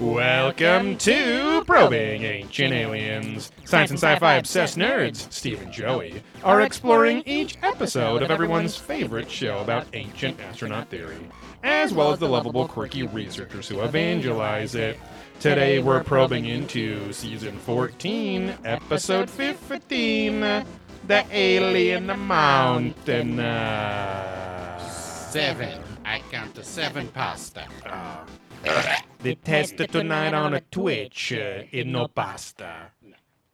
Welcome 0.00 0.96
to 0.98 1.64
Probing 1.66 2.22
Ancient 2.22 2.72
Aliens. 2.72 3.50
Science 3.64 3.90
and 3.90 3.98
sci 3.98 4.16
fi 4.20 4.34
obsessed 4.34 4.78
nerds, 4.78 5.30
Steve 5.32 5.60
and 5.60 5.72
Joey, 5.72 6.22
are 6.44 6.60
exploring 6.60 7.24
each 7.26 7.56
episode 7.62 8.22
of 8.22 8.30
everyone's 8.30 8.76
favorite 8.76 9.28
show 9.28 9.58
about 9.58 9.88
ancient 9.94 10.38
astronaut 10.38 10.88
theory, 10.88 11.18
as 11.64 11.92
well 11.92 12.12
as 12.12 12.20
the 12.20 12.28
lovable, 12.28 12.68
quirky 12.68 13.02
researchers 13.08 13.66
who 13.66 13.80
evangelize 13.80 14.76
it. 14.76 15.00
Today 15.40 15.80
we're 15.80 16.04
probing 16.04 16.46
into 16.46 17.12
season 17.12 17.58
14, 17.58 18.54
episode 18.64 19.28
15 19.28 20.40
The 21.08 21.26
Alien 21.32 22.06
Mountain. 22.06 23.40
Uh, 23.40 24.78
Seven. 24.88 25.82
I 26.04 26.20
count 26.30 26.54
to 26.54 26.62
seven 26.62 27.08
pasta. 27.08 27.66
They 29.20 29.34
tested 29.34 29.90
tonight 29.90 30.32
on 30.32 30.54
a 30.54 30.60
Twitch 30.60 31.32
uh, 31.32 31.64
in 31.72 31.90
no 31.90 32.06
pasta. 32.06 32.92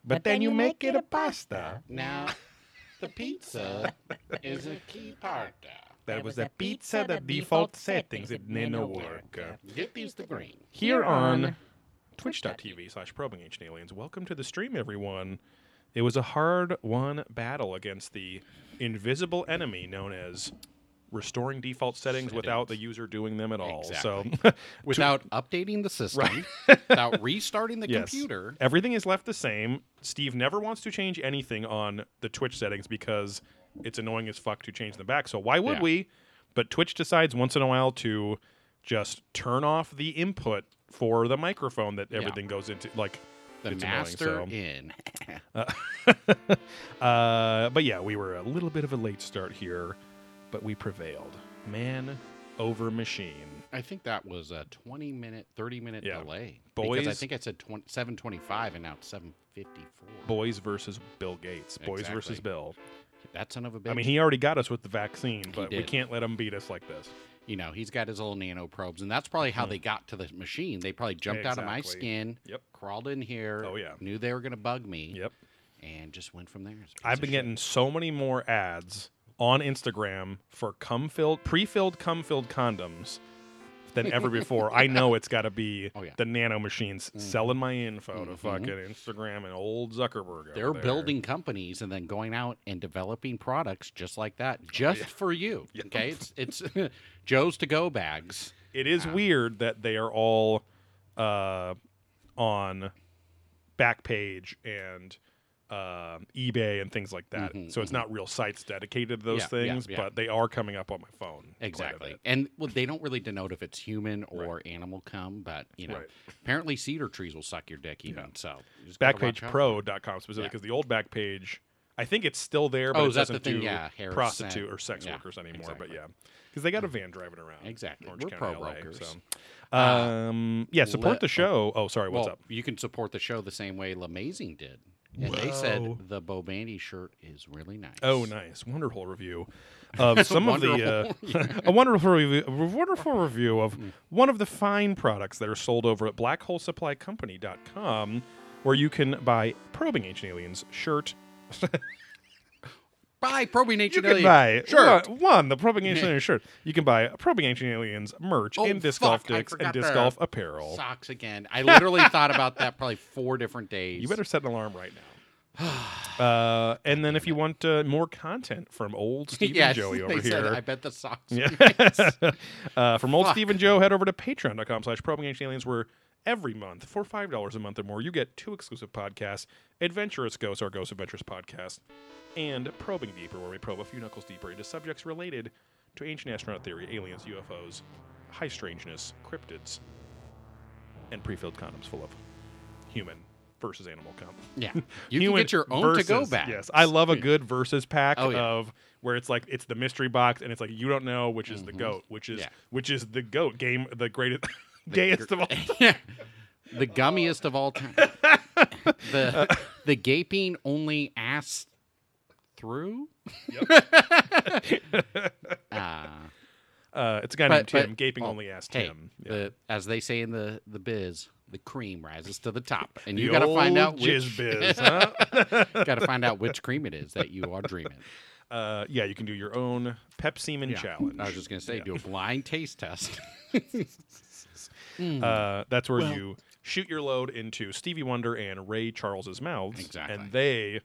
But 0.04 0.22
then 0.22 0.42
you 0.42 0.50
make 0.50 0.84
it 0.84 0.94
a 0.94 1.00
pasta. 1.02 1.82
Now, 1.88 2.26
the 3.00 3.08
pizza 3.08 3.94
is 4.42 4.66
a 4.66 4.76
key 4.86 5.16
part. 5.18 5.54
That 6.06 6.22
was 6.22 6.36
the 6.36 6.50
pizza, 6.58 7.06
the 7.08 7.18
default 7.18 7.76
settings, 7.76 8.30
it 8.30 8.46
didn't 8.46 8.88
work. 8.90 9.40
Get 9.74 9.94
these 9.94 10.12
the 10.12 10.24
green. 10.24 10.58
Here 10.70 11.02
on 11.02 11.56
twitch.tv 12.18 12.90
slash 12.90 13.14
probing 13.14 13.40
ancient 13.40 13.64
aliens, 13.64 13.90
welcome 13.90 14.26
to 14.26 14.34
the 14.34 14.44
stream, 14.44 14.76
everyone. 14.76 15.38
It 15.94 16.02
was 16.02 16.16
a 16.16 16.22
hard 16.22 16.76
won 16.82 17.24
battle 17.30 17.74
against 17.74 18.12
the 18.12 18.42
invisible 18.78 19.46
enemy 19.48 19.86
known 19.86 20.12
as 20.12 20.52
restoring 21.14 21.60
default 21.62 21.96
settings, 21.96 22.32
without 22.34 22.68
the 22.68 22.76
user 22.76 23.06
doing 23.06 23.36
them 23.38 23.52
at 23.52 23.60
all. 23.60 23.84
So 23.84 24.24
Without 24.84 25.28
updating 25.30 25.82
the 25.82 25.88
system, 25.90 26.44
without 26.68 27.22
restarting 27.22 27.80
the 27.80 27.88
Yes. 27.88 28.10
computer. 28.10 28.56
Everything 28.60 28.92
is 28.92 29.06
left 29.06 29.24
the 29.24 29.32
same. 29.34 29.80
Steve 30.02 30.34
never 30.34 30.60
wants 30.60 30.80
to 30.82 30.90
change 30.90 31.20
anything 31.22 31.64
on 31.64 32.04
the 32.20 32.28
Twitch 32.28 32.58
settings 32.58 32.86
because 32.86 33.40
it's 33.82 33.98
annoying 33.98 34.28
as 34.28 34.36
fuck 34.38 34.62
to 34.64 34.72
change 34.72 34.96
them 34.96 35.06
back. 35.06 35.28
So 35.28 35.38
why 35.38 35.58
would 35.60 35.76
Yeah. 35.78 35.82
we? 35.82 36.08
But 36.54 36.70
Twitch 36.70 36.94
decides 36.94 37.34
once 37.34 37.56
in 37.56 37.62
a 37.62 37.66
while 37.66 37.90
to 37.92 38.38
just 38.82 39.22
turn 39.32 39.64
off 39.64 39.90
the 39.96 40.10
input 40.10 40.64
for 40.90 41.26
the 41.26 41.36
microphone 41.36 41.96
that 41.96 42.12
everything 42.12 42.46
goes 42.46 42.68
into. 42.68 42.88
Like 42.94 43.18
The 43.62 43.70
it's 43.70 43.82
master 43.82 44.40
annoying. 44.40 44.50
in. 44.50 44.92
So. 45.54 46.56
uh, 47.00 47.70
but 47.70 47.84
yeah, 47.84 48.00
we 48.00 48.16
were 48.16 48.36
a 48.36 48.42
little 48.42 48.70
bit 48.70 48.84
of 48.84 48.92
a 48.92 48.96
late 48.96 49.20
start 49.20 49.52
here, 49.52 49.96
but 50.54 50.62
we 50.62 50.72
prevailed. 50.76 51.36
Man 51.66 52.16
over 52.60 52.88
machine. 52.88 53.64
I 53.72 53.80
think 53.80 54.04
that 54.04 54.24
was 54.24 54.52
a 54.52 54.64
20 54.70 55.10
minute, 55.10 55.48
30 55.56 55.80
minute 55.80 56.04
Yeah. 56.04 56.20
delay. 56.20 56.60
Because 56.76 57.08
I 57.08 57.12
think 57.12 57.32
I 57.32 57.38
said 57.38 57.58
20, 57.58 57.82
725 57.88 58.76
and 58.76 58.84
now 58.84 58.92
it's 58.92 59.08
754. 59.08 60.08
Boys 60.28 60.58
versus 60.58 61.00
Bill 61.18 61.34
Gates. 61.42 61.76
Boys 61.78 62.00
Exactly. 62.00 62.14
versus 62.14 62.40
Bill. 62.40 62.76
That 63.32 63.52
son 63.52 63.66
of 63.66 63.74
a 63.74 63.80
bitch. 63.80 63.90
I 63.90 63.94
mean, 63.94 64.04
he 64.04 64.20
already 64.20 64.36
got 64.36 64.56
us 64.56 64.70
with 64.70 64.82
the 64.82 64.88
vaccine, 64.88 65.42
but 65.52 65.70
we 65.70 65.82
can't 65.82 66.12
let 66.12 66.22
him 66.22 66.36
beat 66.36 66.54
us 66.54 66.70
like 66.70 66.86
this. 66.86 67.10
you 67.46 67.56
know, 67.56 67.72
he's 67.72 67.90
got 67.90 68.06
his 68.08 68.20
little 68.20 68.36
nano 68.36 68.66
probes, 68.68 69.02
and 69.02 69.10
that's 69.10 69.28
probably 69.28 69.50
how 69.50 69.64
hmm. 69.64 69.70
they 69.70 69.78
got 69.78 70.06
to 70.08 70.16
the 70.16 70.30
machine. 70.32 70.80
They 70.80 70.92
probably 70.92 71.16
jumped 71.16 71.44
out 71.44 71.58
of 71.58 71.64
my. 71.64 71.80
Skin, 71.82 72.38
Yep. 72.46 72.62
crawled 72.72 73.06
in 73.08 73.20
here, 73.20 73.66
Oh, 73.66 73.74
yeah. 73.76 73.94
knew 74.00 74.16
they 74.16 74.32
were 74.32 74.40
going 74.40 74.52
to 74.52 74.56
bug 74.56 74.86
me, 74.86 75.14
Yep. 75.16 75.32
and 75.82 76.12
just 76.12 76.32
went 76.32 76.48
from 76.48 76.64
there. 76.64 76.76
It's 76.82 76.92
a 76.92 76.94
piece 76.94 77.04
I've 77.04 77.20
been 77.20 77.28
shit. 77.28 77.32
getting 77.42 77.56
so 77.58 77.90
many 77.90 78.10
more 78.10 78.48
ads 78.48 79.10
on 79.38 79.60
Instagram 79.60 80.38
for 80.50 80.72
cum 80.74 81.08
filled, 81.08 81.42
pre 81.44 81.64
filled 81.64 81.98
cum 81.98 82.22
filled 82.22 82.48
condoms 82.48 83.18
than 83.94 84.12
ever 84.12 84.28
before. 84.28 84.74
I 84.74 84.88
know 84.88 85.14
it's 85.14 85.28
got 85.28 85.42
to 85.42 85.50
be 85.50 85.90
Oh, 85.94 86.02
yeah. 86.02 86.08
Mm-hmm. 86.10 86.14
the 86.16 86.24
nano 86.24 86.58
machines 86.58 87.12
selling 87.16 87.58
my 87.58 87.74
info 87.74 88.24
to 88.24 88.36
fucking 88.36 88.66
Instagram 88.66 89.44
and 89.44 89.52
old 89.54 89.92
Zuckerberg. 89.92 90.54
They're 90.54 90.74
building 90.74 91.22
companies 91.22 91.80
and 91.80 91.92
then 91.92 92.06
going 92.06 92.34
out 92.34 92.58
and 92.66 92.80
developing 92.80 93.38
products 93.38 93.90
just 93.92 94.18
like 94.18 94.36
that, 94.36 94.58
Oh, 94.62 94.68
just 94.72 95.04
for 95.04 95.32
you. 95.32 95.68
Okay, 95.86 96.10
it's 96.10 96.32
it's 96.36 96.62
Joe's 97.26 97.56
to 97.58 97.66
go 97.66 97.88
bags. 97.90 98.52
It 98.72 98.88
is 98.88 99.06
weird 99.06 99.60
that 99.60 99.82
they 99.82 99.96
are 99.96 100.10
all 100.10 100.64
uh, 101.16 101.74
on 102.36 102.90
Backpage 103.78 104.54
and 104.64 105.16
uh, 105.70 106.18
eBay 106.36 106.80
and 106.82 106.92
things 106.92 107.12
like 107.12 107.28
that. 107.30 107.52
so 107.68 107.80
it's 107.80 107.90
not 107.92 108.10
real 108.12 108.26
sites 108.26 108.62
dedicated 108.62 109.20
to 109.20 109.26
those 109.26 109.42
Mm-hmm, 109.44 109.56
Yeah, 109.56 109.62
yeah, 109.62 109.72
things, 109.72 109.86
but 109.96 110.14
they 110.16 110.28
are 110.28 110.46
coming 110.48 110.76
up 110.76 110.90
on 110.92 111.00
my 111.00 111.08
phone. 111.18 111.54
Exactly, 111.60 112.16
and 112.24 112.48
well, 112.58 112.70
they 112.72 112.86
don't 112.86 113.02
really 113.02 113.20
denote 113.20 113.52
if 113.52 113.62
it's 113.62 113.78
human 113.78 114.24
or 114.24 114.60
animal 114.66 115.00
cum, 115.04 115.42
but 115.42 115.66
you 115.76 115.88
know, 115.88 115.94
Right. 115.96 116.06
apparently 116.42 116.76
cedar 116.76 117.08
trees 117.08 117.34
will 117.34 117.42
suck 117.42 117.70
your 117.70 117.78
dick 117.78 118.04
even. 118.04 118.34
So 118.36 118.60
you 118.80 118.86
just 118.88 119.00
gotta 119.00 119.16
backpagepro.com 119.18 120.20
specifically 120.20 120.42
Yeah. 120.44 120.48
because 120.48 120.60
the 120.62 120.70
old 120.70 120.88
backpage 120.88 121.58
I 121.96 122.04
think 122.04 122.24
it's 122.24 122.40
still 122.40 122.68
there 122.68 122.92
but 122.92 123.02
Oh, 123.02 123.06
it 123.06 123.12
doesn't 123.14 123.44
do 123.44 123.58
Yeah, 123.60 123.88
prostitute 124.10 124.68
or 124.72 124.78
sex 124.78 125.06
yeah, 125.06 125.12
workers 125.12 125.38
anymore 125.38 125.60
exactly. 125.60 125.86
but 125.88 125.94
yeah 125.94 126.06
because 126.50 126.64
they 126.64 126.72
got 126.72 126.82
a 126.84 126.88
van 126.88 127.10
driving 127.12 127.38
around 127.38 127.64
Exactly. 127.66 128.08
Orange 128.08 128.24
We're 128.24 128.30
County, 128.30 128.56
LA, 128.60 128.72
pro-brokers. 128.74 129.14
so. 129.72 129.78
um, 129.78 130.68
yeah 130.72 130.84
support 130.86 131.12
let- 131.14 131.20
the 131.20 131.28
show 131.28 131.72
oh 131.76 131.86
sorry 131.88 132.08
what's 132.08 132.26
well, 132.26 132.32
up 132.32 132.40
you 132.48 132.62
can 132.64 132.76
support 132.78 133.12
the 133.12 133.18
show 133.20 133.40
the 133.40 133.50
same 133.52 133.76
way 133.76 133.94
Lamazing 133.94 134.56
did, 134.56 134.80
and 135.20 135.34
they 135.34 135.52
said 135.52 135.96
the 136.08 136.20
Bo 136.20 136.42
Bandy 136.42 136.78
shirt 136.78 137.12
is 137.22 137.46
really 137.48 137.76
nice. 137.76 137.94
Oh, 138.02 138.24
nice, 138.24 138.66
wonderful 138.66 139.06
review 139.06 139.46
of 139.98 140.26
some 140.34 140.48
of 140.48 140.60
the 140.60 141.14
uh, 141.34 141.60
a 141.64 141.72
wonderful 141.72 142.10
review, 142.10 142.44
a 142.46 142.50
wonderful 142.50 143.12
review 143.12 143.60
of 143.60 143.76
one 144.10 144.28
of 144.28 144.38
the 144.38 144.46
fine 144.46 144.94
products 144.94 145.38
that 145.38 145.48
are 145.48 145.54
sold 145.54 145.86
over 145.86 146.06
at 146.06 146.16
BlackHoleSupplyCompany.com, 146.16 148.22
where 148.62 148.74
you 148.74 148.90
can 148.90 149.18
buy 149.24 149.54
Probing 149.72 150.04
Ancient 150.04 150.32
Aliens 150.32 150.66
shirt. 150.70 151.14
Bye, 153.30 153.46
probing 153.46 153.80
You 153.80 153.90
can 153.90 154.04
alien 154.06 154.22
buy 154.24 154.62
shirt. 154.66 155.08
one, 155.08 155.18
one, 155.18 155.48
the 155.48 155.56
Probing 155.56 155.86
Ancient 155.86 156.06
Aliens 156.06 156.22
shirt. 156.22 156.42
You 156.62 156.72
can 156.72 156.84
buy 156.84 157.08
Probing 157.18 157.44
Ancient 157.46 157.70
Aliens 157.70 158.14
merch 158.20 158.58
Oh, 158.58 158.64
and 158.66 158.80
disc 158.80 159.00
fuck, 159.00 159.26
golf 159.26 159.30
I 159.30 159.38
dicks 159.38 159.52
and 159.52 159.58
forgot 159.60 159.74
disc 159.74 159.94
golf 159.94 160.18
apparel. 160.20 160.76
Socks 160.76 161.08
again. 161.08 161.46
I 161.50 161.62
literally 161.62 162.02
thought 162.10 162.34
about 162.34 162.56
that 162.56 162.76
probably 162.76 162.96
four 162.96 163.38
different 163.38 163.70
days. 163.70 164.02
You 164.02 164.08
better 164.08 164.24
set 164.24 164.42
an 164.42 164.48
alarm 164.48 164.72
right 164.74 164.92
now. 164.94 165.00
uh, 166.18 166.76
and 166.84 167.04
then 167.04 167.14
if 167.16 167.26
you 167.26 167.34
want 167.34 167.64
uh, 167.64 167.84
more 167.86 168.06
content 168.08 168.72
from 168.72 168.94
old 168.94 169.30
Steve 169.32 169.54
yeah, 169.54 169.68
and 169.68 169.76
Joey 169.76 170.02
over 170.02 170.14
they 170.14 170.20
said, 170.28 170.44
here, 170.44 170.54
I 170.54 170.60
bet 170.60 170.82
the 170.82 170.90
socks. 170.90 171.20
Yeah. 171.30 171.48
uh, 172.76 172.98
from 172.98 173.14
old 173.14 173.26
Fuck. 173.26 173.34
Steve 173.34 173.50
and 173.50 173.58
Joe, 173.58 173.78
head 173.80 173.92
over 173.92 174.04
to 174.04 174.12
patreon.com 174.12 174.82
slash 174.82 175.02
probing 175.02 175.26
ancient 175.26 175.46
aliens, 175.46 175.64
where 175.64 175.86
every 176.26 176.54
month, 176.54 176.84
for 176.84 177.04
$5 177.04 177.54
a 177.54 177.58
month 177.58 177.78
or 177.78 177.82
more, 177.82 178.00
you 178.00 178.10
get 178.10 178.36
two 178.36 178.52
exclusive 178.52 178.92
podcasts 178.92 179.46
Adventurous 179.80 180.36
Ghosts, 180.36 180.62
our 180.62 180.70
Ghost 180.70 180.92
Adventures 180.92 181.22
podcast, 181.22 181.78
and 182.36 182.70
Probing 182.78 183.12
Deeper, 183.16 183.38
where 183.38 183.50
we 183.50 183.58
probe 183.58 183.80
a 183.80 183.84
few 183.84 184.00
knuckles 184.00 184.24
deeper 184.24 184.50
into 184.50 184.64
subjects 184.64 185.04
related 185.06 185.50
to 185.96 186.04
ancient 186.04 186.32
astronaut 186.34 186.62
theory, 186.64 186.88
aliens, 186.92 187.24
UFOs, 187.24 187.82
high 188.30 188.48
strangeness, 188.48 189.12
cryptids, 189.28 189.80
and 191.12 191.22
pre 191.22 191.36
filled 191.36 191.56
condoms 191.56 191.84
full 191.86 192.02
of 192.02 192.10
human 192.88 193.16
versus 193.60 193.86
animal 193.86 194.12
cum. 194.16 194.28
Yeah. 194.56 194.72
You 195.10 195.20
can 195.20 195.36
get 195.36 195.52
your 195.52 195.66
own 195.70 195.96
to 195.96 196.02
go 196.04 196.18
versus- 196.18 196.30
back. 196.30 196.48
Yes, 196.48 196.70
I 196.74 196.84
love 196.84 197.08
a 197.10 197.16
good 197.16 197.44
versus 197.44 197.86
pack 197.86 198.16
Oh, 198.20 198.30
yeah. 198.30 198.38
of 198.42 198.72
where 199.00 199.16
it's 199.16 199.28
like 199.28 199.44
it's 199.48 199.64
the 199.66 199.74
mystery 199.74 200.08
box 200.08 200.42
and 200.42 200.50
it's 200.50 200.60
like 200.60 200.70
you 200.70 200.88
don't 200.88 201.04
know 201.04 201.30
which 201.30 201.50
is 201.50 201.62
the 201.62 201.72
goat, 201.72 202.04
which 202.08 202.28
is 202.28 202.40
Mm-hmm. 202.40 202.48
Yeah. 202.48 202.56
which 202.70 202.90
is 202.90 203.06
the 203.06 203.22
goat 203.22 203.58
game, 203.58 203.86
the 203.94 204.08
greatest, 204.08 204.44
gayest 204.90 205.30
of 205.32 205.40
all. 205.40 205.48
yeah. 205.80 205.96
the 206.72 206.86
gummiest 206.86 207.44
of 207.44 207.54
all 207.54 207.72
time. 207.72 207.94
the 209.12 209.56
the 209.86 209.96
gaping 209.96 210.56
only 210.64 211.12
ass 211.16 211.66
through. 212.56 213.08
Ah. 215.72 216.08
Uh, 216.92 217.20
it's 217.24 217.34
a 217.34 217.38
guy 217.38 217.48
But- 217.48 217.54
named 217.56 217.68
Tim, 217.68 217.90
but- 217.90 217.96
gaping 217.96 218.24
oh, 218.24 218.28
only 218.28 218.50
asked 218.50 218.72
hey, 218.72 218.84
Tim. 218.86 219.10
Yeah. 219.24 219.32
the 219.32 219.52
as 219.68 219.84
they 219.86 219.98
say 220.00 220.20
in 220.20 220.30
the 220.30 220.60
the 220.66 220.78
biz, 220.78 221.28
the 221.50 221.58
cream 221.58 222.04
rises 222.04 222.38
to 222.40 222.52
the 222.52 222.60
top, 222.60 223.00
and 223.06 223.18
The 223.18 223.22
you 223.22 223.30
got 223.32 223.40
to 223.40 223.52
find 223.52 223.76
out 223.76 223.98
which 223.98 224.36
biz, 224.36 224.78
huh? 224.78 225.10
got 225.84 225.96
to 225.96 226.06
find 226.06 226.24
out 226.24 226.38
which 226.38 226.62
cream 226.62 226.86
it 226.86 226.94
is 226.94 227.14
that 227.14 227.30
you 227.30 227.52
are 227.52 227.62
dreaming. 227.62 227.98
uh, 228.52 228.84
yeah, 228.88 229.04
you 229.04 229.14
can 229.16 229.26
do 229.26 229.32
your 229.32 229.56
own 229.56 229.96
Pepsi-Man 230.18 230.68
Yeah. 230.70 230.76
challenge. 230.76 231.18
I 231.18 231.24
was 231.24 231.34
just 231.34 231.48
gonna 231.48 231.60
say, 231.60 231.80
do 231.80 231.96
a 231.96 231.98
blind 231.98 232.44
taste 232.44 232.78
test. 232.78 233.18
Uh, 235.00 235.64
that's 235.68 235.88
where 235.88 236.00
you 236.14 236.36
shoot 236.62 236.88
your 236.88 237.02
load 237.02 237.30
into 237.30 237.72
Stevie 237.72 238.02
Wonder 238.02 238.34
and 238.34 238.68
Ray 238.68 238.90
Charles's 238.90 239.40
mouths, 239.40 239.80
Exactly. 239.84 240.14
and 240.14 240.32
they, 240.32 240.80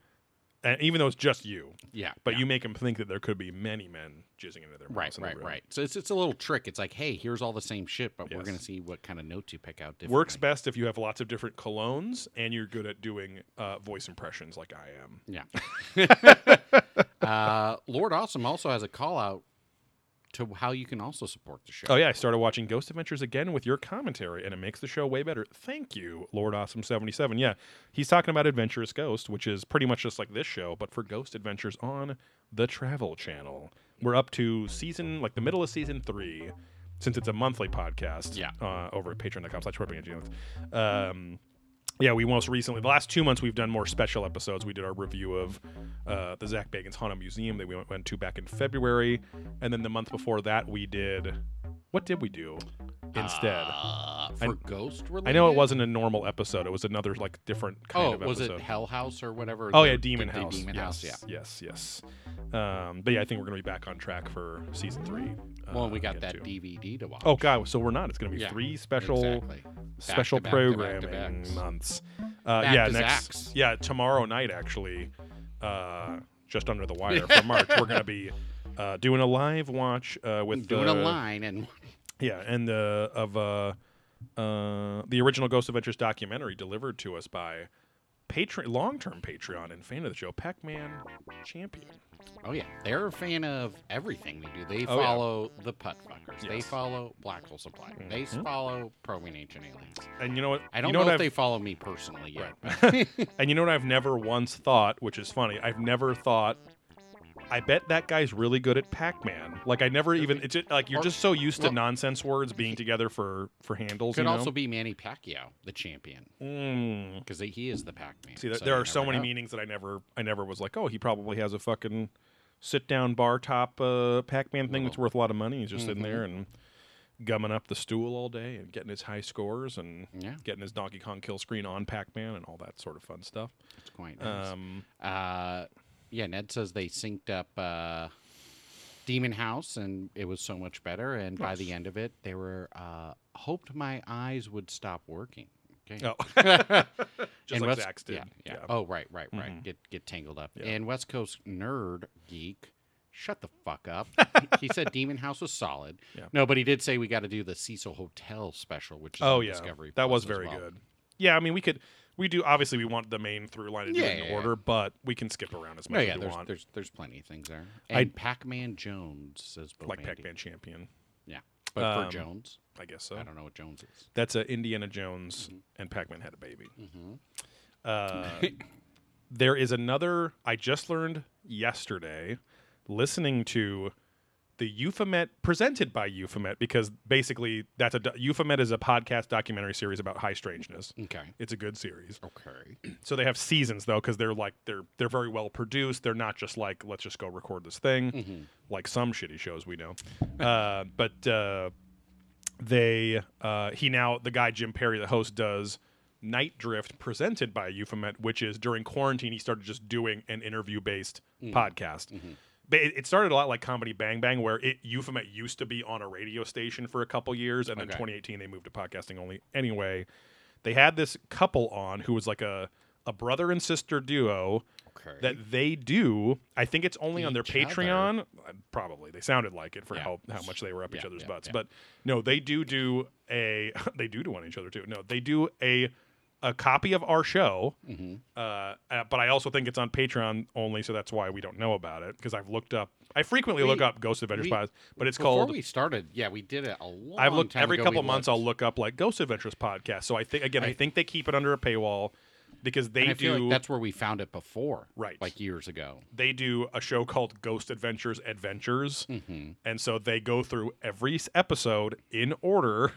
and 0.64 0.82
even 0.82 1.00
though 1.00 1.08
it's 1.08 1.16
just 1.16 1.46
you, 1.46 1.74
yeah, 1.94 2.12
but 2.26 2.34
yeah. 2.34 2.40
you 2.40 2.46
make 2.46 2.64
them 2.64 2.74
think 2.74 2.98
that 2.98 3.08
there 3.08 3.20
could 3.20 3.38
be 3.38 3.50
many 3.52 3.88
men 3.88 4.24
jizzing 4.38 4.64
into 4.64 4.78
their 4.78 4.88
Right, 4.90 5.06
mouths. 5.06 5.18
in 5.18 5.22
the 5.22 5.28
right, 5.28 5.38
room. 5.38 5.46
right. 5.46 5.64
So 5.70 5.82
it's 5.82 5.96
it's 5.96 6.10
a 6.10 6.16
little 6.16 6.34
trick. 6.34 6.68
It's 6.68 6.78
like, 6.80 6.92
hey, 6.94 7.16
here's 7.16 7.42
all 7.42 7.54
the 7.54 7.62
same 7.62 7.86
shit, 7.86 8.18
but 8.18 8.34
we're 8.34 8.44
gonna 8.44 8.60
see 8.60 8.82
what 8.82 9.02
kind 9.02 9.20
of 9.20 9.26
notes 9.26 9.54
you 9.54 9.60
pick 9.60 9.80
out. 9.80 9.98
Differently. 10.00 10.16
Works 10.16 10.36
best 10.38 10.68
if 10.68 10.76
you 10.76 10.86
have 10.88 10.98
lots 10.98 11.22
of 11.22 11.28
different 11.30 11.56
colognes 11.56 12.28
and 12.36 12.54
you're 12.54 12.68
good 12.68 12.86
at 12.86 13.00
doing 13.00 13.40
uh, 13.58 13.80
voice 13.80 14.08
impressions 14.10 14.58
like 14.58 14.74
I 14.74 14.90
am. 15.04 15.22
Yeah. 15.28 16.66
uh, 17.22 17.76
Lord 17.88 18.14
Awesome 18.14 18.46
also 18.46 18.70
has 18.70 18.84
a 18.84 18.88
call 18.88 19.18
out 19.18 19.44
to 20.34 20.48
how 20.56 20.72
you 20.72 20.86
can 20.86 21.02
also 21.02 21.26
support 21.26 21.62
the 21.66 21.72
show. 21.72 21.88
Oh 21.90 21.96
yeah, 21.96 22.10
I 22.10 22.12
started 22.12 22.38
watching 22.38 22.68
Ghost 22.68 22.90
Adventures 22.90 23.22
again 23.22 23.52
with 23.54 23.66
your 23.66 23.78
commentary, 23.78 24.46
and 24.46 24.54
it 24.54 24.58
makes 24.58 24.80
the 24.80 24.88
show 24.88 25.06
way 25.08 25.24
better. 25.24 25.46
Thank 25.54 25.96
you, 25.96 26.28
Lord 26.34 26.54
Awesome 26.56 26.84
seventy 26.84 27.12
seven. 27.12 27.38
Yeah, 27.38 27.54
he's 27.92 28.08
talking 28.08 28.30
about 28.32 28.46
Adventurous 28.48 28.94
Ghost, 28.94 29.30
which 29.30 29.48
is 29.48 29.66
pretty 29.66 29.86
much 29.86 30.04
just 30.04 30.20
like 30.20 30.34
this 30.34 30.48
show, 30.48 30.76
but 30.78 30.92
for 30.94 31.04
Ghost 31.04 31.36
Adventures 31.36 31.78
on 31.82 32.18
the 32.52 32.68
Travel 32.68 33.16
Channel. 33.16 33.72
We're 34.02 34.16
up 34.16 34.32
to 34.32 34.68
season 34.68 35.22
like 35.22 35.36
the 35.36 35.42
middle 35.42 35.62
of 35.62 35.70
season 35.70 36.02
three, 36.02 36.52
since 37.00 37.18
it's 37.18 37.28
a 37.28 37.34
monthly 37.34 37.68
podcast. 37.68 38.38
Yeah. 38.38 38.52
uh, 38.62 38.90
over 38.94 39.12
at 39.12 39.18
Patreon.com 39.18 39.62
slash 39.62 39.76
Um, 40.72 41.40
yeah, 42.02 42.14
we 42.14 42.24
most 42.24 42.48
recently, 42.48 42.80
the 42.80 42.88
last 42.88 43.10
two 43.10 43.26
months, 43.26 43.42
we've 43.42 43.56
done 43.56 43.70
more 43.70 43.86
special 43.86 44.24
episodes. 44.26 44.66
We 44.66 44.72
did 44.72 44.86
our 44.86 44.94
review 44.94 45.36
of 45.36 45.60
uh, 46.08 46.38
the 46.40 46.48
Zach 46.48 46.72
Bagans 46.72 46.96
Haunted 46.96 47.20
Museum 47.20 47.58
that 47.58 47.68
we 47.68 47.76
went, 47.76 47.90
went 47.90 48.06
to 48.06 48.16
back 48.16 48.38
in 48.38 48.48
February. 48.48 49.20
And 49.62 49.74
then 49.74 49.84
the 49.84 49.90
month 49.90 50.10
before 50.10 50.42
that, 50.44 50.70
we 50.70 50.86
did. 50.86 51.36
What 51.92 52.06
did 52.06 52.22
we 52.22 52.30
do 52.30 52.58
instead? 53.16 53.66
Uh, 53.68 54.30
for 54.36 54.54
Ghost 54.68 55.06
related? 55.10 55.30
I 55.30 55.32
know 55.34 55.50
it 55.50 55.56
wasn't 55.56 55.82
a 55.82 55.88
normal 55.88 56.28
episode. 56.28 56.68
It 56.68 56.72
was 56.72 56.86
another, 56.86 57.16
like, 57.16 57.44
different 57.46 57.88
kind 57.88 58.06
Oh, 58.06 58.14
of 58.14 58.22
episode. 58.22 58.52
was 58.52 58.60
it 58.60 58.62
Hell 58.62 58.86
House 58.86 59.24
or 59.24 59.34
whatever? 59.34 59.72
Oh, 59.74 59.82
the- 59.84 59.90
yeah, 59.90 59.98
Demon 59.98 60.28
the 60.28 60.34
House. 60.34 60.56
Demon 60.56 60.76
yes, 60.76 60.84
House, 60.84 61.04
yeah. 61.04 61.16
yes, 61.28 61.62
yes. 61.66 62.02
Um, 62.54 63.02
but 63.04 63.14
yeah, 63.14 63.22
I 63.22 63.26
think 63.26 63.40
we're 63.40 63.48
going 63.48 63.58
to 63.58 63.64
be 63.64 63.70
back 63.70 63.88
on 63.88 63.98
track 63.98 64.30
for 64.30 64.64
season 64.72 65.04
three. 65.04 65.32
Well, 65.74 65.86
uh, 65.86 65.88
we 65.90 66.00
got 66.00 66.20
that 66.22 66.34
too. 66.34 66.40
DVD 66.42 67.00
to 67.00 67.08
watch. 67.08 67.24
Oh, 67.26 67.36
God. 67.36 67.68
So 67.68 67.80
we're 67.80 67.92
not. 67.92 68.10
It's 68.10 68.18
going 68.20 68.32
to 68.32 68.36
be 68.38 68.42
Yeah, 68.44 68.50
three 68.50 68.78
special 68.78 69.24
exactly. 69.24 69.64
special 69.98 70.40
Back 70.40 70.52
to 70.54 70.72
back 70.72 70.78
back 70.78 71.02
programming 71.02 71.56
months. 71.56 72.02
Uh, 72.46 72.62
yeah, 72.66 72.88
next. 72.88 72.94
Zach's. 72.94 73.52
Yeah, 73.56 73.76
tomorrow 73.76 74.26
night 74.26 74.52
actually, 74.52 75.10
uh, 75.62 76.20
just 76.48 76.70
under 76.70 76.86
the 76.86 76.94
wire 76.94 77.28
for 77.28 77.44
March, 77.44 77.68
we're 77.80 77.86
gonna 77.86 78.04
be 78.04 78.32
uh, 78.78 78.98
doing 78.98 79.22
a 79.22 79.26
live 79.26 79.70
watch 79.70 80.18
uh, 80.24 80.42
with 80.46 80.66
Doing 80.68 80.86
the, 80.86 80.94
a 80.94 81.04
line 81.04 81.44
and 81.44 81.68
Yeah, 82.20 82.42
and 82.46 82.68
the 82.68 83.12
of 83.14 83.38
uh, 83.38 83.74
uh, 84.40 85.04
the 85.08 85.22
original 85.22 85.48
Ghost 85.48 85.70
Adventures 85.70 85.96
documentary 85.96 86.56
delivered 86.56 86.98
to 87.00 87.16
us 87.16 87.28
by 87.28 87.68
Patreon, 88.28 88.68
long-term 88.68 89.22
Patreon 89.22 89.72
and 89.72 89.84
fan 89.86 90.06
of 90.06 90.12
the 90.12 90.16
show, 90.16 90.32
Pac-Man 90.32 90.92
Champion. 91.46 91.88
oh 92.46 92.52
yeah, 92.52 92.64
they're 92.84 93.08
a 93.08 93.12
fan 93.12 93.44
of 93.44 93.74
everything 93.90 94.40
we 94.40 94.46
do. 94.60 94.66
They 94.68 94.86
Oh, 94.86 95.00
yeah. 95.00 95.06
follow 95.06 95.52
the 95.64 95.74
putt 95.74 95.98
fuckers. 96.08 96.48
They 96.48 96.62
follow 96.62 97.16
Black 97.22 97.48
Hole 97.48 97.58
Supply. 97.58 97.92
They 98.10 98.24
Mhm. 98.24 98.44
follow 98.44 98.92
Probing 99.04 99.36
Ancient 99.36 99.66
Aliens. 99.66 99.98
And 100.20 100.36
you 100.36 100.42
know 100.44 100.50
what? 100.50 100.62
I 100.74 100.82
don't 100.82 100.90
you 100.90 100.94
know, 100.94 101.00
know, 101.00 101.06
what 101.06 101.12
if 101.16 101.22
I've- 101.22 101.24
they 101.26 101.30
follow 101.30 101.58
me 101.58 101.74
personally 101.76 102.32
yet. 102.32 102.54
Right. 102.84 103.08
and 103.40 103.50
you 103.50 103.56
know 103.56 103.62
what 103.64 103.70
I've 103.72 103.86
never 103.86 104.16
once 104.18 104.56
thought, 104.58 105.02
which 105.02 105.18
is 105.18 105.32
funny. 105.32 105.58
I've 105.60 105.80
never 105.80 106.14
thought. 106.14 106.58
I 107.52 107.60
bet 107.62 107.88
that 107.90 108.08
guy's 108.08 108.34
really 108.34 108.60
good 108.60 108.78
at 108.78 108.90
Pac-Man. 108.92 109.60
Like 109.66 109.82
I 109.82 109.90
never 109.90 110.14
even. 110.16 110.42
It's 110.44 110.54
just, 110.54 110.70
like 110.70 110.90
you're 110.90 111.02
just 111.02 111.20
so 111.20 111.32
used 111.34 111.62
to 111.62 111.68
well- 111.68 111.74
nonsense 111.74 112.24
words 112.24 112.54
being 112.54 112.76
together 112.76 113.10
for 113.10 113.50
for 113.64 113.76
handles. 113.76 114.16
Could 114.16 114.22
you 114.22 114.26
know? 114.26 114.38
also 114.38 114.52
be 114.52 114.68
Manny 114.68 114.94
Pacquiao, 114.94 115.50
the 115.66 115.72
champion, 115.72 116.26
Mm. 116.42 117.20
because 117.20 117.40
he 117.40 117.70
is 117.70 117.84
the 117.84 117.94
Pac-Man. 117.94 118.38
See, 118.38 118.48
there, 118.50 118.58
so 118.58 118.66
there 118.66 118.76
are 118.76 118.86
so 118.86 119.04
many 119.06 119.18
know. 119.18 119.24
meanings 119.24 119.52
that 119.52 119.60
I 119.60 119.66
never, 119.66 120.02
I 120.18 120.22
never 120.22 120.46
was 120.46 120.60
like, 120.60 120.78
oh, 120.78 120.88
he 120.88 120.98
probably 121.00 121.38
has 121.38 121.54
a 121.54 121.60
fucking 121.60 122.10
sit-down 122.60 123.14
bar 123.14 123.40
top 123.40 123.80
uh, 123.80 124.22
Pac-Man 124.24 124.68
thing 124.70 124.84
that's 124.84 124.98
worth 124.98 125.16
a 125.16 125.18
lot 125.18 125.30
of 125.30 125.36
money. 125.38 125.60
He's 125.60 125.70
just 125.72 125.86
sitting 125.86 126.04
Mhm. 126.04 126.06
there 126.08 126.24
and 126.24 126.46
gumming 127.24 127.52
up 127.52 127.68
the 127.68 127.76
stool 127.76 128.16
all 128.16 128.30
day 128.30 128.56
and 128.58 128.72
getting 128.72 128.90
his 128.90 129.02
high 129.04 129.20
scores 129.22 129.78
and 129.78 130.08
Yeah, 130.18 130.36
getting 130.44 130.62
his 130.62 130.72
Donkey 130.72 131.00
Kong 131.00 131.20
kill 131.22 131.38
screen 131.38 131.66
on 131.66 131.86
Pac-Man 131.86 132.36
and 132.36 132.46
all 132.46 132.58
that 132.58 132.80
sort 132.80 132.96
of 132.96 133.04
fun 133.04 133.24
stuff. 133.24 133.52
it's 133.78 133.90
quite 133.90 134.20
nice. 134.22 134.48
Um, 134.48 134.84
Uh, 135.02 135.66
yeah, 136.12 136.28
Ned 136.28 136.52
says 136.52 136.72
they 136.74 136.86
synced 136.88 137.30
up 137.30 137.48
uh, 137.58 138.10
Demon 139.06 139.32
House, 139.32 139.78
and 139.78 140.10
it 140.16 140.26
was 140.26 140.42
so 140.42 140.58
much 140.58 140.84
better. 140.84 141.16
And 141.16 141.38
by 141.38 141.56
the 141.56 141.72
end 141.72 141.88
of 141.88 141.98
it, 141.98 142.12
they 142.24 142.36
were 142.36 142.70
uh, 142.76 143.14
hoped 143.36 143.74
my 143.76 144.02
eyes 144.08 144.50
would 144.50 144.70
stop 144.70 145.02
working. 145.08 145.48
Okay. 145.92 146.06
oh, 146.06 146.16
just 147.48 147.52
And 147.52 147.62
like 147.62 147.68
West- 147.70 147.82
Zach's 147.82 148.04
did. 148.04 148.16
Yeah, 148.18 148.24
yeah. 148.46 148.58
Oh, 148.70 148.86
right, 148.86 149.08
right, 149.12 149.28
right. 149.34 149.52
Mhm. 149.60 149.64
Get 149.64 149.78
get 149.90 150.06
tangled 150.06 150.38
up. 150.38 150.52
Yeah. 150.56 150.66
And 150.68 150.86
West 150.86 151.08
Coast 151.08 151.40
nerd 151.48 152.04
geek, 152.28 152.74
shut 153.10 153.42
the 153.42 153.50
fuck 153.66 153.88
up. 153.88 154.08
he 154.62 154.70
said 154.72 154.92
Demon 154.92 155.18
House 155.18 155.42
was 155.42 155.52
solid. 155.52 155.98
Yeah. 156.16 156.26
No, 156.32 156.46
but 156.46 156.58
he 156.58 156.64
did 156.64 156.84
say 156.84 157.00
we 157.00 157.08
got 157.08 157.22
to 157.22 157.28
do 157.28 157.44
the 157.44 157.56
Cecil 157.56 157.96
Hotel 157.96 158.52
special, 158.52 159.00
which 159.00 159.16
is 159.16 159.22
Oh 159.26 159.40
yeah, 159.40 159.54
Discovery. 159.54 159.90
that 159.96 160.04
Plus 160.08 160.12
was 160.12 160.24
very 160.26 160.48
well. 160.48 160.60
good. 160.60 160.76
Yeah, 161.18 161.36
I 161.36 161.40
mean, 161.40 161.54
we 161.54 161.62
could, 161.62 161.80
we 162.20 162.28
do. 162.28 162.44
Obviously, 162.44 162.78
we 162.78 162.86
want 162.86 163.10
the 163.10 163.18
main 163.18 163.48
through 163.48 163.72
line 163.72 163.88
to 163.88 163.94
do 163.94 164.00
Yeah, 164.00 164.10
in 164.10 164.18
yeah, 164.20 164.24
yeah. 164.30 164.36
order, 164.36 164.56
but 164.56 164.94
we 165.04 165.16
can 165.16 165.30
skip 165.32 165.54
around 165.54 165.80
as 165.80 165.90
much 165.90 166.06
yeah, 166.06 166.10
as 166.12 166.16
we 166.16 166.22
there's, 166.22 166.34
want. 166.36 166.48
there's 166.48 166.68
there's 166.74 166.90
plenty 166.92 167.20
of 167.20 167.26
things 167.26 167.48
there. 167.48 167.66
I- 167.90 168.02
And 168.02 168.16
Pac-Man 168.16 168.76
Jones 168.76 169.42
says 169.44 169.74
Bo 169.74 169.88
like. 169.88 170.04
Pac-Man 170.04 170.36
Champion, 170.36 170.88
Yeah, 171.26 171.40
but 171.74 171.84
Um, 171.84 172.06
for 172.06 172.12
Jones, 172.12 172.60
I 172.80 172.86
guess 172.86 173.04
so. 173.04 173.18
I 173.18 173.24
don't 173.24 173.36
know 173.36 173.44
what 173.44 173.56
Jones 173.56 173.82
is. 173.84 174.10
That's 174.14 174.36
a 174.36 174.50
Indiana 174.52 174.88
Jones 174.88 175.50
and 175.78 175.90
Pac-Man 175.90 176.22
had 176.22 176.34
a 176.34 176.38
baby. 176.38 176.68
Mm-hmm. 176.80 177.14
Uh, 177.84 178.30
there 179.32 179.56
is 179.56 179.72
another. 179.72 180.34
I 180.46 180.56
just 180.56 180.90
learned 180.90 181.24
yesterday, 181.44 182.38
listening 182.88 183.46
to 183.46 183.92
the 184.60 184.70
Euphomet 184.70 185.30
presented 185.42 185.92
by 185.92 186.06
Euphomet 186.06 186.60
because 186.60 186.92
basically 187.08 187.64
that's 187.78 187.96
a 187.96 188.02
Euphomet 188.16 188.60
is 188.60 188.72
a 188.72 188.78
podcast 188.78 189.28
documentary 189.30 189.74
series 189.74 190.00
about 190.00 190.18
high 190.18 190.34
strangeness. 190.34 190.94
Okay. 191.04 191.34
It's 191.40 191.52
a 191.52 191.58
good 191.58 191.78
series. 191.78 192.20
Okay. 192.24 192.78
So 193.04 193.16
they 193.16 193.24
have 193.26 193.36
seasons 193.38 193.86
though 193.86 194.00
because 194.00 194.18
they're 194.18 194.34
like 194.34 194.54
they're 194.66 194.84
they're 194.98 195.10
very 195.10 195.30
well 195.30 195.50
produced. 195.50 196.04
They're 196.04 196.14
not 196.14 196.36
just 196.38 196.58
like 196.58 196.86
let's 196.86 197.02
just 197.04 197.18
go 197.18 197.28
record 197.28 197.64
this 197.64 197.80
thing 197.80 198.12
Mhm. 198.12 198.44
like 198.70 198.88
some 198.88 199.12
shitty 199.14 199.40
shows 199.40 199.66
we 199.66 199.76
know. 199.76 199.96
uh, 200.40 200.84
but 200.96 201.26
uh, 201.28 201.72
they 202.62 203.22
uh, 203.42 203.72
he 203.72 203.90
now 203.90 204.18
the 204.20 204.32
guy 204.32 204.52
Jim 204.52 204.74
Perry, 204.74 205.00
the 205.00 205.08
host, 205.08 205.36
does 205.36 205.80
Night 206.22 206.58
Drift 206.58 207.00
presented 207.00 207.54
by 207.54 207.70
Euphomet, 207.70 208.20
which 208.20 208.42
is 208.42 208.58
during 208.58 208.84
quarantine 208.84 209.32
he 209.32 209.40
started 209.40 209.64
just 209.64 209.88
doing 209.88 210.24
an 210.28 210.42
interview 210.42 210.82
based 210.82 211.22
podcast. 211.42 212.08
But 212.70 212.82
it, 212.82 213.08
started 213.08 213.32
a 213.32 213.36
lot 213.36 213.48
like 213.50 213.62
Comedy 213.62 213.94
Bang 213.94 214.22
Bang, 214.22 214.42
where 214.42 214.58
it 214.58 214.78
Euphomet 214.84 215.28
used 215.28 215.58
to 215.60 215.66
be 215.66 215.84
on 215.84 216.02
a 216.02 216.08
radio 216.08 216.44
station 216.44 216.86
for 216.88 217.02
a 217.02 217.06
couple 217.06 217.34
years, 217.34 217.68
and 217.70 217.80
then 217.80 217.88
Okay. 217.88 217.98
2018 217.98 218.40
they 218.40 218.48
moved 218.48 218.66
to 218.66 218.70
podcasting 218.70 219.18
only. 219.18 219.42
Anyway, 219.54 220.06
they 220.64 220.74
had 220.74 220.96
this 220.96 221.18
couple 221.30 221.68
on 221.70 222.02
who 222.02 222.14
was 222.14 222.28
like 222.28 222.42
a 222.42 222.70
a 223.08 223.14
brother 223.14 223.52
and 223.52 223.62
sister 223.64 224.00
duo 224.00 224.64
Okay. 224.90 225.18
that 225.22 225.50
they 225.52 225.76
do. 225.76 226.40
I 226.58 226.66
think 226.66 226.84
it's 226.86 226.98
only 227.02 227.24
on 227.24 227.34
their 227.34 227.42
Each 227.44 227.56
other. 227.66 227.74
Patreon. 227.74 228.20
Uh, 228.20 228.52
Probably 228.72 229.10
they 229.10 229.22
sounded 229.22 229.54
like 229.54 229.76
it 229.78 229.86
for 229.88 229.96
Yeah. 229.96 230.04
how 230.04 230.20
how 230.30 230.42
much 230.44 230.60
they 230.62 230.74
were 230.74 230.84
up 230.84 230.94
each 230.94 231.06
other's 231.06 231.22
yeah, 231.22 231.28
butts. 231.28 231.48
yeah. 231.48 231.54
But 231.54 231.68
no, 232.06 232.22
they 232.22 232.40
do 232.40 232.66
do 232.66 233.08
a 233.32 233.72
they 233.98 234.08
do 234.08 234.22
do 234.22 234.36
on 234.36 234.46
each 234.46 234.58
other 234.58 234.70
too. 234.70 234.84
No, 234.88 235.02
they 235.08 235.20
do 235.22 235.48
a 235.62 235.90
a 236.42 236.54
copy 236.54 236.94
of 236.94 237.04
our 237.04 237.24
show. 237.24 237.76
hmm 237.86 238.16
Uh, 238.36 238.76
uh, 238.90 239.04
but 239.10 239.20
I 239.20 239.28
also 239.28 239.50
think 239.50 239.68
it's 239.68 239.78
on 239.78 239.90
Patreon 239.90 240.48
only, 240.56 240.82
so 240.84 240.94
that's 240.94 241.12
why 241.12 241.30
we 241.30 241.42
don't 241.42 241.58
know 241.60 241.74
about 241.74 242.04
it. 242.04 242.16
Because 242.18 242.34
I've 242.34 242.48
looked 242.50 242.74
up, 242.74 242.90
I 243.16 243.24
frequently 243.24 243.64
look 243.64 243.82
up 243.82 244.00
Ghost 244.00 244.24
Adventures 244.24 244.46
we- 244.46 244.50
Pod, 244.52 244.70
but 244.98 245.08
it's 245.08 245.18
Before 245.18 245.38
called. 245.46 245.52
we 245.52 245.62
started, 245.62 246.08
yeah, 246.14 246.30
we 246.30 246.42
did 246.42 246.66
it 246.66 246.78
a 246.80 246.88
long 246.88 247.20
I've 247.20 247.34
looked 247.34 247.56
every 247.56 247.78
couple 247.78 248.02
we 248.02 248.08
months. 248.08 248.28
I'll 248.28 248.42
look 248.42 248.62
up 248.62 248.80
like 248.80 248.96
Ghost 248.96 249.20
Adventures 249.20 249.56
podcast. 249.56 250.04
So 250.06 250.16
I 250.16 250.24
think 250.24 250.44
again, 250.44 250.64
I, 250.64 250.68
I- 250.68 250.74
think 250.74 250.94
they 250.96 251.04
keep 251.04 251.28
it 251.28 251.36
under 251.36 251.52
a 251.54 251.58
paywall 251.58 252.12
because 252.64 252.90
they 252.90 253.04
I 253.10 253.14
do. 253.14 253.16
feel 253.16 253.40
like 253.40 253.50
that's 253.52 253.70
where 253.70 253.80
we 253.80 253.92
found 253.92 254.20
it 254.22 254.32
before, 254.32 254.88
Right. 254.96 255.18
Like 255.22 255.40
years 255.40 255.68
ago. 255.68 256.00
they 256.14 256.34
do 256.34 256.68
a 256.74 256.82
show 256.82 257.06
called 257.06 257.42
Ghost 257.42 257.70
Adventures 257.70 258.20
Adventures. 258.26 259.06
hmm 259.10 259.52
And 259.66 259.80
so 259.80 259.98
they 260.00 260.20
go 260.20 260.44
through 260.44 260.72
every 260.82 261.20
episode 261.36 261.96
in 262.12 262.34
order 262.42 262.92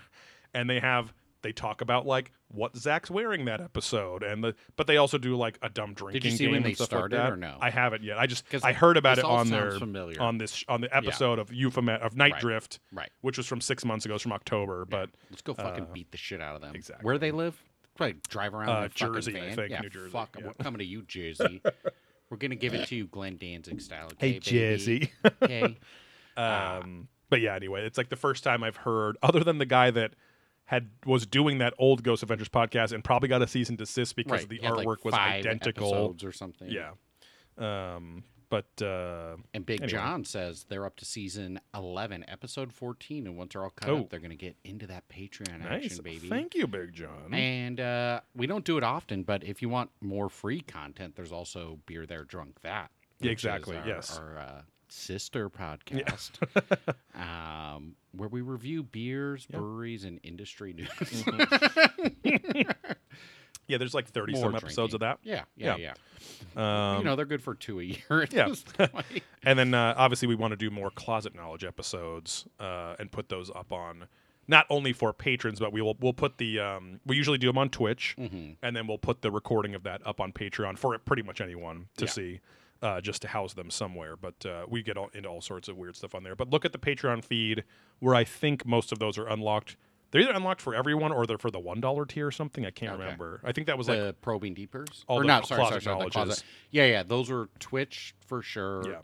and 0.55 0.69
they 0.71 0.81
have 0.81 1.13
they 1.43 1.53
talk 1.53 1.81
about 1.81 2.07
like 2.07 2.33
what 2.49 2.77
Zach's 2.77 3.11
wearing 3.11 3.45
that 3.47 3.61
episode 3.61 4.23
and 4.23 4.43
the 4.45 4.55
but 4.77 4.87
they 4.87 4.97
also 4.97 5.19
do 5.19 5.37
like 5.37 5.59
a 5.63 5.69
dumb 5.69 5.95
drinking 5.95 6.31
see 6.33 6.39
game 6.45 6.51
when 6.53 6.57
and 6.59 6.67
they 6.67 6.75
stuff 6.75 6.87
started 6.87 7.17
like 7.17 7.25
that. 7.27 7.33
or 7.33 7.37
no? 7.37 7.57
I 7.61 7.71
haven't 7.71 8.03
yet. 8.03 8.19
I 8.19 8.27
just 8.27 8.45
I 8.63 8.73
heard 8.73 8.97
about 8.97 9.17
this 9.17 9.25
it 9.25 9.29
all 9.29 9.37
on 9.39 9.47
sounds 9.49 9.51
their 9.73 9.79
familiar. 9.79 10.21
on 10.21 10.39
this 10.39 10.65
on 10.69 10.81
the 10.81 10.95
episode 10.97 11.39
of 11.39 11.53
Euphomet 11.53 12.01
of 12.03 12.17
Night 12.17 12.33
Right. 12.33 12.41
Drift, 12.41 12.81
Right. 12.93 13.11
which 13.21 13.37
was 13.39 13.47
from 13.47 13.61
6 13.61 13.85
months 13.85 14.05
ago, 14.05 14.15
it's 14.15 14.23
from 14.23 14.33
October, 14.33 14.85
but 14.85 15.11
Let's 15.31 15.43
go 15.43 15.55
fucking 15.55 15.85
uh, 15.85 15.93
beat 15.93 16.11
the 16.13 16.19
shit 16.19 16.41
out 16.41 16.55
of 16.55 16.61
them. 16.63 16.75
exactly. 16.75 17.05
Where 17.05 17.19
they 17.19 17.31
live? 17.33 17.61
Probably 17.97 18.17
drive 18.29 18.55
around 18.55 18.69
Uh, 18.71 18.73
in 18.73 18.85
a 18.85 18.89
fucking 18.91 19.15
Jersey, 19.15 19.37
I 19.37 19.41
van. 19.47 19.57
think, 19.57 19.71
yeah, 19.71 19.81
New 19.81 19.91
Jersey, 19.91 20.11
Fuck, 20.11 20.37
yeah. 20.39 20.47
we're 20.47 20.55
coming 20.55 20.79
to 20.79 20.85
you, 20.85 21.03
Jersey. 21.03 21.61
we're 22.31 22.37
gonna 22.39 22.55
give 22.57 22.73
it 22.75 22.87
to 22.89 22.95
you, 22.97 23.07
Glenn 23.07 23.37
Danzig 23.37 23.81
style. 23.81 24.07
Okay, 24.13 24.39
baby? 24.39 25.11
Okay. 25.43 25.77
Um, 26.37 27.09
but 27.29 27.41
yeah, 27.41 27.55
anyway, 27.55 27.85
it's 27.85 27.99
like 27.99 28.09
the 28.09 28.17
first 28.17 28.45
time 28.45 28.63
I've 28.63 28.77
heard, 28.77 29.17
other 29.23 29.45
than 29.45 29.59
the 29.59 29.67
guy 29.67 29.91
that 29.91 30.15
had 30.67 30.91
was 31.05 31.27
doing 31.27 31.59
that 31.59 31.75
old 31.79 32.03
Ghost 32.03 32.23
Adventures 32.23 32.49
podcast 32.49 32.93
and 32.93 33.03
probably 33.05 33.29
got 33.29 33.43
a 33.43 33.47
cease 33.47 33.69
and 33.69 33.77
desist 33.79 34.17
because 34.17 34.41
right. 34.41 34.49
the 34.49 34.57
he 34.59 34.65
had, 34.65 34.75
like, 34.77 34.87
artwork 34.87 35.05
was 35.05 35.15
identical. 35.15 35.89
episodes 35.89 36.25
or 36.25 36.33
something. 36.33 36.69
Yeah. 36.71 36.91
Um, 37.59 38.25
but 38.49 38.67
uh, 38.83 39.37
And 39.55 39.65
Big 39.65 39.81
Anyway. 39.81 39.93
John 39.93 40.25
says 40.25 40.67
they're 40.69 40.85
up 40.85 40.97
to 40.97 41.05
season 41.07 41.59
11, 41.75 42.25
episode 42.29 42.73
14, 42.73 43.27
and 43.27 43.37
once 43.37 43.53
they're 43.55 43.63
all 43.63 43.71
cut 43.71 43.89
Oh. 43.91 44.01
up, 44.01 44.11
they're 44.11 44.21
going 44.21 44.31
to 44.31 44.37
get 44.37 44.57
into 44.65 44.87
that 44.89 45.09
Patreon 45.09 45.61
nice. 45.61 45.87
action, 45.87 46.03
baby. 46.05 46.29
Thank 46.29 46.55
you, 46.55 46.67
Big 46.67 46.93
John. 46.93 47.33
And 47.33 47.81
uh, 47.81 48.21
we 48.35 48.47
don't 48.47 48.65
do 48.65 48.77
it 48.77 48.85
often, 48.85 49.23
but 49.23 49.43
if 49.45 49.63
you 49.63 49.69
want 49.71 49.91
more 50.01 50.29
free 50.29 50.61
content, 50.61 51.17
there's 51.17 51.33
also 51.33 51.79
Beer 51.87 52.05
There, 52.07 52.25
Drunk 52.25 52.61
That. 52.63 52.91
Yeah, 53.21 53.31
exactly, 53.31 53.77
our- 53.77 53.87
yes. 53.87 54.19
Our 54.19 54.39
uh, 54.39 54.63
sister 54.93 55.49
podcast, 55.49 56.33
um, 57.15 57.95
where 58.13 58.29
we 58.29 58.41
review 58.41 58.83
beers, 58.83 59.47
breweries, 59.47 60.05
and 60.05 60.21
industry 60.23 60.73
news. 60.73 60.89
Mm-hmm. 60.89 62.71
Yeah, 63.69 63.79
there's 63.79 63.95
like 63.95 64.09
30 64.09 64.33
More 64.33 64.43
some 64.43 64.57
episodes 64.57 64.93
of 64.93 65.01
that. 65.01 65.19
yeah, 65.23 65.45
yeah, 65.57 65.77
Yeah. 65.77 65.95
yeah. 66.57 66.93
Um, 66.93 66.99
you 66.99 67.05
know, 67.05 67.15
they're 67.17 67.25
good 67.25 67.43
for 67.43 67.55
two 67.55 67.79
a 67.81 67.85
year. 67.85 68.23
at 68.23 68.33
yeah. 68.33 68.53
And 69.45 69.57
then 69.59 69.73
uh, 69.73 69.95
obviously 69.97 70.27
we 70.29 70.35
want 70.35 70.51
to 70.51 70.57
do 70.57 70.69
more 70.69 70.91
closet 70.91 71.35
knowledge 71.35 71.65
episodes 71.65 72.45
uh, 72.59 72.97
and 72.99 73.11
put 73.11 73.29
those 73.29 73.51
up 73.51 73.73
on 73.73 74.09
not 74.49 74.67
only 74.69 74.93
for 74.93 75.13
patrons, 75.13 75.61
but 75.61 75.73
we 75.73 75.81
will 75.81 75.97
we'll 76.01 76.13
put 76.13 76.39
the 76.39 76.59
um, 76.59 77.01
we 77.07 77.17
usually 77.17 77.39
do 77.39 77.47
them 77.47 77.57
on 77.57 77.71
Twitch, 77.71 78.17
Mm-hmm. 78.19 78.51
and 78.63 78.77
then 78.77 78.89
we'll 78.89 78.99
put 78.99 79.23
the 79.23 79.31
recording 79.31 79.77
of 79.77 79.85
that 79.85 80.05
up 80.05 80.21
on 80.21 80.33
Patreon 80.33 80.77
for 80.77 80.99
pretty 80.99 81.23
much 81.23 81.41
anyone 81.41 81.87
to 81.99 82.05
Yeah. 82.07 82.11
see. 82.11 82.41
Uh, 82.83 83.01
just 83.01 83.23
to 83.23 83.29
house 83.29 83.55
them 83.55 83.71
somewhere, 83.71 84.17
but 84.17 84.45
uh, 84.45 84.67
we 84.69 84.83
get 84.83 84.97
all, 84.97 85.09
into 85.15 85.29
all 85.29 85.41
sorts 85.41 85.69
of 85.69 85.77
weird 85.77 85.95
stuff 85.95 86.17
on 86.17 86.25
there. 86.25 86.35
But 86.35 86.51
look 86.51 86.65
at 86.65 86.73
the 86.73 86.79
Patreon 86.79 87.23
feed, 87.25 87.63
where 88.01 88.13
I 88.17 88.25
think 88.25 88.67
most 88.67 88.91
of 88.91 88.99
those 88.99 89.17
are 89.19 89.29
unlocked. 89.29 89.77
They're 90.11 90.21
either 90.21 90.33
unlocked 90.33 90.61
for 90.61 90.75
everyone 90.75 91.13
or 91.13 91.25
they're 91.25 91.39
for 91.39 91.51
the 91.53 91.61
one 91.61 91.81
dollar 91.81 92.05
tier 92.05 92.27
or 92.27 92.33
something. 92.33 92.67
I 92.67 92.71
can't 92.71 92.95
Okay. 92.95 93.03
remember. 93.03 93.41
I 93.45 93.53
think 93.53 93.69
that 93.69 93.79
was 93.79 93.87
the 93.87 94.07
like 94.07 94.21
probing 94.21 94.55
deepers, 94.55 95.05
all 95.07 95.19
or 95.19 95.21
the 95.23 95.29
not? 95.29 95.47
Sorry, 95.47 95.59
sorry, 95.61 95.69
closet 95.69 95.85
sorry. 95.85 95.95
The 95.95 95.99
knowledges. 96.01 96.15
closet. 96.15 96.45
Yeah, 96.73 96.87
yeah. 96.87 97.03
Those 97.05 97.31
are 97.31 97.49
Twitch 97.61 98.15
for 98.27 98.43
sure. 98.43 98.83
yeah, 98.85 98.99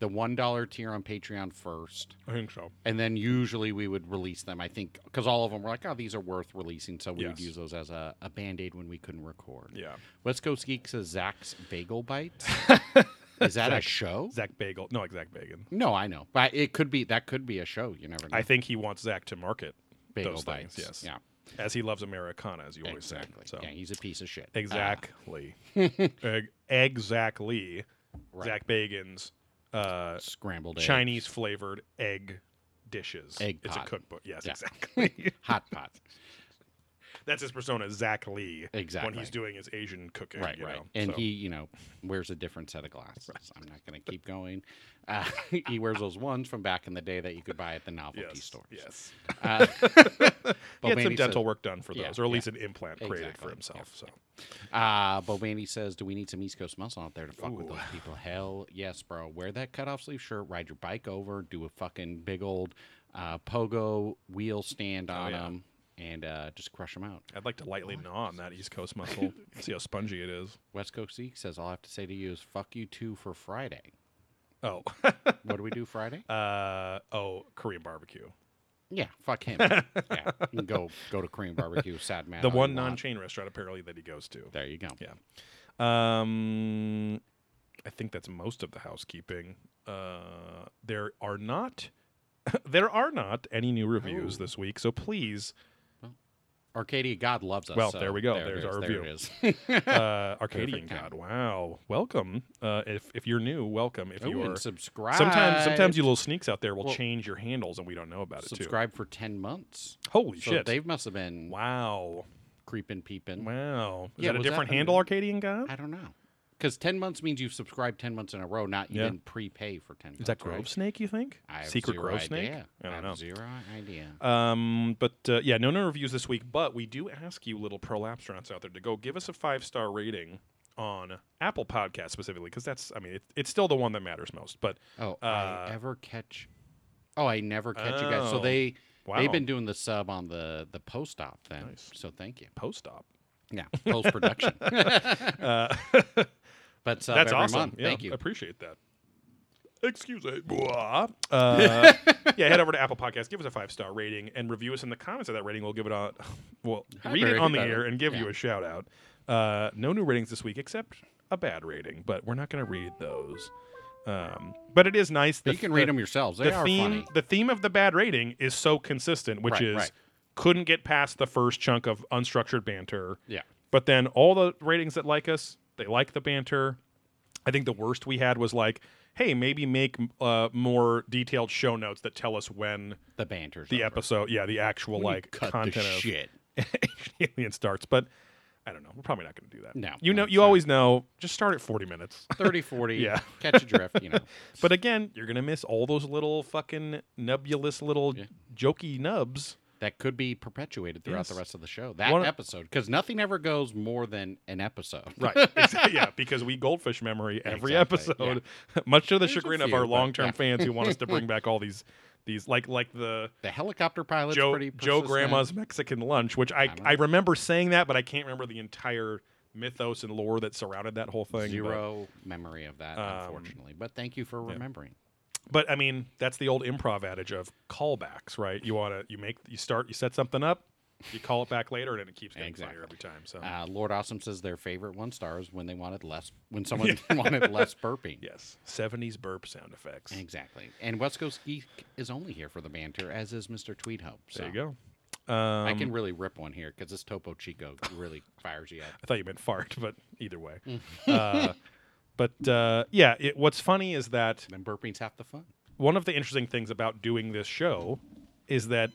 The 0.00 0.06
one 0.08 0.36
dollar 0.36 0.64
tier 0.64 0.92
on 0.92 1.02
Patreon 1.02 1.52
first. 1.52 2.14
I 2.28 2.32
think 2.32 2.50
so. 2.52 2.70
And 2.84 3.00
then 3.00 3.16
usually 3.16 3.72
we 3.72 3.88
would 3.88 4.08
release 4.10 4.42
them. 4.44 4.60
I 4.60 4.68
think 4.68 4.98
because 5.04 5.26
all 5.26 5.44
of 5.44 5.50
them 5.50 5.62
were 5.62 5.70
like, 5.70 5.84
oh, 5.84 5.94
these 5.94 6.14
are 6.14 6.20
worth 6.20 6.54
releasing, 6.54 7.00
so 7.00 7.12
we 7.12 7.26
would 7.26 7.40
use 7.40 7.56
those 7.56 7.74
as 7.74 7.90
a, 7.90 8.14
a 8.22 8.30
band 8.30 8.60
aid 8.60 8.74
when 8.74 8.88
we 8.88 8.98
couldn't 8.98 9.24
record. 9.24 9.72
Yeah, 9.74 9.96
West 10.22 10.42
Coast 10.44 10.66
Geek 10.66 10.86
says 10.86 11.06
Zach's 11.08 11.54
Bagel 11.68 12.02
Bites. 12.04 12.46
Is 13.40 13.54
that 13.54 13.72
a 13.72 13.80
show? 13.80 14.30
Zach 14.32 14.50
Bagel, 14.58 14.88
no, 14.90 15.00
like 15.00 15.12
Zach 15.12 15.28
Bagan. 15.32 15.60
No, 15.70 15.94
I 15.94 16.06
know, 16.08 16.26
but 16.32 16.52
it 16.54 16.72
could 16.72 16.90
be. 16.90 17.04
That 17.04 17.26
could 17.26 17.46
be 17.46 17.58
a 17.60 17.64
show. 17.64 17.94
You 17.98 18.08
never 18.08 18.28
know. 18.28 18.36
I 18.36 18.42
think 18.42 18.64
he 18.64 18.74
wants 18.76 19.02
Zach 19.02 19.24
to 19.26 19.36
market 19.36 19.74
Bagel 20.14 20.32
those 20.34 20.44
Bites. 20.44 20.74
things. 20.74 20.86
Yes, 20.88 21.04
Yeah. 21.04 21.18
as 21.64 21.72
he 21.72 21.82
loves 21.82 22.02
Americana, 22.02 22.64
as 22.66 22.76
you 22.76 22.84
always 22.84 23.04
Exactly. 23.10 23.42
say. 23.46 23.56
So 23.56 23.60
Yeah, 23.62 23.70
he's 23.70 23.90
a 23.92 23.96
piece 23.96 24.20
of 24.20 24.28
shit. 24.28 24.50
Uh, 24.56 24.58
exactly, 24.58 25.54
Eg- 25.76 26.48
exactly. 26.68 27.84
Right. 28.32 28.44
Zach 28.46 28.66
Bagan's 28.66 29.32
uh, 29.72 30.18
scrambled 30.18 30.78
eggs. 30.78 30.86
Chinese 30.86 31.26
flavored 31.26 31.82
egg 31.98 32.40
dishes. 32.90 33.36
Egg 33.40 33.58
It's 33.64 33.76
pot. 33.76 33.86
a 33.86 33.88
cookbook. 33.90 34.20
Yes, 34.24 34.42
Yeah. 34.44 34.52
exactly. 34.52 35.32
hot 35.42 35.70
pot. 35.70 35.90
That's 37.28 37.42
his 37.42 37.52
persona, 37.52 37.88
Zach 37.90 38.26
Lee. 38.26 38.66
Exactly. 38.72 39.10
When 39.10 39.18
he's 39.18 39.30
doing 39.30 39.54
his 39.54 39.68
Asian 39.72 40.10
cooking. 40.10 40.40
Right, 40.40 40.60
right. 40.60 40.76
know, 40.76 40.86
and 40.94 41.10
so. 41.10 41.16
he, 41.16 41.24
you 41.26 41.48
know, 41.48 41.68
wears 42.02 42.30
a 42.30 42.34
different 42.34 42.70
set 42.70 42.84
of 42.84 42.90
glasses. 42.90 43.30
I'm 43.54 43.62
not 43.68 43.84
going 43.86 44.00
to 44.02 44.10
keep 44.10 44.24
going. 44.24 44.62
Uh, 45.06 45.24
he 45.68 45.78
wears 45.78 45.98
those 45.98 46.18
ones 46.18 46.48
from 46.48 46.62
back 46.62 46.86
in 46.86 46.94
the 46.94 47.00
day 47.00 47.20
that 47.20 47.34
you 47.36 47.42
could 47.42 47.56
buy 47.56 47.74
at 47.74 47.84
the 47.84 47.90
novelty 47.90 48.26
Yes. 48.34 48.42
stores. 48.44 48.66
Yes. 48.70 49.12
Uh, 49.42 49.66
He 50.82 50.88
had 50.88 51.02
some 51.02 51.14
dental 51.16 51.42
says- 51.42 51.46
work 51.46 51.62
done 51.62 51.82
for 51.82 51.92
those, 51.92 52.00
Yeah, 52.02 52.08
or 52.08 52.10
at 52.10 52.18
yeah. 52.18 52.24
least 52.26 52.46
an 52.46 52.56
implant 52.56 52.98
created 53.00 53.36
for 53.36 53.50
Exactly, 53.50 53.50
himself. 53.80 53.90
So 53.94 54.06
Uh, 54.72 55.20
Bobani 55.22 55.68
says, 55.68 55.96
"Do 55.96 56.04
we 56.04 56.14
need 56.14 56.30
some 56.30 56.40
East 56.42 56.58
Coast 56.58 56.78
muscle 56.78 57.02
out 57.02 57.14
there 57.14 57.26
to 57.26 57.32
fuck 57.32 57.52
with 57.56 57.68
those 57.68 57.78
people?" 57.92 58.14
Hell 58.14 58.66
yes, 58.72 59.02
bro. 59.02 59.28
Wear 59.28 59.52
that 59.52 59.72
cutoff 59.72 60.00
sleeve 60.02 60.22
shirt, 60.22 60.46
ride 60.48 60.68
your 60.68 60.76
bike 60.76 61.08
over, 61.08 61.42
do 61.42 61.64
a 61.64 61.68
fucking 61.68 62.20
big 62.20 62.42
old 62.42 62.74
uh, 63.14 63.38
pogo 63.38 64.14
wheel 64.32 64.62
stand 64.62 65.10
on 65.10 65.26
Oh, 65.26 65.36
yeah. 65.36 65.42
them, 65.42 65.64
and 65.98 66.24
uh, 66.24 66.50
just 66.54 66.72
crush 66.72 66.94
them 66.94 67.04
out. 67.04 67.22
I'd 67.34 67.44
like 67.44 67.56
to 67.56 67.64
lightly 67.68 67.96
gnaw 67.96 68.28
on 68.28 68.36
that 68.36 68.52
East 68.52 68.70
Coast 68.70 68.96
muscle, 68.96 69.32
see 69.60 69.72
how 69.72 69.78
spongy 69.78 70.22
it 70.22 70.30
is. 70.30 70.56
West 70.72 70.92
Coast 70.92 71.16
Geek 71.16 71.36
says, 71.36 71.58
"All 71.58 71.66
I 71.66 71.70
have 71.70 71.82
to 71.82 71.90
say 71.90 72.06
to 72.06 72.14
you 72.14 72.32
is 72.32 72.40
fuck 72.40 72.74
you 72.76 72.86
too 72.86 73.14
for 73.16 73.34
Friday." 73.34 73.92
Oh, 74.62 74.82
What 75.44 75.56
do 75.56 75.62
we 75.62 75.70
do 75.70 75.84
Friday? 75.84 76.24
uh, 76.28 76.98
oh, 77.12 77.44
Korean 77.54 77.82
barbecue. 77.82 78.28
Yeah, 78.90 79.06
fuck 79.22 79.44
him. 79.44 79.58
yeah, 79.60 79.82
you 80.50 80.58
can 80.58 80.66
go 80.66 80.88
go 81.12 81.20
to 81.22 81.28
Korean 81.28 81.54
barbecue. 81.54 81.98
Sad 81.98 82.26
man. 82.26 82.42
the 82.42 82.48
one 82.50 82.74
non-chain 82.74 83.18
restaurant 83.18 83.46
apparently 83.48 83.82
that 83.82 83.96
he 83.96 84.02
goes 84.02 84.28
to. 84.28 84.40
There 84.52 84.66
you 84.66 84.78
go. 84.78 84.88
Yeah. 85.00 85.12
Um, 85.78 87.20
I 87.86 87.90
think 87.90 88.12
that's 88.12 88.28
most 88.28 88.62
of 88.62 88.70
the 88.72 88.80
housekeeping. 88.80 89.56
Uh, 89.86 90.66
there 90.84 91.12
are 91.20 91.38
not, 91.38 91.90
there 92.68 92.90
are 92.90 93.10
not 93.10 93.46
any 93.52 93.72
new 93.72 93.86
reviews 93.86 94.36
Oh. 94.36 94.38
this 94.42 94.58
week. 94.58 94.78
So 94.78 94.90
please, 94.90 95.52
Arcadia 96.76 97.16
God 97.16 97.42
loves 97.42 97.70
us. 97.70 97.76
Well, 97.76 97.90
so 97.90 97.98
there 97.98 98.12
we 98.12 98.20
go. 98.20 98.36
it 98.36 98.44
There's 98.44 98.58
is, 98.60 98.64
our 98.66 98.80
there 98.80 98.90
review. 99.00 99.16
it 99.42 99.56
is. 99.68 99.68
uh, 99.88 100.36
Arcadian 100.40 100.86
God. 100.86 101.12
Wow, 101.14 101.80
welcome. 101.88 102.42
Uh, 102.62 102.82
if 102.86 103.10
if 103.14 103.26
you're 103.26 103.40
new, 103.40 103.64
welcome. 103.64 104.12
If 104.12 104.24
Ooh, 104.24 104.30
you 104.30 104.42
are, 104.42 104.46
and 104.46 104.58
subscribe. 104.58 105.16
sometimes 105.16 105.64
sometimes 105.64 105.96
you 105.96 106.02
little 106.02 106.16
sneaks 106.16 106.48
out 106.48 106.60
there 106.60 106.74
will 106.74 106.84
Well- 106.84 106.94
change 106.94 107.26
your 107.26 107.36
handles 107.36 107.78
and 107.78 107.86
we 107.86 107.94
don't 107.94 108.08
know 108.10 108.22
about 108.22 108.44
it 108.44 108.48
too. 108.50 108.56
subscribe 108.56 108.94
for 108.94 109.04
ten 109.06 109.38
months. 109.40 109.98
Holy 110.10 110.40
So 110.40 110.52
shit! 110.52 110.66
they 110.66 110.80
must 110.80 111.04
have 111.04 111.14
been 111.14 111.48
Wow, 111.50 112.26
creeping, 112.66 113.02
peeping. 113.02 113.44
wow. 113.44 114.10
Is 114.18 114.24
Yeah, 114.24 114.32
that 114.32 114.38
a 114.40 114.42
that 114.42 114.48
different 114.48 114.70
the- 114.70 114.76
handle, 114.76 114.94
Arcadian 114.96 115.40
God? 115.40 115.66
I 115.70 115.76
don't 115.76 115.90
know. 115.90 116.08
Because 116.58 116.76
ten 116.76 116.98
months 116.98 117.22
means 117.22 117.40
you've 117.40 117.52
subscribed 117.52 118.00
ten 118.00 118.14
months 118.16 118.34
in 118.34 118.40
a 118.40 118.46
row, 118.46 118.66
not 118.66 118.90
you 118.90 119.00
Yeah. 119.00 119.08
didn't 119.08 119.24
prepay 119.24 119.78
for 119.78 119.94
ten. 119.94 120.14
Is 120.18 120.26
that 120.26 120.44
months, 120.44 120.58
right? 120.58 120.68
Snake? 120.68 120.98
You 121.00 121.06
think? 121.06 121.40
I 121.48 121.58
have 121.58 121.68
Secret 121.68 121.96
Grove. 121.96 122.20
Snake? 122.22 122.50
I 122.50 122.54
I 122.54 122.62
don't 122.82 122.92
have 122.94 123.04
know. 123.04 123.14
Zero 123.14 123.46
idea. 123.76 124.08
Um, 124.20 124.96
but 124.98 125.12
uh, 125.28 125.40
yeah, 125.44 125.56
no 125.58 125.70
no 125.70 125.84
reviews 125.86 126.10
this 126.10 126.28
week. 126.28 126.42
But 126.50 126.74
we 126.74 126.84
do 126.86 127.08
ask 127.10 127.46
you, 127.46 127.58
little 127.58 127.78
prolapsrons 127.78 128.50
out 128.50 128.60
there, 128.62 128.70
to 128.70 128.80
go 128.80 128.96
give 128.96 129.16
us 129.16 129.28
a 129.28 129.32
five 129.32 129.64
star 129.64 129.90
rating 129.92 130.40
on 130.76 131.18
Apple 131.40 131.64
Podcast 131.64 132.10
specifically, 132.10 132.50
because 132.50 132.64
that's 132.64 132.90
I 132.96 132.98
mean 132.98 133.14
it, 133.14 133.22
it's 133.36 133.50
still 133.50 133.68
the 133.68 133.76
one 133.76 133.92
that 133.92 134.02
matters 134.02 134.32
most. 134.34 134.60
But 134.60 134.78
Oh, 134.98 135.16
uh, 135.22 135.26
I 135.26 135.70
ever 135.74 135.94
catch? 136.02 136.48
Oh, 137.16 137.26
I 137.26 137.38
never 137.40 137.72
catch 137.72 138.00
you 138.02 138.08
guys. 138.10 138.30
So 138.30 138.38
Oh, 138.38 138.42
they 138.42 138.74
wow, 139.06 139.18
they've 139.18 139.30
been 139.32 139.46
doing 139.46 139.64
the 139.64 139.74
sub 139.74 140.10
on 140.10 140.26
the 140.26 140.66
the 140.72 140.80
post 140.80 141.20
op 141.20 141.38
then. 141.48 141.66
Nice. 141.68 141.90
So 141.94 142.10
thank 142.10 142.40
you. 142.40 142.48
post 142.56 142.88
op. 142.88 143.06
Yeah, 143.50 143.64
post 143.86 144.08
production. 144.12 144.52
Uh, 145.40 145.74
but 146.84 147.02
sub 147.02 147.16
that's 147.16 147.32
awesome. 147.32 147.58
month. 147.60 147.74
Yeah, 147.78 147.86
Thank 147.86 148.02
you. 148.02 148.12
Appreciate 148.12 148.58
that. 148.60 148.76
Excuse 149.82 150.24
me. 150.24 150.40
Uh, 151.30 151.92
yeah, 152.36 152.48
head 152.48 152.58
over 152.58 152.72
to 152.72 152.80
Apple 152.80 152.96
Podcast, 152.96 153.28
give 153.30 153.38
us 153.38 153.46
a 153.46 153.50
five 153.50 153.70
star 153.70 153.92
rating, 153.92 154.30
and 154.34 154.50
review 154.50 154.72
us 154.74 154.82
in 154.82 154.90
the 154.90 154.96
comments 154.96 155.28
of 155.28 155.34
that 155.36 155.44
rating. 155.44 155.62
We'll 155.62 155.72
give 155.72 155.86
it 155.86 155.92
on. 155.92 156.12
Well, 156.64 156.84
Hi, 157.04 157.12
read 157.12 157.28
it 157.28 157.38
on 157.38 157.52
the 157.52 157.60
air 157.60 157.84
and 157.84 157.98
give 158.00 158.12
Yeah. 158.14 158.18
you 158.22 158.28
a 158.28 158.32
shout 158.32 158.64
out. 158.64 158.88
Uh, 159.28 159.70
no 159.76 159.92
new 159.92 160.02
ratings 160.02 160.28
this 160.28 160.42
week, 160.42 160.58
except 160.58 160.96
a 161.30 161.36
bad 161.36 161.64
rating, 161.64 162.02
but 162.04 162.26
we're 162.26 162.34
not 162.34 162.48
going 162.48 162.64
to 162.64 162.68
read 162.70 162.92
those. 162.98 163.50
Um, 164.06 164.54
but 164.74 164.86
it 164.88 164.96
is 164.96 165.08
nice. 165.10 165.40
That 165.40 165.52
you 165.52 165.58
can 165.58 165.70
the- 165.70 165.76
read 165.76 165.88
them 165.88 165.98
yourselves. 165.98 166.38
They 166.38 166.46
the 166.50 166.54
are 166.56 166.64
theme 166.66 166.82
funny. 166.90 167.06
the 167.14 167.22
theme 167.22 167.48
of 167.48 167.62
the 167.62 167.70
bad 167.70 167.94
rating 167.94 168.34
is 168.40 168.54
so 168.54 168.78
consistent, 168.80 169.40
which 169.42 169.52
Right, 169.52 169.62
is 169.62 169.76
right. 169.76 169.92
couldn't 170.34 170.64
get 170.64 170.82
past 170.82 171.18
the 171.18 171.26
first 171.28 171.60
chunk 171.60 171.86
of 171.86 172.04
unstructured 172.10 172.64
banter. 172.64 173.18
Yeah. 173.28 173.42
But 173.70 173.86
then 173.86 174.08
all 174.08 174.34
the 174.34 174.54
ratings 174.60 174.94
that 174.94 175.06
like 175.06 175.28
us, 175.28 175.56
they 175.78 175.86
like 175.86 176.12
the 176.12 176.20
banter. 176.20 176.76
I 177.46 177.50
think 177.50 177.64
the 177.64 177.72
worst 177.72 178.06
we 178.06 178.18
had 178.18 178.36
was 178.36 178.52
like, 178.52 178.80
hey, 179.14 179.32
maybe 179.32 179.64
make 179.64 179.96
uh, 180.20 180.48
more 180.52 181.04
detailed 181.08 181.50
show 181.50 181.76
notes 181.76 182.02
that 182.02 182.14
tell 182.14 182.36
us 182.36 182.50
when 182.50 182.96
The 183.16 183.24
banter, 183.26 183.66
the 183.68 183.78
over. 183.82 183.86
episode, 183.86 184.28
yeah, 184.30 184.44
the 184.44 184.60
actual 184.60 184.98
When 185.00 185.14
like 185.14 185.30
cut 185.30 185.52
content 185.52 185.86
of 185.86 185.92
shit. 185.94 186.30
Alien 187.20 187.52
starts. 187.52 187.86
But 187.86 188.06
I 188.66 188.72
don't 188.72 188.82
know. 188.82 188.90
We're 188.94 189.02
probably 189.02 189.24
not 189.24 189.34
going 189.40 189.48
to 189.50 189.56
do 189.56 189.62
that. 189.62 189.76
No, 189.76 189.92
you 190.00 190.12
no, 190.12 190.24
know, 190.24 190.28
you 190.28 190.42
always 190.42 190.66
know. 190.66 191.06
Just 191.18 191.32
start 191.32 191.54
at 191.54 191.60
forty 191.62 191.86
minutes. 191.86 192.26
30, 192.34 192.60
40. 192.60 192.96
Yeah. 192.96 193.20
Catch 193.40 193.62
a 193.62 193.66
drift, 193.66 194.02
you 194.02 194.10
know. 194.10 194.18
But 194.60 194.72
again, 194.72 195.10
you're 195.14 195.26
gonna 195.26 195.40
miss 195.42 195.64
all 195.64 195.86
those 195.86 196.04
little 196.04 196.42
fucking 196.42 197.00
nebulous 197.16 197.80
little 197.80 198.14
Yeah. 198.16 198.24
jokey 198.54 198.98
nubs. 199.00 199.56
That 199.80 199.98
could 199.98 200.16
be 200.16 200.34
perpetuated 200.34 201.04
throughout 201.04 201.26
the 201.28 201.34
rest 201.36 201.54
of 201.54 201.60
the 201.60 201.66
show. 201.68 201.92
That 201.98 202.10
One- 202.12 202.24
episode. 202.24 202.62
Because 202.64 202.88
nothing 202.88 203.20
ever 203.20 203.38
goes 203.38 203.74
more 203.74 204.06
than 204.06 204.38
an 204.48 204.60
episode. 204.60 205.14
Right. 205.18 205.36
Yeah, 205.92 206.10
because 206.16 206.42
we 206.42 206.56
goldfish 206.56 207.00
memory 207.02 207.40
every 207.44 207.74
Exactly, 207.74 208.14
episode, 208.16 208.42
much 208.86 209.06
to 209.08 209.14
the 209.14 209.20
There's 209.26 209.30
chagrin 209.32 209.60
of 209.62 209.72
our 209.72 209.86
long-term 209.86 210.26
yeah. 210.26 210.32
fans 210.32 210.64
who 210.64 210.72
want 210.72 210.88
us 210.88 210.96
to 210.96 211.06
bring 211.06 211.26
back 211.28 211.46
all 211.46 211.58
these, 211.60 211.84
these 212.24 212.48
like 212.48 212.66
like 212.68 212.92
the 212.92 213.30
The 213.42 213.50
helicopter 213.50 214.02
pilot 214.04 214.34
Joe 214.34 214.50
pretty 214.50 214.72
Joe. 214.76 215.00
Grandma's 215.02 215.54
Mexican 215.54 216.00
lunch, 216.00 216.36
which 216.36 216.50
I 216.52 216.64
I 216.64 216.74
I 216.84 216.92
remember 216.94 217.34
saying 217.36 217.70
that, 217.70 217.86
but 217.86 217.96
I 217.96 218.02
can't 218.02 218.24
remember 218.26 218.46
the 218.46 218.58
entire 218.58 219.20
mythos 219.54 220.02
and 220.02 220.12
lore 220.12 220.40
that 220.40 220.54
surrounded 220.54 220.96
that 220.96 221.08
whole 221.08 221.24
thing. 221.24 221.40
but- 221.40 221.50
Zero 221.50 222.08
memory 222.24 222.64
of 222.66 222.78
that, 222.78 222.98
Um, 222.98 223.20
unfortunately. 223.24 223.74
But 223.78 223.92
thank 223.92 224.16
you 224.16 224.24
for 224.24 224.42
remembering. 224.42 224.94
But 225.50 225.70
I 225.70 225.76
mean, 225.76 226.06
that's 226.18 226.36
the 226.36 226.48
old 226.48 226.62
improv 226.64 227.04
adage 227.04 227.32
of 227.32 227.50
callbacks, 227.70 228.36
right? 228.38 228.62
You 228.64 228.74
want 228.74 228.94
to 228.94 229.04
you 229.12 229.18
make 229.18 229.36
you 229.48 229.56
start 229.56 229.88
you 229.88 229.94
set 229.94 230.14
something 230.14 230.42
up, 230.42 230.64
you 231.12 231.20
call 231.20 231.42
it 231.42 231.48
back 231.48 231.70
later, 231.72 231.96
and 231.96 232.08
it 232.08 232.14
keeps 232.16 232.34
getting 232.34 232.54
funnier 232.54 232.82
every 232.82 232.98
time. 232.98 233.22
So 233.24 233.38
Uh, 233.40 233.66
Lord 233.68 233.90
Awesome 233.92 234.20
says 234.20 234.42
their 234.42 234.56
favorite 234.56 234.96
one 234.96 235.12
stars 235.12 235.48
when 235.52 235.66
they 235.66 235.74
wanted 235.74 236.04
less, 236.04 236.32
when 236.50 236.64
someone 236.64 236.98
wanted 237.10 237.50
less 237.50 237.74
burping. 237.74 238.18
yes, 238.20 238.58
seventies 238.64 239.16
burp 239.16 239.46
sound 239.46 239.72
effects. 239.72 240.12
Exactly. 240.12 240.70
And 240.80 240.98
West 241.00 241.18
Coast 241.18 241.40
Geek 241.46 241.64
is 241.96 242.10
only 242.10 242.32
here 242.32 242.48
for 242.48 242.60
the 242.60 242.68
banter, 242.68 243.10
as 243.10 243.32
is 243.32 243.46
Mr. 243.46 243.76
Tweed 243.76 244.02
Hope. 244.02 244.20
So 244.28 244.40
There 244.42 244.48
you 244.48 244.54
go. 244.54 244.76
Um, 245.32 245.66
I 245.66 245.74
can 245.74 245.92
really 245.92 246.12
rip 246.12 246.38
one 246.38 246.52
here 246.54 246.72
because 246.74 246.90
this 246.90 247.04
Topo 247.04 247.34
Chico 247.34 247.76
really 247.96 248.22
fires 248.42 248.70
you 248.70 248.80
up. 248.80 248.88
I 249.02 249.06
thought 249.06 249.18
you 249.18 249.24
meant 249.24 249.38
fart, 249.38 249.76
but 249.78 249.94
either 250.18 250.38
way. 250.38 250.54
Uh, 251.06 251.52
But 252.18 252.46
uh, 252.46 252.84
yeah, 252.90 253.14
it, 253.18 253.36
what's 253.38 253.60
funny 253.60 253.94
is 253.94 254.08
that 254.08 254.44
Then 254.50 254.62
burping's 254.62 254.98
half 254.98 255.16
the 255.16 255.24
fun. 255.24 255.44
one 255.78 255.96
of 255.96 256.04
the 256.04 256.14
interesting 256.14 256.46
things 256.46 256.68
about 256.68 257.00
doing 257.00 257.32
this 257.32 257.46
show 257.46 257.98
is 258.48 258.68
that 258.68 258.90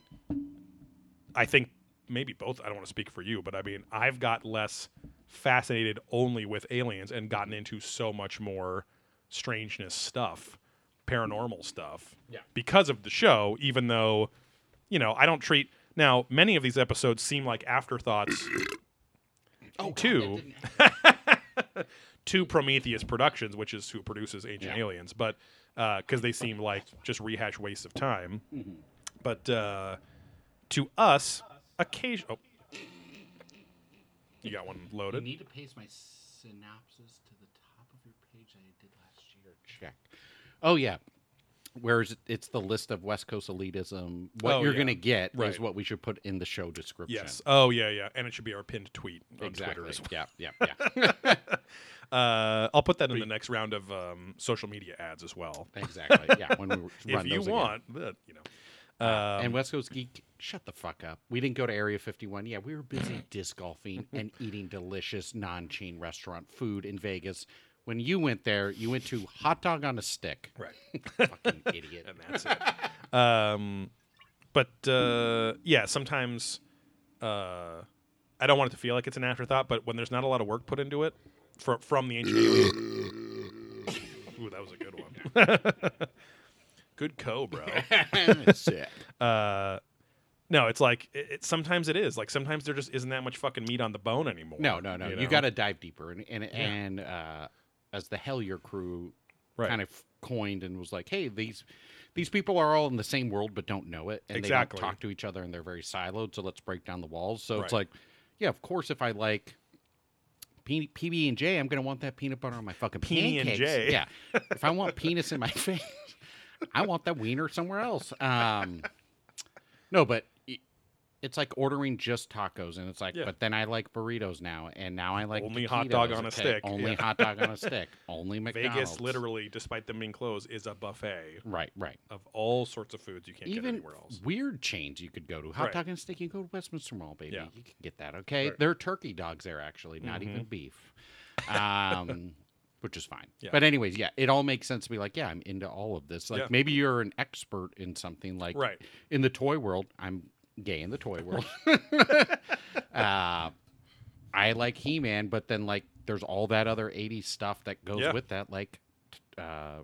I 1.36 1.46
think 1.46 1.70
maybe 2.10 2.34
both. 2.34 2.60
I 2.62 2.66
don't 2.66 2.76
want 2.76 2.86
to 2.86 2.90
speak 2.90 3.10
for 3.10 3.22
you, 3.24 3.42
but 3.42 3.56
I 3.56 3.62
mean, 3.64 3.84
I've 3.92 4.20
got 4.20 4.46
less 4.46 4.90
fascinated 5.26 6.00
only 6.12 6.46
with 6.46 6.68
aliens 6.70 7.12
and 7.12 7.30
gotten 7.30 7.54
into 7.54 7.80
so 7.80 8.14
much 8.14 8.40
more 8.40 8.86
strangeness 9.30 9.96
stuff, 9.96 10.60
paranormal 11.08 11.64
stuff, 11.66 12.14
Yeah. 12.30 12.42
because 12.54 12.90
of 12.90 13.02
the 13.04 13.10
show. 13.10 13.58
Even 13.60 13.88
though, 13.88 14.30
you 14.90 15.00
know, 15.00 15.14
I 15.14 15.26
don't 15.26 15.40
treat 15.40 15.70
now 15.96 16.26
many 16.30 16.56
of 16.56 16.62
these 16.62 16.78
episodes 16.78 17.24
seem 17.24 17.46
like 17.46 17.64
afterthoughts. 17.66 18.48
Oh, 19.80 19.92
to 19.94 20.42
to 22.26 22.46
Prometheus 22.46 23.04
Productions, 23.04 23.56
which 23.56 23.74
is 23.74 23.90
who 23.90 24.02
produces 24.02 24.46
Ancient 24.46 24.78
Yeah. 24.78 24.84
Aliens, 24.84 25.14
but 25.14 25.36
because 25.76 26.22
they 26.22 26.32
seem 26.32 26.60
like 26.60 26.84
just 27.04 27.20
rehash 27.20 27.60
waste 27.60 27.86
of 27.86 27.94
time. 27.94 28.42
Mm-hmm. 28.54 28.72
But 29.24 29.50
uh, 29.50 29.96
to 30.70 30.90
us, 30.98 31.42
occasion. 31.80 32.28
Oh, 32.30 32.38
you 34.42 34.52
got 34.52 34.68
one 34.68 34.88
You 34.92 34.98
loaded. 34.98 35.24
need 35.24 35.40
to 35.40 35.46
paste 35.46 35.76
my 35.78 35.86
synopsis 35.88 37.20
to 37.28 37.34
the 37.40 37.48
top 37.56 37.88
of 37.94 38.00
your 38.04 38.14
page 38.34 38.56
I 38.58 38.62
did 38.82 38.90
last 39.00 39.22
year. 39.44 39.54
Check. 39.80 39.96
Oh 40.62 40.76
yeah. 40.76 40.98
Whereas 41.80 42.16
it's 42.28 42.48
the 42.50 42.62
list 42.62 42.92
of 42.92 43.04
West 43.04 43.28
Coast 43.28 43.50
elitism. 43.50 44.30
What 44.42 44.54
Oh, 44.56 44.62
you're 44.64 44.74
yeah. 44.74 44.78
gonna 44.78 44.94
get 44.96 45.32
Right. 45.34 45.50
is 45.50 45.60
what 45.60 45.74
we 45.76 45.84
should 45.84 46.02
put 46.02 46.20
in 46.24 46.38
the 46.40 46.46
show 46.46 46.70
description. 46.72 47.16
Yes. 47.22 47.42
Oh 47.46 47.70
yeah, 47.72 47.90
yeah, 47.90 48.10
and 48.16 48.28
it 48.28 48.34
should 48.34 48.46
be 48.46 48.54
our 48.54 48.64
pinned 48.64 48.94
tweet 48.94 49.24
on 49.42 49.48
Exactly. 49.48 49.84
Well. 49.84 49.92
Yeah, 50.12 50.26
yeah, 50.38 50.52
yeah. 51.24 51.36
Uh, 52.12 52.70
I'll 52.74 52.84
put 52.84 53.00
that 53.00 53.10
in 53.12 53.20
the 53.20 53.26
next 53.26 53.50
round 53.50 53.74
of 53.74 53.92
um, 53.92 54.36
social 54.38 54.70
media 54.70 54.96
ads 55.00 55.24
as 55.24 55.36
well. 55.36 55.68
exactly. 55.76 56.28
Yeah. 56.40 56.56
When 56.58 56.70
we 56.70 56.76
run 57.14 57.26
if 57.26 57.32
you 57.32 57.40
those 57.40 57.50
want, 57.50 57.84
but, 57.90 58.16
you 58.28 58.36
know. 58.36 58.42
Um, 59.04 59.46
and 59.46 59.54
West 59.54 59.72
Coast 59.72 59.90
Geek, 59.92 60.24
shut 60.38 60.64
the 60.66 60.72
fuck 60.72 61.04
up. 61.04 61.20
We 61.32 61.40
didn't 61.42 61.58
go 61.58 61.66
to 61.66 61.74
Area 61.74 61.98
51. 61.98 62.46
Yeah, 62.46 62.60
we 62.60 62.76
were 62.76 62.84
busy 62.84 63.24
disc 63.32 63.58
golfing 63.58 64.06
and 64.14 64.30
eating 64.40 64.68
delicious 64.68 65.34
non-chain 65.34 66.00
restaurant 66.00 66.52
food 66.52 66.86
in 66.86 67.00
Vegas. 67.00 67.48
When 67.86 68.00
you 68.00 68.18
went 68.18 68.46
there, 68.46 68.72
you 68.72 68.90
went 68.90 69.06
to 69.08 69.26
hot 69.26 69.62
dog 69.62 69.84
on 69.84 70.00
a 70.00 70.02
stick. 70.02 70.52
right. 70.58 70.74
Fucking 71.18 71.62
idiot. 71.68 72.06
and 72.08 72.18
that's 72.30 72.46
it. 72.46 73.14
Um, 73.14 73.90
but 74.54 74.88
uh, 74.88 75.54
yeah, 75.64 75.86
sometimes 75.86 76.60
uh, 77.22 77.82
I 78.40 78.48
don't 78.48 78.58
want 78.58 78.72
it 78.72 78.76
to 78.76 78.78
feel 78.78 78.96
like 78.96 79.08
it's 79.08 79.18
an 79.18 79.24
afterthought. 79.24 79.68
But 79.68 79.86
when 79.86 79.96
there's 79.96 80.12
not 80.12 80.24
a 80.24 80.28
lot 80.28 80.42
of 80.42 80.48
work 80.48 80.66
put 80.66 80.80
into 80.80 81.04
it 81.04 81.14
from 81.58 81.80
from 81.80 82.08
the 82.08 82.18
ancient 82.18 82.38
alien, 82.38 82.76
ooh, 84.40 84.50
that 84.50 84.62
was 84.62 84.72
a 84.72 84.78
good 84.78 84.96
one. 84.96 86.08
good 86.96 87.18
co, 87.18 87.48
bro. 87.48 87.66
Uh, 89.20 89.80
no, 90.50 90.68
it's 90.68 90.82
like 90.82 91.10
it, 91.14 91.28
it, 91.32 91.46
sometimes 91.46 91.88
it 91.88 91.96
is 91.96 92.18
like 92.18 92.30
sometimes 92.30 92.66
there 92.66 92.76
just 92.76 92.94
isn't 92.94 93.10
that 93.10 93.24
much 93.24 93.38
fucking 93.38 93.66
meat 93.68 93.82
on 93.82 93.92
the 93.92 94.00
bone 94.00 94.28
anymore. 94.28 94.60
No, 94.62 94.80
no, 94.80 94.98
no. 94.98 95.08
You, 95.08 95.16
know? 95.16 95.28
got 95.28 95.42
to 95.42 95.52
dive 95.52 95.80
deeper. 95.80 96.12
And 96.12 96.26
and, 96.30 96.44
and 96.44 97.00
uh, 97.00 97.48
as 97.94 98.08
the 98.10 98.18
Hellier 98.18 98.62
crew 98.62 99.14
Right. 99.56 99.70
kind 99.70 99.82
of 99.84 100.04
coined 100.22 100.64
and 100.64 100.80
was 100.80 100.92
like, 100.92 101.08
hey, 101.08 101.28
these 101.28 101.64
these 102.16 102.28
people 102.30 102.58
are 102.58 102.76
all 102.76 102.88
in 102.88 102.96
the 102.96 103.04
same 103.04 103.30
world 103.30 103.52
but 103.54 103.68
don't 103.68 103.88
know 103.88 104.10
it, 104.10 104.24
and 104.28 104.38
Exactly. 104.38 104.78
they 104.78 104.82
don't 104.82 104.90
talk 104.90 105.00
to 105.02 105.10
each 105.12 105.24
other, 105.24 105.44
and 105.44 105.54
they're 105.54 105.62
very 105.64 105.84
siloed. 105.84 106.34
So 106.34 106.42
let's 106.42 106.60
break 106.60 106.86
down 106.86 107.02
the 107.02 107.08
walls. 107.08 107.44
So 107.44 107.62
it's 107.62 107.72
like, 107.74 107.88
yeah, 108.40 108.50
of 108.50 108.62
course, 108.64 108.90
if 108.90 109.02
I 109.04 109.12
like. 109.12 109.56
P- 110.66 110.90
PB 110.96 111.28
and 111.28 111.38
J, 111.38 111.58
I'm 111.60 111.68
gonna 111.68 111.82
want 111.82 112.00
that 112.02 112.16
peanut 112.16 112.40
butter 112.40 112.56
on 112.56 112.64
my 112.64 112.72
fucking 112.74 113.02
P 113.02 113.38
and 113.38 113.50
pancakes. 113.50 113.60
J. 113.72 113.92
Yeah, 113.92 114.06
if 114.52 114.64
I 114.64 114.70
want 114.70 114.96
penis 114.96 115.32
in 115.34 115.40
my 115.42 115.48
face, 115.50 115.82
I 116.74 116.86
want 116.86 117.04
that 117.06 117.18
wiener 117.18 117.50
somewhere 117.50 117.82
else. 117.82 118.14
Um, 118.22 118.82
no, 119.92 120.06
but 120.06 120.26
it's 121.24 121.38
like 121.38 121.54
ordering 121.58 121.98
just 121.98 122.30
tacos, 122.30 122.78
and 122.78 122.88
it's 122.90 123.02
like, 123.02 123.16
Yeah. 123.16 123.24
but 123.26 123.40
then 123.40 123.54
I 123.54 123.64
like 123.64 123.92
burritos 123.94 124.42
now, 124.42 124.70
and 124.76 124.96
now 124.96 125.16
I 125.16 125.24
like 125.24 125.42
Only 125.42 125.66
hot 125.66 125.88
dog 125.90 126.12
on 126.12 126.26
a 126.26 126.28
okay? 126.28 126.42
stick, 126.42 126.62
Only 126.66 126.92
yeah. 126.92 127.02
hot 127.02 127.18
dog 127.18 127.42
on 127.42 127.50
a 127.50 127.58
stick. 127.58 127.90
Only 128.10 128.40
McDonald's. 128.40 128.76
Vegas, 128.76 129.00
literally, 129.00 129.50
despite 129.50 129.88
them 129.88 130.00
being 130.00 130.12
closed, 130.12 130.52
is 130.52 130.68
a 130.68 130.76
buffet 130.76 131.40
Right, 131.46 131.72
right. 131.78 131.98
of 132.12 132.20
all 132.34 132.66
sorts 132.66 132.94
of 132.94 133.02
foods 133.02 133.28
you 133.28 133.34
can't 133.34 133.48
get 133.48 133.56
Even 133.58 133.76
anywhere 133.78 133.96
else. 133.96 134.20
weird 134.24 134.62
chains 134.62 135.00
you 135.02 135.10
could 135.10 135.26
go 135.28 135.42
to. 135.42 135.52
Hot 135.54 135.64
Right. 135.64 135.74
dog 135.74 135.88
and 135.88 135.98
a 135.98 136.02
stick, 136.02 136.20
you 136.20 136.28
go 136.28 136.44
to 136.44 136.50
Westminster 136.52 136.96
Mall, 136.96 137.16
baby. 137.16 137.38
Yeah. 137.38 137.46
You 137.54 137.64
can 137.64 137.74
get 137.82 137.98
that. 138.00 138.14
Okay, 138.16 138.44
Right. 138.44 138.52
Mm-hmm. 138.54 138.60
there 138.60 138.70
are 138.70 138.76
turkey 138.76 139.14
dogs 139.14 139.46
there 139.46 139.62
actually, 139.62 140.02
not 140.02 140.22
even 140.24 140.44
beef, 140.44 140.94
um, 141.48 142.34
which 142.82 142.98
is 142.98 143.06
fine. 143.06 143.28
Yeah. 143.40 143.50
But 143.54 143.64
anyways, 143.64 143.98
yeah, 143.98 144.10
it 144.18 144.30
all 144.30 144.44
makes 144.44 144.68
sense 144.68 144.84
to 144.86 144.90
be 144.90 144.98
like, 144.98 145.16
yeah, 145.16 145.28
I'm 145.30 145.42
into 145.46 145.70
all 145.70 145.96
of 145.96 146.08
this. 146.10 146.30
Like 146.30 146.42
Yeah. 146.42 146.48
maybe 146.50 146.74
you're 146.74 147.00
an 147.02 147.14
expert 147.18 147.70
in 147.78 147.96
something 147.96 148.38
like 148.38 148.58
Right. 148.58 148.78
in 149.10 149.22
the 149.22 149.30
toy 149.30 149.58
world. 149.58 149.86
I'm 149.98 150.30
gay 150.62 150.82
in 150.82 150.90
the 150.90 150.98
toy 150.98 151.22
world. 151.24 151.46
uh, 152.94 153.50
I 154.34 154.52
like 154.56 154.78
He 154.78 155.00
Man, 155.00 155.28
but 155.28 155.48
then 155.48 155.66
like 155.66 155.84
there's 156.06 156.24
all 156.24 156.48
that 156.48 156.68
other 156.68 156.90
'80s 156.90 157.26
stuff 157.26 157.64
that 157.66 157.84
goes 157.86 158.02
Yeah. 158.02 158.12
with 158.14 158.28
that, 158.30 158.50
like. 158.50 158.80
Uh, 159.38 159.84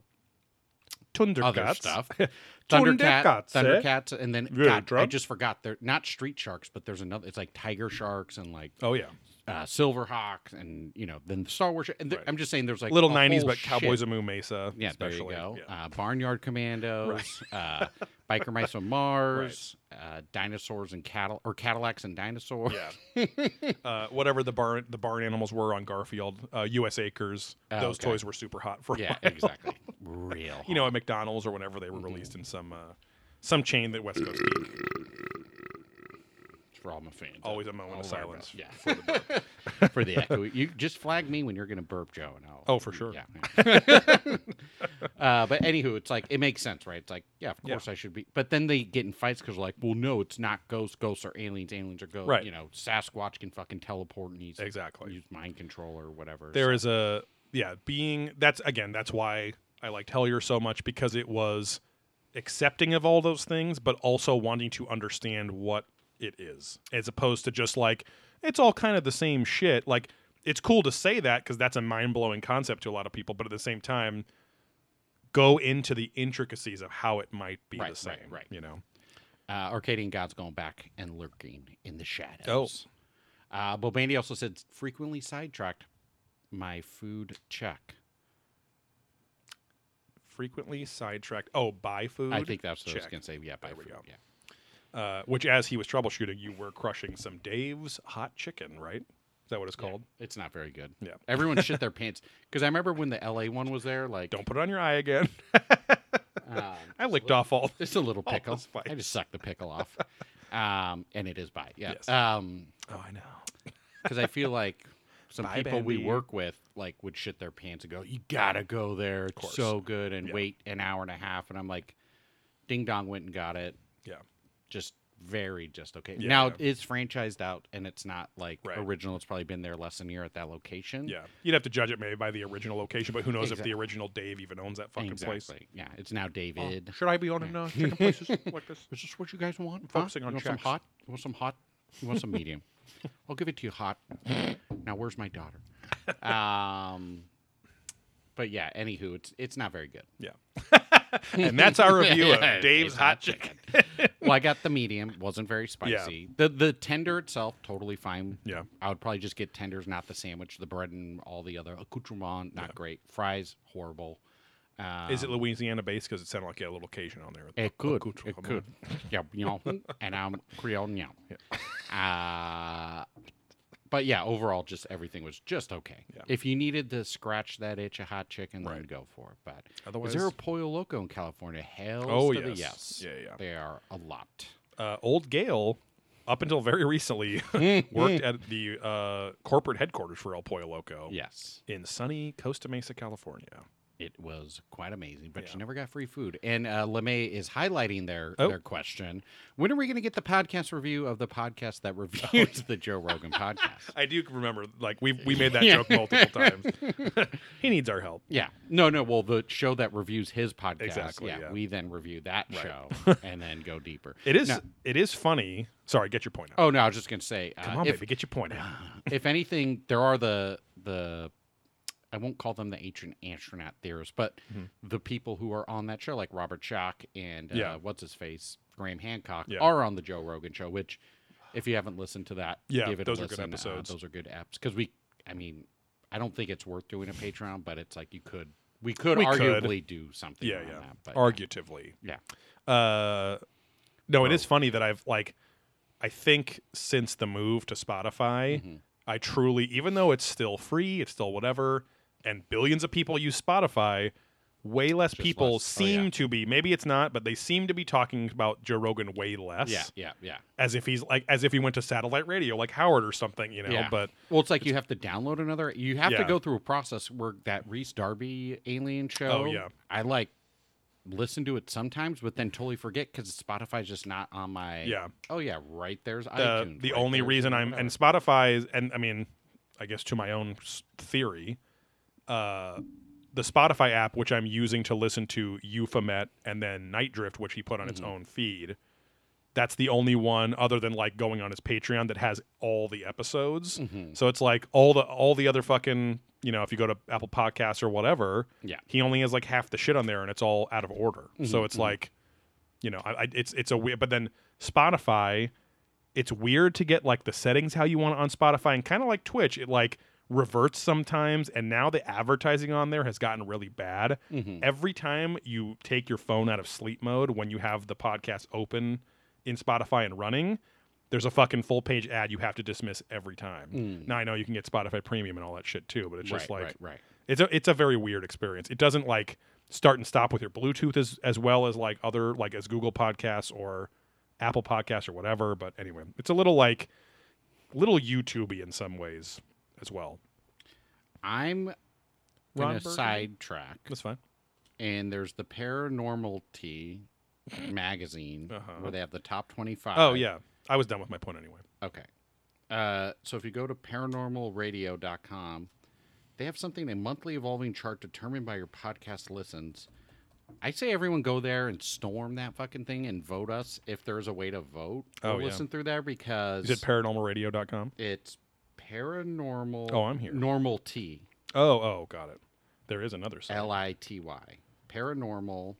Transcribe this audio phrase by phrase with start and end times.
[1.13, 1.43] Thundercats.
[1.43, 2.10] other stuff.
[2.69, 3.62] Thundercat, Thundercats, eh?
[3.82, 7.27] Thundercats, and then Good, God, I just forgot they're not street sharks, but there's another.
[7.27, 9.08] It's like tiger sharks and like Oh yeah,
[9.49, 11.88] uh, silver hawks, and you know then the Star Wars.
[11.88, 12.23] sh- And Right.
[12.27, 14.73] I'm just saying there's like little a '90s, whole but Cowboys of Moo Mesa.
[14.77, 15.57] Yeah, there you go.
[15.57, 15.85] Yeah.
[15.85, 17.88] Uh, Barnyard Commandos, uh,
[18.29, 22.73] Biker Mice on Mars, uh, dinosaurs and cattle or Cadillacs and dinosaurs.
[23.15, 23.25] Yeah.
[23.85, 26.99] uh, whatever the barn the barn animals were on Garfield, uh, U.S.
[26.99, 27.55] Acres.
[27.71, 28.09] Oh, those okay.
[28.12, 29.73] toys were super hot for yeah, exactly.
[30.01, 30.62] Real.
[30.67, 32.77] you know, at McDonald's or whenever they were released in some uh,
[33.41, 34.41] some chain that West Coast.
[36.79, 37.37] For all my fans.
[37.43, 38.39] Always a moment of All right, bro.
[38.39, 38.53] silence.
[38.55, 38.69] Yeah.
[38.71, 39.21] for the
[39.79, 39.91] burp.
[39.93, 40.43] for the echo.
[40.43, 42.63] You just flag me when you're going to burp, Joe, and I'll.
[42.67, 43.13] Oh, for sure.
[43.13, 43.23] Yeah.
[45.19, 46.97] uh, but anywho, it's like it makes sense, right?
[46.97, 48.25] It's like, yeah, of course I should be.
[48.33, 50.95] But then they get in fights because they're like, well, no, it's not ghosts.
[50.95, 51.73] Ghosts are aliens.
[51.73, 52.29] Aliens are ghosts.
[52.29, 52.43] Right.
[52.43, 55.13] You know, Sasquatch can fucking teleport and use Exactly.
[55.13, 56.51] use mind control or whatever.
[56.53, 60.83] There so- is a yeah being that's again that's why I liked Hellier so much
[60.83, 61.79] because it was
[62.35, 65.85] accepting of all those things, but also wanting to understand what
[66.19, 68.05] it is, as opposed to just like
[68.43, 69.88] it's all kind of the same shit.
[69.88, 70.10] Like
[70.43, 73.12] it's cool to say that because that's a mind blowing concept to a lot of
[73.12, 74.25] people, but at the same time,
[75.34, 78.13] go into the intricacies of how it might be Right, the same.
[78.29, 78.47] right, right.
[78.49, 78.82] You know.
[79.49, 82.88] uh, Arcadian God's going back and lurking in the shadows.
[83.51, 83.58] Oh.
[83.58, 85.86] Uh, Bobandy also said frequently sidetracked
[86.51, 87.95] my food check.
[90.27, 91.49] Frequently sidetracked.
[91.53, 92.32] Oh, buy food.
[92.34, 93.12] I think that's what I was Check.
[93.12, 93.39] going to say.
[93.43, 93.91] Yeah, buy There food.
[94.08, 94.13] Yeah.
[94.93, 99.02] Uh, which, as he was troubleshooting, you were crushing some Dave's hot chicken, right?
[99.02, 100.04] Is that what it's Yeah, called?
[100.19, 100.93] It's not very good.
[101.02, 101.12] Yeah.
[101.28, 104.08] Everyone shit their pants because I remember when the LA one was there.
[104.08, 105.30] Like, Don't put it on your eye again.
[106.49, 107.69] um, I licked off all.
[107.78, 108.60] Just a little pickle.
[108.89, 109.95] I just sucked the pickle off.
[110.52, 111.93] Um, and it is by yeah.
[111.95, 112.10] Yes.
[112.10, 113.71] Um, Oh, I know.
[114.02, 114.84] because I feel like
[115.30, 118.63] some Bye, people we work with like would shit their pants and go, "You gotta
[118.63, 119.28] go there.
[119.28, 120.34] It's so good," and Yeah.
[120.34, 121.52] wait an hour and a half.
[121.52, 121.93] And I'm like,
[122.67, 123.75] "Ding dong went and got it.
[124.06, 124.15] Yeah.
[124.69, 126.15] Just very just okay.
[126.19, 126.53] Yeah, now yeah.
[126.60, 128.77] it's franchised out and it's not like Right.
[128.77, 129.15] original.
[129.15, 131.08] It's probably been there less than a year at that location.
[131.08, 133.62] Yeah, you'd have to judge it maybe by the original location, but who knows if
[133.62, 135.39] the original Dave even owns that fucking exactly.
[135.39, 135.67] place?
[135.73, 136.91] Yeah, it's now David.
[136.93, 138.79] Should I be owning uh, chicken places like this?
[138.91, 139.84] Is this what you guys want?
[139.86, 139.88] Oh.
[139.99, 140.27] focusing huh?
[140.27, 140.82] on you want some hot?
[141.05, 141.55] You want some hot?
[142.01, 142.62] You want some medium?
[143.29, 143.97] I'll give it to you hot.
[144.86, 145.60] Now where's my daughter?
[146.23, 147.25] Um,
[148.36, 148.71] but yeah.
[148.75, 150.03] Anywho, it's it's not very good.
[150.17, 150.32] Yeah.
[151.33, 153.57] and that's our review Yeah, of Dave's Dave's Hot Chicken.
[154.21, 155.13] well, I got the medium.
[155.19, 156.29] wasn't very spicy.
[156.37, 158.37] The the tender itself totally fine.
[158.45, 158.63] Yeah.
[158.81, 160.57] I would probably just get tenders, not the sandwich.
[160.57, 162.99] The bread and all the other accoutrement, not great.
[163.09, 164.19] Fries, horrible.
[164.79, 166.09] Um, Is it Louisiana based?
[166.09, 167.47] Because it sounded like you had a little Cajun on there.
[167.57, 168.01] It could.
[168.25, 168.63] It could.
[169.11, 169.59] yeah, you know,
[169.99, 171.11] and I'm Creole now.
[171.91, 173.03] Uh,
[173.89, 176.06] but yeah, overall, just everything was just okay.
[176.15, 176.23] Yeah.
[176.28, 178.88] If you needed to scratch that itch of hot chicken, then Right.
[178.88, 179.38] go for it.
[179.45, 181.62] But Otherwise, is there a Pollo Loco in California?
[181.62, 182.58] Hell Oh, yes.
[182.58, 183.02] yes.
[183.06, 183.36] Yeah, yeah.
[183.38, 184.47] They are a lot.
[184.78, 185.78] uh, old Gale,
[186.28, 187.41] up until very recently,
[187.91, 191.62] worked at the uh, corporate headquarters for El Pollo Loco Yes.
[191.67, 193.63] in sunny Costa Mesa, California.
[193.99, 195.49] It was quite amazing, but Yeah.
[195.51, 196.39] you never got free food.
[196.41, 198.47] And uh, LeMay is highlighting their Oh.
[198.47, 199.21] their question.
[199.57, 202.77] When are we going to get the podcast review of the podcast that reviews the
[202.77, 203.59] Joe Rogan podcast?
[203.97, 205.75] I do remember, like we we made that Yeah.
[205.83, 206.65] joke multiple times.
[207.62, 208.23] he needs our help.
[208.29, 208.47] Yeah.
[208.69, 209.03] No, no.
[209.03, 210.81] Well, the show that reviews his podcast.
[210.83, 211.51] Exactly, Yeah, yeah.
[211.51, 212.62] We then review that Right.
[212.62, 214.15] show and then go deeper.
[214.23, 215.67] It is Now- it is funny.
[215.88, 216.59] Sorry, get your point out.
[216.59, 218.29] oh no, I was just going to say, uh, Come on, if, baby, get your
[218.29, 218.65] point out.
[219.12, 221.31] if anything, there are the the
[222.11, 224.39] I won't call them the ancient astronaut theorists, but
[224.81, 227.59] the people who are on that show, like Robert Schoch and uh, Mm-hmm.
[227.59, 227.75] Yeah.
[227.81, 229.59] what's his face, Graham Hancock, Yeah.
[229.59, 230.69] are on the Joe Rogan show.
[230.69, 230.99] Which,
[231.53, 233.43] if you haven't listened to that, Yeah, give it those a are good listen.
[233.51, 233.89] Uh, episodes.
[233.89, 234.91] those are good apps because we,
[235.27, 235.65] I mean,
[236.11, 238.49] I don't think it's worth doing a Patreon, but it's like you could,
[238.81, 239.39] we could We could.
[239.41, 240.47] arguably do something.
[240.47, 240.79] Yeah, yeah.
[240.79, 241.93] That, but Arguatively.
[242.01, 242.17] yeah.
[242.67, 243.37] Uh,
[244.07, 245.35] no, it is funny that I've like,
[246.01, 248.75] I think since the move to Spotify, Mm-hmm.
[249.07, 251.85] I truly, even though it's still free, it's still whatever,
[252.23, 254.12] and billions of people use Spotify.
[254.62, 255.77] Way less people less.
[255.77, 256.10] Oh, seem yeah.
[256.10, 256.45] to be.
[256.45, 259.69] Maybe it's not, but they seem to be talking about Joe Rogan way less.
[259.69, 260.38] Yeah, yeah, yeah.
[260.58, 263.53] As if he's like, as if he went to satellite radio, like Howard or something,
[263.53, 263.69] you know.
[263.69, 263.88] Yeah.
[263.89, 265.71] But well, it's like you have to download another.
[265.73, 269.32] You have to go through a process where that Reese Darby alien oh, show.
[269.32, 269.69] Oh, yeah.
[269.89, 270.27] I like
[271.05, 274.84] listen to it sometimes, but then totally forget because Spotify's just not on my.
[274.84, 275.08] Yeah.
[275.29, 276.82] Oh yeah, right there's the iTunes.
[276.82, 279.27] the right only reason I'm and Spotify is and I mean,
[279.79, 280.55] I guess to my own
[280.97, 281.58] theory,
[282.29, 282.79] uh,
[283.33, 287.53] the Spotify app which I'm using to listen to Euphomet and then Night Drift, which
[287.53, 288.09] he put on its Mm-hmm.
[288.09, 288.77] own feed.
[289.55, 293.03] That's the only one other than like going on his Patreon that has all the
[293.05, 293.79] episodes.
[293.79, 294.13] Mm-hmm.
[294.13, 296.95] So it's like all the all the other fucking you know if you go to
[297.09, 298.77] Apple Podcasts or whatever, Yeah.
[298.85, 301.29] he only has like half the shit on there and it's all out of order.
[301.33, 302.11] Mm-hmm, So it's like,
[302.81, 303.99] you know, I, I, it's it's a weird.
[303.99, 304.29] But then
[304.61, 305.49] Spotify,
[306.15, 309.01] it's weird to get like the settings how you want it on Spotify, and kind
[309.01, 309.97] of like Twitch, it like
[310.29, 311.49] reverts sometimes.
[311.49, 314.17] And now the advertising on there has gotten really bad.
[314.31, 314.59] Mm-hmm.
[314.61, 318.45] Every time you take your phone out of sleep mode when you have the podcast
[318.53, 318.99] open
[319.45, 320.59] in Spotify and running.
[321.11, 324.03] There's a fucking full page ad you have to dismiss every time.
[324.05, 326.29] Now I know you can get Spotify Premium and all that shit too, but it's
[326.29, 326.55] just Mm.
[326.55, 326.99] right, like right, right.
[327.27, 328.69] it's a it's a very weird experience.
[328.69, 329.39] It doesn't like
[329.71, 332.91] start and stop with your Bluetooth as as well as like other like as Google
[332.91, 333.89] Podcasts or
[334.39, 335.55] Apple Podcasts or whatever.
[335.55, 336.89] But anyway, it's a little like
[337.73, 339.41] little YouTubey in some ways
[339.81, 340.19] as well.
[341.23, 341.73] I'm
[342.57, 344.17] going to a sidetrack, That's fine.
[344.79, 347.01] and there's the Paranormal T
[347.71, 348.71] magazine Uh-huh.
[348.79, 349.97] where they have the top 25.
[349.97, 350.37] Oh yeah,
[350.69, 351.59] I was done with my point anyway.
[351.83, 352.03] Okay.
[352.69, 355.69] Uh, so if you go to paranormalradio.com,
[356.37, 359.87] they have something a monthly evolving chart determined by your podcast listens.
[360.61, 364.27] I say everyone go there and storm that fucking thing and vote us if there's
[364.27, 365.45] a way to vote or Oh, yeah.
[365.45, 367.91] listen through there because Is it paranormalradio.com?
[367.97, 368.37] it's
[368.89, 369.89] paranormal.
[369.93, 370.34] Oh, I'm here.
[370.34, 371.21] Normal T
[371.56, 372.39] Oh oh, got it.
[372.88, 373.58] There is another site.
[373.58, 375.75] L I T Y paranormal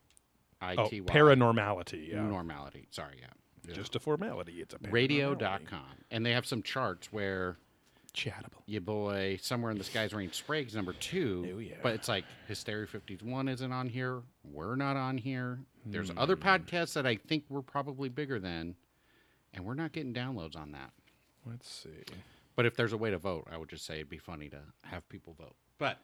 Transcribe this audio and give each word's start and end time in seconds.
I 0.62 0.76
T 0.88 1.02
Y. 1.02 1.08
oh, 1.10 1.14
paranormality. 1.14 2.10
Yeah, 2.12 2.22
normality. 2.22 2.88
Sorry, 2.92 3.20
yeah. 3.22 3.74
just 3.74 3.96
a 3.96 4.00
formality. 4.00 4.54
It's 4.62 4.74
a 4.74 4.78
paranormality. 4.80 4.92
Radio.com. 4.92 5.80
And 6.12 6.26
they 6.26 6.32
have 6.32 6.46
some 6.46 6.62
charts 6.64 7.12
where 7.12 7.58
Chartable. 8.14 8.62
your 8.66 8.82
boy 8.82 9.38
somewhere 9.42 9.72
in 9.72 9.78
the 9.78 9.84
skies 9.84 10.14
Ryan 10.14 10.32
Sprague's 10.34 10.76
number 10.76 10.94
two. 10.94 11.54
Oh, 11.56 11.60
yeah. 11.60 11.76
But 11.82 11.94
it's 11.94 12.08
like 12.10 12.26
Hysteria 12.48 12.88
51 12.88 13.48
isn't 13.48 13.72
on 13.72 13.88
here. 13.88 14.22
We're 14.44 14.76
not 14.76 14.98
on 14.98 15.18
here. 15.18 15.60
There's 15.86 16.12
other 16.18 16.36
Hmm. 16.36 16.44
podcasts 16.48 16.94
that 16.94 17.06
I 17.08 17.16
think 17.16 17.46
we're 17.50 17.62
probably 17.62 18.10
bigger 18.10 18.40
than, 18.40 18.76
and 19.54 19.64
we're 19.66 19.76
not 19.76 19.92
getting 19.94 20.14
downloads 20.14 20.58
on 20.58 20.72
that. 20.74 20.92
Let's 21.46 21.70
see. 21.70 21.90
But 22.56 22.66
if 22.66 22.76
there's 22.76 22.94
a 22.94 22.98
way 22.98 23.10
to 23.12 23.18
vote, 23.18 23.48
I 23.52 23.58
would 23.58 23.70
just 23.70 23.86
say 23.86 23.96
it'd 23.96 24.10
be 24.10 24.18
funny 24.18 24.50
to 24.50 24.60
have 24.84 25.08
people 25.10 25.34
vote. 25.40 25.56
But 25.78 25.98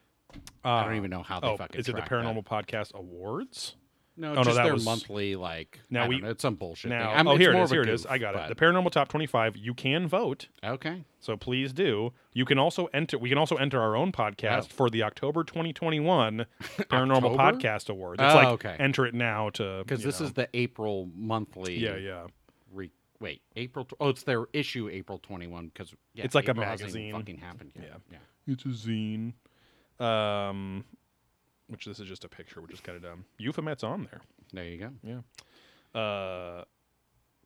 I 0.63 0.83
don't 0.83 0.93
uh, 0.93 0.97
even 0.97 1.09
know 1.11 1.23
how 1.23 1.39
they 1.39 1.47
Oh, 1.47 1.57
fucking 1.57 1.79
is 1.79 1.87
it 1.89 1.91
the 1.93 1.97
track 2.01 2.09
that. 2.09 2.15
Paranormal 2.23 2.45
Podcast 2.45 2.93
Awards? 2.93 3.75
No, 4.17 4.31
Oh, 4.31 4.33
no, 4.35 4.43
just 4.45 4.55
that 4.55 4.63
their 4.63 4.73
was- 4.73 4.85
monthly 4.85 5.35
like. 5.35 5.81
Now 5.89 6.05
I 6.05 6.07
we- 6.07 6.21
know, 6.21 6.29
it's 6.29 6.41
some 6.41 6.55
bullshit. 6.55 6.89
Now, 6.89 7.07
thing. 7.09 7.17
I'm- 7.17 7.27
oh, 7.27 7.35
here 7.35 7.51
it 7.53 7.61
is. 7.61 7.69
Here 7.71 7.81
it 7.81 7.89
is. 7.89 8.05
I 8.05 8.17
got 8.17 8.33
it. 8.35 8.47
The 8.47 8.55
Paranormal 8.55 8.89
Top 8.91 9.09
25. 9.09 9.57
You 9.57 9.73
can 9.73 10.07
vote, 10.07 10.47
okay. 10.63 11.03
so 11.19 11.35
please 11.35 11.73
do. 11.73 12.13
You 12.31 12.45
can 12.45 12.57
also 12.57 12.85
enter. 12.93 13.17
We 13.17 13.27
can 13.27 13.37
also 13.37 13.57
enter 13.57 13.81
our 13.81 13.97
own 13.97 14.13
podcast 14.13 14.67
Oh. 14.71 14.73
for 14.75 14.89
the 14.89 15.03
October 15.03 15.43
2021 15.43 16.45
Paranormal? 16.61 17.35
Podcast 17.35 17.89
Awards. 17.89 18.21
It's 18.23 18.33
Oh, 18.33 18.37
like 18.37 18.47
okay. 18.47 18.75
enter 18.79 19.05
it 19.05 19.13
now 19.13 19.49
to 19.49 19.79
Because 19.85 20.01
this 20.01 20.21
know. 20.21 20.27
is 20.27 20.33
the 20.33 20.47
April 20.53 21.09
monthly. 21.13 21.77
yeah, 21.77 21.97
yeah. 21.97 22.27
Re- 22.71 22.91
Wait, 23.19 23.41
April. 23.55 23.85
Tw- 23.85 23.93
oh, 23.99 24.09
it's 24.09 24.23
their 24.23 24.45
issue 24.53 24.89
April 24.91 25.19
twenty 25.19 25.47
one 25.47 25.67
because 25.67 25.93
yeah, 26.13 26.25
It's 26.25 26.35
like 26.35 26.47
a 26.47 26.51
April 26.51 26.65
hasn't 26.65 26.93
magazine. 26.93 27.13
Fucking 27.13 27.37
happened 27.37 27.71
yet. 27.75 27.85
Yeah. 28.11 28.17
yeah. 28.47 28.53
It's 28.53 28.65
a 28.65 28.69
zine. 28.69 29.33
Um, 29.99 30.83
which 31.67 31.85
this 31.85 31.99
is 31.99 32.07
just 32.07 32.25
a 32.25 32.29
picture, 32.29 32.61
which 32.61 32.73
is 32.73 32.81
kind 32.81 32.97
of 32.97 33.03
dumb. 33.03 33.25
Euphomet's 33.37 33.83
on 33.83 34.07
there. 34.11 34.21
There 34.53 34.65
you 34.65 34.77
go. 34.77 34.89
Yeah. 35.03 35.99
Uh, 35.99 36.63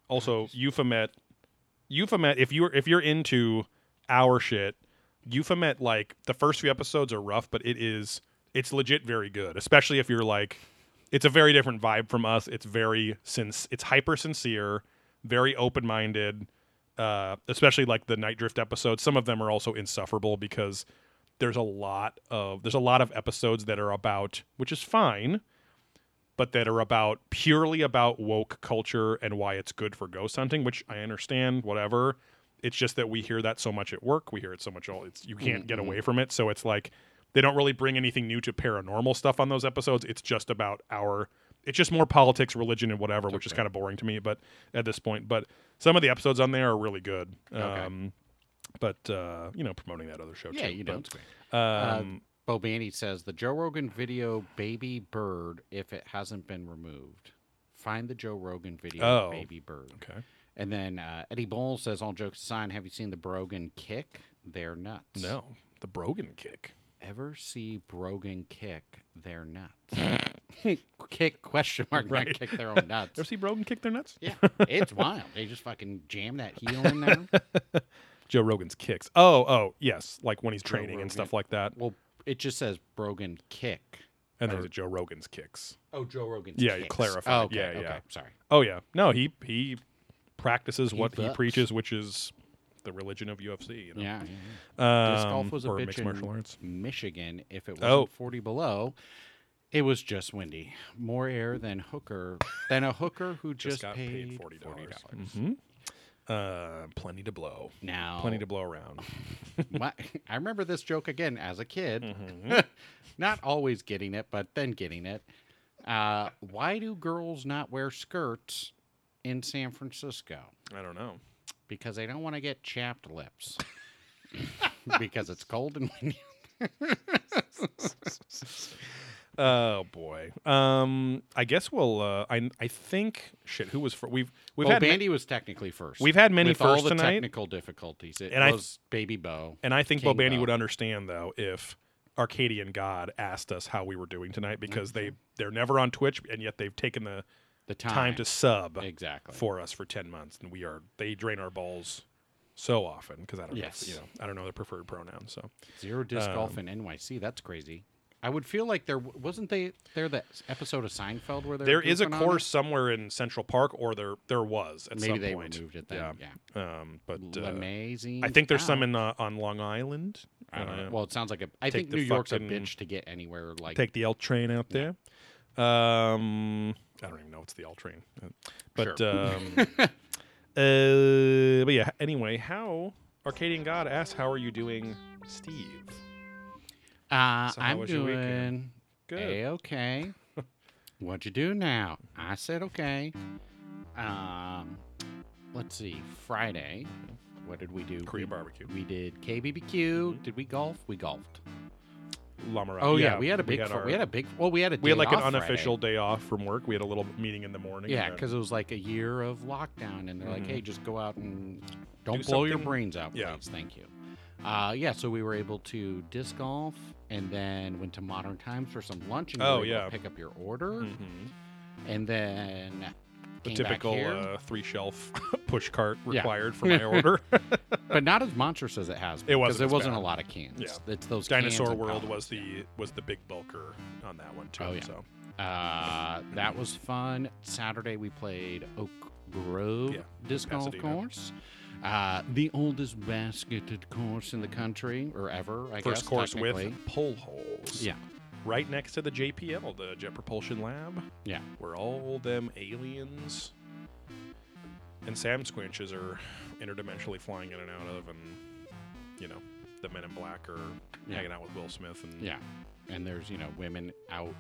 also 0.08 0.48
Euphomet. 0.52 1.12
Euphomet. 1.88 2.38
If 2.38 2.52
you're 2.52 2.74
if 2.74 2.88
you're 2.88 3.00
into 3.00 3.66
our 4.10 4.40
shit, 4.40 4.76
Euphomet 5.30 5.80
like 5.80 6.16
the 6.26 6.34
first 6.34 6.62
few 6.62 6.70
episodes 6.72 7.14
are 7.14 7.22
rough, 7.22 7.50
but 7.50 7.62
it 7.66 7.78
is 7.78 8.22
it's 8.54 8.74
legit 8.74 9.06
very 9.06 9.30
good. 9.30 9.56
Especially 9.56 10.00
if 10.00 10.10
you're 10.10 10.24
like, 10.24 10.58
it's 11.12 11.26
a 11.26 11.30
very 11.30 11.54
different 11.54 11.82
vibe 11.82 12.10
from 12.10 12.26
us. 12.26 12.48
It's 12.48 12.66
very 12.66 13.18
since 13.24 13.68
it's 13.72 13.84
hyper 13.84 14.18
sincere, 14.18 14.84
very 15.24 15.56
open 15.56 15.86
minded. 15.86 16.48
Uh, 16.98 17.38
especially 17.48 17.86
like 17.86 18.08
the 18.08 18.18
Night 18.18 18.38
Drift 18.38 18.60
episodes. 18.60 19.02
Some 19.02 19.16
of 19.16 19.24
them 19.24 19.42
are 19.42 19.50
also 19.50 19.72
insufferable 19.72 20.36
because 20.36 20.86
there's 21.40 21.56
a 21.56 21.62
lot 21.62 22.20
of 22.30 22.62
there's 22.62 22.74
a 22.74 22.80
lot 22.80 23.00
of 23.00 23.10
episodes 23.16 23.64
that 23.66 23.80
are 23.80 23.92
about 23.92 24.44
which 24.58 24.74
is 24.74 24.84
fine 24.84 25.40
but 26.40 26.54
that 26.54 26.70
are 26.70 26.80
about 26.80 27.20
purely 27.32 27.82
about 27.82 28.18
woke 28.18 28.62
culture 28.62 29.16
and 29.16 29.38
why 29.38 29.56
it's 29.56 29.74
good 29.74 29.94
for 29.94 30.08
ghost 30.08 30.38
hunting, 30.38 30.64
which 30.64 30.86
I 30.88 31.00
understand, 31.00 31.66
whatever. 31.66 32.16
It's 32.64 32.78
just 32.78 32.96
that 32.96 33.10
we 33.10 33.22
hear 33.22 33.42
that 33.42 33.60
so 33.60 33.74
much 33.74 33.92
at 33.92 34.02
work. 34.02 34.32
We 34.32 34.40
hear 34.40 34.54
it 34.54 34.62
so 34.62 34.72
much 34.72 34.88
all 34.88 35.04
it's 35.04 35.26
you 35.26 35.36
can't 35.36 35.68
get 35.68 35.80
away 35.80 36.00
from 36.00 36.18
it. 36.18 36.32
So 36.32 36.48
it's 36.48 36.64
like 36.64 36.92
they 37.34 37.42
don't 37.42 37.58
really 37.58 37.74
bring 37.74 37.98
anything 37.98 38.26
new 38.26 38.40
to 38.40 38.54
paranormal 38.54 39.18
stuff 39.18 39.42
on 39.42 39.50
those 39.50 39.66
episodes. 39.66 40.06
It's 40.06 40.22
just 40.22 40.50
about 40.50 40.80
our 40.90 41.28
it's 41.64 41.78
just 41.78 41.92
more 41.92 42.06
politics, 42.06 42.56
religion, 42.56 42.92
and 42.92 43.00
whatever, 43.00 43.30
which 43.30 43.46
is 43.46 43.54
kind 43.54 43.66
of 43.66 43.74
boring 43.74 43.98
to 43.98 44.06
me, 44.06 44.20
but 44.20 44.40
at 44.74 44.86
this 44.86 45.00
point. 45.00 45.28
But 45.28 45.46
some 45.78 45.96
of 45.96 46.02
the 46.02 46.10
episodes 46.10 46.40
on 46.40 46.52
there 46.52 46.70
are 46.70 46.78
really 46.78 47.02
good. 47.02 47.34
Okay. 47.54 47.62
Um 47.86 48.14
but 48.80 49.10
uh, 49.10 49.50
you 49.56 49.64
know, 49.64 49.74
promoting 49.74 50.08
that 50.08 50.22
other 50.22 50.36
show 50.36 50.52
Yeah, 50.52 50.68
too. 50.68 50.74
you 50.74 50.84
know, 50.84 50.98
it's 51.00 51.10
great. 51.10 51.60
Um, 51.60 52.22
Bo 52.46 52.60
Bandy 52.60 52.92
says 52.92 53.24
the 53.24 53.34
Joe 53.34 53.52
Rogan 53.52 53.90
video 53.90 54.46
"Baby 54.56 55.00
Bird" 55.00 55.62
if 55.72 55.92
it 55.92 56.04
hasn't 56.06 56.46
been 56.48 56.70
removed. 56.70 57.32
Find 57.76 58.08
the 58.08 58.14
Joe 58.16 58.36
Rogan 58.36 58.78
video 58.82 59.04
Oh. 59.04 59.30
"Baby 59.32 59.60
Bird." 59.60 59.92
okay. 60.04 60.20
And 60.56 60.72
then 60.72 61.00
uh, 61.00 61.26
Eddie 61.32 61.46
Bull 61.46 61.78
says, 61.78 62.02
"All 62.02 62.14
jokes 62.14 62.42
aside, 62.44 62.72
have 62.72 62.84
you 62.84 62.92
seen 62.92 63.10
the 63.10 63.18
Brogan 63.18 63.72
kick? 63.76 64.22
They're 64.46 64.76
nuts. 64.76 65.22
No. 65.22 65.44
The 65.82 65.88
Brogan 65.88 66.34
kick. 66.38 66.74
Ever 67.02 67.34
see 67.36 67.82
Brogan 67.88 68.46
kick? 68.50 69.00
They're 69.16 69.46
nuts. 69.46 70.34
kick 71.10 71.42
question 71.42 71.88
mark 71.92 72.06
not 72.06 72.12
Right. 72.12 72.40
kick 72.40 72.52
their 72.52 72.70
own 72.70 72.84
nuts. 72.88 73.18
Ever 73.18 73.26
see 73.26 73.36
Brogan 73.36 73.64
kick 73.64 73.82
their 73.82 73.92
nuts? 73.92 74.18
yeah, 74.22 74.36
it's 74.68 74.94
wild. 74.94 75.24
They 75.36 75.46
just 75.46 75.62
fucking 75.64 76.02
jam 76.08 76.38
that 76.38 76.58
heel 76.60 76.86
in 76.86 77.02
there. 77.02 77.82
Joe 78.28 78.42
Rogan's 78.42 78.76
kicks. 78.76 79.10
Oh, 79.16 79.44
oh, 79.48 79.74
yes, 79.80 80.20
like 80.22 80.44
when 80.44 80.54
he's 80.54 80.62
Joe 80.64 80.78
training 80.78 81.02
and 81.02 81.12
stuff 81.12 81.34
like 81.34 81.50
that. 81.50 81.76
well, 81.78 81.94
it 82.26 82.38
just 82.38 82.58
says 82.60 82.78
Brogan 82.96 83.40
kick. 83.50 84.00
And 84.42 84.52
there's 84.52 84.70
Joe 84.70 84.86
Rogan's 84.86 85.28
kicks. 85.28 85.78
Oh, 85.92 86.06
Joe 86.06 86.26
Rogan. 86.28 86.54
Yeah, 86.58 86.76
you 86.78 86.86
clarified. 86.86 87.34
Oh, 87.34 87.42
okay, 87.46 87.56
Yeah, 87.58 87.68
okay. 87.72 87.82
yeah. 87.82 88.00
Sorry. 88.08 88.30
Oh 88.52 88.62
yeah, 88.62 88.80
no, 88.94 89.12
he 89.12 89.34
he 89.44 89.78
practices 90.38 90.92
He 90.92 90.98
what 90.98 91.16
he 91.16 91.28
preaches, 91.30 91.74
which 91.74 91.92
is 91.92 92.32
the 92.84 92.94
religion 92.94 93.28
of 93.28 93.40
UFC. 93.40 93.88
You 93.88 93.96
know? 93.96 94.02
Yeah. 94.02 94.22
yeah, 94.24 94.30
yeah. 94.78 95.16
Disc 95.16 95.26
um, 95.26 95.32
golf 95.34 95.52
was 95.52 95.66
a 95.66 95.70
bitch 95.70 95.78
mixed 95.88 96.00
in 96.00 96.06
martial 96.06 96.30
arts. 96.30 96.58
Michigan. 96.62 97.42
If 97.50 97.68
it 97.68 97.74
wasn't 97.74 97.92
Oh. 97.92 98.06
40 98.06 98.40
below, 98.40 98.94
it 99.72 99.82
was 99.84 100.02
just 100.02 100.34
windy. 100.34 100.74
More 100.98 101.28
air 101.28 101.58
than 101.58 101.80
hooker 101.80 102.38
than 102.70 102.84
a 102.84 102.94
hooker 102.94 103.40
who 103.42 103.54
just, 103.54 103.82
Just, 103.82 103.82
got 103.82 103.96
paid 103.96 104.38
forty 104.40 104.58
dollars. 104.58 104.94
Mm-hmm. 105.16 105.54
Uh, 106.28 106.86
plenty 106.96 107.24
to 107.24 107.32
blow. 107.32 107.72
Now, 107.82 108.20
Plenty 108.22 108.38
to 108.38 108.46
blow 108.46 108.62
around. 108.62 109.00
my, 109.72 109.92
I 110.30 110.36
remember 110.36 110.64
this 110.64 110.84
joke 110.84 111.08
again 111.08 111.40
as 111.40 111.58
a 111.58 111.66
kid. 111.66 112.04
Mm-hmm. 112.04 112.60
not 113.18 113.40
always 113.42 113.82
getting 113.82 114.14
it, 114.14 114.28
but 114.30 114.48
then 114.54 114.72
getting 114.72 115.08
it. 115.08 115.24
Uh, 115.86 116.30
why 116.40 116.78
do 116.78 116.94
girls 116.94 117.48
not 117.48 117.72
wear 117.72 117.90
skirts 117.90 118.74
in 119.24 119.42
San 119.42 119.72
Francisco? 119.72 120.38
I 120.76 120.84
don't 120.84 120.94
know. 120.94 121.20
Because 121.68 121.96
they 121.96 122.06
don't 122.06 122.22
want 122.22 122.36
to 122.36 122.42
get 122.42 122.62
chapped 122.62 123.10
lips. 123.10 123.58
because 125.00 125.32
it's 125.32 125.44
cold 125.44 125.78
and 125.78 125.90
windy. 126.00 126.20
Oh 129.42 129.86
boy. 129.92 130.32
Um, 130.46 131.24
I 131.36 131.46
guess 131.46 131.72
we'll. 131.72 132.02
Uh, 132.02 132.26
I 132.30 132.50
I 132.60 132.68
think 132.68 133.32
shit. 133.46 133.70
Who 133.70 133.80
was 133.80 133.94
for? 133.94 134.10
We've 134.10 134.32
we've 134.58 134.68
had 134.68 134.82
ma- 134.82 134.88
Bandy 134.90 135.08
was 135.08 135.26
technically 135.26 135.72
first. 135.72 136.02
We've 136.02 136.14
had 136.16 136.32
many 136.34 136.50
with 136.50 136.62
all 136.62 136.74
first 136.76 136.84
the 136.84 136.90
tonight. 136.90 137.14
technical 137.14 137.46
difficulties. 137.46 138.20
It 138.20 138.34
And 138.34 138.44
I- 138.44 138.52
was 138.52 138.80
Baby 138.90 139.16
Bo. 139.16 139.58
And 139.64 139.74
I 139.74 139.84
think 139.84 140.02
King 140.02 140.14
Bobandy 140.14 140.36
Bo. 140.36 140.42
would 140.42 140.50
understand 140.50 141.08
though 141.08 141.34
if 141.38 141.78
Arcadian 142.18 142.74
God 142.74 143.12
asked 143.18 143.52
us 143.54 143.68
how 143.68 143.86
we 143.86 143.96
were 143.96 144.06
doing 144.08 144.34
tonight 144.34 144.60
because 144.60 144.92
they 144.92 145.12
they're 145.38 145.52
never 145.52 145.80
on 145.80 145.90
Twitch 145.90 146.22
and 146.30 146.42
yet 146.42 146.58
they've 146.58 146.76
taken 146.76 147.06
the 147.06 147.24
The 147.68 147.76
time, 147.76 147.94
time, 147.94 148.16
to 148.16 148.26
sub 148.26 148.78
exactly. 148.78 149.34
for 149.34 149.62
us 149.62 149.72
for 149.72 149.86
ten 149.86 150.10
months 150.12 150.38
and 150.42 150.52
we 150.52 150.66
are 150.66 150.82
they 150.98 151.16
drain 151.16 151.40
our 151.40 151.50
balls 151.50 152.02
so 152.56 152.86
often 152.86 153.22
because 153.22 153.40
I 153.40 153.48
don't 153.48 153.56
Yes. 153.56 153.88
know 153.88 153.94
you 153.94 154.00
know 154.02 154.08
I 154.20 154.28
don't 154.28 154.36
know 154.36 154.44
their 154.44 154.52
preferred 154.52 154.86
pronoun 154.86 155.28
so 155.30 155.50
Zero 155.80 156.04
disc 156.04 156.28
golf 156.34 156.58
Um, 156.58 156.68
in 156.68 156.80
NYC. 156.84 157.20
That's 157.22 157.40
crazy. 157.40 157.86
I 158.22 158.30
would 158.30 158.46
feel 158.46 158.66
like 158.66 158.86
there 158.86 158.98
wasn't 158.98 159.50
they 159.50 159.72
there 159.96 160.10
that 160.10 160.26
episode 160.50 160.84
of 160.84 160.92
Seinfeld 160.92 161.46
where 161.46 161.58
there 161.58 161.82
is 161.82 162.02
a 162.02 162.08
course 162.08 162.46
somewhere 162.46 162.92
in 162.92 163.10
Central 163.10 163.44
Park 163.46 163.72
or 163.74 163.96
there 163.96 164.16
there 164.28 164.44
was 164.44 164.88
at 164.92 165.00
Maybe 165.00 165.14
some 165.14 165.22
they 165.22 165.34
point 165.34 165.56
removed 165.56 165.76
it 165.78 165.88
then. 165.88 166.16
yeah, 166.20 166.28
Yeah. 166.56 166.82
um 166.82 167.00
but 167.06 167.22
uh, 167.38 167.42
Amazing. 167.44 168.24
I 168.26 168.28
think 168.30 168.50
there's 168.50 168.66
some 168.66 168.84
in 168.84 168.94
uh, 168.96 169.14
on 169.18 169.38
Long 169.38 169.60
Island 169.62 170.22
I 170.52 170.66
don't 170.66 170.78
know. 170.78 170.88
Uh, 170.88 170.90
Well, 170.90 171.04
it 171.04 171.14
sounds 171.14 171.30
like 171.30 171.42
a. 171.44 171.50
I 171.62 171.70
think 171.70 171.92
the 171.92 171.98
New 171.98 172.02
York's 172.02 172.32
a 172.32 172.40
bitch 172.40 172.76
to 172.78 172.86
get 172.86 173.04
anywhere. 173.08 173.54
Like 173.62 173.78
take 173.78 173.94
the 173.94 174.04
L 174.04 174.16
train 174.16 174.50
out 174.52 174.68
there. 174.70 174.96
Um, 175.58 176.74
I 177.04 177.08
don't 177.08 177.20
even 177.20 177.32
know 177.32 177.42
it's 177.44 177.54
the 177.54 177.64
L 177.66 177.76
train, 177.76 178.02
Uh, 178.24 178.28
but 178.76 178.98
Sure. 178.98 179.10
um, 179.36 179.54
uh, 180.58 181.66
but 181.66 181.74
yeah. 181.74 181.90
Anyway, 182.00 182.38
how 182.38 182.94
Arcadian 183.26 183.64
God 183.64 183.88
asks, 183.88 184.14
"How 184.14 184.30
are 184.30 184.38
you 184.38 184.52
doing, 184.52 184.96
Steve?" 185.28 185.84
Uh, 187.12 187.50
So 187.50 187.62
I'm 187.62 187.86
doing 187.86 188.72
Good. 189.08 189.20
a 189.20 189.46
okay. 189.52 190.12
What'd 191.00 191.26
you 191.26 191.32
do 191.32 191.54
now? 191.54 191.98
I 192.18 192.36
said 192.36 192.62
okay. 192.64 193.14
Um, 193.98 194.78
let's 195.54 195.76
see. 195.76 196.02
Friday. 196.28 196.86
What 197.48 197.60
did 197.60 197.72
we 197.72 197.84
do? 197.84 198.04
Korean 198.04 198.30
we, 198.30 198.36
barbecue. 198.36 198.68
We 198.74 198.84
did 198.84 199.20
KBBQ. 199.22 200.22
Did 200.24 200.36
we 200.36 200.44
golf? 200.44 200.78
We 200.88 200.96
golfed. 200.96 201.42
Lamara. 202.52 202.80
Oh 202.82 202.96
yeah, 202.96 203.18
we 203.18 203.28
had 203.28 203.40
a 203.40 203.44
big. 203.44 203.60
We 203.60 203.64
had, 203.64 203.72
our- 203.72 203.86
we 203.86 203.92
had 203.92 204.02
a 204.02 204.06
big. 204.08 204.26
Well, 204.38 204.50
we 204.52 204.62
had 204.62 204.72
a. 204.74 204.78
we 204.78 204.92
had 204.92 204.98
like 204.98 205.10
an 205.10 205.16
off 205.16 205.22
Friday. 205.24 205.38
unofficial 205.38 205.76
day 205.78 205.98
off 205.98 206.24
from 206.24 206.46
work. 206.46 206.68
We 206.68 206.76
had 206.76 206.82
a 206.82 206.86
little 206.86 207.06
meeting 207.18 207.44
in 207.44 207.52
the 207.52 207.60
morning. 207.60 207.90
Yeah, 207.92 208.12
because 208.12 208.32
it 208.34 208.38
was 208.38 208.52
like 208.52 208.72
a 208.72 208.78
year 208.78 209.22
of 209.22 209.40
lockdown, 209.40 210.10
and 210.10 210.22
they're 210.22 210.30
like, 210.30 210.44
Mhm. 210.44 210.52
"Hey, 210.52 210.62
just 210.62 210.84
go 210.86 210.98
out 210.98 211.18
and 211.18 211.62
don't 212.06 212.20
Do 212.20 212.24
blow 212.24 212.46
your 212.46 212.58
brains 212.60 212.96
out, 212.96 213.12
please. 213.12 213.22
yeah. 213.22 213.36
Thank 213.42 213.76
you." 213.76 213.86
Uh, 214.46 214.74
yeah, 214.78 214.94
so 214.94 215.10
we 215.10 215.22
were 215.22 215.34
able 215.34 215.60
to 215.60 216.02
disc 216.12 216.38
golf, 216.38 216.76
and 217.10 217.30
then 217.30 217.80
went 217.80 217.94
to 217.94 218.02
Modern 218.02 218.38
Times 218.38 218.72
for 218.72 218.82
some 218.82 219.02
lunch, 219.10 219.34
and 219.34 219.42
Oh, 219.44 219.64
yeah. 219.64 219.90
pick 219.90 220.06
up 220.06 220.18
your 220.18 220.32
order, 220.40 220.72
Mhm. 220.82 221.30
and 221.88 222.08
then 222.08 222.94
the 223.44 223.54
typical 223.54 223.94
uh, 223.94 224.38
three 224.40 224.62
shelf 224.64 225.12
push 225.48 225.70
cart 225.70 225.98
Yeah. 226.06 226.20
required 226.20 226.56
for 226.56 226.66
my 226.68 226.84
order. 226.84 227.22
but 227.88 228.04
not 228.04 228.22
as 228.22 228.36
monstrous 228.36 228.78
as 228.78 228.90
it 228.90 228.98
has. 228.98 229.24
been, 229.24 229.34
It 229.34 229.40
wasn't 229.40 229.60
There 229.60 229.66
as 229.68 229.72
wasn't 229.72 229.94
bad. 229.96 230.00
a 230.00 230.04
lot 230.04 230.20
of 230.20 230.28
cans. 230.28 230.60
Yeah. 230.60 230.94
It's 230.94 231.06
those 231.08 231.28
Dinosaur 231.28 231.74
World 231.74 232.04
was 232.04 232.28
the 232.28 232.36
yeah. 232.38 232.62
was 232.78 232.92
the 232.92 233.02
big 233.02 233.20
bulker 233.28 233.74
on 234.04 234.18
that 234.18 234.36
one 234.36 234.50
too. 234.52 234.64
Oh, 234.66 234.72
yeah. 234.74 234.82
So 234.82 235.06
Uh, 235.42 236.22
that 236.36 236.56
was 236.58 236.76
fun. 236.76 237.30
Saturday 237.44 237.96
we 237.96 238.10
played 238.10 238.68
Oak 238.78 238.90
Grove 239.32 239.94
Yeah, 239.96 240.02
Disc 240.28 240.50
Golf. 240.50 240.78
Course. 240.78 241.32
Uh, 241.84 242.22
the 242.34 242.52
oldest 242.54 243.00
basketed 243.08 243.90
course 243.90 244.34
in 244.34 244.42
the 244.42 244.48
country, 244.48 245.12
or 245.16 245.30
ever, 245.30 245.66
I 245.74 245.82
first 245.82 246.02
guess. 246.04 246.10
course 246.10 246.36
with 246.36 246.86
pole 246.86 247.16
holes. 247.16 247.82
Yeah. 247.82 247.94
right 248.46 248.70
next 248.70 248.94
to 248.94 249.02
the 249.02 249.12
JPL, 249.12 249.76
the 249.78 249.96
Jet 249.98 250.14
Propulsion 250.14 250.62
Lab. 250.62 251.02
Yeah. 251.26 251.40
Where 251.60 251.76
all 251.76 252.20
them 252.20 252.50
aliens 252.58 253.54
and 255.08 255.18
Sam 255.18 255.44
Squinches 255.44 255.94
are 255.94 256.20
interdimensionally 256.62 257.20
flying 257.20 257.52
in 257.52 257.60
and 257.60 257.70
out 257.70 257.88
of, 257.96 258.08
and 258.10 258.18
you 259.20 259.28
know, 259.28 259.42
the 259.82 259.90
Men 259.90 260.04
in 260.04 260.14
Black 260.14 260.48
are 260.50 260.58
Yeah. 261.08 261.16
hanging 261.18 261.32
out 261.32 261.42
with 261.44 261.54
Will 261.56 261.70
Smith 261.70 262.04
and 262.04 262.22
Yeah. 262.22 262.38
And 262.90 263.06
there's, 263.06 263.30
you 263.30 263.38
know, 263.38 263.50
women 263.58 263.92
out 264.10 264.34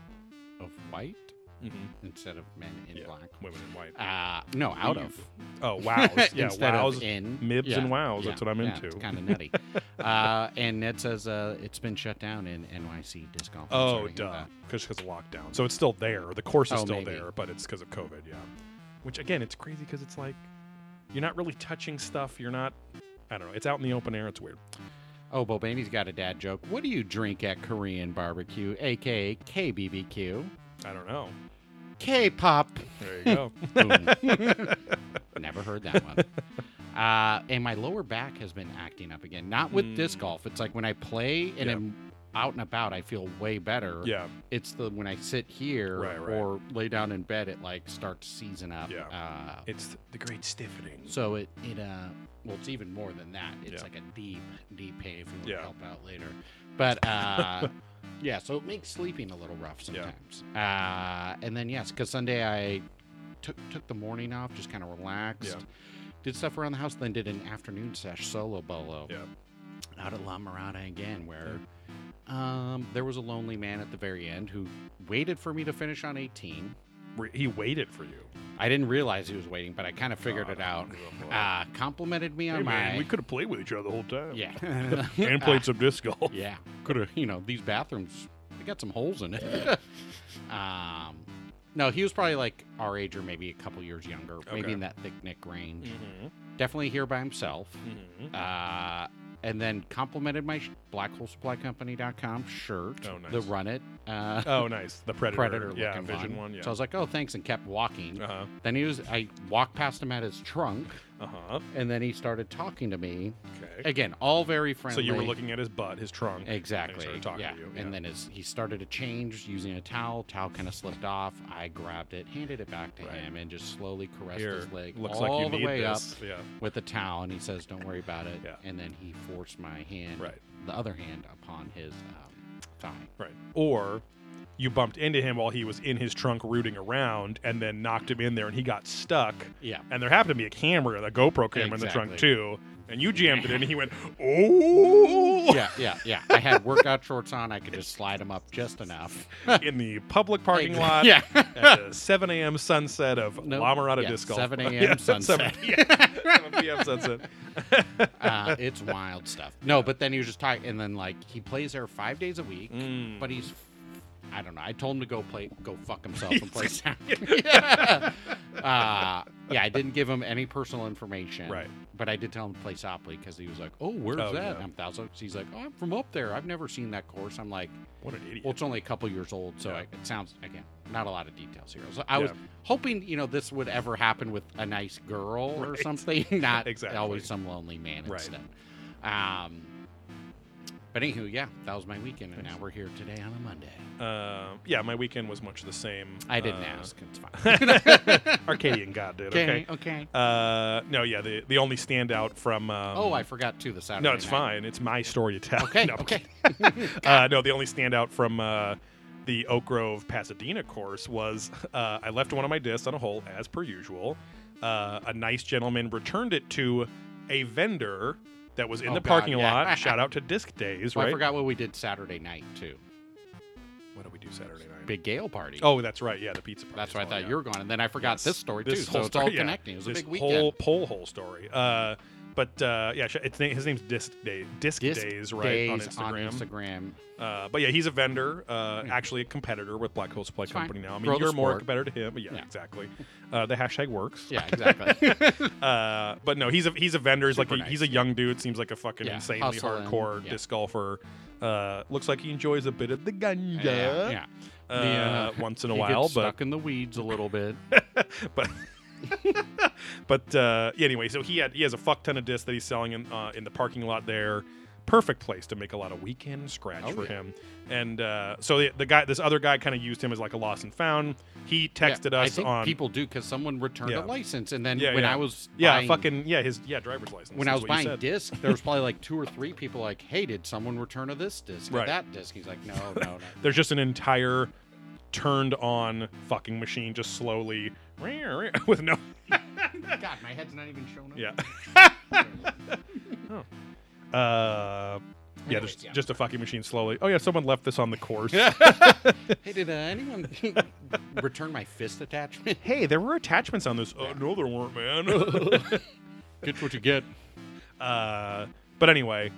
of 0.59 0.71
white 0.91 1.15
Mhm. 1.63 1.71
instead 2.03 2.37
of 2.37 2.45
men 2.57 2.69
in 2.89 2.97
Yeah. 2.97 3.05
black. 3.05 3.29
women 3.41 3.59
in 3.67 3.73
white. 3.73 3.99
Uh, 3.99 4.41
no, 4.55 4.73
out 4.77 4.97
of. 4.97 5.15
Oh, 5.61 5.75
wows! 5.75 6.09
Yeah, 6.33 6.45
instead 6.45 6.73
wows. 6.73 6.97
of 6.97 7.03
in. 7.03 7.37
mibs 7.39 7.65
Yeah, 7.67 7.79
and 7.79 7.89
wows. 7.91 8.23
yeah, 8.23 8.31
That's 8.31 8.41
what 8.41 8.47
I'm 8.47 8.59
into. 8.61 8.85
It's 8.87 8.95
kind 8.95 9.17
of 9.17 9.23
nutty. 9.29 9.51
uh, 9.99 10.49
and 10.57 10.79
Ned 10.79 10.99
says 10.99 11.27
uh, 11.27 11.57
it's 11.61 11.79
been 11.79 11.95
shut 11.95 12.19
down 12.19 12.47
in 12.47 12.65
NYC 12.67 13.27
disc 13.37 13.53
golf. 13.53 13.67
Oh, 13.71 14.07
duh. 14.07 14.45
Because 14.67 14.89
of 14.89 14.97
lockdown. 14.97 15.53
So 15.53 15.65
it's 15.65 15.75
still 15.75 15.93
there. 15.93 16.25
The 16.35 16.41
course 16.41 16.71
is 16.71 16.79
Oh, 16.81 16.85
still 16.85 16.97
maybe. 16.97 17.11
there, 17.11 17.31
but 17.31 17.49
it's 17.49 17.63
because 17.65 17.81
of 17.81 17.89
COVID. 17.89 18.21
Yeah. 18.27 18.35
Which 19.03 19.17
again, 19.19 19.41
it's 19.41 19.55
crazy 19.55 19.83
because 19.85 20.01
it's 20.01 20.17
like 20.17 20.35
you're 21.13 21.21
not 21.21 21.35
really 21.37 21.53
touching 21.53 21.97
stuff. 21.99 22.39
You're 22.39 22.51
not. 22.51 22.73
I 23.31 23.37
don't 23.37 23.47
know. 23.47 23.53
It's 23.53 23.65
out 23.65 23.79
in 23.79 23.83
the 23.83 23.93
open 23.93 24.13
air. 24.15 24.27
It's 24.27 24.41
weird. 24.41 24.57
Oh, 25.31 25.45
Bobaney's 25.45 25.89
got 25.89 26.07
a 26.07 26.11
dad 26.11 26.39
joke. 26.39 26.59
What 26.69 26.81
do 26.83 26.89
you 26.89 27.03
drink 27.03 27.43
at 27.43 27.61
Korean 27.61 28.11
barbecue, 28.11 28.75
aka 28.79 29.35
KBBQ? 29.35 30.43
I 30.85 30.93
don't 30.93 31.07
know. 31.07 31.29
K-pop. 31.99 32.79
There 32.99 33.17
you 33.19 33.35
go. 33.35 33.51
Never 35.39 35.61
heard 35.63 35.83
that 35.83 36.03
one. 36.03 36.25
Uh, 36.95 37.41
and 37.49 37.63
my 37.63 37.73
lower 37.75 38.03
back 38.03 38.37
has 38.39 38.51
been 38.53 38.69
acting 38.77 39.11
up 39.11 39.23
again. 39.23 39.49
Not 39.49 39.71
with 39.71 39.95
disc 39.95 40.17
Mm. 40.17 40.21
golf. 40.21 40.45
It's 40.45 40.59
like 40.59 40.73
when 40.75 40.85
I 40.85 40.93
play 40.93 41.53
and 41.57 41.69
Yeah. 41.69 41.75
I'm 41.75 42.11
out 42.35 42.53
and 42.53 42.61
about, 42.61 42.93
I 42.93 43.01
feel 43.01 43.27
way 43.39 43.57
better. 43.57 44.01
yeah. 44.05 44.27
It's 44.51 44.73
the 44.73 44.89
when 44.89 45.07
I 45.07 45.15
sit 45.15 45.47
here 45.49 45.99
Right, 45.99 46.19
right. 46.21 46.35
or 46.37 46.59
lay 46.71 46.87
down 46.87 47.11
in 47.11 47.23
bed, 47.23 47.47
it 47.49 47.61
like 47.61 47.83
starts 47.87 48.27
to 48.29 48.33
season 48.35 48.71
up. 48.71 48.91
Yeah. 48.91 49.07
Uh, 49.07 49.61
It's 49.67 49.97
the 50.11 50.17
great 50.19 50.45
stiffening. 50.45 51.01
so 51.05 51.35
it 51.35 51.49
it 51.63 51.79
uh 51.79 52.09
well 52.45 52.55
it's 52.55 52.69
even 52.69 52.93
more 52.93 53.11
than 53.13 53.31
that. 53.33 53.55
It's 53.63 53.71
Yeah. 53.73 53.81
like 53.83 53.95
a 53.95 54.01
deep 54.13 54.41
deep 54.75 54.99
pain 54.99 55.19
if 55.21 55.27
you 55.31 55.37
want 55.39 55.47
Yeah. 55.47 55.55
to 55.57 55.61
help 55.63 55.83
out 55.83 56.05
later. 56.05 56.27
But 56.77 57.05
uh 57.05 57.67
yeah, 58.21 58.39
so 58.39 58.55
it 58.57 58.65
makes 58.65 58.89
sleeping 58.89 59.31
a 59.31 59.35
little 59.35 59.55
rough 59.57 59.77
Yeah. 59.79 59.85
sometimes. 60.11 60.43
Uh 60.55 61.35
and 61.45 61.55
then 61.55 61.69
yes, 61.69 61.91
because 61.91 62.09
Sunday 62.09 62.45
I 62.45 62.81
took 63.41 63.55
took 63.71 63.85
the 63.87 63.93
morning 63.93 64.33
off, 64.33 64.53
just 64.53 64.69
kind 64.71 64.83
of 64.83 64.89
relaxed. 64.97 65.55
Yeah. 65.57 65.65
Did 66.23 66.35
stuff 66.35 66.57
around 66.57 66.73
the 66.73 66.77
house, 66.79 66.95
then 66.95 67.13
did 67.13 67.27
an 67.27 67.41
afternoon 67.51 67.95
sesh 67.95 68.27
solo 68.27 68.61
bolo 68.61 69.07
Yeah. 69.09 69.23
out 69.97 70.13
at 70.13 70.25
La 70.25 70.37
Mirada 70.37 70.85
again, 70.85 71.25
where 71.25 71.59
um, 72.27 72.85
there 72.93 73.05
was 73.05 73.15
a 73.17 73.21
lonely 73.21 73.57
man 73.57 73.79
at 73.79 73.89
the 73.91 73.97
very 73.97 74.27
end 74.29 74.49
who 74.49 74.67
waited 75.07 75.39
for 75.39 75.53
me 75.53 75.63
to 75.63 75.73
finish 75.73 76.03
on 76.03 76.15
18. 76.17 76.75
Re- 77.17 77.29
He 77.33 77.47
waited 77.47 77.89
for 77.89 78.03
you. 78.03 78.13
I 78.61 78.67
didn't 78.67 78.89
realize 78.89 79.29
he 79.29 79.35
was 79.37 79.47
waiting, 79.47 79.71
but 79.73 79.85
I 79.85 79.91
kind 79.93 80.11
of 80.11 80.19
figured 80.19 80.49
it 80.49 80.59
out. 80.59 80.89
Uh, 81.31 81.63
complimented 81.73 82.35
me 82.37 82.49
on 82.49 82.65
my 82.65 82.97
we 82.97 83.05
could 83.05 83.19
have 83.19 83.27
played 83.27 83.47
with 83.47 83.61
each 83.61 83.71
other 83.71 83.83
the 83.83 83.89
whole 83.89 84.03
time. 84.03 84.33
yeah, 84.35 84.51
And 85.17 85.41
played 85.41 85.63
some 85.63 85.77
disc 85.77 86.03
golf. 86.03 86.33
yeah. 86.33 86.55
Could 86.83 86.97
have 86.97 87.09
you 87.15 87.25
know 87.25 87.41
these 87.45 87.61
bathrooms 87.61 88.27
they 88.57 88.65
got 88.65 88.81
some 88.81 88.89
holes 88.89 89.21
in 89.21 89.33
it. 89.33 89.43
um, 90.51 91.17
no, 91.75 91.91
he 91.91 92.03
was 92.03 92.11
probably 92.11 92.35
like 92.35 92.65
our 92.79 92.97
age 92.97 93.15
or 93.15 93.21
maybe 93.21 93.49
a 93.49 93.53
couple 93.53 93.81
years 93.81 94.05
younger, 94.05 94.39
maybe 94.47 94.59
Okay. 94.63 94.71
in 94.73 94.79
that 94.81 94.97
thick 94.97 95.13
neck 95.23 95.37
range. 95.45 95.87
Mm-hmm. 95.87 96.27
Definitely 96.57 96.89
here 96.89 97.05
by 97.05 97.19
himself. 97.19 97.69
Mm-hmm. 97.87 98.35
Uh, 98.35 99.07
and 99.43 99.59
then 99.59 99.85
complimented 99.89 100.45
my 100.45 100.59
sh- 100.59 100.69
blackholesupplycompany.com 100.93 102.45
shirt, 102.47 103.07
Oh, 103.07 103.17
nice. 103.17 103.31
the 103.31 103.41
Run 103.41 103.67
It 103.67 103.81
uh, 104.07 104.43
Oh, 104.45 104.67
nice. 104.67 105.01
The 105.05 105.13
Predator. 105.13 105.35
Predator 105.35 105.73
yeah, 105.75 105.89
looking 105.91 106.05
Vision 106.05 106.37
one. 106.37 106.53
Yeah. 106.53 106.61
So 106.61 106.69
I 106.69 106.71
was 106.71 106.79
like, 106.79 106.95
oh, 106.95 107.05
thanks, 107.05 107.35
and 107.35 107.43
kept 107.45 107.65
walking. 107.67 108.21
uh 108.21 108.27
huh. 108.27 108.45
Then 108.63 108.75
he 108.75 108.83
was, 108.83 109.01
I 109.09 109.27
walked 109.49 109.75
past 109.75 110.01
him 110.01 110.11
at 110.11 110.23
his 110.23 110.39
trunk, 110.41 110.87
Uh 111.21 111.27
huh. 111.27 111.59
and 111.75 111.89
then 111.91 112.01
he 112.01 112.13
started 112.13 112.49
talking 112.49 112.89
to 112.91 112.97
me. 112.97 113.33
Okay. 113.61 113.89
Again, 113.89 114.15
all 114.21 114.45
very 114.45 114.73
friendly. 114.73 115.03
So 115.03 115.05
you 115.05 115.15
were 115.15 115.23
looking 115.23 115.51
at 115.51 115.59
his 115.59 115.67
butt, 115.69 115.97
his 115.99 116.11
trunk. 116.11 116.47
Exactly. 116.47 117.01
started 117.01 117.21
talking 117.23 117.41
yeah. 117.41 117.51
to 117.51 117.57
you, 117.59 117.71
And 117.75 117.93
then 117.93 118.03
his, 118.05 118.29
he 118.31 118.41
started 118.41 118.79
to 118.79 118.85
change 118.85 119.47
using 119.47 119.73
a 119.73 119.81
towel. 119.81 120.23
Towel 120.23 120.49
kind 120.49 120.67
of 120.67 120.73
slipped 120.73 121.03
off. 121.03 121.33
I 121.51 121.67
grabbed 121.67 122.13
it, 122.13 122.27
handed 122.27 122.61
it 122.61 122.69
back 122.71 122.95
to 122.95 123.03
Right. 123.05 123.15
him, 123.15 123.35
and 123.35 123.49
just 123.51 123.73
slowly 123.77 124.09
caressed 124.19 124.39
Here, 124.39 124.55
his 124.55 124.71
leg 124.71 124.97
looks 124.97 125.17
all 125.17 125.23
like 125.37 125.45
you 125.45 125.51
the 125.51 125.57
need 125.57 125.65
way 125.65 125.81
this. 125.81 126.13
up 126.13 126.21
Yeah. 126.23 126.37
with 126.61 126.73
the 126.73 126.81
towel. 126.81 127.23
And 127.23 127.31
he 127.31 127.39
says, 127.39 127.65
"Don't 127.65 127.83
worry 127.83 127.99
about 127.99 128.25
it." 128.27 128.39
Yeah. 128.43 128.55
And 128.63 128.79
then 128.79 128.95
he 128.99 129.11
forced 129.13 129.59
my 129.59 129.83
hand, 129.83 130.19
Right. 130.21 130.37
the 130.65 130.73
other 130.75 130.93
hand, 130.93 131.25
upon 131.33 131.69
his 131.75 131.91
um, 131.93 132.61
thigh. 132.79 132.91
Right. 133.17 133.31
Or 133.53 134.01
you 134.59 134.69
bumped 134.69 134.97
into 134.97 135.21
him 135.21 135.37
while 135.37 135.49
he 135.49 135.63
was 135.63 135.79
in 135.79 135.95
his 135.97 136.13
trunk 136.13 136.41
rooting 136.43 136.75
around 136.77 137.39
and 137.45 137.61
then 137.61 137.81
knocked 137.81 138.11
him 138.11 138.19
in 138.19 138.35
there 138.35 138.45
and 138.45 138.53
he 138.53 138.61
got 138.61 138.85
stuck. 138.85 139.33
Yeah. 139.61 139.79
And 139.89 140.03
there 140.03 140.09
happened 140.09 140.29
to 140.31 140.35
be 140.35 140.45
a 140.45 140.49
camera, 140.49 141.01
a 141.01 141.09
GoPro 141.09 141.49
camera 141.49 141.75
in 141.75 141.79
the 141.79 141.87
trunk 141.87 142.17
too. 142.17 142.59
And 142.89 142.99
you 143.01 143.13
jammed 143.13 143.45
it 143.45 143.51
in 143.51 143.57
and 143.57 143.63
he 143.63 143.75
went, 143.75 143.91
oh, 144.19 145.53
yeah, 145.53 145.69
yeah, 145.77 145.97
yeah. 146.03 146.21
I 146.29 146.39
had 146.39 146.65
workout 146.65 147.03
shorts 147.03 147.31
on. 147.33 147.51
I 147.51 147.59
could 147.59 147.73
just 147.73 147.91
slide 147.93 148.19
them 148.19 148.31
up 148.31 148.49
just 148.51 148.81
enough. 148.81 149.27
in 149.61 149.77
the 149.77 149.99
public 150.09 150.43
parking 150.43 150.75
lot 150.75 151.05
Yeah. 151.05 151.21
at 151.35 151.87
the 151.89 151.93
7 151.93 152.29
a.m. 152.29 152.57
sunset 152.57 153.17
of 153.19 153.45
Nope. 153.45 153.61
La 153.61 153.75
Mirada 153.75 154.01
Yeah, 154.03 154.09
Disc 154.09 154.27
Golf. 154.27 154.39
7 154.41 154.59
a.m. 154.59 154.73
Yeah, 154.73 154.95
sunset. 154.97 155.55
p.m. 155.61 155.85
7 155.87 156.51
p.m. 156.61 156.83
sunset. 156.83 157.19
uh, 158.21 158.55
it's 158.59 158.81
wild 158.81 159.27
stuff. 159.27 159.53
No, 159.63 159.81
but 159.83 159.99
then 159.99 160.11
he 160.11 160.17
was 160.17 160.27
just 160.27 160.39
talking, 160.39 160.65
and 160.65 160.79
then 160.79 160.95
like 160.95 161.15
he 161.27 161.39
plays 161.39 161.71
there 161.73 161.87
five 161.87 162.19
days 162.19 162.39
a 162.39 162.43
week, 162.43 162.73
Mm. 162.73 163.19
but 163.19 163.29
he's. 163.29 163.53
I 164.33 164.41
don't 164.41 164.55
know. 164.55 164.61
I 164.63 164.71
told 164.73 164.95
him 164.97 164.99
to 165.01 165.05
go 165.07 165.23
play, 165.23 165.49
go 165.63 165.77
fuck 165.85 166.03
himself 166.03 166.33
and 166.33 166.51
play 166.51 166.67
sound. 166.67 166.97
yeah. 167.43 168.11
Uh, 168.59 169.23
yeah, 169.51 169.63
I 169.63 169.69
didn't 169.69 169.93
give 169.93 170.09
him 170.09 170.21
any 170.21 170.45
personal 170.45 170.85
information. 170.85 171.49
Right. 171.49 171.69
But 171.95 172.09
I 172.09 172.17
did 172.17 172.33
tell 172.33 172.45
him 172.47 172.53
to 172.55 172.59
play 172.59 172.75
Sopley 172.75 173.15
because 173.15 173.37
he 173.37 173.47
was 173.47 173.57
like, 173.57 173.71
"Oh, 173.79 173.91
where's 173.91 174.19
Oh, 174.19 174.33
that?" 174.33 174.43
yeah. 174.43 174.53
And 174.55 174.63
I'm 174.63 174.71
thousand. 174.71 175.09
He's 175.13 175.33
like, 175.33 175.45
"Oh, 175.55 175.59
I'm 175.59 175.71
from 175.71 175.93
up 175.93 176.11
there. 176.11 176.33
I've 176.33 176.45
never 176.45 176.67
seen 176.67 176.91
that 176.91 177.07
course." 177.07 177.39
I'm 177.39 177.49
like, 177.49 177.69
What 178.01 178.15
an 178.15 178.21
idiot. 178.27 178.43
"Well, 178.43 178.51
it's 178.51 178.61
only 178.61 178.79
a 178.79 178.81
couple 178.81 179.07
years 179.09 179.31
old, 179.31 179.53
so 179.61 179.69
Yeah. 179.69 179.75
I, 179.77 179.81
it 179.83 179.87
sounds 180.03 180.35
again 180.43 180.63
not 180.91 181.07
a 181.07 181.09
lot 181.09 181.27
of 181.29 181.37
details 181.37 181.71
here." 181.71 181.83
So 181.93 182.03
I 182.09 182.17
was 182.17 182.31
hoping, 182.63 183.07
you 183.07 183.15
know, 183.15 183.27
this 183.27 183.49
would 183.53 183.69
ever 183.69 183.95
happen 183.95 184.31
with 184.33 184.43
a 184.57 184.65
nice 184.65 184.99
girl 185.07 185.51
or 185.63 185.77
something, 185.77 186.25
not 186.31 186.67
Exactly. 186.67 186.97
always 186.97 187.25
some 187.25 187.47
lonely 187.47 187.77
man 187.77 188.03
Right. 188.07 188.19
instead. 188.19 188.41
Um, 189.03 189.61
but 190.93 191.01
anywho, 191.03 191.31
yeah, 191.31 191.45
that 191.65 191.75
was 191.75 191.85
my 191.85 191.99
weekend, 191.99 192.33
and 192.33 192.43
now 192.43 192.57
we're 192.59 192.69
here 192.69 192.89
today 192.97 193.21
on 193.21 193.33
a 193.33 193.39
Monday. 193.39 193.67
Uh, 193.99 194.55
yeah, 194.65 194.81
my 194.81 194.95
weekend 194.95 195.27
was 195.29 195.41
much 195.43 195.63
the 195.63 195.73
same. 195.73 196.07
I 196.29 196.39
didn't 196.39 196.63
Uh, 196.63 196.77
ask. 196.79 196.95
It's 197.01 197.19
fine. 197.19 198.39
Arcadian 198.47 198.91
God 198.91 199.17
did. 199.17 199.27
Okay. 199.27 199.65
okay. 199.69 200.07
Uh, 200.13 200.81
no, 200.89 201.03
yeah, 201.03 201.21
the 201.21 201.43
the 201.47 201.57
only 201.57 201.75
standout 201.75 202.35
from. 202.35 202.69
Um, 202.71 202.97
oh, 202.97 203.13
I 203.13 203.23
forgot 203.23 203.59
too. 203.59 203.71
The 203.73 203.81
Saturday. 203.81 204.07
No, 204.09 204.13
it's 204.15 204.25
night. 204.25 204.31
fine. 204.31 204.65
It's 204.65 204.81
my 204.81 205.01
story 205.01 205.39
to 205.39 205.49
tell. 205.49 205.63
Okay, 205.65 205.85
No, 205.87 205.95
okay. 205.95 206.23
uh, 207.05 207.27
no, 207.29 207.41
the 207.41 207.51
only 207.51 207.65
standout 207.65 208.09
from 208.09 208.39
uh, 208.39 208.75
the 209.25 209.45
Oak 209.47 209.65
Grove 209.65 210.07
Pasadena 210.07 210.63
course 210.63 211.07
was 211.09 211.51
uh, 211.73 211.99
I 212.01 212.09
left 212.09 212.33
one 212.33 212.45
of 212.45 212.49
my 212.49 212.59
discs 212.59 212.87
on 212.87 212.93
a 212.93 212.97
hole 212.97 213.23
as 213.37 213.47
per 213.47 213.63
usual. 213.63 214.17
Uh, 214.63 214.99
a 215.07 215.13
nice 215.13 215.43
gentleman 215.43 215.89
returned 215.89 216.33
it 216.33 216.49
to 216.51 216.87
a 217.29 217.43
vendor 217.43 218.17
that 218.59 218.69
was 218.69 218.81
in 218.81 218.89
Oh, 218.89 218.93
the 218.93 218.99
God, 218.99 219.09
parking 219.09 219.39
yeah. 219.39 219.51
lot. 219.65 219.77
Shout 219.77 219.99
out 219.99 220.11
to 220.11 220.21
Disc 220.21 220.55
Days, 220.55 220.95
Well, 220.95 221.05
right? 221.05 221.09
I 221.09 221.13
forgot 221.13 221.33
what 221.33 221.45
we 221.45 221.55
did 221.55 221.75
Saturday 221.75 222.19
night 222.19 222.43
too. 222.55 222.75
What 223.95 224.03
did 224.03 224.13
we 224.13 224.19
do 224.19 224.31
Saturday 224.31 224.63
night? 224.65 224.85
Big 224.85 225.03
Gale 225.03 225.27
party. 225.27 225.59
Oh, 225.61 225.81
that's 225.81 226.01
right. 226.01 226.19
Yeah, 226.19 226.31
the 226.33 226.41
pizza 226.41 226.65
party. 226.65 226.77
that's 226.77 226.93
why 226.93 227.01
I 227.01 227.05
thought 227.05 227.21
yeah. 227.23 227.27
you 227.29 227.35
were 227.35 227.43
going, 227.43 227.57
and 227.59 227.69
then 227.69 227.81
I 227.81 227.87
forgot 227.87 228.13
Yes. 228.13 228.23
this 228.23 228.37
story 228.37 228.63
This 228.63 228.85
too. 228.85 228.91
So 228.91 228.99
it's 229.01 229.15
all 229.15 229.23
story, 229.23 229.35
connecting. 229.35 229.73
It 229.73 229.77
was 229.77 229.87
a 229.87 229.91
big 229.93 230.07
weekend. 230.07 230.31
Whole 230.33 230.51
pole 230.53 230.85
hole 230.85 231.05
story. 231.05 231.49
Uh, 231.51 231.95
but 232.35 232.61
uh, 232.61 232.91
yeah, 232.95 233.07
it's 233.23 233.37
his 233.37 233.65
name's 233.65 233.81
Disc 233.81 234.11
Day, 234.23 234.45
Disc, 234.59 234.81
Disc 234.81 235.01
Days, 235.01 235.33
right 235.33 235.43
Days 235.43 235.69
on 235.97 236.13
Instagram. 236.13 236.29
Instagram. 236.31 236.91
Uh, 237.17 237.49
but 237.51 237.61
yeah, 237.61 237.67
he's 237.67 237.85
a 237.85 237.91
vendor, 237.91 238.45
uh, 238.47 238.83
actually 238.89 239.19
a 239.21 239.25
competitor 239.25 239.77
with 239.77 239.93
Black 239.93 240.13
Hole 240.13 240.23
Supply 240.23 240.43
It's 240.43 240.53
fine. 240.53 240.61
Company 240.67 240.79
now. 240.87 240.95
I 240.95 240.99
mean, 240.99 241.05
Grow 241.07 241.17
you're 241.17 241.33
more 241.33 241.57
competitor 241.57 241.91
to 241.91 242.05
him, 242.07 242.13
but 242.13 242.23
yeah, 242.23 242.33
Yeah. 242.33 242.41
exactly. 242.43 242.89
Uh, 243.33 243.45
the 243.45 243.55
hashtag 243.55 243.87
works. 243.89 244.25
Yeah, 244.29 244.45
exactly. 244.51 245.13
Uh, 245.61 246.15
but 246.23 246.37
no, 246.37 246.47
he's 246.49 246.65
a 246.65 246.71
he's 246.71 246.95
a 246.95 246.99
vendor. 246.99 247.27
He's 247.27 247.37
like 247.37 247.49
Super 247.49 247.63
a, 247.63 247.67
he's 247.67 247.81
a 247.81 247.87
young 247.87 248.13
dude. 248.13 248.39
Seems 248.39 248.57
like 248.57 248.71
a 248.71 248.75
fucking 248.77 249.07
Yeah, 249.07 249.15
insanely 249.15 249.41
hustling, 249.59 249.83
hardcore 249.83 250.23
yeah. 250.23 250.31
disc 250.31 250.49
golfer. 250.49 250.99
Uh, 251.41 251.83
looks 251.89 252.07
like 252.07 252.21
he 252.21 252.31
enjoys 252.31 252.65
a 252.65 252.71
bit 252.71 252.91
of 252.91 253.03
the 253.05 253.11
ganja 253.11 253.63
yeah, 253.63 254.09
yeah. 254.09 254.25
Uh, 254.69 255.31
The, 255.31 255.41
once 255.41 255.63
in 255.65 255.71
a 255.71 255.75
while, 255.75 256.03
but 256.03 256.09
stuck 256.09 256.41
in 256.41 256.49
the 256.49 256.57
weeds 256.57 256.97
a 256.97 257.03
little 257.03 257.27
bit. 257.29 257.55
but 258.35 258.49
but 260.07 260.33
uh, 260.35 260.71
anyway, 260.77 261.07
so 261.07 261.21
he 261.21 261.37
had 261.37 261.53
he 261.53 261.63
has 261.63 261.73
a 261.73 261.77
fuck 261.77 262.03
ton 262.03 262.17
of 262.17 262.25
discs 262.25 262.45
that 262.45 262.53
he's 262.53 262.63
selling 262.63 262.93
in 262.93 263.11
uh, 263.11 263.31
in 263.35 263.43
the 263.43 263.51
parking 263.51 263.83
lot 263.83 264.05
there. 264.05 264.43
Perfect 264.85 265.19
place 265.19 265.45
to 265.47 265.55
make 265.55 265.73
a 265.73 265.77
lot 265.77 265.91
of 265.91 266.01
weekend 266.01 266.49
scratch 266.49 266.81
Oh, 266.83 266.91
for 266.93 267.03
yeah. 267.03 267.09
him. 267.09 267.33
And 267.69 268.01
uh, 268.01 268.37
so 268.39 268.57
the, 268.57 268.71
the 268.75 268.87
guy, 268.87 269.05
this 269.05 269.19
other 269.19 269.37
guy, 269.37 269.59
kind 269.59 269.75
of 269.75 269.83
used 269.83 270.03
him 270.03 270.11
as 270.11 270.19
like 270.19 270.33
a 270.33 270.37
lost 270.37 270.63
and 270.63 270.73
found. 270.73 271.13
He 271.45 271.69
texted 271.69 272.13
Yeah, 272.13 272.21
us 272.21 272.27
I 272.27 272.29
think 272.31 272.47
on 272.47 272.65
people 272.65 272.89
do 272.89 273.05
because 273.05 273.23
someone 273.23 273.59
returned 273.59 273.91
Yeah. 273.91 274.03
a 274.03 274.05
license, 274.07 274.51
and 274.51 274.65
then 274.65 274.79
Yeah, 274.79 274.95
when. 274.95 275.05
I 275.05 275.15
was 275.15 275.47
yeah, 275.59 275.75
buying, 275.75 275.87
fucking 275.87 276.23
yeah, 276.27 276.41
his 276.41 276.59
yeah 276.65 276.79
driver's 276.79 277.11
license. 277.11 277.37
when 277.37 277.47
I 277.47 277.53
was 277.53 277.65
buying 277.65 277.95
disc, 277.97 278.33
there 278.41 278.49
was 278.49 278.61
probably 278.61 278.81
like 278.81 278.99
two 279.01 279.19
or 279.19 279.27
three 279.27 279.53
people 279.61 279.79
like, 279.79 280.01
"Hey, 280.01 280.25
did 280.25 280.47
someone 280.47 280.79
return 280.79 281.11
a 281.11 281.15
this 281.15 281.41
disc 281.41 281.71
or 281.71 281.77
Right. 281.77 281.85
that 281.85 282.11
disc? 282.11 282.33
He's 282.33 282.47
like, 282.47 282.65
"No, 282.65 282.73
no, 282.95 283.01
no." 283.03 283.17
There's 283.43 283.55
just 283.55 283.71
an 283.71 283.77
entire 283.77 284.49
turned 285.11 285.53
on 285.55 286.07
fucking 286.27 286.59
machine, 286.59 286.93
just 286.93 287.15
slowly 287.15 287.71
with 288.67 288.81
no 288.81 288.95
God, 289.29 290.17
my 290.23 290.33
head's 290.33 290.53
not 290.53 290.67
even 290.67 290.85
showing 290.93 291.11
up. 291.11 291.43
yeah. 292.11 292.33
Uh, 294.13 294.99
yeah, 295.47 295.57
Anyways, 295.57 295.61
just 295.75 295.83
yeah. 295.85 295.91
just 295.93 296.09
a 296.09 296.13
fucking 296.15 296.39
machine 296.39 296.63
slowly. 296.63 296.97
Oh 297.01 297.07
yeah, 297.07 297.17
someone 297.19 297.43
left 297.43 297.63
this 297.63 297.77
on 297.79 297.91
the 297.91 297.97
course. 297.97 298.31
Hey, 298.31 299.53
did 299.53 299.69
uh, 299.69 299.73
anyone 299.73 300.27
return 301.21 301.51
my 301.51 301.63
fist 301.63 302.01
attachment? 302.01 302.57
hey, 302.63 302.87
there 302.87 302.99
were 302.99 303.15
attachments 303.15 303.67
on 303.67 303.77
this. 303.77 303.93
Oh 303.97 304.11
no, 304.13 304.33
there 304.35 304.47
weren't, 304.47 304.75
man. 304.75 305.05
Get 306.43 306.59
what 306.61 306.73
you 306.73 306.79
get. 306.79 307.03
uh, 307.79 308.47
but 308.79 308.89
anyway, 308.89 309.31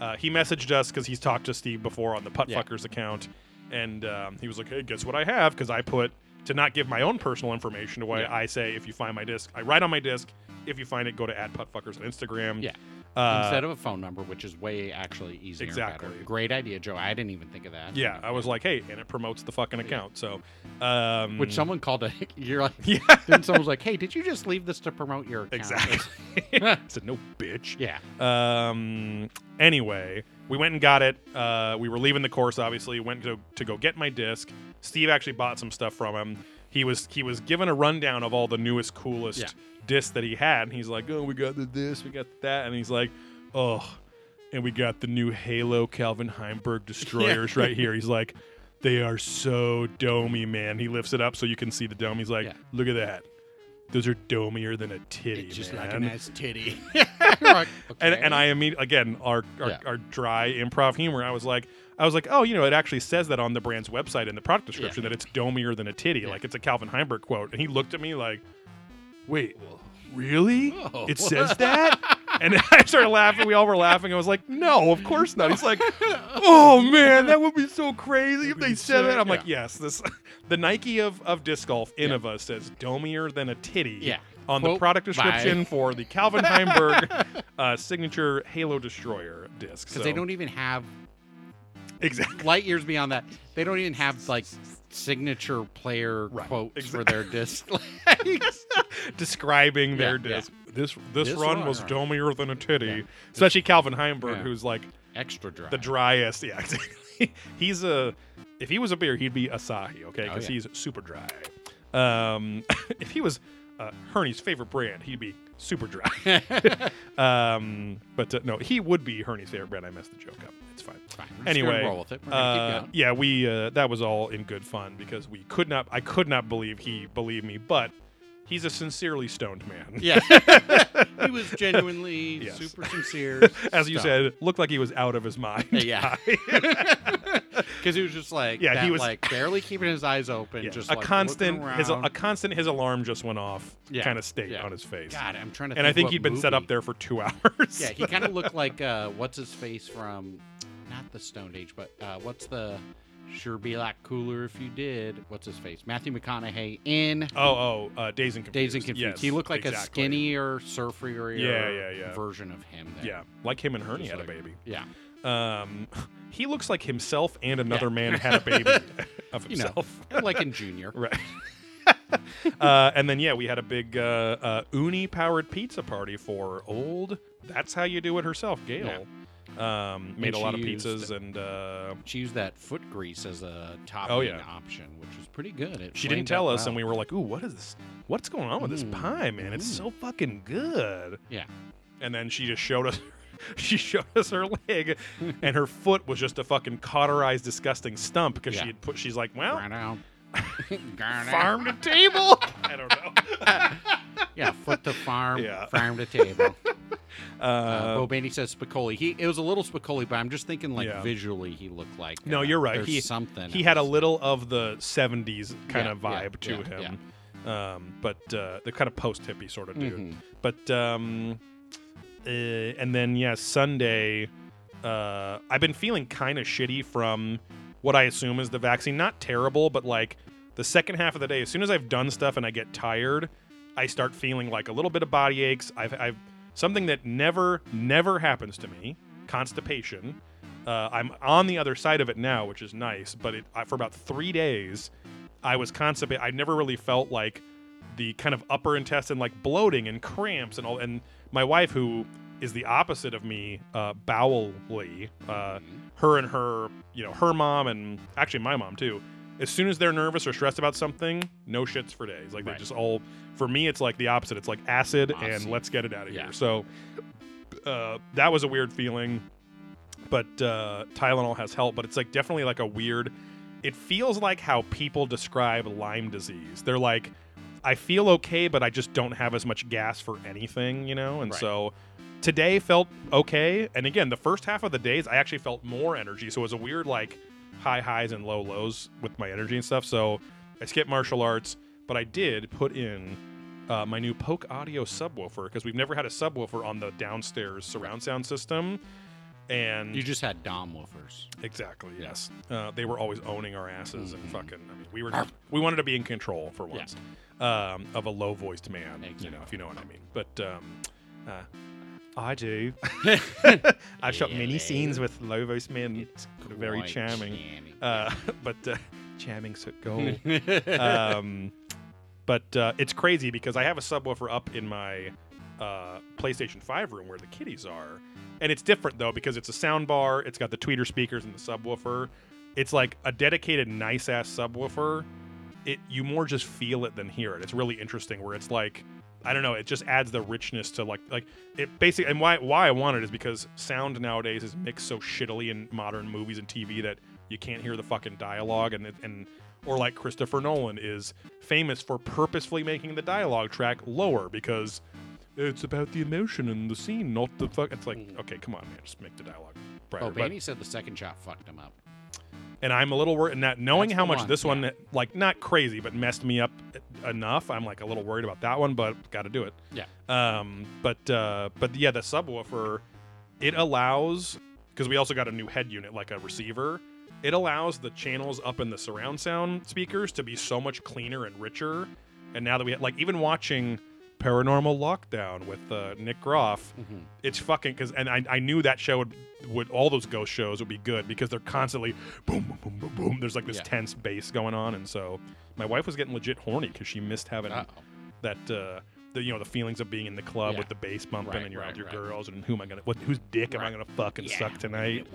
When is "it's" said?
55.46-55.56, 65.12-65.24, 66.44-66.54, 120.72-120.82, 189.52-189.66, 263.68-263.80, 264.36-264.48, 271.84-271.96, 316.12-316.26, 322.76-322.92, 328.50-328.62, 329.36-329.48, 330.22-330.38, 332.56-332.72, 337.42-337.54, 338.34-338.50, 355.36-355.64, 357.72-357.86, 387.22-387.38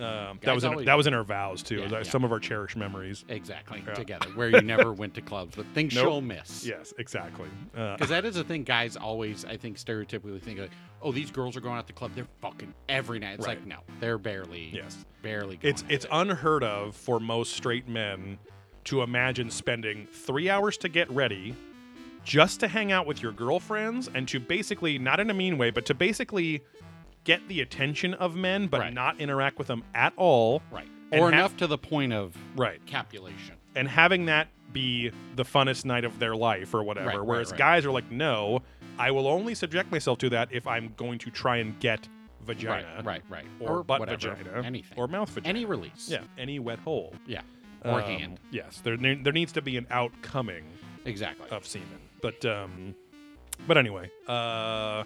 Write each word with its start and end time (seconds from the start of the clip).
um, 0.00 0.38
that 0.42 0.54
was 0.54 0.62
in, 0.64 0.70
always- 0.70 0.86
that 0.86 0.96
was 0.96 1.06
in 1.08 1.14
our 1.14 1.24
vows 1.24 1.62
too 1.62 1.80
Yeah, 1.80 1.86
uh, 1.86 1.96
yeah. 1.98 2.02
some 2.04 2.22
of 2.24 2.30
our 2.32 2.38
cherished 2.38 2.76
memories 2.76 3.24
Exactly. 3.28 3.82
Together, 3.94 4.28
where 4.34 4.48
you 4.48 4.60
never 4.60 4.92
went 5.02 5.14
to 5.14 5.20
clubs, 5.20 5.56
but 5.56 5.66
things 5.74 5.94
Nope. 5.94 6.04
she'll 6.04 6.20
miss. 6.20 6.64
yes 6.64 6.94
exactly 6.98 7.48
uh, 7.76 7.94
Because 7.96 8.10
that 8.10 8.24
is 8.24 8.36
a 8.36 8.44
thing 8.44 8.62
guys 8.64 8.96
always, 8.96 9.44
I 9.44 9.56
think, 9.56 9.76
stereotypically 9.78 10.40
think 10.40 10.60
like, 10.60 10.70
oh, 11.02 11.10
these 11.12 11.30
girls 11.30 11.56
are 11.56 11.60
going 11.60 11.76
out 11.78 11.86
to 11.88 11.92
club. 11.92 12.12
They're 12.14 12.26
fucking 12.40 12.72
every 12.88 13.18
night. 13.18 13.34
It's 13.38 13.46
Right. 13.46 13.58
like, 13.58 13.66
no, 13.66 13.78
they're 14.00 14.18
barely, 14.18 14.70
yes 14.72 15.04
barely 15.22 15.56
going 15.56 15.70
it's 15.72 15.84
it's 15.88 16.04
it. 16.04 16.10
unheard 16.12 16.62
of 16.62 16.94
for 16.94 17.18
most 17.18 17.52
straight 17.54 17.88
men 17.88 18.38
to 18.84 19.02
imagine 19.02 19.50
spending 19.50 20.06
three 20.06 20.48
hours 20.48 20.76
to 20.78 20.88
get 20.88 21.10
ready 21.10 21.54
just 22.28 22.60
to 22.60 22.68
hang 22.68 22.92
out 22.92 23.06
with 23.06 23.22
your 23.22 23.32
girlfriends 23.32 24.10
and 24.14 24.28
to 24.28 24.38
basically 24.38 24.98
not 24.98 25.18
in 25.18 25.30
a 25.30 25.34
mean 25.34 25.56
way 25.56 25.70
but 25.70 25.86
to 25.86 25.94
basically 25.94 26.60
get 27.24 27.46
the 27.48 27.62
attention 27.62 28.12
of 28.14 28.36
men 28.36 28.66
but 28.66 28.80
Right. 28.80 28.92
not 28.92 29.18
interact 29.18 29.56
with 29.58 29.66
them 29.68 29.82
at 29.94 30.12
all 30.16 30.60
right. 30.70 30.86
and 31.10 31.22
Or 31.22 31.30
ha- 31.30 31.38
enough 31.38 31.56
to 31.56 31.66
the 31.66 31.78
point 31.78 32.12
of 32.12 32.36
right 32.54 32.84
capulation. 32.84 33.56
and 33.74 33.88
having 33.88 34.26
that 34.26 34.48
be 34.74 35.10
the 35.36 35.44
funnest 35.44 35.86
night 35.86 36.04
of 36.04 36.18
their 36.18 36.36
life 36.36 36.74
or 36.74 36.82
whatever 36.82 37.06
Right, 37.08 37.16
right, 37.18 37.26
whereas 37.26 37.50
right. 37.50 37.58
guys 37.58 37.86
are 37.86 37.90
like 37.90 38.10
no 38.12 38.60
i 38.98 39.10
will 39.10 39.26
only 39.26 39.54
subject 39.54 39.90
myself 39.90 40.18
to 40.18 40.28
that 40.28 40.48
if 40.52 40.66
i'm 40.66 40.92
going 40.98 41.18
to 41.20 41.30
try 41.30 41.56
and 41.56 41.80
get 41.80 42.06
vagina 42.42 42.96
Right, 43.02 43.04
right, 43.04 43.22
right. 43.30 43.46
or, 43.60 43.82
butt 43.82 44.00
whatever, 44.00 44.34
vagina 44.34 44.62
anything, 44.66 44.98
or 44.98 45.08
mouth 45.08 45.30
vagina 45.30 45.48
any 45.48 45.64
release. 45.64 46.10
yeah 46.10 46.20
any 46.36 46.58
wet 46.58 46.78
hole 46.80 47.14
yeah, 47.26 47.40
or 47.84 48.02
Um, 48.02 48.02
hand. 48.02 48.40
Yes, 48.50 48.80
there, 48.82 48.98
there 48.98 49.14
there 49.16 49.32
needs 49.32 49.52
to 49.52 49.62
be 49.62 49.78
an 49.78 49.86
outcoming 49.90 50.64
Exactly. 51.06 51.48
of 51.50 51.66
semen. 51.66 52.00
But 52.20 52.44
um, 52.44 52.94
but 53.66 53.76
anyway, 53.78 54.10
uh, 54.26 55.04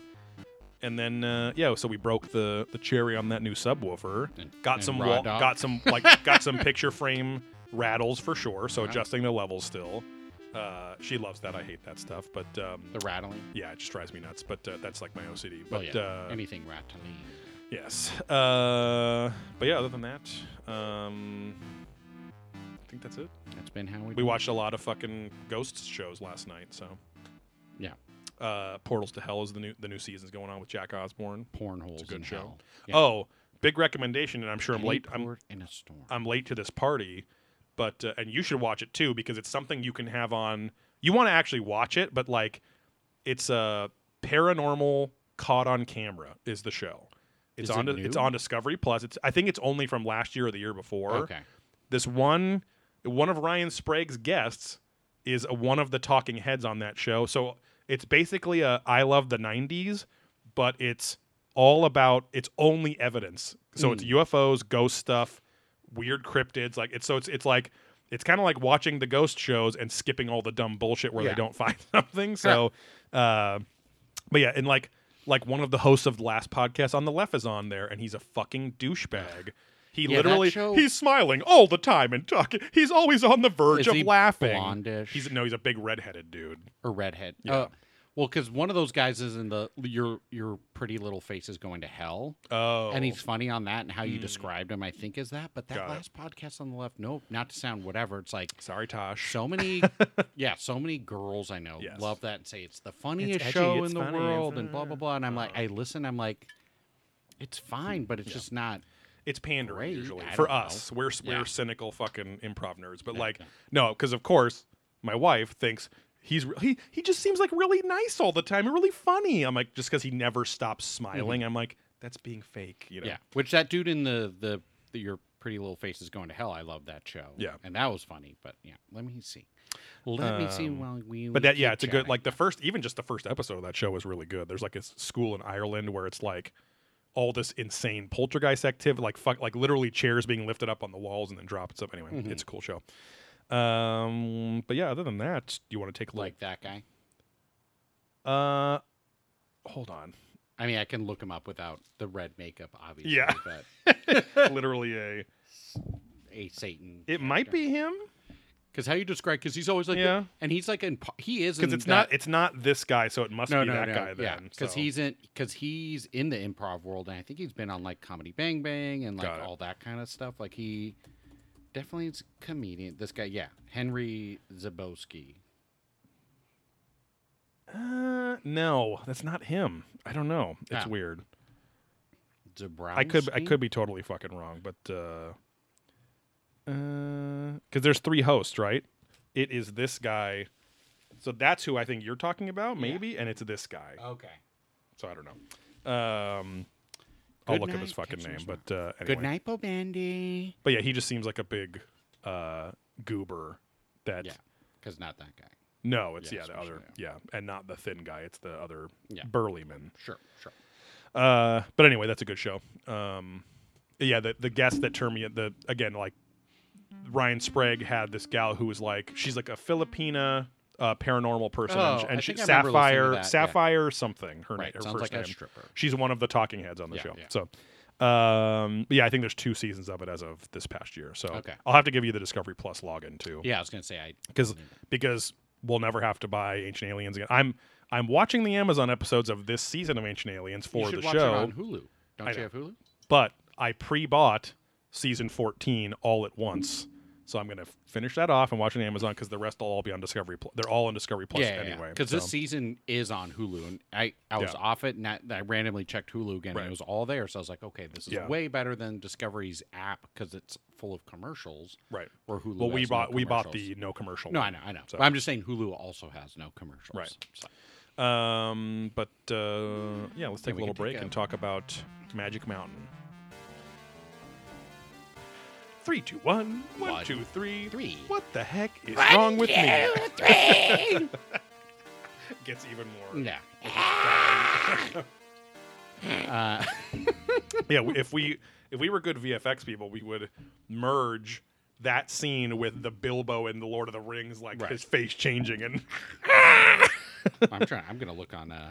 and 0.83 0.99
then 0.99 1.25
uh, 1.25 1.53
yeah, 1.57 1.75
so 1.75 1.89
we 1.89 1.97
broke 1.97 2.31
the 2.33 2.67
the 2.73 2.79
cherry 2.79 3.17
on 3.17 3.29
that 3.31 3.43
new 3.43 3.55
subwoofer. 3.55 4.29
And- 4.39 4.51
got 4.63 4.77
and 4.77 4.85
some 4.85 5.01
raw 5.01 5.09
wall, 5.09 5.23
dog. 5.23 5.41
got 5.41 5.59
some 5.59 5.81
like 5.87 6.05
got 6.25 6.43
some 6.43 6.59
picture 6.59 6.91
frame 6.91 7.43
rattles 7.73 8.19
for 8.21 8.35
sure. 8.35 8.69
So 8.69 8.83
Uh-huh. 8.83 8.91
adjusting 8.91 9.23
the 9.23 9.31
levels 9.31 9.65
still. 9.65 10.03
Uh, 10.55 10.95
she 11.01 11.17
loves 11.17 11.41
that. 11.41 11.55
I 11.57 11.63
hate 11.63 11.83
that 11.85 11.99
stuff. 11.99 12.27
But 12.35 12.47
um, 12.59 12.83
the 12.93 12.99
rattling. 13.05 13.41
yeah, 13.55 13.73
it 13.73 13.79
just 13.79 13.91
drives 13.93 14.13
me 14.13 14.21
nuts. 14.21 14.43
But 14.43 14.67
uh, 14.69 14.77
that's 14.83 15.01
like 15.01 15.15
my 15.17 15.23
OCD. 15.23 15.61
Oh 15.63 15.67
But 15.71 15.95
yeah, 15.95 16.01
uh, 16.01 16.29
anything 16.31 16.67
rattling. 16.69 17.17
yes. 17.71 18.11
Uh, 18.29 19.31
but 19.59 19.69
yeah, 19.69 19.79
other 19.79 19.89
than 19.89 20.03
that, 20.03 20.31
um, 20.71 21.55
think 23.03 23.15
that's 23.15 23.25
it. 23.25 23.57
That's 23.57 23.71
been 23.71 23.87
how 23.87 24.01
we. 24.01 24.15
We 24.15 24.23
watched 24.23 24.49
a 24.49 24.53
lot 24.53 24.75
of 24.75 24.81
fucking 24.81 25.31
ghost 25.49 25.85
shows 25.85 26.21
last 26.21 26.47
night, 26.49 26.69
so 26.71 26.87
Yeah. 27.79 27.93
Uh, 28.41 28.79
Portals 28.79 29.13
to 29.13 29.21
Hell 29.21 29.43
is 29.43 29.53
the 29.53 29.61
new 29.61 29.75
the 29.79 29.89
new 29.89 29.99
season's 29.99 30.31
going 30.31 30.51
on 30.51 30.59
with 30.59 30.69
Jack 30.69 30.95
Osbourne. 30.95 31.47
porn 31.53 31.81
holes 31.81 32.03
a 32.03 32.05
good 32.05 32.25
show. 32.25 32.55
Yeah. 32.87 32.97
Oh, 32.97 33.29
big 33.61 33.79
recommendation, 33.79 34.43
and 34.43 34.51
I'm 34.51 34.59
sure 34.59 34.75
I'm 34.75 34.83
late. 34.83 35.07
I'm 35.13 35.37
in 35.49 35.63
a 35.63 35.69
storm. 35.69 36.01
I'm 36.11 36.25
late 36.25 36.47
to 36.47 36.55
this 36.55 36.71
party, 36.71 37.27
but 37.77 38.05
uh, 38.05 38.15
and 38.17 38.31
you 38.31 38.43
should 38.43 38.61
watch 38.61 38.83
it 38.83 38.93
too 38.93 39.15
because 39.15 39.39
it's 39.39 39.49
something 39.49 39.83
you 39.83 39.93
can 39.93 40.07
have 40.09 40.33
on. 40.33 40.71
You 41.01 41.13
want 41.13 41.29
to 41.29 41.33
actually 41.33 41.61
watch 41.61 41.97
it, 41.97 42.15
but 42.15 42.29
like, 42.29 42.63
it's 43.25 43.51
a 43.51 43.91
paranormal 44.23 45.11
caught 45.37 45.67
on 45.67 45.85
camera 45.85 46.35
is 46.47 46.63
the 46.63 46.71
show. 46.71 47.09
It's 47.57 47.71
Is 47.71 47.77
on 47.77 47.89
it 47.89 47.99
it's 47.99 48.17
on 48.17 48.33
Discovery 48.33 48.77
Plus. 48.77 49.05
It's 49.05 49.19
I 49.23 49.31
think 49.31 49.49
it's 49.49 49.61
only 49.63 49.87
from 49.87 50.05
last 50.05 50.35
year 50.35 50.47
or 50.47 50.51
the 50.51 50.59
year 50.59 50.75
before 50.75 51.15
okay. 51.19 51.41
this 51.91 52.07
one 52.07 52.65
one 53.05 53.29
of 53.29 53.39
Ryan 53.39 53.69
Sprague's 53.71 54.17
guests 54.17 54.79
is 55.25 55.47
one 55.51 55.79
of 55.79 55.91
the 55.91 55.99
talking 55.99 56.37
heads 56.39 56.65
on 56.65 56.79
that 56.81 56.99
show. 56.99 57.27
So 57.27 57.57
it's 57.89 58.05
basically 58.05 58.61
a 58.61 58.81
I 58.87 59.03
love 59.03 59.29
the 59.29 59.39
90s, 59.39 60.07
but 60.55 60.75
it's 60.81 61.17
all 61.55 61.85
about 61.85 62.25
it's 62.33 62.49
only 62.59 62.99
evidence. 63.01 63.57
So 63.75 63.89
Hmm. 63.89 63.93
it's 63.95 64.05
UFOs, 64.05 64.69
ghost 64.69 64.97
stuff, 64.97 65.41
weird 65.95 66.23
cryptids 66.25 66.77
like 66.77 66.91
it's 66.93 67.07
so 67.07 67.17
it's 67.17 67.29
it's 67.29 67.45
like 67.45 67.71
it's 68.11 68.25
kind 68.25 68.41
of 68.41 68.45
like 68.45 68.61
watching 68.61 68.99
the 68.99 69.07
ghost 69.07 69.39
shows 69.39 69.75
and 69.77 69.91
skipping 69.93 70.29
all 70.29 70.43
the 70.43 70.53
dumb 70.53 70.77
bullshit 70.77 71.13
where 71.13 71.25
Yeah. 71.25 71.31
they 71.31 71.37
don't 71.37 71.55
find 71.65 71.77
something. 71.93 72.37
So 72.37 72.73
uh 73.13 73.59
but 74.31 74.41
yeah, 74.41 74.53
and 74.57 74.67
like 74.67 74.91
like 75.27 75.47
one 75.47 75.61
of 75.61 75.71
the 75.71 75.79
hosts 75.79 76.07
of 76.07 76.17
the 76.17 76.23
last 76.25 76.51
podcast 76.51 76.95
on 76.95 77.05
the 77.05 77.13
left 77.13 77.35
is 77.35 77.47
on 77.47 77.69
there 77.69 77.87
and 77.87 78.01
he's 78.01 78.15
a 78.15 78.19
fucking 78.21 78.73
douchebag. 78.79 79.51
He 79.93 80.03
Yeah, 80.09 80.17
literally 80.19 80.51
show- 80.51 80.75
he's 80.75 80.95
smiling 80.95 81.43
all 81.43 81.67
the 81.67 81.79
time 81.79 82.13
and 82.13 82.27
talking. 82.27 82.61
He's 82.73 82.91
always 82.91 83.23
on 83.23 83.43
the 83.43 83.51
verge 83.51 83.87
Is 83.87 83.89
of 84.01 84.07
laughing. 84.07 84.57
blondish? 84.57 85.09
He's 85.09 85.31
no, 85.31 85.45
he's 85.45 85.53
a 85.53 85.59
big 85.59 85.77
redheaded 85.79 86.31
dude. 86.31 86.71
or 86.83 86.93
redhead. 86.93 87.37
Yeah. 87.45 87.55
Uh, 87.55 87.69
well, 88.15 88.27
because 88.29 88.51
one 88.51 88.69
of 88.69 88.75
those 88.75 88.93
guys 88.93 89.23
is 89.23 89.37
in 89.37 89.49
the 89.49 89.71
your 89.83 90.21
your 90.31 90.59
pretty 90.75 90.99
little 90.99 91.21
face 91.23 91.49
is 91.49 91.57
going 91.57 91.81
to 91.81 91.87
hell, 91.87 92.37
Oh, 92.51 92.91
and 92.91 93.03
he's 93.05 93.21
funny 93.23 93.49
on 93.49 93.65
that, 93.65 93.81
and 93.83 93.91
how 93.93 94.03
you 94.03 94.17
Hmm. 94.17 94.21
described 94.23 94.71
him, 94.71 94.83
I 94.83 94.91
think, 94.91 95.17
is 95.17 95.31
that. 95.31 95.51
But 95.55 95.69
that 95.69 95.77
Got 95.79 95.87
it. 95.91 95.93
last 95.95 96.13
podcast 96.13 96.61
on 96.61 96.71
the 96.71 96.77
left, 96.77 96.99
nope, 96.99 97.25
not 97.31 97.49
to 97.51 97.59
sound 97.59 97.85
whatever. 97.85 98.19
It's 98.19 98.33
like 98.35 98.51
sorry, 98.61 98.87
Tosh. 98.87 99.31
so 99.31 99.49
many, 99.49 99.83
yeah, 100.37 100.57
so 100.59 100.79
many 100.79 100.99
girls 100.99 101.51
I 101.51 101.59
know 101.59 101.79
Yes. 101.81 102.01
love 102.01 102.21
that 102.21 102.35
and 102.37 102.47
say 102.47 102.63
it's 102.65 102.81
the 102.81 102.93
funniest 102.93 103.41
edgy, 103.41 103.53
show 103.53 103.83
in 103.85 103.95
the 103.95 104.01
funny, 104.01 104.19
world, 104.19 104.59
and 104.59 104.71
blah 104.71 104.85
blah 104.85 104.93
uh, 104.95 104.97
blah. 104.97 105.17
And 105.17 105.25
I'm 105.25 105.35
like, 105.37 105.51
uh. 105.57 105.61
I 105.63 105.67
listen, 105.67 106.05
I'm 106.05 106.19
like, 106.19 106.47
it's 107.41 107.59
fine, 107.59 108.05
but 108.05 108.21
it's 108.21 108.29
Yeah. 108.29 108.35
just 108.35 108.53
not. 108.53 108.83
It's 109.27 109.39
pandering 109.39 109.93
Great, 109.93 109.97
usually 109.97 110.25
I 110.27 110.35
for 110.35 110.47
know. 110.49 110.55
us. 110.55 110.91
We're 110.93 111.11
Yeah. 111.23 111.39
we're 111.41 111.45
cynical 111.45 111.93
fucking 111.93 112.39
improv 112.43 112.79
nerds, 112.79 113.03
but 113.05 113.15
like 113.17 113.39
no, 113.71 113.91
because 113.91 114.13
of 114.13 114.23
course 114.23 114.65
my 115.03 115.15
wife 115.15 115.53
thinks 115.59 115.89
he's 116.21 116.47
he 116.61 116.79
he 116.91 117.03
just 117.03 117.21
seems 117.21 117.39
like 117.41 117.51
really 117.53 117.83
nice 117.85 118.21
all 118.21 118.33
the 118.33 118.43
time 118.43 118.67
and 118.67 118.75
really 118.75 118.91
funny. 118.91 119.43
I'm 119.43 119.55
like 119.55 119.75
just 119.75 119.91
because 119.91 120.03
he 120.03 120.11
never 120.11 120.45
stops 120.45 120.85
smiling. 120.85 121.43
I'm 121.43 121.55
like 121.55 121.77
that's 122.01 122.17
being 122.17 122.43
fake, 122.43 122.87
you 122.91 123.01
know. 123.01 123.05
Mm-hmm. 123.07 123.11
Yeah, 123.11 123.17
which 123.35 123.51
that 123.53 123.71
dude 123.71 123.89
in 123.89 124.03
the 124.05 124.33
the, 124.41 124.61
the 124.93 124.99
your 125.01 125.19
pretty 125.41 125.59
little 125.59 125.75
face 125.77 126.01
is 126.01 126.09
going 126.11 126.29
to 126.29 126.35
hell. 126.35 126.53
I 126.53 126.61
love 126.61 126.85
that 126.87 127.03
show. 127.05 127.27
Yeah. 127.37 127.55
and 127.65 127.75
that 127.75 127.93
was 127.93 128.05
funny. 128.05 128.37
But 128.45 128.55
yeah, 128.63 128.75
let 128.93 129.05
me 129.05 129.21
see. 129.21 129.45
Let 130.07 130.39
me 130.39 130.49
see 130.51 130.69
Um, 130.69 130.79
while 130.79 131.01
we. 131.07 131.29
But 131.29 131.43
that 131.43 131.57
yeah, 131.57 131.73
it's 131.73 131.83
a 131.83 131.87
good 131.87 132.07
like 132.09 132.23
the 132.25 132.31
first 132.33 132.61
even 132.61 132.83
just 132.83 132.97
the 132.97 133.03
first 133.03 133.27
episode 133.27 133.57
of 133.57 133.63
that 133.63 133.77
show 133.77 133.91
was 133.91 134.05
really 134.05 134.27
good. 134.27 134.47
There's 134.49 134.63
like 134.63 134.77
a 134.77 134.83
school 134.83 135.35
in 135.35 135.43
Ireland 135.43 135.91
where 135.91 136.07
it's 136.07 136.23
like 136.23 136.53
all 137.15 137.33
this 137.33 137.53
insane 137.53 138.09
poltergeist 138.09 138.65
activity, 138.65 139.03
like 139.03 139.17
fuck, 139.17 139.41
like 139.41 139.55
literally 139.55 139.91
chairs 139.91 140.25
being 140.27 140.47
lifted 140.47 140.69
up 140.69 140.83
on 140.83 140.93
the 140.93 140.99
walls 140.99 141.31
and 141.31 141.39
then 141.39 141.47
dropped 141.47 141.77
stuff. 141.77 141.91
Anyway, 141.93 142.11
Mm-hmm. 142.11 142.31
it's 142.33 142.43
a 142.43 142.47
cool 142.47 142.61
show. 142.61 142.83
Um, 143.55 144.63
but 144.67 144.77
yeah, 144.77 144.91
other 144.91 145.03
than 145.03 145.19
that, 145.19 145.47
do 145.69 145.75
you 145.75 145.81
want 145.81 145.95
to 145.95 145.99
take 145.99 146.13
a 146.13 146.17
look? 146.17 146.23
Like 146.25 146.39
that 146.39 146.61
guy. 146.63 146.83
uh, 148.25 148.79
hold 149.67 149.91
on. 149.91 150.15
I 150.59 150.67
mean, 150.67 150.79
I 150.79 150.85
can 150.85 151.07
look 151.07 151.23
him 151.23 151.31
up 151.33 151.47
without 151.49 151.81
the 151.99 152.07
red 152.07 152.33
makeup, 152.39 152.71
obviously. 152.81 153.15
Yeah. 153.17 153.33
But 153.45 154.25
literally 154.53 154.97
a. 154.97 155.25
a 156.33 156.49
Satan. 156.49 157.03
It 157.07 157.21
might 157.21 157.51
be 157.51 157.69
him 157.69 157.93
because 158.73 158.87
how 158.87 158.95
you 158.95 159.05
describe 159.05 159.39
because 159.39 159.55
he's 159.55 159.69
always 159.69 159.87
like 159.89 159.99
Yeah. 159.99 160.25
and 160.41 160.51
he's 160.51 160.67
like 160.67 160.83
in 160.83 160.99
he 161.19 161.45
is 161.45 161.59
because 161.59 161.73
it's 161.75 161.85
that- 161.85 161.91
not 161.91 162.13
it's 162.13 162.27
not 162.27 162.63
this 162.63 162.85
guy, 162.85 163.09
so 163.09 163.23
it 163.23 163.31
must 163.31 163.51
no 163.53 163.61
be 163.63 163.67
no 163.69 163.75
that 163.75 163.89
no 163.89 163.95
guy 163.95 164.09
yeah 164.19 164.37
then. 164.37 164.45
because 164.45 164.71
so. 164.73 164.81
he's 164.81 164.99
in 164.99 165.15
because 165.35 165.53
he's 165.53 166.07
in 166.07 166.31
the 166.31 166.37
improv 166.37 166.83
world 166.83 167.09
and 167.09 167.19
I 167.19 167.23
think 167.23 167.39
he's 167.39 167.53
been 167.53 167.71
on 167.71 167.83
like 167.83 168.01
Comedy 168.01 168.33
Bang 168.33 168.63
Bang 168.63 169.05
and 169.05 169.17
like 169.19 169.29
all 169.43 169.57
that 169.57 169.79
kind 169.81 170.01
of 170.01 170.09
stuff. 170.09 170.35
Like 170.39 170.55
he 170.55 170.95
definitely 171.75 172.07
is 172.09 172.23
a 172.23 172.45
comedian. 172.45 172.97
This 172.99 173.13
guy, 173.13 173.25
yeah, 173.25 173.47
Henry 173.71 174.39
Zebrowski. 174.55 175.37
Uh, 177.75 178.37
no, 178.45 179.01
that's 179.07 179.25
not 179.25 179.45
him. 179.45 179.85
I 180.05 180.13
don't 180.13 180.29
know. 180.29 180.57
It's 180.71 180.85
Ah. 180.87 180.89
weird. 180.89 181.23
Zebrowski. 182.57 182.97
I 182.99 183.05
could 183.05 183.29
I 183.33 183.41
could 183.41 183.61
be 183.61 183.69
totally 183.71 184.03
fucking 184.03 184.35
wrong, 184.35 184.61
but 184.63 184.93
uh, 184.93 185.33
because 186.65 187.83
there's 187.83 187.99
three 188.01 188.23
hosts, 188.23 188.59
right? 188.59 188.85
It 189.35 189.51
is 189.51 189.73
this 189.73 189.99
guy. 189.99 190.47
So 191.19 191.33
that's 191.33 191.65
who 191.65 191.77
I 191.77 191.85
think 191.85 192.05
you're 192.05 192.17
talking 192.17 192.49
about, 192.49 192.79
maybe, 192.79 193.17
and 193.17 193.29
it's 193.29 193.43
this 193.43 193.67
guy. 193.67 193.95
Okay. 194.05 194.29
So 194.97 195.09
I 195.09 195.15
don't 195.15 195.25
know. 195.25 195.91
Um, 195.91 196.67
I'll 197.49 197.59
look 197.59 197.75
up 197.75 197.81
his 197.81 197.93
fucking 197.93 198.21
name, 198.21 198.39
but 198.47 198.71
uh, 198.71 198.93
anyway. 199.01 199.05
Good 199.07 199.23
night, 199.23 199.45
Bo 199.45 199.57
Bandy. 199.57 200.57
But 200.63 200.73
yeah, 200.75 200.81
he 200.81 200.93
just 200.93 201.09
seems 201.09 201.27
like 201.27 201.39
a 201.39 201.45
big 201.45 201.81
uh, 202.25 202.73
goober. 203.05 203.59
That 204.05 204.25
Yeah, 204.27 204.33
because 204.81 204.99
not 204.99 205.17
that 205.19 205.37
guy. 205.37 205.47
no, 205.85 206.17
it's 206.17 206.33
Yeah, 206.33 206.41
yeah, 206.41 206.47
the 206.47 206.59
other 206.61 206.83
yeah, 206.97 207.15
and 207.33 207.47
not 207.47 207.69
the 207.69 207.77
thin 207.77 207.99
guy. 207.99 208.21
It's 208.23 208.39
the 208.39 208.53
other 208.55 208.89
Yeah. 209.09 209.25
burly 209.25 209.63
man. 209.65 209.93
Sure, 209.97 210.19
sure. 210.41 210.53
Uh, 211.15 211.63
but 211.77 211.87
anyway, 211.87 212.07
that's 212.09 212.23
a 212.23 212.25
good 212.25 212.39
show. 212.39 212.61
Um, 212.89 213.45
yeah, 214.01 214.19
the 214.19 214.35
the 214.41 214.51
guest 214.51 214.81
that 214.81 214.93
turned 214.93 215.15
me 215.15 215.27
the 215.33 215.55
again 215.69 215.93
like 215.93 216.15
Ryan 217.11 217.41
Sprague 217.41 217.83
had 217.85 218.11
this 218.13 218.27
gal 218.27 218.55
who 218.55 218.67
was 218.67 218.81
like 218.81 219.13
she's 219.15 219.37
like 219.37 219.49
a 219.49 219.53
Filipina 219.57 220.47
uh, 220.79 220.95
paranormal 220.97 221.53
person, 221.53 221.79
Oh, 221.79 221.99
and, 222.01 222.09
and 222.11 222.19
I 222.19 222.21
she, 222.21 222.33
think 222.35 222.49
I 222.49 222.59
remember 222.59 222.73
listening 222.73 222.73
to 222.73 222.99
Sapphire 222.99 223.13
yeah. 223.15 223.21
Sapphire 223.23 223.91
something. 223.91 224.43
Her 224.49 224.57
Right, 224.57 224.65
name, 224.67 224.73
her 224.77 224.81
sounds 224.83 224.93
first 225.01 225.13
like 225.13 225.25
name. 225.25 225.33
stripper. 225.33 225.69
She's 225.75 225.95
one 225.95 226.11
of 226.11 226.19
the 226.19 226.27
talking 226.27 226.61
heads 226.65 226.81
on 226.81 226.91
the 226.91 226.97
Yeah, 226.97 227.03
show. 227.03 227.15
yeah. 227.19 227.25
So, 227.29 227.49
um, 228.05 228.87
yeah, 228.91 229.05
I 229.07 229.11
think 229.11 229.23
there's 229.23 229.35
two 229.35 229.55
seasons 229.55 229.89
of 229.89 230.03
it 230.03 230.09
as 230.09 230.23
of 230.23 230.41
this 230.53 230.67
past 230.67 230.97
year. 230.97 231.15
So 231.15 231.29
Okay. 231.29 231.53
I'll 231.67 231.75
have 231.75 231.85
to 231.85 231.91
give 231.91 232.05
you 232.05 232.11
the 232.13 232.19
Discovery 232.19 232.55
Plus 232.57 232.81
login 232.81 233.19
too 233.19 233.41
Yeah, 233.45 233.59
I 233.59 233.61
was 233.61 233.71
gonna 233.71 233.83
say 233.83 233.99
I. 234.01 234.15
because 234.29 234.55
because 234.91 235.35
we'll 235.63 235.79
never 235.79 236.01
have 236.01 236.19
to 236.21 236.29
buy 236.29 236.57
Ancient 236.57 236.91
Aliens 236.91 237.17
again. 237.17 237.29
I'm 237.31 237.55
I'm 237.93 238.09
watching 238.09 238.43
the 238.43 238.57
Amazon 238.57 238.89
episodes 238.91 239.29
of 239.31 239.47
this 239.47 239.61
season 239.63 239.99
of 239.99 240.07
Ancient 240.07 240.35
Aliens 240.35 240.67
you 240.67 240.71
for 240.83 240.91
should 240.91 241.03
the 241.03 241.07
watch 241.07 241.15
show, 241.17 241.35
it 241.35 241.37
on 241.37 241.53
Hulu. 241.53 241.87
Don't 242.19 242.29
I 242.29 242.31
you 242.33 242.37
know. 242.39 242.43
have 242.45 242.53
Hulu? 242.53 242.75
but 243.09 243.33
I 243.59 243.73
pre-bought 243.73 244.55
season 244.93 245.29
14 245.29 245.95
all 246.03 246.25
at 246.27 246.39
once. 246.39 246.87
So 247.25 247.39
I'm 247.39 247.49
gonna 247.49 247.65
finish 247.87 248.17
that 248.17 248.29
off 248.31 248.51
and 248.53 248.61
watch 248.61 248.77
on 248.77 248.83
Amazon 248.83 249.13
because 249.13 249.29
the 249.31 249.39
rest 249.39 249.61
will 249.61 249.69
all 249.69 249.81
be 249.83 249.91
on 249.93 250.01
Discovery. 250.01 250.37
Plus. 250.37 250.53
They're 250.55 250.69
all 250.71 250.87
on 250.87 250.93
Discovery 250.95 251.27
Plus 251.27 251.45
anyway. 251.47 251.89
Because 251.91 252.11
so. 252.11 252.17
this 252.17 252.29
season 252.29 252.77
is 252.87 253.11
on 253.11 253.31
Hulu, 253.31 253.67
and 253.69 253.81
I, 253.93 254.13
I 254.31 254.37
was 254.39 254.51
Yeah. 254.53 254.61
off 254.61 254.85
it, 254.85 254.97
and 254.97 255.07
I, 255.09 255.19
I 255.31 255.41
randomly 255.41 255.85
checked 255.85 256.13
Hulu 256.13 256.37
again, 256.37 256.55
Right. 256.55 256.63
and 256.63 256.67
it 256.67 256.71
was 256.71 256.81
all 256.83 257.07
there. 257.07 257.27
So 257.29 257.39
I 257.39 257.41
was 257.41 257.49
like, 257.49 257.63
okay, 257.63 257.87
this 257.87 258.07
is 258.07 258.13
Yeah. 258.13 258.27
way 258.27 258.49
better 258.49 258.77
than 258.77 258.99
Discovery's 258.99 259.63
app 259.73 260.01
because 260.13 260.35
it's 260.35 260.59
full 260.77 260.93
of 260.95 261.07
commercials. 261.07 261.77
right. 261.91 262.09
Or 262.27 262.41
Hulu. 262.41 262.57
Well, 262.59 262.71
we 262.71 262.83
no 262.83 262.89
bought 262.89 263.15
we 263.15 263.25
bought 263.25 263.51
the 263.53 263.77
no 263.79 263.93
commercial. 263.95 264.31
No, 264.33 264.41
one. 264.41 264.55
I 264.55 264.59
know, 264.59 264.65
I 264.67 264.73
know. 264.73 264.81
So- 264.89 264.99
I'm 265.01 265.15
just 265.15 265.25
saying 265.25 265.45
Hulu 265.45 265.73
also 265.73 266.11
has 266.11 266.37
no 266.37 266.51
commercials. 266.55 266.95
Right. 266.95 267.27
So, 267.35 268.03
Um, 268.03 268.91
but 268.95 269.09
uh, 269.31 270.09
yeah, 270.17 270.29
let's 270.29 270.43
take 270.43 270.55
a 270.55 270.59
little 270.59 270.75
take 270.75 270.77
break 270.77 270.97
a- 270.97 271.01
and 271.01 271.11
talk 271.13 271.33
about 271.33 271.83
Magic 272.15 272.47
Mountain. 272.47 272.89
Three, 275.85 276.01
two, 276.01 276.19
one, 276.23 276.63
one, 276.79 276.91
One, 276.93 277.05
two, 277.05 277.25
three. 277.25 277.69
three. 277.69 277.99
What 278.09 278.23
the 278.33 278.45
heck 278.45 278.71
is 278.87 278.97
wrong 278.97 279.37
with 279.37 279.51
me? 279.51 279.89
three. 280.17 281.09
Gets 282.45 282.67
even 282.71 282.87
more. 283.15 283.25
yeah. 283.25 283.39
uh, 286.29 286.65
yeah, 287.69 287.81
if 287.97 288.13
we 288.13 288.39
if 288.71 288.81
we 288.81 288.89
were 288.91 289.01
good 289.01 289.17
VFX 289.19 289.65
people, 289.67 289.91
we 289.91 290.03
would 290.03 290.31
merge 290.69 291.43
that 291.81 292.11
scene 292.11 292.59
with 292.59 292.83
the 292.83 292.91
Bilbo 292.91 293.49
in 293.49 293.59
the 293.61 293.67
Lord 293.67 293.89
of 293.89 293.93
the 293.93 294.01
Rings, 294.01 294.41
like 294.41 294.61
Right. 294.63 294.71
his 294.71 294.85
face 294.85 295.13
changing 295.15 295.63
and 295.63 295.81
I'm 297.53 297.67
trying. 297.67 297.85
I'm 297.89 297.99
gonna 297.99 298.13
look 298.13 298.35
on 298.35 298.51
uh, 298.53 298.71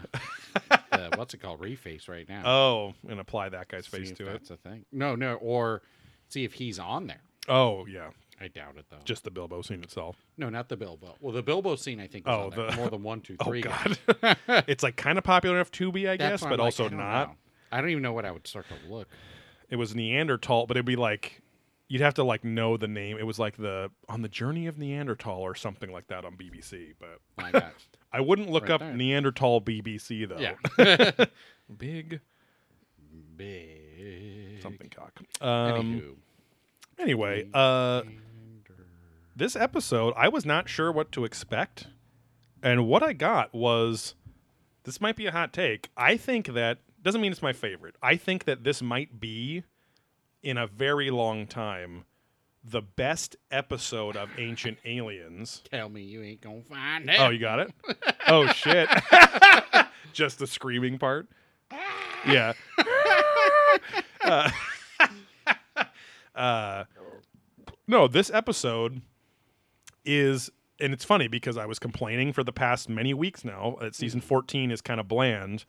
the, 0.91 1.11
what's 1.15 1.33
it 1.33 1.41
called, 1.41 1.61
Reface 1.61 2.09
right 2.09 2.27
now. 2.27 2.43
oh, 2.45 2.93
and 3.07 3.19
apply 3.19 3.49
that 3.49 3.67
guy's 3.69 3.85
See 3.87 3.97
face 3.97 4.11
to 4.13 4.27
it. 4.27 4.31
that's 4.31 4.49
a 4.49 4.57
thing. 4.57 4.85
No, 4.91 5.15
no, 5.15 5.35
or 5.35 5.81
see 6.31 6.43
if 6.43 6.53
he's 6.53 6.79
on 6.79 7.07
there. 7.07 7.21
Oh 7.49 7.85
yeah, 7.85 8.09
I 8.39 8.47
doubt 8.47 8.75
it 8.77 8.85
though. 8.89 8.97
just 9.03 9.23
the 9.23 9.31
Bilbo 9.31 9.61
scene 9.61 9.83
itself. 9.83 10.15
no, 10.37 10.49
not 10.49 10.69
the 10.69 10.77
Bilbo. 10.77 11.15
Well, 11.19 11.33
the 11.33 11.43
Bilbo 11.43 11.75
scene 11.75 11.99
I 11.99 12.07
think 12.07 12.27
is 12.27 12.33
Oh, 12.33 12.49
the- 12.49 12.71
more 12.75 12.89
than 12.89 13.03
one, 13.03 13.21
two, 13.21 13.35
Oh 13.41 13.45
three. 13.45 13.61
god, 13.61 13.97
it's 14.67 14.83
like 14.83 14.95
kind 14.95 15.17
of 15.17 15.23
popular 15.23 15.55
enough 15.55 15.71
to 15.71 15.91
be, 15.91 16.07
I 16.07 16.17
That's 16.17 16.41
guess, 16.41 16.41
but 16.41 16.53
I'm 16.53 16.59
like, 16.59 16.65
also 16.65 16.85
I 16.85 16.89
don't 16.89 16.97
know. 16.99 17.35
I 17.71 17.79
don't 17.81 17.89
even 17.89 18.03
know 18.03 18.13
what 18.13 18.25
I 18.25 18.31
would 18.31 18.45
start 18.47 18.65
to 18.69 18.93
look. 18.93 19.07
It 19.69 19.77
was 19.77 19.95
Neanderthal, 19.95 20.65
but 20.67 20.75
it'd 20.77 20.85
be 20.85 20.95
like 20.97 21.41
you'd 21.87 22.01
have 22.01 22.13
to 22.15 22.23
like 22.23 22.43
know 22.43 22.77
the 22.77 22.87
name. 22.87 23.17
It 23.17 23.23
was 23.25 23.39
like 23.39 23.57
the 23.57 23.89
on 24.09 24.21
the 24.21 24.29
journey 24.29 24.67
of 24.67 24.77
Neanderthal 24.77 25.39
or 25.39 25.55
something 25.55 25.91
like 25.91 26.07
that 26.07 26.23
on 26.25 26.35
BBC. 26.37 26.93
But. 26.99 27.19
I 28.13 28.19
wouldn't 28.21 28.49
look 28.49 28.63
Right 28.63 28.71
up 28.73 28.79
there. 28.81 28.93
Neanderthal 28.93 29.61
BBC 29.61 30.27
though. 30.27 30.37
yeah. 30.37 31.25
Big 31.77 32.19
Big. 33.35 33.80
Something 34.61 34.89
cock. 34.89 35.19
Um, 35.41 36.15
anyway, 36.99 37.47
uh, 37.53 38.03
this 39.35 39.55
episode 39.55 40.13
I 40.17 40.27
was 40.27 40.45
not 40.45 40.69
sure 40.69 40.91
what 40.91 41.11
to 41.13 41.25
expect, 41.25 41.87
and 42.61 42.87
what 42.87 43.03
I 43.03 43.13
got 43.13 43.53
was 43.53 44.15
this 44.83 44.99
might 45.01 45.15
be 45.15 45.25
a 45.27 45.31
hot 45.31 45.53
take. 45.53 45.89
I 45.95 46.17
think 46.17 46.47
that 46.53 46.79
doesn't 47.01 47.21
mean 47.21 47.31
it's 47.31 47.41
my 47.41 47.53
favorite. 47.53 47.95
I 48.01 48.15
think 48.15 48.45
that 48.45 48.63
this 48.63 48.81
might 48.81 49.19
be 49.19 49.63
in 50.43 50.57
a 50.57 50.67
very 50.67 51.09
long 51.11 51.47
time 51.47 52.05
the 52.63 52.81
best 52.81 53.35
episode 53.49 54.15
of 54.15 54.29
Ancient 54.37 54.77
Aliens. 54.85 55.63
Tell 55.71 55.89
me 55.89 56.01
you 56.03 56.21
ain't 56.21 56.41
gonna 56.41 56.61
find 56.61 57.09
it. 57.09 57.19
Oh, 57.19 57.29
you 57.29 57.39
got 57.39 57.59
it? 57.59 57.71
Oh 58.27 58.47
shit. 58.47 58.87
Just 60.13 60.39
the 60.39 60.47
screaming 60.47 60.97
part. 60.99 61.27
Yeah. 62.25 62.53
Uh, 64.23 64.51
uh, 66.35 66.83
no, 67.87 68.07
this 68.07 68.31
episode 68.31 69.01
is 70.05 70.49
and 70.79 70.93
it's 70.93 71.05
funny 71.05 71.27
because 71.27 71.57
I 71.57 71.67
was 71.67 71.77
complaining 71.77 72.33
for 72.33 72.43
the 72.43 72.51
past 72.51 72.89
many 72.89 73.13
weeks 73.13 73.45
now 73.45 73.77
that 73.81 73.93
season 73.93 74.19
14 74.19 74.71
is 74.71 74.81
kind 74.81 74.99
of 74.99 75.07
bland 75.07 75.65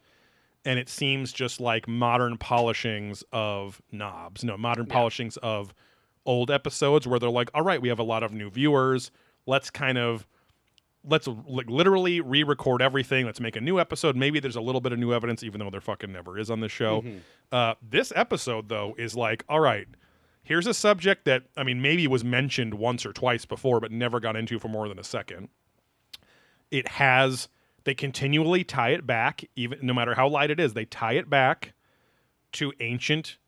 and 0.64 0.78
it 0.78 0.88
seems 0.88 1.32
just 1.32 1.60
like 1.60 1.88
modern 1.88 2.38
polishings 2.38 3.24
of 3.32 3.82
knobs, 3.90 4.44
no, 4.44 4.56
modern 4.56 4.86
polishings 4.86 5.36
of 5.38 5.74
old 6.24 6.50
episodes 6.50 7.06
where 7.06 7.18
they're 7.18 7.30
like, 7.30 7.50
all 7.54 7.62
right, 7.62 7.82
we 7.82 7.88
have 7.88 7.98
a 7.98 8.04
lot 8.04 8.22
of 8.22 8.32
new 8.32 8.48
viewers. 8.48 9.10
Let's 9.46 9.70
kind 9.70 9.98
of 9.98 10.26
let's 11.04 11.26
like 11.26 11.68
literally 11.68 12.20
re-record 12.20 12.80
everything. 12.82 13.26
Let's 13.26 13.40
make 13.40 13.56
a 13.56 13.60
new 13.60 13.80
episode. 13.80 14.16
Maybe 14.16 14.40
there's 14.40 14.56
a 14.56 14.60
little 14.60 14.80
bit 14.80 14.92
of 14.92 14.98
new 14.98 15.12
evidence, 15.12 15.42
even 15.42 15.60
though 15.60 15.70
there 15.70 15.80
fucking 15.80 16.12
never 16.12 16.38
is 16.38 16.50
on 16.50 16.60
this 16.60 16.72
show. 16.72 17.02
Uh, 17.50 17.74
this 17.82 18.12
episode 18.14 18.68
though 18.68 18.94
is 18.98 19.16
like, 19.16 19.44
all 19.48 19.60
right, 19.60 19.88
here's 20.42 20.66
a 20.66 20.74
subject 20.74 21.24
that 21.24 21.44
I 21.56 21.64
mean 21.64 21.82
maybe 21.82 22.06
was 22.06 22.24
mentioned 22.24 22.74
once 22.74 23.04
or 23.04 23.12
twice 23.12 23.44
before, 23.44 23.80
but 23.80 23.90
never 23.90 24.20
got 24.20 24.36
into 24.36 24.58
for 24.58 24.68
more 24.68 24.88
than 24.88 24.98
a 24.98 25.04
second. 25.04 25.48
It 26.70 26.88
has 26.88 27.48
they 27.84 27.94
continually 27.94 28.64
tie 28.64 28.90
it 28.90 29.06
back, 29.06 29.44
even 29.56 29.80
no 29.82 29.92
matter 29.92 30.14
how 30.14 30.28
light 30.28 30.50
it 30.50 30.60
is, 30.60 30.74
they 30.74 30.84
tie 30.84 31.14
it 31.14 31.28
back 31.28 31.74
to 32.52 32.72
ancient 32.80 33.38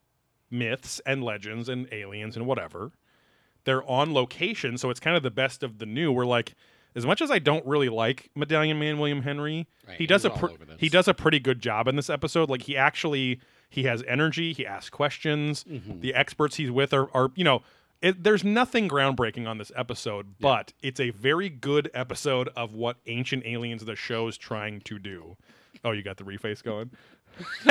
myths 0.51 1.01
and 1.07 1.23
legends 1.23 1.69
and 1.69 1.89
aliens 1.93 2.37
and 2.37 2.47
whatever. 2.47 2.93
They're 3.65 3.89
on 3.89 4.13
location, 4.13 4.77
so 4.77 4.91
it's 4.91 5.01
kind 5.01 5.17
of 5.17 5.23
the 5.23 5.31
best 5.31 5.63
of 5.63 5.79
the 5.79 5.87
new. 5.87 6.13
We're 6.13 6.27
like, 6.27 6.55
as 6.95 7.05
much 7.07 7.21
as 7.21 7.31
I 7.31 7.39
don't 7.39 7.65
really 7.67 7.89
like 7.89 8.31
Medallion 8.35 8.79
Man 8.79 8.99
William 8.99 9.23
Henry, 9.23 9.67
Right, 9.87 9.97
he 9.97 10.07
does 10.07 10.25
a 10.25 10.31
pr- 10.31 10.49
he 10.79 10.89
does 10.89 11.09
a 11.09 11.15
pretty 11.15 11.41
good 11.41 11.61
job 11.61 11.89
in 11.89 11.97
this 11.97 12.09
episode. 12.11 12.49
Like 12.49 12.63
he 12.63 12.77
actually 12.77 13.41
he 13.69 13.85
has 13.85 14.03
energy. 14.07 14.53
He 14.53 14.67
asks 14.67 14.91
questions. 14.91 15.65
Mm-hmm. 15.65 16.01
The 16.01 16.15
experts 16.15 16.57
he's 16.57 16.71
with 16.71 16.93
are, 16.93 17.09
are 17.15 17.31
you 17.35 17.45
know. 17.45 17.63
It, 18.03 18.23
there's 18.23 18.45
nothing 18.45 18.87
groundbreaking 18.87 19.49
on 19.49 19.57
this 19.57 19.73
episode, 19.75 20.35
but 20.39 20.75
it's 20.83 21.01
a 21.01 21.09
very 21.09 21.49
good 21.49 21.91
episode 21.95 22.51
of 22.55 22.75
what 22.75 22.99
Ancient 23.07 23.47
Aliens 23.47 23.83
the 23.83 23.97
show 23.97 24.29
is 24.29 24.37
trying 24.37 24.83
to 24.83 24.99
do. 24.99 25.39
Oh, 25.83 25.93
you 25.93 26.03
got 26.03 26.19
the 26.19 26.25
reface 26.25 26.63
going. 26.63 26.91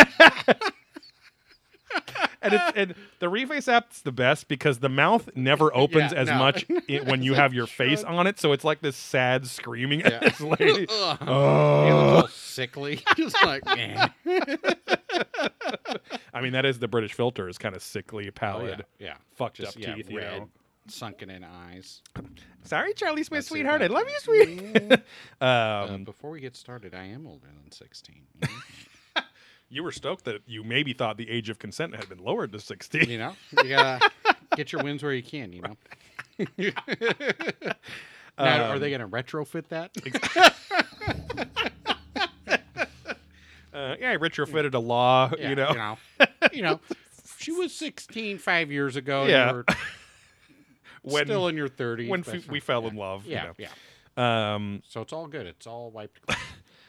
and, 2.44 2.54
it's, 2.54 2.72
and 2.76 2.96
the 3.20 3.28
reface 3.28 3.68
app's 3.72 4.02
the 4.02 4.12
best 4.12 4.48
because 4.48 4.80
the 4.80 4.90
mouth 4.90 5.30
never 5.36 5.76
opens 5.76 6.12
Yeah, 6.12 6.20
as 6.20 6.28
no. 6.28 6.38
much 6.38 6.66
i 6.90 7.00
when 7.06 7.24
you 7.24 7.34
have 7.34 7.54
your 7.54 7.68
face 7.68 8.04
on 8.04 8.28
it, 8.28 8.40
so 8.40 8.52
it's 8.52 8.64
like 8.64 8.82
this 8.82 8.96
sad 8.96 9.48
screaming 9.48 10.02
at 10.04 10.22
this 10.22 10.42
lady. 10.42 10.88
Ugh. 10.90 11.18
Oh. 11.28 11.86
He 11.86 11.92
looks 11.94 12.22
all 12.24 12.28
sickly. 12.30 13.02
Just 13.16 13.36
like, 13.46 13.64
eh. 13.68 14.08
I 16.34 16.42
mean, 16.42 16.54
that 16.54 16.66
is 16.66 16.80
the 16.80 16.88
British 16.88 17.14
filter 17.14 17.48
is 17.48 17.58
kind 17.58 17.76
of 17.76 17.82
sickly, 17.84 18.24
Oh, 18.24 18.26
yeah. 18.28 18.32
pallid, 18.34 18.86
yeah. 19.00 19.14
fucked 19.36 19.58
Just, 19.58 19.78
up 19.78 19.84
yeah, 19.84 19.96
teeth. 19.96 20.10
You 20.10 20.18
red, 20.18 20.40
know. 20.42 20.50
sunken 20.88 21.30
in 21.30 21.44
eyes. 21.44 22.02
Sorry, 22.64 22.94
Charlie's 22.94 23.30
my 23.32 23.38
That's 23.38 23.48
it, 23.48 23.50
sweetheart. 23.50 23.82
I 23.82 23.88
love 23.88 24.06
it. 24.08 24.12
you, 24.12 24.20
sweetie. 24.20 25.02
Uh, 25.42 25.88
um, 25.90 26.04
before 26.04 26.32
we 26.32 26.40
get 26.40 26.56
started, 26.56 26.94
I 26.96 27.06
am 27.06 27.28
older 27.28 27.48
than 27.62 27.72
16. 27.72 28.24
You 29.74 29.84
were 29.84 29.92
stoked 29.92 30.26
that 30.26 30.42
you 30.46 30.64
maybe 30.64 30.94
thought 30.94 31.18
the 31.18 31.30
age 31.30 31.50
of 31.50 31.58
consent 31.60 31.96
had 31.96 32.08
been 32.08 32.20
lowered 32.24 32.52
to 32.54 32.60
16. 32.60 33.10
you 33.10 33.18
know, 33.18 33.36
you 33.64 33.70
gotta 33.70 34.10
get 34.56 34.72
your 34.72 34.84
wins 34.84 35.02
where 35.04 35.14
you 35.14 35.24
can. 35.24 35.52
You 35.52 35.62
know. 35.64 35.76
now, 38.38 38.70
are 38.70 38.74
Um, 38.76 38.80
they 38.80 38.92
gonna 38.92 39.08
retrofit 39.08 39.68
that? 39.70 39.92
Uh, 43.74 43.96
yeah, 44.00 44.12
I 44.12 44.18
retrofitted 44.18 44.76
a 44.76 44.80
law, 44.80 45.32
Yeah, 45.36 45.50
you 45.50 45.56
know. 45.56 45.70
you 45.72 45.78
know, 45.78 45.98
you 46.54 46.62
know. 46.62 46.80
She 47.40 47.52
was 47.52 47.74
16 47.74 48.38
five 48.38 48.72
years 48.72 48.96
ago. 48.96 49.26
Yeah. 49.26 49.50
You 49.50 49.56
were 49.56 49.66
when 51.02 51.26
still 51.26 51.48
in 51.48 51.58
your 51.58 51.70
30s. 51.70 52.08
when 52.08 52.20
f- 52.20 52.48
we 52.48 52.60
fell 52.60 52.86
in 52.88 52.96
love, 52.96 53.26
Yeah, 53.26 53.46
you 53.58 53.66
yeah. 53.66 53.70
know. 54.16 54.24
Um, 54.24 54.84
So 54.88 55.02
it's 55.02 55.12
all 55.12 55.26
good. 55.26 55.48
It's 55.48 55.66
all 55.66 55.90
wiped. 55.90 56.22
clean. 56.22 56.38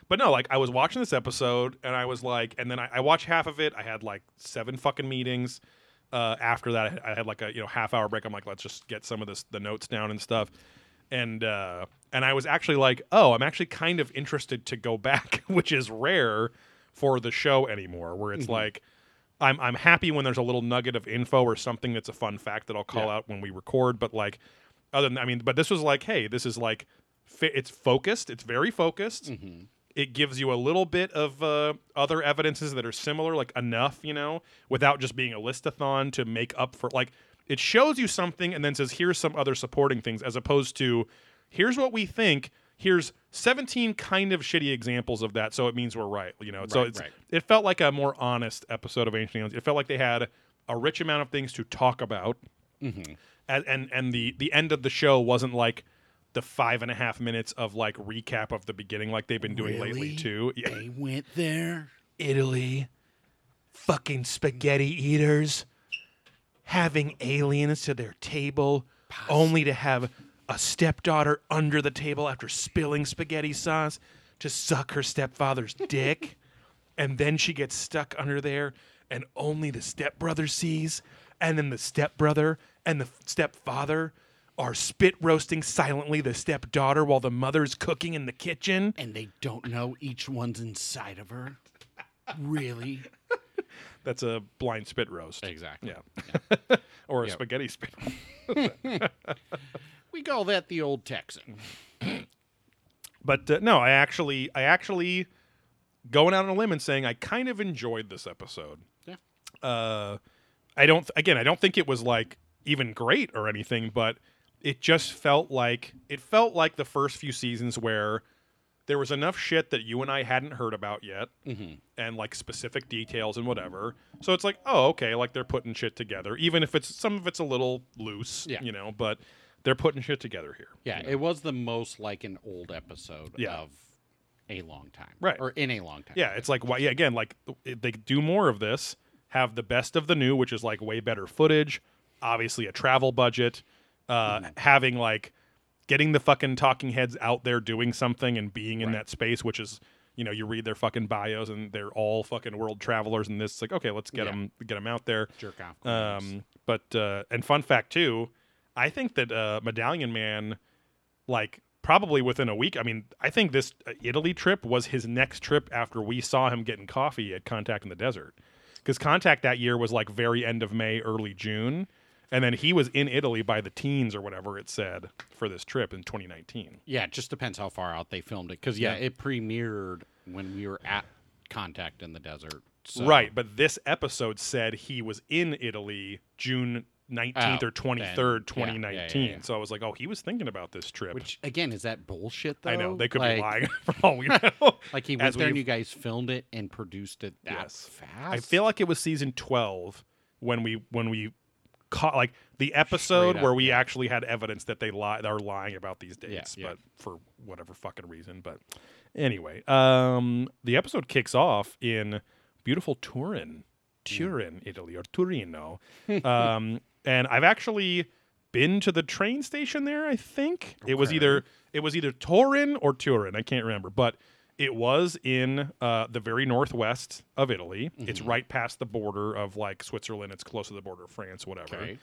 But 0.09 0.19
no, 0.19 0.31
like 0.31 0.47
I 0.51 0.57
was 0.59 0.71
watching 0.71 1.01
this 1.01 1.13
episode 1.13 1.77
and 1.83 1.95
I 1.97 2.05
was 2.07 2.23
like, 2.23 2.55
and 2.59 2.71
then 2.71 2.79
I, 2.79 2.89
I 2.93 3.01
watched 3.01 3.27
half 3.27 3.47
of 3.47 3.61
it. 3.61 3.73
I 3.77 3.83
had 3.83 4.03
like 4.03 4.23
seven 4.37 4.77
fucking 4.77 5.09
meetings. 5.09 5.61
Uh, 6.13 6.37
after 6.41 6.73
that, 6.73 6.87
I 6.87 6.89
had, 6.91 7.01
I 7.01 7.15
had 7.15 7.27
like 7.27 7.43
a 7.43 7.53
you 7.55 7.61
know 7.61 7.67
half 7.67 7.93
hour 7.95 8.09
break. 8.09 8.25
I'm 8.25 8.33
like, 8.33 8.47
let's 8.47 8.63
just 8.63 8.87
get 8.89 9.05
some 9.05 9.21
of 9.21 9.27
this 9.29 9.45
the 9.51 9.61
notes 9.61 9.89
down 9.89 10.11
and 10.11 10.21
stuff. 10.21 10.51
And 11.11 11.43
uh, 11.45 11.87
and 12.13 12.25
I 12.25 12.33
was 12.33 12.47
actually 12.47 12.77
like, 12.77 13.03
oh, 13.13 13.33
I'm 13.33 13.43
actually 13.43 13.67
kind 13.67 14.01
of 14.01 14.13
interested 14.15 14.65
to 14.67 14.77
go 14.77 14.97
back, 15.11 15.43
which 15.47 15.73
is 15.73 15.91
rare 15.91 16.51
for 16.93 17.19
the 17.21 17.31
show 17.31 17.67
anymore. 17.67 18.15
Where 18.17 18.33
it's 18.33 18.49
like, 18.49 18.81
I'm 19.41 19.59
I'm 19.61 19.75
happy 19.75 20.11
when 20.13 20.25
there's 20.25 20.39
a 20.39 20.43
little 20.43 20.63
nugget 20.63 20.95
of 20.97 21.09
info 21.09 21.43
or 21.43 21.57
something 21.57 21.93
that's 21.93 22.09
a 22.09 22.13
fun 22.13 22.39
fact 22.39 22.69
that 22.69 22.77
I'll 22.77 22.85
call 22.85 23.07
Yeah. 23.07 23.17
out 23.17 23.29
when 23.29 23.41
we 23.41 23.51
record. 23.51 23.99
But 23.99 24.15
like, 24.15 24.39
other 24.93 25.09
than 25.09 25.19
I 25.19 25.25
mean, 25.25 25.41
but 25.45 25.57
this 25.57 25.71
was 25.71 25.81
like, 25.81 26.05
hey, 26.05 26.29
this 26.29 26.47
is 26.47 26.57
like, 26.57 26.87
fi- 27.25 27.51
it's 27.55 27.71
focused. 27.71 28.31
It's 28.31 28.45
very 28.45 28.71
focused. 28.71 29.33
It 29.95 30.13
gives 30.13 30.41
you 30.41 30.53
a 30.53 30.57
little 30.57 30.87
bit 30.87 31.13
of 31.13 31.43
uh, 31.43 31.75
other 31.95 32.23
evidences 32.23 32.75
that 32.75 32.85
are 32.85 32.93
similar, 32.93 33.35
like 33.37 33.53
enough, 33.55 34.01
you 34.03 34.13
know, 34.13 34.43
without 34.69 34.99
just 35.01 35.15
being 35.15 35.33
a 35.33 35.39
listathon 35.39 36.13
to 36.13 36.25
make 36.25 36.53
up 36.57 36.75
for 36.75 36.91
like. 36.93 37.13
It 37.47 37.61
shows 37.61 37.99
you 37.99 38.09
something 38.09 38.55
and 38.55 38.65
then 38.65 38.75
says, 38.75 38.93
here's 38.93 39.19
some 39.19 39.37
other 39.37 39.55
supporting 39.55 40.01
things, 40.01 40.23
as 40.23 40.35
opposed 40.35 40.77
to, 40.79 41.07
here's 41.51 41.77
what 41.77 41.93
we 41.93 42.07
think. 42.07 42.51
Here's 42.79 43.13
17 43.33 43.93
kind 43.95 44.33
of 44.33 44.41
shitty 44.41 44.73
examples 44.73 45.21
of 45.23 45.35
that, 45.35 45.53
so 45.55 45.69
it 45.69 45.75
means 45.77 45.95
we're 45.95 46.07
right. 46.07 46.33
You 46.41 46.53
know, 46.53 46.65
so 46.67 46.83
it's 46.83 46.99
right. 47.01 47.13
it 47.31 47.43
felt 47.43 47.63
like 47.65 47.81
a 47.83 47.93
more 47.93 48.15
honest 48.19 48.65
episode 48.71 49.07
of 49.07 49.15
Ancient 49.15 49.37
Aliens. 49.37 49.55
It 49.55 49.63
felt 49.63 49.77
like 49.77 49.87
they 49.87 49.99
had 49.99 50.29
a 50.69 50.77
rich 50.77 51.01
amount 51.03 51.21
of 51.23 51.29
things 51.29 51.53
to 51.53 51.65
talk 51.65 52.01
about, 52.01 52.37
Mm-hmm. 52.83 53.13
and 53.49 53.65
and, 53.67 53.91
and 53.93 54.13
the 54.13 54.35
the 54.39 54.53
end 54.53 54.73
of 54.73 54.83
the 54.83 54.91
show 54.91 55.21
wasn't 55.21 55.55
like 55.55 55.85
the 56.35 56.43
five 56.43 56.83
and 56.83 56.91
a 56.91 56.95
half 56.95 57.21
minutes 57.21 57.53
of 57.53 57.75
like 57.75 57.97
recap 57.97 58.53
of 58.53 58.67
the 58.67 58.73
beginning 58.73 59.11
like 59.11 59.27
they've 59.27 59.41
been 59.41 59.55
doing 59.55 59.81
lately 59.81 60.15
too. 60.17 60.53
Yeah. 60.57 60.71
They 60.71 60.89
went 60.89 61.27
there. 61.35 61.91
Italy, 62.19 62.89
fucking 63.73 64.25
spaghetti 64.25 64.87
eaters, 64.87 65.65
having 66.65 67.17
aliens 67.21 67.83
to 67.83 67.95
their 67.95 68.15
table, 68.21 68.85
only 69.29 69.65
to 69.65 69.73
have 69.73 70.11
a 70.49 70.59
stepdaughter 70.59 71.41
under 71.51 71.81
the 71.81 71.91
table 71.91 72.29
after 72.29 72.49
spilling 72.49 73.07
spaghetti 73.07 73.53
sauce 73.53 73.99
to 74.41 74.49
suck 74.49 74.93
her 74.93 75.03
stepfather's 75.03 75.75
dick. 75.89 76.37
And 76.97 77.19
then 77.19 77.37
she 77.37 77.53
gets 77.53 77.75
stuck 77.75 78.15
under 78.19 78.41
there, 78.41 78.75
and 79.11 79.25
only 79.35 79.71
the 79.71 79.83
stepbrother 79.83 80.47
sees. 80.47 81.03
And 81.41 81.59
then 81.59 81.71
the 81.71 81.79
stepbrother 81.79 82.59
and 82.87 83.01
the 83.01 83.09
stepfather 83.27 84.13
are 84.59 84.75
spit 84.75 85.15
roasting 85.21 85.63
silently 85.63 86.21
the 86.21 86.35
stepdaughter 86.35 87.05
while 87.05 87.21
the 87.21 87.31
mother's 87.31 87.75
cooking 87.75 88.15
in 88.15 88.27
the 88.27 88.33
kitchen. 88.33 88.95
And 88.97 89.15
they 89.15 89.29
don't 89.41 89.69
know 89.69 89.97
each 90.01 90.29
one's 90.29 90.61
inside 90.61 91.19
of 91.19 91.31
her. 91.31 91.57
Really? 92.39 93.03
That's 94.05 94.23
a 94.23 94.43
blind 94.59 94.87
spit 94.87 95.11
roast. 95.11 95.45
Exactly. 95.45 95.93
Yeah. 96.71 96.77
or 97.09 97.25
a 97.25 97.27
Yep. 97.29 97.35
spaghetti 97.35 97.69
spit. 97.69 97.95
We 100.13 100.23
call 100.23 100.45
that 100.45 100.69
the 100.69 100.81
old 100.83 101.05
Texan. 101.05 101.57
But 103.27 103.51
uh, 103.51 103.59
no, 103.63 103.79
I 103.79 103.89
actually, 103.89 104.51
I 104.55 104.65
actually, 104.65 105.27
going 106.11 106.35
out 106.35 106.45
on 106.45 106.51
a 106.51 106.55
limb 106.55 106.73
and 106.73 106.83
saying 106.83 107.07
I 107.07 107.15
kind 107.15 107.49
of 107.49 107.59
enjoyed 107.59 108.11
this 108.11 108.27
episode. 108.27 108.81
Yeah. 109.07 109.15
Uh, 109.63 110.19
I 110.77 110.85
don't. 110.85 111.11
Again, 111.17 111.39
I 111.39 111.43
don't 111.43 111.59
think 111.59 111.79
it 111.79 111.89
was 111.89 112.03
like 112.03 112.37
even 112.67 112.93
great 112.93 113.31
or 113.35 113.49
anything, 113.49 113.91
but 113.95 114.19
it 114.65 114.81
just 114.81 115.13
felt 115.13 115.51
like 115.53 115.95
it 116.09 116.21
felt 116.21 116.55
like 116.55 116.75
the 116.75 116.85
first 116.85 117.17
few 117.17 117.31
seasons 117.31 117.79
where 117.79 118.23
there 118.87 118.99
was 118.99 119.11
enough 119.13 119.39
shit 119.39 119.71
that 119.71 119.83
you 119.83 120.03
and 120.03 120.11
I 120.11 120.25
hadn't 120.25 120.53
heard 120.55 120.75
about 120.75 121.05
yet, 121.05 121.29
Mm-hmm. 121.47 121.75
and 121.97 122.17
like 122.17 122.35
specific 122.35 122.89
details 122.89 123.37
and 123.39 123.47
whatever. 123.47 123.95
So 124.21 124.33
it's 124.35 124.45
like, 124.45 124.59
oh, 124.67 124.89
okay, 124.89 125.15
like 125.15 125.33
they're 125.33 125.45
putting 125.45 125.73
shit 125.75 125.95
together, 125.97 126.35
even 126.37 126.63
if 126.63 126.75
it's 126.75 126.93
some 126.95 127.15
of 127.17 127.27
it's 127.27 127.39
a 127.39 127.45
little 127.45 127.83
loose, 127.99 128.47
Yeah. 128.51 128.61
you 128.63 128.73
know, 128.73 128.93
but 128.93 129.19
they're 129.63 129.75
putting 129.75 130.03
shit 130.03 130.21
together 130.21 130.53
here. 130.57 130.69
Yeah, 130.85 131.01
it 131.07 131.19
was 131.21 131.41
the 131.41 131.53
most 131.53 131.99
like 132.01 132.25
an 132.25 132.39
old 132.45 132.71
episode 132.73 133.31
Yeah. 133.39 133.55
of 133.55 133.71
a 134.51 134.61
long 134.63 134.91
time. 134.93 135.15
Right. 135.21 135.37
Or 135.41 135.51
in 135.51 135.71
a 135.71 135.81
long 135.81 136.03
time. 136.03 136.17
Yeah, 136.19 136.33
it's 136.33 136.51
like 136.51 136.67
why 136.67 136.77
yeah, 136.79 136.91
again, 136.91 137.15
like 137.15 137.37
they 137.65 137.93
do 137.93 138.21
more 138.21 138.49
of 138.51 138.59
this, 138.59 138.97
have 139.29 139.55
the 139.55 139.63
best 139.63 139.97
of 139.97 140.07
the 140.09 140.15
new, 140.15 140.37
which 140.37 140.53
is 140.53 140.63
like 140.63 140.83
way 140.83 141.01
better 141.01 141.27
footage, 141.27 141.81
obviously 142.21 142.67
a 142.67 142.73
travel 142.73 143.13
budget, 143.13 143.63
uh 144.09 144.39
Mm-hmm. 144.41 144.47
having 144.59 144.97
like 144.97 145.33
getting 145.87 146.13
the 146.13 146.21
fucking 146.21 146.57
talking 146.57 146.91
heads 146.91 147.17
out 147.21 147.45
there 147.45 147.61
doing 147.61 147.93
something 147.93 148.39
and 148.39 148.53
being 148.53 148.81
in 148.81 148.89
Right. 148.89 148.95
that 148.99 149.09
space, 149.11 149.45
which 149.45 149.61
is 149.61 149.81
you 150.17 150.23
know, 150.23 150.31
you 150.31 150.47
read 150.47 150.65
their 150.65 150.77
fucking 150.77 151.09
bios 151.09 151.49
and 151.49 151.73
they're 151.73 151.91
all 151.91 152.23
fucking 152.23 152.57
world 152.57 152.81
travelers 152.81 153.27
and 153.29 153.41
this 153.41 153.53
it's 153.55 153.63
like 153.63 153.73
okay, 153.73 153.91
let's 153.91 154.11
get 154.11 154.27
Yeah. 154.27 154.31
them 154.33 154.51
get 154.67 154.75
them 154.75 154.87
out 154.87 155.05
there. 155.07 155.29
Jerk 155.39 155.57
off. 155.61 155.85
Um, 155.87 156.45
but 156.67 156.95
uh, 156.95 157.25
and 157.31 157.45
fun 157.45 157.63
fact 157.63 157.93
too, 157.93 158.31
I 158.77 158.91
think 158.91 159.15
that 159.17 159.31
uh, 159.33 159.61
Medallion 159.63 160.13
Man, 160.13 160.59
like 161.27 161.61
probably 161.83 162.23
within 162.23 162.49
a 162.49 162.55
week. 162.57 162.77
I 162.79 162.83
mean, 162.83 163.05
I 163.21 163.29
think 163.31 163.53
this 163.53 163.75
uh, 163.87 163.93
Italy 164.03 164.33
trip 164.35 164.65
was 164.65 164.87
his 164.87 165.07
next 165.07 165.41
trip 165.43 165.69
after 165.73 166.01
we 166.01 166.21
saw 166.21 166.49
him 166.49 166.63
getting 166.63 166.87
coffee 166.87 167.35
at 167.35 167.45
Contact 167.45 167.83
in 167.85 167.91
the 167.91 167.95
Desert, 167.97 168.35
because 168.77 168.97
Contact 168.99 169.43
that 169.43 169.59
year 169.59 169.77
was 169.77 169.93
like 169.93 170.09
very 170.09 170.47
end 170.47 170.63
of 170.63 170.73
May, 170.73 171.01
early 171.01 171.35
June, 171.35 171.87
and 172.35 172.43
then 172.45 172.53
he 172.55 172.73
was 172.73 172.89
in 172.89 173.09
Italy 173.09 173.43
by 173.43 173.61
the 173.61 173.71
teens 173.71 174.15
or 174.15 174.21
whatever 174.21 174.59
it 174.59 174.69
said 174.69 175.07
for 175.31 175.49
this 175.49 175.65
trip 175.65 175.95
in 175.95 176.03
2019. 176.03 176.81
yeah, 176.85 177.05
it 177.05 177.13
just 177.13 177.31
depends 177.31 177.59
how 177.59 177.69
far 177.69 177.95
out 177.95 178.11
they 178.11 178.21
filmed 178.21 178.51
it. 178.51 178.61
Because, 178.61 178.79
yeah, 178.79 178.93
Yeah. 178.97 179.05
it 179.07 179.19
premiered 179.19 180.03
when 180.27 180.55
we 180.57 180.67
were 180.67 180.81
at 180.85 181.05
Contact 181.51 182.03
in 182.03 182.13
the 182.13 182.21
Desert. 182.21 182.63
So, 182.85 183.07
Right, 183.07 183.35
but 183.35 183.57
this 183.57 183.79
episode 183.87 184.39
said 184.39 184.75
he 184.75 185.01
was 185.01 185.23
in 185.29 185.57
Italy 185.61 186.21
June 186.37 186.85
19th 187.11 187.63
Oh, 187.63 187.67
or 187.67 187.71
23rd, 187.71 188.47
then- 188.47 188.57
yeah, 188.57 188.65
yeah, 188.67 188.77
2019. 188.77 189.23
yeah, 189.23 189.31
yeah. 189.33 189.41
So 189.43 189.55
I 189.55 189.59
was 189.59 189.71
like, 189.71 189.83
oh, 189.83 189.93
he 189.93 190.07
was 190.07 190.21
thinking 190.23 190.49
about 190.49 190.73
this 190.73 190.91
trip. 190.91 191.15
Which, 191.15 191.39
again, 191.43 191.71
is 191.73 191.83
that 191.83 192.07
bullshit, 192.07 192.63
though? 192.63 192.71
I 192.71 192.77
know 192.77 192.97
they 192.97 193.09
could 193.09 193.21
like, 193.21 193.37
be 193.37 193.41
lying 193.43 193.67
for 193.85 193.95
all 194.03 194.17
we 194.17 194.27
know. 194.61 194.79
Like, 194.93 195.07
he 195.07 195.15
As 195.15 195.21
went 195.21 195.39
there 195.39 195.49
and 195.49 195.57
you 195.57 195.65
guys 195.65 195.91
filmed 195.91 196.31
it 196.31 196.47
and 196.53 196.71
produced 196.71 197.23
it 197.23 197.35
that 197.45 197.53
Yes. 197.53 197.87
fast? 197.91 198.11
I 198.33 198.39
feel 198.39 198.65
like 198.65 198.81
it 198.81 198.89
was 198.89 198.99
season 198.99 199.33
12 199.33 200.05
when 200.41 200.63
we 200.63 200.83
when 200.91 201.09
we 201.11 201.33
caught 201.95 202.17
like 202.17 202.33
the 202.59 202.75
episode 202.75 203.41
where 203.41 203.55
we 203.55 203.69
yeah. 203.69 203.79
actually 203.79 204.09
had 204.09 204.25
evidence 204.25 204.65
that 204.65 204.81
they 204.81 204.91
lie 204.91 205.21
are 205.21 205.39
lying 205.39 205.77
about 205.77 206.01
these 206.01 206.17
dates, 206.17 206.57
yeah. 206.59 206.71
but 206.71 206.79
for 206.97 207.21
whatever 207.45 207.73
fucking 207.73 208.09
reason. 208.09 208.41
But 208.41 208.59
anyway, 209.15 209.63
um, 209.69 210.49
the 210.65 210.77
episode 210.77 211.07
kicks 211.07 211.35
off 211.35 211.77
in 211.81 212.21
beautiful 212.65 212.97
Turin, 212.97 213.63
Turin, 214.05 214.61
Italy, 214.67 214.97
or 214.97 215.05
Torino, 215.13 215.81
um, 216.25 216.81
and 217.05 217.27
I've 217.29 217.45
actually 217.45 218.07
been 218.51 218.81
to 218.81 218.91
the 218.91 219.03
train 219.03 219.43
station 219.45 219.85
there. 219.85 220.07
I 220.07 220.17
think 220.17 220.77
it 220.87 220.97
was 220.97 221.13
either 221.13 221.45
it 221.73 221.81
was 221.81 221.97
either 221.97 222.11
Turin 222.11 222.77
or 222.77 222.93
Turin. 222.93 223.37
I 223.37 223.43
can't 223.43 223.65
remember, 223.65 223.91
but 223.91 224.17
it 224.59 224.75
was 224.75 225.19
in 225.25 225.73
uh, 225.81 226.07
the 226.11 226.21
very 226.21 226.47
northwest 226.47 227.23
of 227.37 227.51
Italy. 227.51 227.91
It's 227.99 228.21
Mm-hmm. 228.21 228.29
right 228.29 228.49
past 228.49 228.79
the 228.79 228.87
border 228.87 229.35
of 229.35 229.57
like 229.57 229.83
Switzerland. 229.83 230.33
It's 230.33 230.45
close 230.45 230.69
to 230.69 230.75
the 230.75 230.83
border 230.83 231.05
of 231.05 231.11
France, 231.11 231.47
whatever. 231.47 231.77
Okay. 231.77 231.99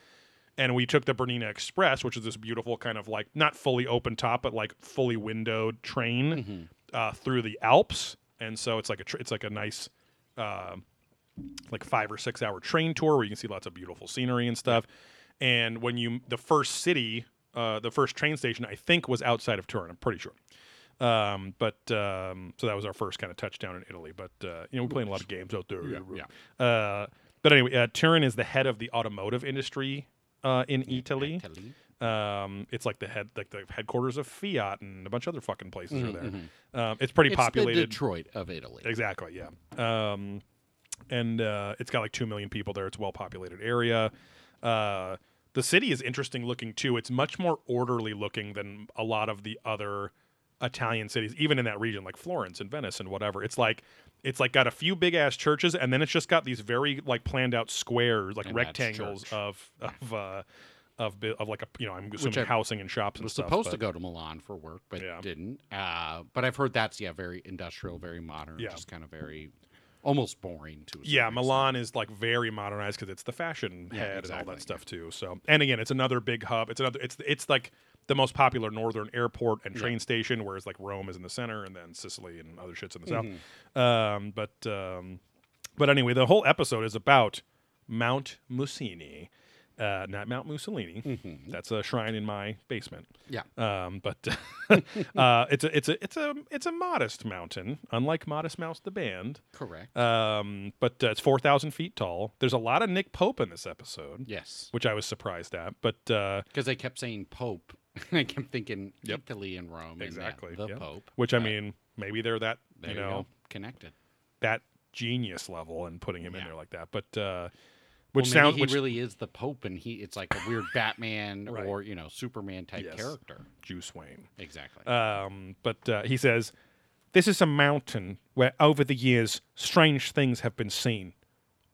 And 0.58 0.76
we 0.76 0.86
took 0.86 1.06
the 1.06 1.14
Bernina 1.16 1.50
Express, 1.50 2.04
which 2.04 2.18
is 2.18 2.24
this 2.26 2.36
beautiful 2.38 2.76
kind 2.78 2.98
of 2.98 3.08
like 3.08 3.28
not 3.34 3.56
fully 3.56 3.88
open 3.88 4.16
top, 4.18 4.42
but 4.44 4.54
like 4.54 4.74
fully 4.82 5.16
windowed 5.16 5.82
train 5.82 6.32
Mm-hmm. 6.36 6.62
uh, 6.94 7.14
through 7.14 7.42
the 7.42 7.58
Alps. 7.62 8.18
And 8.40 8.60
so 8.60 8.78
it's 8.78 8.90
like 8.90 9.00
a 9.00 9.04
tr- 9.06 9.18
it's 9.18 9.32
like 9.32 9.44
a 9.46 9.50
nice 9.50 9.88
uh, 10.38 10.76
like 11.72 11.84
five 11.84 12.12
or 12.12 12.18
six 12.18 12.42
hour 12.42 12.60
train 12.60 12.94
tour 12.94 13.16
where 13.16 13.24
you 13.24 13.30
can 13.30 13.38
see 13.38 13.48
lots 13.48 13.66
of 13.66 13.74
beautiful 13.74 14.08
scenery 14.08 14.48
and 14.48 14.58
stuff. 14.58 14.86
And 15.40 15.82
when 15.82 15.98
you 15.98 16.20
the 16.28 16.38
first 16.38 16.76
city, 16.82 17.26
uh, 17.56 17.80
the 17.80 17.92
first 17.92 18.16
train 18.16 18.36
station, 18.38 18.66
I 18.66 18.76
think 18.76 19.08
was 19.08 19.22
outside 19.22 19.58
of 19.58 19.68
Turin. 19.68 19.90
I'm 19.90 19.96
pretty 19.98 20.20
sure. 20.20 20.34
Um, 21.02 21.56
but 21.58 21.80
um, 21.92 22.54
so 22.58 22.68
that 22.68 22.76
was 22.76 22.86
our 22.86 22.94
first 22.94 23.18
kind 23.20 23.32
of 23.32 23.38
touchdown 23.38 23.76
in 23.76 23.84
Italy. 23.90 24.12
But 24.16 24.32
uh, 24.44 24.66
you 24.72 24.78
know, 24.78 24.84
we're 24.84 24.90
playing 24.90 25.08
a 25.08 25.12
lot 25.12 25.22
of 25.22 25.28
games 25.28 25.54
out 25.54 25.68
there. 25.68 25.82
yeah. 25.84 26.66
Uh, 26.66 27.08
but 27.42 27.52
anyway, 27.54 27.74
uh, 27.76 27.88
Turin 27.92 28.24
is 28.24 28.36
the 28.36 28.44
head 28.44 28.68
of 28.68 28.78
the 28.78 28.92
automotive 28.92 29.44
industry 29.44 30.08
uh, 30.44 30.64
in 30.68 30.84
Italy. 30.88 31.42
Italy. 31.44 31.74
Um, 32.02 32.66
it's 32.72 32.86
like 32.86 33.00
the 33.00 33.08
head, 33.08 33.30
like 33.36 33.50
the 33.52 33.64
headquarters 33.70 34.18
of 34.18 34.26
Fiat 34.28 34.82
and 34.82 35.06
a 35.06 35.10
bunch 35.10 35.28
of 35.28 35.34
other 35.36 35.42
fucking 35.42 35.70
places 35.72 36.02
are 36.04 36.12
there. 36.12 36.32
Um, 36.74 36.98
it's 37.00 37.12
pretty 37.12 37.30
Mm-hmm, 37.30 37.40
It's 37.42 37.48
the 37.48 37.62
populated. 37.62 37.90
Detroit 37.90 38.28
of 38.34 38.50
Italy. 38.50 38.82
Exactly, 38.86 39.36
yeah. 39.36 40.12
Um, 40.14 40.42
and 41.10 41.42
uh, 41.42 41.76
it's 41.80 41.92
got 41.92 42.02
like 42.02 42.12
two 42.12 42.26
million 42.26 42.50
people 42.50 42.74
there. 42.74 42.88
It's 42.88 42.98
a 42.98 43.02
well 43.02 43.12
populated 43.12 43.60
area. 43.62 44.12
Uh, 44.64 45.18
the 45.54 45.64
city 45.64 45.92
is 45.92 46.02
interesting 46.02 46.46
looking 46.46 46.74
too. 46.74 46.96
It's 46.98 47.12
much 47.12 47.38
more 47.38 47.60
orderly 47.68 48.14
looking 48.14 48.54
than 48.54 48.88
a 48.96 49.04
lot 49.04 49.30
of 49.30 49.44
the 49.44 49.60
other 49.66 50.12
Italian 50.62 51.10
cities, 51.10 51.34
even 51.38 51.58
in 51.60 51.66
that 51.66 51.80
region, 51.80 52.04
like 52.04 52.18
Florence 52.18 52.60
and 52.62 52.70
Venice 52.70 53.00
and 53.00 53.10
whatever. 53.10 53.44
It's 53.44 53.58
like 53.58 53.84
it's 54.24 54.40
like 54.40 54.52
got 54.52 54.68
a 54.68 54.72
few 54.72 54.96
big 54.96 55.14
ass 55.16 55.36
churches, 55.36 55.74
and 55.76 55.92
then 55.92 56.02
it's 56.02 56.12
just 56.12 56.30
got 56.30 56.46
these 56.46 56.60
very 56.60 57.02
like 57.06 57.24
planned 57.24 57.54
out 57.56 57.72
squares, 57.72 58.36
like 58.38 58.46
And 58.48 58.56
rectangles 58.56 59.26
of 59.32 59.72
of 59.82 60.14
uh, 60.14 60.44
of 61.00 61.16
of 61.40 61.48
like 61.50 61.64
a 61.64 61.68
you 61.80 61.88
know 61.88 61.94
I'm 61.94 62.12
assuming 62.14 62.46
housing 62.46 62.80
and 62.80 62.90
shops 62.92 63.20
and 63.20 63.24
was 63.26 63.34
stuff. 63.34 63.48
supposed 63.48 63.68
but- 63.68 63.72
to 63.72 63.78
go 63.78 63.92
to 63.92 64.00
Milan 64.00 64.40
for 64.40 64.56
work, 64.56 64.82
but 64.90 65.02
Yeah. 65.02 65.20
didn't. 65.22 65.60
Uh, 65.72 66.24
but 66.34 66.46
I've 66.46 66.56
heard 66.56 66.74
that's 66.74 67.00
yeah, 67.02 67.12
very 67.14 67.42
industrial, 67.46 67.98
very 67.98 68.20
modern, 68.22 68.60
Yeah. 68.60 68.70
just 68.70 68.88
kind 68.88 69.04
of 69.04 69.10
very 69.10 69.50
almost 70.04 70.42
boring 70.42 70.84
to. 70.88 71.00
Yeah, 71.04 71.30
Milan 71.30 71.76
is 71.76 71.96
like 71.96 72.10
very 72.10 72.50
modernized 72.52 73.00
because 73.00 73.12
it's 73.12 73.24
the 73.24 73.32
fashion 73.32 73.90
Yeah, 73.92 74.00
head 74.00 74.08
and 74.10 74.16
all 74.16 74.20
exactly, 74.20 74.56
that 74.56 74.62
stuff 74.62 74.86
too. 74.86 75.10
So, 75.12 75.40
and 75.48 75.62
again, 75.64 75.80
it's 75.80 75.92
another 75.92 76.20
big 76.20 76.44
hub. 76.44 76.70
It's 76.70 76.80
another. 76.80 77.00
It's 77.02 77.18
it's 77.26 77.50
like 77.50 77.72
the 78.08 78.16
most 78.16 78.34
popular 78.34 78.72
northern 78.72 79.10
airport 79.14 79.60
and 79.66 79.76
train 79.76 80.00
station, 80.00 80.44
whereas 80.46 80.66
like 80.66 80.76
Rome 80.80 81.08
is 81.10 81.16
in 81.16 81.22
the 81.24 81.30
center, 81.30 81.64
and 81.64 81.76
then 81.76 81.94
Sicily 81.94 82.40
and 82.40 82.60
other 82.60 82.74
shits 82.74 82.96
in 82.96 83.04
the 83.04 83.12
Mm-hmm. 83.12 83.36
south. 83.76 84.18
Um, 84.18 84.34
but 84.36 84.68
um, 84.68 85.20
but 85.78 85.90
anyway, 85.90 86.14
the 86.14 86.26
whole 86.26 86.44
episode 86.46 86.84
is 86.84 86.96
about 86.96 87.42
Mount 87.88 88.38
Musinè. 88.52 89.30
Uh, 89.80 90.06
not 90.08 90.28
Mount 90.28 90.46
Mussolini. 90.48 91.02
Mm-hmm. 91.04 91.50
That's 91.50 91.72
a 91.72 91.82
shrine 91.82 92.14
in 92.14 92.24
my 92.24 92.58
basement. 92.68 93.08
Yeah. 93.30 93.42
Um, 93.58 94.00
but 94.04 94.28
uh, 95.16 95.46
it's 95.50 95.64
a 95.64 95.76
it's 95.76 95.90
a 95.90 96.04
it's 96.04 96.18
a 96.18 96.36
it's 96.52 96.66
a 96.68 96.72
modest 96.72 97.26
mountain, 97.26 97.80
unlike 97.92 98.28
Modest 98.28 98.60
Mouse 98.60 98.80
the 98.80 98.92
band. 98.92 99.40
Correct. 99.54 99.96
Um, 99.98 100.74
but 100.80 101.04
uh, 101.04 101.10
it's 101.12 101.20
four 101.20 101.40
thousand 101.40 101.72
feet 101.72 101.96
tall. 101.96 102.34
There's 102.40 102.54
a 102.54 102.60
lot 102.60 102.84
of 102.84 102.90
Nick 102.92 103.12
Pope 103.12 103.40
in 103.40 103.50
this 103.50 103.66
episode, 103.66 104.26
yes, 104.28 104.68
which 104.72 104.86
I 104.86 104.94
was 104.94 105.06
surprised 105.06 105.56
at. 105.56 105.74
But 105.82 106.12
uh, 106.12 106.44
because 106.48 106.66
they 106.66 106.76
kept 106.76 107.00
saying 107.00 107.26
Pope. 107.32 107.76
I 108.12 108.24
kept 108.24 108.52
thinking 108.52 108.94
Yep. 109.04 109.22
Italy 109.28 109.58
and 109.58 109.72
Rome. 109.72 109.92
and, 109.94 110.02
yeah, 110.02 110.08
exactly, 110.08 110.56
the 110.56 110.68
yep. 110.68 110.80
Pope. 110.80 111.12
Which 111.16 111.34
I 111.34 111.40
mean, 111.40 111.74
maybe 111.98 112.22
they're 112.22 112.40
that 112.40 112.58
you 112.84 112.90
you 112.90 112.96
know 112.96 113.10
go, 113.10 113.26
connected. 113.50 113.92
that 114.42 114.62
genius 114.94 115.50
level 115.50 115.86
and 115.86 116.00
putting 116.02 116.24
him 116.24 116.36
in 116.36 116.44
there 116.44 116.56
like 116.56 116.70
that. 116.72 116.90
But 116.92 117.18
uh, 117.18 117.50
which 118.14 118.26
well, 118.26 118.34
sounds 118.34 118.56
he 118.56 118.62
which 118.62 118.74
really 118.74 119.00
is 119.00 119.16
the 119.16 119.28
Pope, 119.28 119.66
and 119.66 119.78
he 119.78 119.96
it's 119.96 120.16
like 120.16 120.34
a 120.36 120.50
weird 120.50 120.66
Batman 120.74 121.46
Right. 121.46 121.66
or 121.66 121.82
you 121.82 121.96
know 121.96 122.08
Superman 122.10 122.66
type 122.66 122.84
Yes. 122.86 122.96
character. 122.96 123.46
Juice 123.62 123.94
Wayne. 123.96 124.28
Exactly. 124.38 124.86
Um, 124.86 125.56
but 125.64 125.88
uh, 125.90 126.04
he 126.04 126.18
says, 126.18 126.52
This 127.14 127.28
is 127.28 127.42
a 127.42 127.46
mountain 127.46 128.18
where 128.34 128.54
over 128.60 128.84
the 128.84 128.96
years 128.96 129.42
strange 129.56 130.12
things 130.12 130.42
have 130.42 130.56
been 130.56 130.70
seen. 130.70 131.14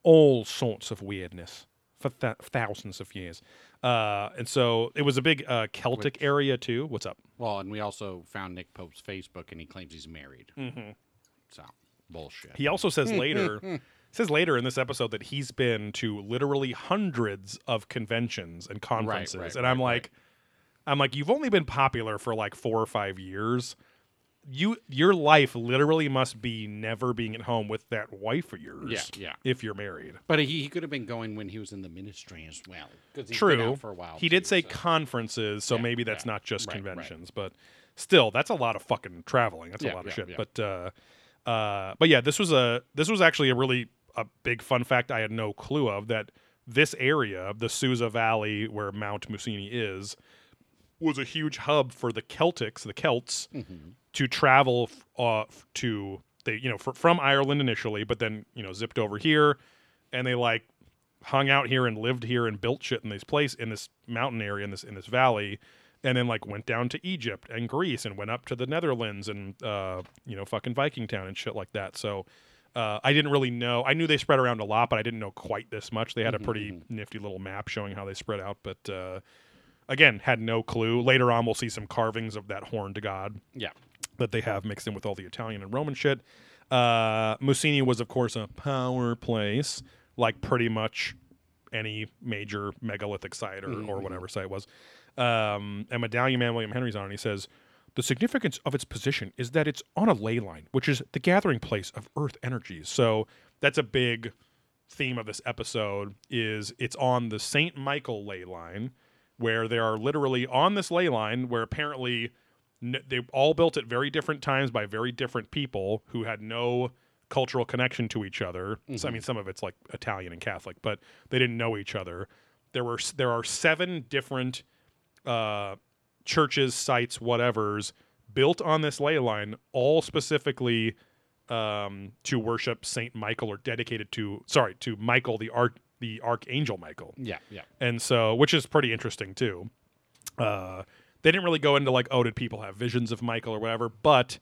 All 0.04 0.44
sorts 0.44 0.90
of 0.90 1.02
weirdness 1.02 1.66
for 1.98 2.10
th- 2.10 2.36
thousands 2.42 3.00
of 3.00 3.14
years. 3.14 3.42
Uh, 3.82 4.28
and 4.38 4.48
so 4.48 4.90
it 4.94 5.02
was 5.02 5.16
a 5.16 5.22
big 5.22 5.44
uh, 5.48 5.66
Celtic 5.72 6.14
Which- 6.14 6.22
area 6.22 6.56
too. 6.56 6.86
What's 6.86 7.06
up? 7.06 7.18
well, 7.38 7.60
and 7.60 7.70
we 7.70 7.80
also 7.80 8.24
found 8.26 8.54
Nick 8.54 8.72
Pope's 8.74 9.00
Facebook, 9.00 9.50
and 9.52 9.60
he 9.60 9.66
claims 9.66 9.92
he's 9.92 10.08
married. 10.08 10.50
Mm-hmm. 10.58 10.90
So 11.50 11.62
bullshit. 12.10 12.56
He 12.56 12.66
also 12.66 12.88
says 12.88 13.12
later 13.24 13.80
says 14.10 14.30
later 14.30 14.56
in 14.56 14.64
this 14.64 14.78
episode 14.78 15.10
that 15.10 15.24
he's 15.24 15.50
been 15.50 15.92
to 15.92 16.20
literally 16.20 16.72
hundreds 16.72 17.58
of 17.66 17.88
conventions 17.88 18.66
and 18.66 18.80
conferences. 18.80 19.36
right, 19.36 19.56
and 19.56 19.66
I'm 19.66 19.78
right, 19.78 19.84
like 19.84 20.10
I'm 20.86 20.98
like, 20.98 21.14
you've 21.14 21.30
only 21.30 21.50
been 21.50 21.66
popular 21.66 22.18
for 22.18 22.34
like 22.34 22.54
four 22.54 22.80
or 22.80 22.86
five 22.86 23.18
years. 23.18 23.76
You 24.50 24.76
your 24.88 25.12
life 25.14 25.54
literally 25.54 26.08
must 26.08 26.40
be 26.40 26.66
never 26.66 27.12
being 27.12 27.34
at 27.34 27.42
home 27.42 27.68
with 27.68 27.88
that 27.90 28.12
wife 28.12 28.52
of 28.54 28.60
yours. 28.62 28.90
Yeah, 28.90 29.02
yeah. 29.28 29.32
If 29.44 29.62
you're 29.62 29.74
married. 29.74 30.14
But 30.26 30.38
he, 30.38 30.46
he 30.62 30.68
could 30.68 30.82
have 30.82 30.88
been 30.90 31.04
going 31.04 31.36
when 31.36 31.48
he 31.50 31.58
was 31.58 31.72
in 31.72 31.82
the 31.82 31.88
ministry 31.90 32.46
as 32.48 32.62
well. 32.66 32.86
'cause 33.14 33.28
he's 33.28 33.38
been 33.40 33.58
True. 33.58 33.76
for 33.76 33.90
a 33.90 33.94
while. 33.94 34.16
he 34.18 34.28
did 34.30 34.46
say 34.46 34.62
so- 34.62 34.68
conferences, 34.68 35.64
so 35.64 35.76
Yeah, 35.76 35.82
maybe 35.82 36.02
that's 36.04 36.24
yeah. 36.24 36.32
not 36.32 36.44
just 36.44 36.66
Right, 36.68 36.76
right. 36.76 36.84
conventions, 36.84 37.30
but 37.30 37.52
still, 37.96 38.30
that's 38.30 38.48
a 38.48 38.54
lot 38.54 38.74
of 38.76 38.82
fucking 38.82 39.24
traveling. 39.26 39.70
That's 39.70 39.84
a 39.84 39.88
lot 39.88 40.00
of 40.06 40.06
yeah, 40.06 40.12
shit. 40.14 40.28
yeah. 40.30 40.36
But 40.38 40.58
uh, 40.60 40.90
uh, 41.50 41.94
but 41.98 42.08
yeah, 42.08 42.20
this 42.22 42.38
was 42.38 42.50
a 42.52 42.82
this 42.94 43.08
was 43.10 43.20
actually 43.20 43.50
a 43.50 43.54
really 43.54 43.88
a 44.16 44.24
big 44.44 44.62
fun 44.62 44.82
fact 44.82 45.10
I 45.10 45.20
had 45.20 45.30
no 45.30 45.52
clue 45.52 45.88
of 45.88 46.08
that 46.08 46.30
this 46.66 46.94
area, 46.98 47.52
the 47.56 47.68
Susa 47.68 48.08
Valley 48.08 48.66
where 48.66 48.92
Mount 48.92 49.28
Musinè 49.28 49.68
is, 49.70 50.16
was 51.00 51.18
a 51.18 51.24
huge 51.24 51.58
hub 51.58 51.92
for 51.92 52.12
the 52.12 52.22
Celtics, 52.22 52.80
the 52.82 52.92
Celts, 52.94 53.48
Mm-hmm. 53.54 53.90
To 54.18 54.26
travel 54.26 54.90
uh, 55.16 55.44
to 55.74 56.20
they 56.44 56.54
you 56.54 56.68
know 56.68 56.76
fr- 56.76 56.90
from 56.90 57.20
Ireland 57.20 57.60
initially, 57.60 58.02
but 58.02 58.18
then 58.18 58.44
you 58.52 58.64
know 58.64 58.72
zipped 58.72 58.98
over 58.98 59.16
here, 59.16 59.58
and 60.12 60.26
they 60.26 60.34
like 60.34 60.64
hung 61.22 61.48
out 61.48 61.68
here 61.68 61.86
and 61.86 61.96
lived 61.96 62.24
here 62.24 62.48
and 62.48 62.60
built 62.60 62.82
shit 62.82 63.04
in 63.04 63.10
this 63.10 63.22
place 63.22 63.54
in 63.54 63.70
this 63.70 63.88
mountain 64.08 64.42
area 64.42 64.64
in 64.64 64.72
this 64.72 64.82
in 64.82 64.96
this 64.96 65.06
valley, 65.06 65.60
and 66.02 66.18
then 66.18 66.26
like 66.26 66.48
went 66.48 66.66
down 66.66 66.88
to 66.88 67.06
Egypt 67.06 67.48
and 67.48 67.68
Greece 67.68 68.04
and 68.04 68.16
went 68.16 68.28
up 68.28 68.44
to 68.46 68.56
the 68.56 68.66
Netherlands 68.66 69.28
and 69.28 69.62
uh, 69.62 70.02
you 70.26 70.34
know 70.34 70.44
fucking 70.44 70.74
Viking 70.74 71.06
Town 71.06 71.28
and 71.28 71.36
shit 71.36 71.54
like 71.54 71.72
that. 71.72 71.96
So. 71.96 72.26
Uh, 72.76 73.00
I 73.02 73.12
didn't 73.12 73.32
really 73.32 73.50
know. 73.50 73.82
I 73.82 73.94
knew 73.94 74.06
they 74.06 74.18
spread 74.18 74.38
around 74.38 74.60
a 74.60 74.64
lot, 74.64 74.90
but 74.90 75.00
I 75.00 75.02
didn't 75.02 75.18
know 75.18 75.32
quite 75.32 75.68
this 75.70 75.90
much. 75.90 76.14
They 76.14 76.22
had 76.22 76.34
a 76.34 76.38
pretty 76.38 76.80
nifty 76.88 77.18
little 77.18 77.40
map 77.40 77.66
showing 77.66 77.94
how 77.94 78.04
they 78.04 78.14
spread 78.14 78.38
out, 78.38 78.58
but 78.62 78.88
uh, 78.88 79.20
again, 79.88 80.20
had 80.22 80.38
no 80.38 80.62
clue. 80.62 81.00
Later 81.00 81.32
on, 81.32 81.44
we'll 81.44 81.54
see 81.54 81.70
some 81.70 81.86
carvings 81.88 82.36
of 82.36 82.46
that 82.48 82.64
horned 82.64 83.00
god 83.02 83.40
Yeah. 83.54 83.70
That 84.18 84.32
they 84.32 84.40
have 84.42 84.64
mixed 84.64 84.86
in 84.86 84.94
with 84.94 85.06
all 85.06 85.14
the 85.14 85.24
Italian 85.24 85.62
and 85.62 85.72
Roman 85.72 85.94
shit. 85.94 86.20
Uh, 86.70 87.36
Musinè 87.38 87.82
was, 87.82 88.00
of 88.00 88.08
course, 88.08 88.36
a 88.36 88.46
power 88.48 89.14
place, 89.14 89.82
like 90.16 90.40
pretty 90.40 90.68
much 90.68 91.14
any 91.72 92.06
major 92.20 92.72
megalithic 92.80 93.34
site 93.34 93.64
or, 93.64 93.72
or 93.84 94.00
whatever 94.00 94.28
site 94.28 94.50
was. 94.50 94.66
Um, 95.16 95.86
and 95.90 96.00
Medallion 96.00 96.38
Man 96.40 96.54
William 96.54 96.72
Henry's 96.72 96.96
on, 96.96 97.04
and 97.04 97.12
he 97.12 97.16
says, 97.16 97.48
the 97.94 98.02
significance 98.02 98.60
of 98.64 98.74
its 98.74 98.84
position 98.84 99.32
is 99.36 99.52
that 99.52 99.66
it's 99.66 99.82
on 99.96 100.08
a 100.08 100.12
ley 100.12 100.38
line, 100.40 100.68
which 100.72 100.88
is 100.88 101.02
the 101.12 101.18
gathering 101.18 101.58
place 101.58 101.90
of 101.96 102.08
Earth 102.16 102.36
energies. 102.42 102.88
So 102.88 103.26
that's 103.60 103.78
a 103.78 103.82
big 103.82 104.32
theme 104.88 105.18
of 105.18 105.26
this 105.26 105.40
episode 105.44 106.14
is 106.30 106.72
it's 106.78 106.96
on 106.96 107.28
the 107.28 107.38
St. 107.38 107.76
Michael 107.76 108.24
ley 108.24 108.44
line 108.44 108.92
where 109.36 109.68
there 109.68 109.84
are 109.84 109.98
literally 109.98 110.46
on 110.46 110.74
this 110.74 110.90
ley 110.90 111.08
line 111.08 111.48
where 111.48 111.62
apparently 111.62 112.30
they 112.80 113.20
all 113.32 113.54
built 113.54 113.76
at 113.76 113.86
very 113.86 114.10
different 114.10 114.42
times 114.42 114.70
by 114.70 114.86
very 114.86 115.12
different 115.12 115.50
people 115.50 116.02
who 116.08 116.24
had 116.24 116.40
no 116.40 116.90
cultural 117.28 117.64
connection 117.64 118.08
to 118.08 118.24
each 118.24 118.40
other. 118.40 118.78
So, 118.96 119.08
I 119.08 119.10
mean, 119.10 119.20
some 119.20 119.36
of 119.36 119.48
it's 119.48 119.62
like 119.62 119.74
Italian 119.92 120.32
and 120.32 120.40
Catholic, 120.40 120.76
but 120.80 120.98
they 121.30 121.38
didn't 121.38 121.56
know 121.56 121.76
each 121.76 121.94
other. 121.94 122.28
There 122.72 122.84
were 122.84 122.98
there 123.16 123.30
are 123.30 123.42
seven 123.44 124.04
different 124.08 124.62
uh, 125.26 125.76
churches, 126.24 126.74
sites, 126.74 127.20
whatever's 127.20 127.92
built 128.32 128.60
on 128.62 128.82
this 128.82 129.00
ley 129.00 129.18
line, 129.18 129.56
all 129.72 130.00
specifically 130.02 130.94
um, 131.48 132.12
to 132.24 132.38
worship 132.38 132.84
Saint 132.84 133.14
Michael 133.14 133.48
or 133.48 133.56
dedicated 133.58 134.12
to 134.12 134.42
sorry 134.46 134.74
to 134.80 134.96
Michael 134.96 135.38
the 135.38 135.50
arch 135.50 135.76
the 136.00 136.20
archangel 136.22 136.76
Michael 136.78 137.12
Yeah. 137.16 137.38
Yeah. 137.50 137.62
and 137.80 138.00
so 138.00 138.34
which 138.34 138.54
is 138.54 138.66
pretty 138.66 138.92
interesting 138.92 139.34
too 139.34 139.68
uh 140.38 140.84
they 141.22 141.30
didn't 141.30 141.44
really 141.44 141.58
go 141.58 141.76
into 141.76 141.90
like 141.90 142.08
oh 142.10 142.22
did 142.22 142.36
people 142.36 142.62
have 142.62 142.76
visions 142.76 143.12
of 143.12 143.22
michael 143.22 143.54
or 143.54 143.58
whatever 143.58 143.88
but 143.88 144.38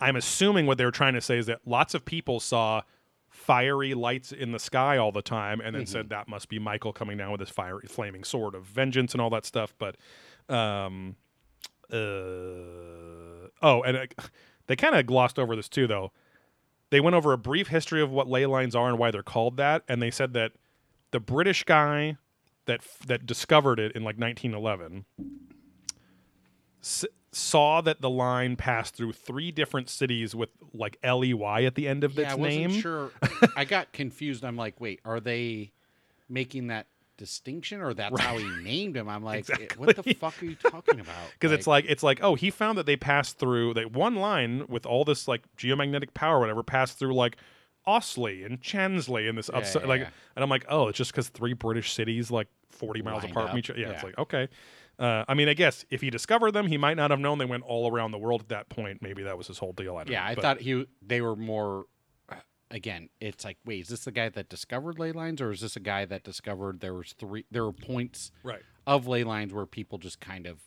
i'm 0.00 0.16
assuming 0.16 0.66
what 0.66 0.78
they 0.78 0.84
were 0.84 0.90
trying 0.90 1.14
to 1.14 1.20
say 1.20 1.38
is 1.38 1.46
that 1.46 1.60
lots 1.66 1.94
of 1.94 2.04
people 2.04 2.40
saw 2.40 2.82
fiery 3.28 3.94
lights 3.94 4.32
in 4.32 4.52
the 4.52 4.58
sky 4.58 4.96
all 4.96 5.12
the 5.12 5.22
time 5.22 5.60
and 5.60 5.74
then 5.74 5.86
said 5.86 6.08
that 6.08 6.28
must 6.28 6.48
be 6.48 6.58
michael 6.58 6.92
coming 6.92 7.16
down 7.16 7.30
with 7.30 7.40
his 7.40 7.50
fiery 7.50 7.86
flaming 7.86 8.24
sword 8.24 8.54
of 8.54 8.64
vengeance 8.64 9.12
and 9.12 9.20
all 9.20 9.30
that 9.30 9.44
stuff 9.44 9.72
but 9.78 9.96
um 10.48 11.14
uh 11.92 11.96
oh 13.62 13.82
and 13.84 13.96
uh, 13.96 14.06
they 14.66 14.76
kind 14.76 14.94
of 14.94 15.04
glossed 15.06 15.38
over 15.38 15.56
this 15.56 15.68
too 15.68 15.86
though. 15.88 16.12
They 16.90 17.00
went 17.00 17.14
over 17.14 17.32
a 17.32 17.38
brief 17.38 17.68
history 17.68 18.02
of 18.02 18.10
what 18.10 18.28
ley 18.28 18.46
lines 18.46 18.74
are 18.74 18.88
and 18.88 18.98
why 18.98 19.10
they're 19.10 19.22
called 19.22 19.56
that 19.56 19.82
and 19.88 20.00
they 20.00 20.10
said 20.10 20.32
that 20.34 20.52
the 21.10 21.20
British 21.20 21.64
guy 21.64 22.16
that 22.66 22.80
that 23.06 23.26
discovered 23.26 23.80
it 23.80 23.92
in 23.92 24.04
like 24.04 24.16
1911 24.16 25.04
s- 26.82 27.04
saw 27.32 27.80
that 27.80 28.00
the 28.00 28.10
line 28.10 28.56
passed 28.56 28.94
through 28.96 29.12
three 29.12 29.50
different 29.52 29.88
cities 29.88 30.34
with 30.34 30.50
like 30.74 30.98
L 31.02 31.24
E 31.24 31.32
Y 31.34 31.64
at 31.64 31.74
the 31.74 31.86
end 31.88 32.02
of 32.04 32.18
Yeah, 32.18 32.24
its 32.24 32.32
I 32.32 32.34
wasn't 32.36 32.56
name. 32.70 32.80
sure. 32.80 33.10
I 33.56 33.64
got 33.64 33.92
confused. 33.92 34.44
I'm 34.44 34.56
like, 34.56 34.80
wait, 34.80 35.00
are 35.04 35.20
they 35.20 35.70
making 36.28 36.68
that 36.68 36.86
distinction, 37.16 37.80
or 37.82 37.92
that's 37.92 38.18
how 38.18 38.36
he 38.38 38.48
named 38.64 38.96
him? 38.96 39.08
I'm 39.08 39.22
like, 39.22 39.48
eh, 39.50 39.66
what 39.76 39.94
the 39.94 40.14
fuck 40.14 40.42
are 40.42 40.46
you 40.46 40.54
talking 40.56 40.98
about? 41.00 41.30
Because 41.34 41.52
it's 41.52 41.66
like 41.66 41.84
it's 41.88 42.02
like 42.02 42.20
oh 42.22 42.34
he 42.34 42.50
found 42.50 42.78
that 42.78 42.86
they 42.86 42.96
passed 42.96 43.38
through 43.38 43.74
that 43.74 43.92
one 43.92 44.16
line 44.16 44.64
with 44.68 44.86
all 44.86 45.04
this 45.04 45.28
like 45.28 45.42
geomagnetic 45.56 46.14
power 46.14 46.40
whatever 46.40 46.62
passed 46.62 46.98
through 46.98 47.14
like 47.14 47.36
Osley 47.86 48.44
and 48.44 48.60
Chansley 48.60 49.28
and 49.28 49.36
this 49.38 49.48
Yeah, 49.52 49.58
upside 49.58 49.82
yeah, 49.82 49.88
like 49.88 50.00
yeah. 50.02 50.08
and 50.36 50.42
I'm 50.42 50.50
like 50.50 50.64
oh 50.68 50.88
it's 50.88 50.98
just 50.98 51.12
because 51.12 51.28
three 51.28 51.52
British 51.52 51.92
cities 51.92 52.30
like 52.30 52.48
40 52.70 53.02
miles 53.02 53.22
Lined 53.22 53.32
apart 53.32 53.50
from 53.50 53.58
each 53.58 53.70
other 53.70 53.78
yeah, 53.80 53.90
it's 53.90 54.02
like 54.02 54.16
okay 54.18 54.48
uh, 55.00 55.24
I 55.26 55.34
mean 55.34 55.48
I 55.48 55.54
guess 55.54 55.84
if 55.90 56.00
he 56.02 56.10
discovered 56.10 56.52
them 56.52 56.66
he 56.68 56.76
might 56.78 56.96
not 56.96 57.10
have 57.10 57.18
known 57.18 57.38
they 57.38 57.44
went 57.46 57.64
all 57.64 57.90
around 57.90 58.12
the 58.12 58.18
world 58.18 58.42
at 58.42 58.48
that 58.50 58.68
point 58.68 59.00
maybe 59.02 59.22
that 59.24 59.36
was 59.36 59.46
his 59.48 59.58
whole 59.58 59.72
deal 59.72 59.96
I 59.96 60.04
don't 60.04 60.12
yeah, 60.12 60.20
know 60.20 60.26
I 60.30 60.34
but- 60.36 60.42
thought 60.42 60.60
he 60.60 60.86
they 61.02 61.20
were 61.20 61.34
more. 61.36 61.86
uh, 62.28 62.36
Again, 62.70 63.08
it's 63.20 63.44
like, 63.44 63.56
wait, 63.64 63.80
is 63.80 63.88
this 63.88 64.04
the 64.04 64.12
guy 64.12 64.28
that 64.28 64.48
discovered 64.48 64.98
ley 65.00 65.10
lines, 65.10 65.40
or 65.40 65.50
is 65.50 65.60
this 65.60 65.74
a 65.74 65.80
guy 65.80 66.04
that 66.04 66.22
discovered 66.22 66.78
there 66.80 66.94
was 66.94 67.14
three? 67.14 67.44
There 67.50 67.64
were 67.64 67.72
points 67.72 68.30
right 68.44 68.62
of 68.86 69.08
ley 69.08 69.24
lines 69.24 69.52
where 69.52 69.66
people 69.66 69.98
just 69.98 70.20
kind 70.20 70.46
of 70.46 70.60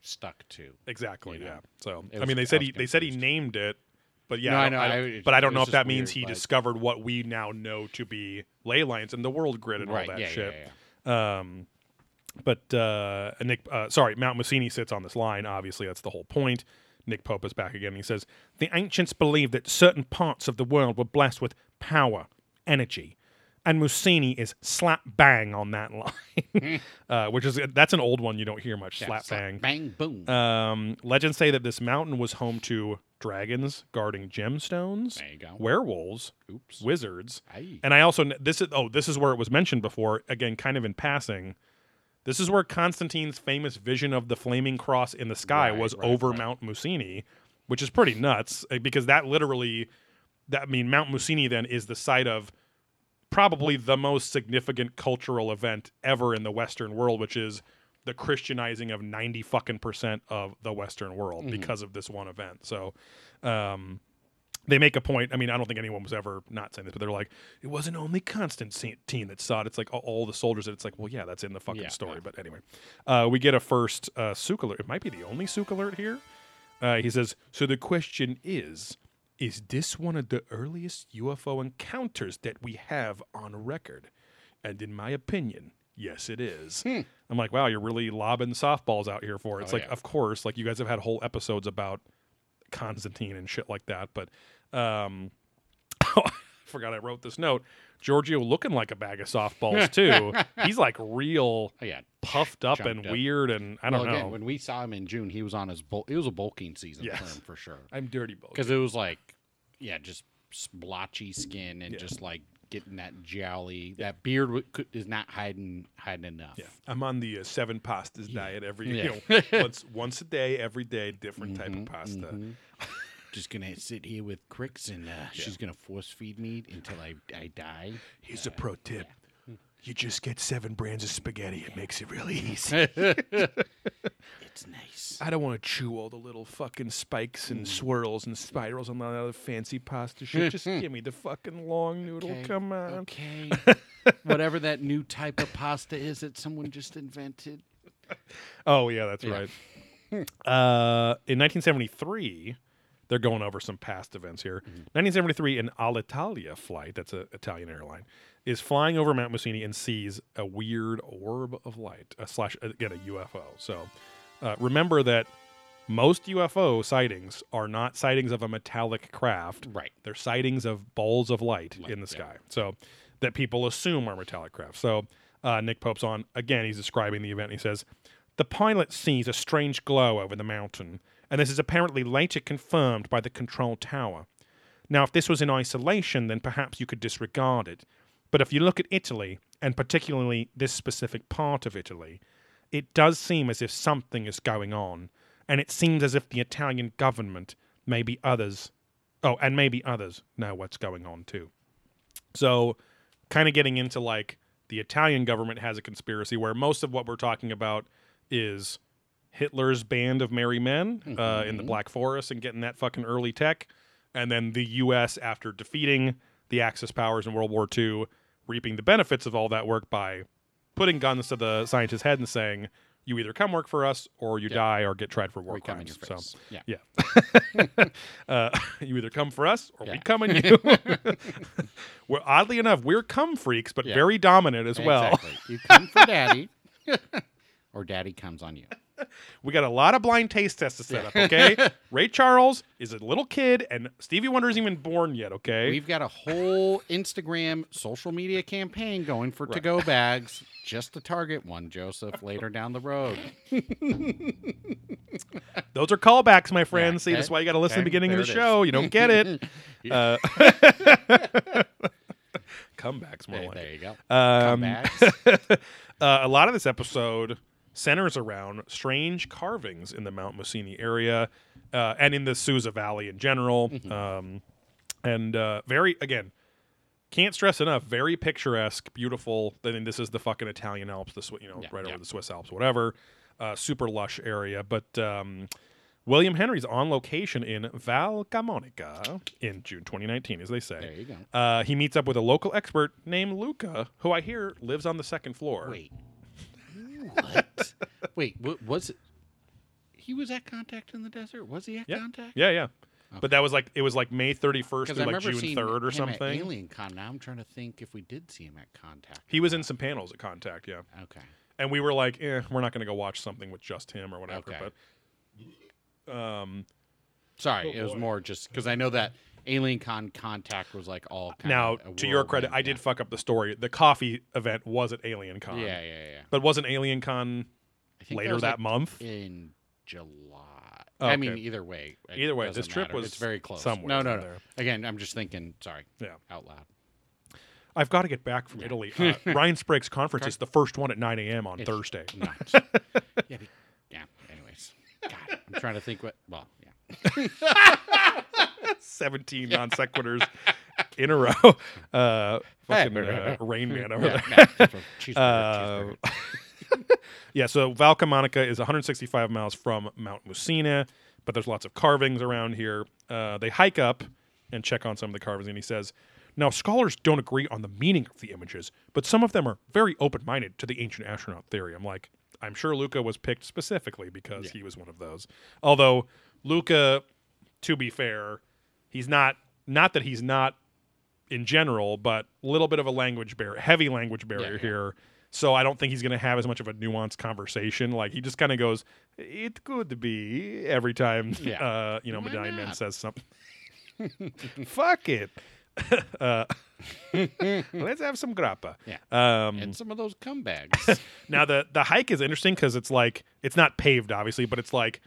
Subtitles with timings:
[0.00, 0.72] stuck to.
[0.86, 3.02] exactly you know, yeah so it I was- mean they said was he they said
[3.02, 3.20] he confused.
[3.22, 3.76] named it
[4.28, 5.66] but yeah No, I I don't- know, I I- don't- but I don't know if
[5.66, 9.12] just that means weird, he like- discovered what we now know to be ley lines
[9.14, 10.68] and the world grid and all that yeah, shit yeah,
[11.06, 11.38] yeah.
[11.40, 11.66] Um,
[12.44, 15.46] but uh, Nick, uh, sorry, Mount Musinè sits on this line.
[15.46, 16.64] Obviously, that's the whole point.
[17.06, 17.94] Nick Pope is back again.
[17.96, 18.26] He says
[18.58, 22.26] the ancients believed that certain parts of the world were blessed with power,
[22.66, 23.16] energy,
[23.66, 25.90] and Musinè is slap bang on that
[26.62, 29.00] line, uh, which is that's an old one you don't hear much.
[29.00, 29.58] Yeah, slap bang.
[29.58, 30.28] bang, boom.
[30.28, 35.54] Um, legends say that this mountain was home to dragons guarding gemstones, there you go.
[35.58, 36.80] werewolves, Oops.
[36.82, 37.78] wizards, Aye.
[37.82, 40.76] and I also this is oh this is where it was mentioned before again kind
[40.76, 41.54] of in passing.
[42.24, 45.94] This is where Constantine's famous vision of the flaming cross in the sky Right, was
[45.96, 46.38] right, over right.
[46.38, 47.24] Mount Musinè,
[47.66, 49.88] which is pretty nuts uh, because that literally
[50.48, 52.52] that I mean Mount Musinè then is the site of
[53.30, 57.62] probably the most significant cultural event ever in the Western world, which is
[58.04, 61.60] the Christianizing of ninety fucking percent of the Western world Mm-hmm.
[61.60, 62.66] because of this one event.
[62.66, 62.94] So,
[63.42, 64.00] um,
[64.68, 65.32] they make a point.
[65.32, 67.30] I mean, I don't think anyone was ever not saying this, but they're like,
[67.62, 69.66] it wasn't only Constantine that saw it.
[69.66, 70.68] It's like all, all the soldiers.
[70.68, 72.14] It's like, well, yeah, that's in the fucking Yeah, story.
[72.14, 72.20] yeah.
[72.22, 72.58] But anyway,
[73.06, 74.80] uh, we get a first uh, alert.
[74.80, 76.18] It might be the only Sook alert here.
[76.80, 78.96] Uh, he says, so the question is,
[79.38, 84.10] is this one of the earliest UFO encounters that we have on record?
[84.62, 86.84] And in my opinion, yes, it is.
[86.86, 89.64] I'm like, wow, you're really lobbing softballs out here for it.
[89.64, 89.76] It's Hmm.
[89.76, 89.92] Oh, like, yeah.
[89.92, 92.00] of course, like you guys have had whole episodes about
[92.72, 94.08] Constantine and shit like that.
[94.14, 94.28] But
[94.76, 95.30] um,
[96.00, 96.30] I
[96.66, 97.62] forgot I wrote this note.
[98.00, 100.32] Giorgio looking like a bag of softballs too.
[100.66, 102.00] He's like real Oh, yeah.
[102.20, 103.12] puffed up and up.
[103.12, 104.28] weird, and I don't well, again, know.
[104.28, 106.74] when we saw him in June, he was on his bul- it was a bulking
[106.74, 107.18] season Yes.
[107.20, 107.78] for him for sure.
[107.92, 109.18] I'm dirty bulking Because it was like,
[109.78, 112.42] yeah, just splotchy skin and just like
[112.72, 113.94] getting that jowly.
[113.98, 116.54] That beard w- could, is not hiding hiding enough.
[116.56, 119.04] Yeah, I'm on the uh, seven pastas diet every Yeah.
[119.04, 122.28] you know, once once a day, every day, different type of pasta.
[122.32, 122.54] Mhm.
[123.32, 127.14] Just gonna sit here with Crix and uh, she's gonna force feed me until I,
[127.34, 127.92] I die.
[128.20, 129.06] Here's a pro tip:
[129.82, 131.64] you just get seven brands of spaghetti.
[131.66, 132.88] It makes it really easy.
[134.54, 135.16] It's nice.
[135.18, 139.02] I don't want to chew all the little fucking spikes and swirls and spirals and
[139.02, 140.52] all that other fancy pasta shit.
[140.52, 142.30] Just give me the fucking long noodle.
[142.32, 142.92] Okay, Come on.
[142.92, 143.50] Okay.
[144.24, 147.62] Whatever that new type of pasta is that someone just invented.
[148.66, 149.30] Oh yeah, that's Yeah.
[149.32, 149.48] right.
[150.46, 152.56] uh, in 1973,
[153.12, 154.62] they're going over some past events here.
[154.64, 158.06] 1973, an Alitalia flight, that's an Italian airline,
[158.46, 162.90] is flying over Mount Musinè and sees a weird orb of light, a slash again
[162.90, 163.42] a UFO.
[163.58, 163.86] So
[164.40, 165.26] uh, remember that
[165.88, 169.66] most UFO sightings are not sightings of a metallic craft.
[169.70, 169.92] Right.
[170.04, 172.18] They're sightings of balls of light, Light, in the yeah.
[172.18, 172.36] sky.
[172.48, 172.76] So
[173.20, 174.78] that people assume are metallic craft.
[174.78, 175.04] So
[175.44, 176.64] uh, Nick Pope's on again.
[176.64, 177.52] He's describing the event.
[177.52, 177.84] He says
[178.38, 181.00] the pilot sees a strange glow over the mountain,
[181.32, 184.26] and this is apparently later confirmed by the control tower.
[184.90, 187.86] Now, if this was in isolation, then perhaps you could disregard it.
[188.30, 192.20] But if you look at Italy, and particularly this specific part of Italy,
[192.70, 195.08] it does seem as if something is going on,
[195.48, 197.54] and it seems as if the Italian government,
[197.86, 198.70] maybe others,
[199.22, 201.48] oh, and maybe others know what's going on too.
[202.34, 202.76] So,
[203.30, 204.36] kind of getting into like
[204.68, 207.86] the Italian government has a conspiracy where most of what we're talking about
[208.30, 208.78] is
[209.32, 213.32] Hitler's band of merry men uh, in the Black Forest and getting that fucking early
[213.32, 213.66] tech,
[214.14, 215.18] and then the U.S.
[215.18, 216.16] after defeating
[216.50, 218.04] the Axis powers in World War II,
[218.46, 220.22] reaping the benefits of all that work by
[220.74, 222.68] putting guns to the scientist's head and saying,
[223.06, 225.60] "You either come work for us, or you die, or get tried for war We
[225.62, 226.18] crimes." So.
[226.50, 226.60] Yeah.
[226.66, 227.86] yeah.
[228.28, 230.58] uh, you either come for us or we come on you.
[232.08, 233.94] well, oddly enough, we're come freaks, but Yeah.
[233.94, 235.18] very dominant as well.
[235.48, 236.50] You come for daddy,
[237.72, 238.66] or daddy comes on you.
[239.42, 241.56] we got a lot of blind taste tests to set up, okay?
[241.90, 245.70] Ray Charles is a little kid, and Stevie Wonder isn't even born yet, okay?
[245.70, 251.00] We've got a whole Instagram social media campaign going for to go bags just to
[251.00, 253.18] target one Joseph later down the road.
[255.74, 257.02] Those are callbacks, my friends.
[257.06, 258.34] Yeah, See, that's why you got to listen to the beginning of the it is.
[258.34, 258.62] show.
[258.62, 259.42] You don't get it.
[259.90, 260.16] uh,
[262.76, 263.54] comebacks, more There, like.
[263.54, 263.96] there you go.
[264.14, 265.02] Um, bags.
[265.26, 267.38] uh, a lot of this episode
[267.74, 271.28] centers around strange carvings in the Mount Musinè area
[271.72, 273.70] uh, and in the Susa Valley in general.
[273.70, 273.92] Mm-hmm.
[273.92, 274.42] Um,
[275.04, 276.32] and uh, very, again,
[277.10, 279.54] can't stress enough, very picturesque, beautiful.
[279.64, 281.90] I mean, this is the fucking Italian Alps, the you know, Yeah, right yeah.
[281.90, 282.94] over the Swiss Alps, whatever.
[283.40, 284.62] Uh, super lush area.
[284.62, 285.48] But um,
[286.06, 290.80] William Henry's on location in Val Camonica in June 2019, as they say.
[290.80, 291.16] There you go.
[291.38, 294.96] Uh, he meets up with a local expert named Luca, who I hear lives on
[294.96, 295.68] the second floor.
[295.70, 295.92] Wait.
[297.14, 297.74] What?
[298.14, 298.96] Wait, wa- was it?
[299.96, 301.44] He was at Contact in the Desert?
[301.46, 301.98] Was he at Yeah.
[301.98, 302.32] Contact?
[302.36, 302.66] Yeah, yeah.
[303.20, 305.58] But that was like it was like May 31st Because through I like June 3rd
[305.58, 306.40] or him at something.
[306.40, 306.92] Alien Con.
[306.94, 309.20] Now I'm trying to think if we did see him at Contact.
[309.26, 310.80] He was in some panels at Contact, yeah.
[311.02, 311.20] Okay.
[311.58, 314.14] And we were like, eh, we're not going to go watch something with just him
[314.14, 314.50] or whatever.
[314.50, 314.70] Okay.
[316.06, 316.64] But um,
[317.36, 317.98] Sorry, Oh, it was boy.
[317.98, 319.12] more just because I know that
[319.46, 323.10] Alien Con Contact was like all kind now, to your credit, I did fuck up
[323.10, 323.54] the story.
[323.58, 325.58] The coffee event was at Alien Con.
[325.58, 325.94] Yeah, yeah, yeah.
[326.12, 326.20] yeah.
[326.30, 327.46] But wasn't Alien Con
[328.00, 329.00] I think later was, that like, month?
[329.00, 329.50] in
[329.86, 330.38] July.
[331.00, 331.96] Oh, I mean, either way.
[332.14, 332.96] Either way, this trip matter.
[332.96, 333.62] was it's very close.
[333.62, 334.22] somewhere No, no, no.
[334.22, 334.38] there.
[334.56, 335.54] Again, I'm just thinking.
[335.60, 336.14] Sorry, Yeah.
[336.30, 336.64] out loud.
[337.74, 338.92] I've got to get back from Italy.
[338.98, 341.46] Uh, Ryan Sprague's conference is the first one at 9 a.m.
[341.46, 342.04] on It's Thursday.
[343.28, 343.38] Yeah,
[343.90, 344.02] yeah.
[344.30, 344.72] Anyways,
[345.02, 346.14] God, I'm trying to think what.
[346.28, 346.68] Well, yeah.
[348.80, 350.26] 17 non sequiturs
[350.98, 351.32] in a row.
[351.92, 354.22] Uh, fucking uh, Rain Man over there.
[354.30, 354.66] yeah,
[355.14, 355.92] no, Uh,
[357.34, 360.88] yeah, so Val Camonica is 165 miles from Mount Musinè,
[361.26, 362.86] but there's lots of carvings around here.
[363.10, 364.04] Uh, they hike up
[364.52, 365.92] and check on some of the carvings, and he says,
[366.34, 369.58] Now, scholars don't agree on the meaning of the images, but some of them are
[369.74, 371.74] very open minded to the ancient astronaut theory.
[371.74, 372.08] I'm like,
[372.40, 375.26] I'm sure Luca was picked specifically because he was one of those.
[375.62, 376.06] Although,
[376.44, 377.02] Luca,
[377.62, 378.40] to be fair,
[378.88, 379.36] he's not,
[379.66, 380.56] not that he's not
[381.32, 384.58] in general, but a little bit of a language barrier, heavy language barrier yeah.
[384.58, 384.94] here.
[385.30, 387.92] So I don't think he's going to have as much of a nuanced conversation.
[387.92, 388.84] Like he just kind of goes,
[389.16, 391.34] "It could be" every time.
[391.42, 391.64] Yeah.
[391.64, 393.24] Uh, you know, Why Medallion Man says something.
[394.66, 395.30] Fuck it.
[396.20, 396.44] uh,
[397.72, 398.76] let's have some grappa.
[398.84, 398.98] Yeah.
[399.10, 401.00] Um, and some of those cum bags.
[401.30, 404.74] now the the hike is interesting because it's like it's not paved, obviously, but it's
[404.74, 405.00] like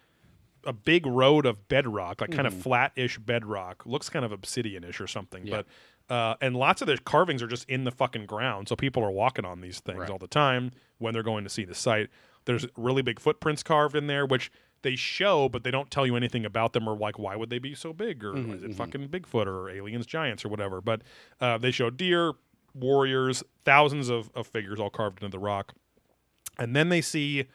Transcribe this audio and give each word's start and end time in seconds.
a 0.65 0.73
big 0.73 1.05
road 1.05 1.45
of 1.45 1.67
bedrock, 1.67 2.21
like 2.21 2.31
kind 2.31 2.47
of 2.47 2.53
flat-ish 2.53 3.17
bedrock. 3.19 3.85
Looks 3.85 4.09
kind 4.09 4.25
of 4.25 4.31
obsidian-ish 4.31 4.99
or 5.01 5.07
something. 5.07 5.43
Mm-hmm. 5.43 5.51
Yeah. 5.53 5.61
But 6.07 6.13
uh, 6.13 6.35
and 6.41 6.55
lots 6.55 6.81
of 6.81 6.87
the 6.87 6.97
carvings 6.99 7.41
are 7.41 7.47
just 7.47 7.67
in 7.69 7.83
the 7.83 7.91
fucking 7.91 8.25
ground, 8.27 8.67
so 8.69 8.75
people 8.75 9.03
are 9.03 9.09
walking 9.11 9.43
on 9.45 9.61
these 9.61 9.79
things 9.79 9.99
Right. 9.99 10.09
all 10.09 10.19
the 10.19 10.27
time 10.27 10.71
when 10.99 11.13
they're 11.13 11.23
going 11.23 11.43
to 11.45 11.49
see 11.49 11.65
the 11.65 11.73
site. 11.73 12.09
There's 12.45 12.65
really 12.77 13.01
big 13.01 13.19
footprints 13.19 13.63
carved 13.63 13.95
in 13.95 14.05
there, 14.07 14.23
which 14.25 14.51
they 14.83 14.95
show, 14.95 15.49
but 15.49 15.63
they 15.63 15.71
don't 15.71 15.89
tell 15.89 16.05
you 16.05 16.15
anything 16.15 16.45
about 16.45 16.73
them 16.73 16.87
or 16.87 16.95
like 16.95 17.17
why 17.17 17.35
would 17.35 17.49
they 17.49 17.57
be 17.57 17.73
so 17.73 17.91
big 17.91 18.23
or 18.23 18.33
Mm-hmm, 18.33 18.53
is 18.53 18.63
it 18.63 18.75
fucking 18.75 19.07
Bigfoot 19.09 19.47
or 19.47 19.67
aliens, 19.69 20.05
giants 20.05 20.45
or 20.45 20.49
whatever. 20.49 20.79
But 20.79 21.01
uh, 21.41 21.57
they 21.57 21.71
show 21.71 21.89
deer, 21.89 22.33
warriors, 22.75 23.43
thousands 23.63 24.09
of, 24.09 24.29
of 24.35 24.45
figures 24.45 24.79
all 24.79 24.91
carved 24.91 25.23
into 25.23 25.31
the 25.31 25.39
rock 25.39 25.73
and 26.59 26.75
then 26.75 26.89
they 26.89 27.01
see 27.01 27.45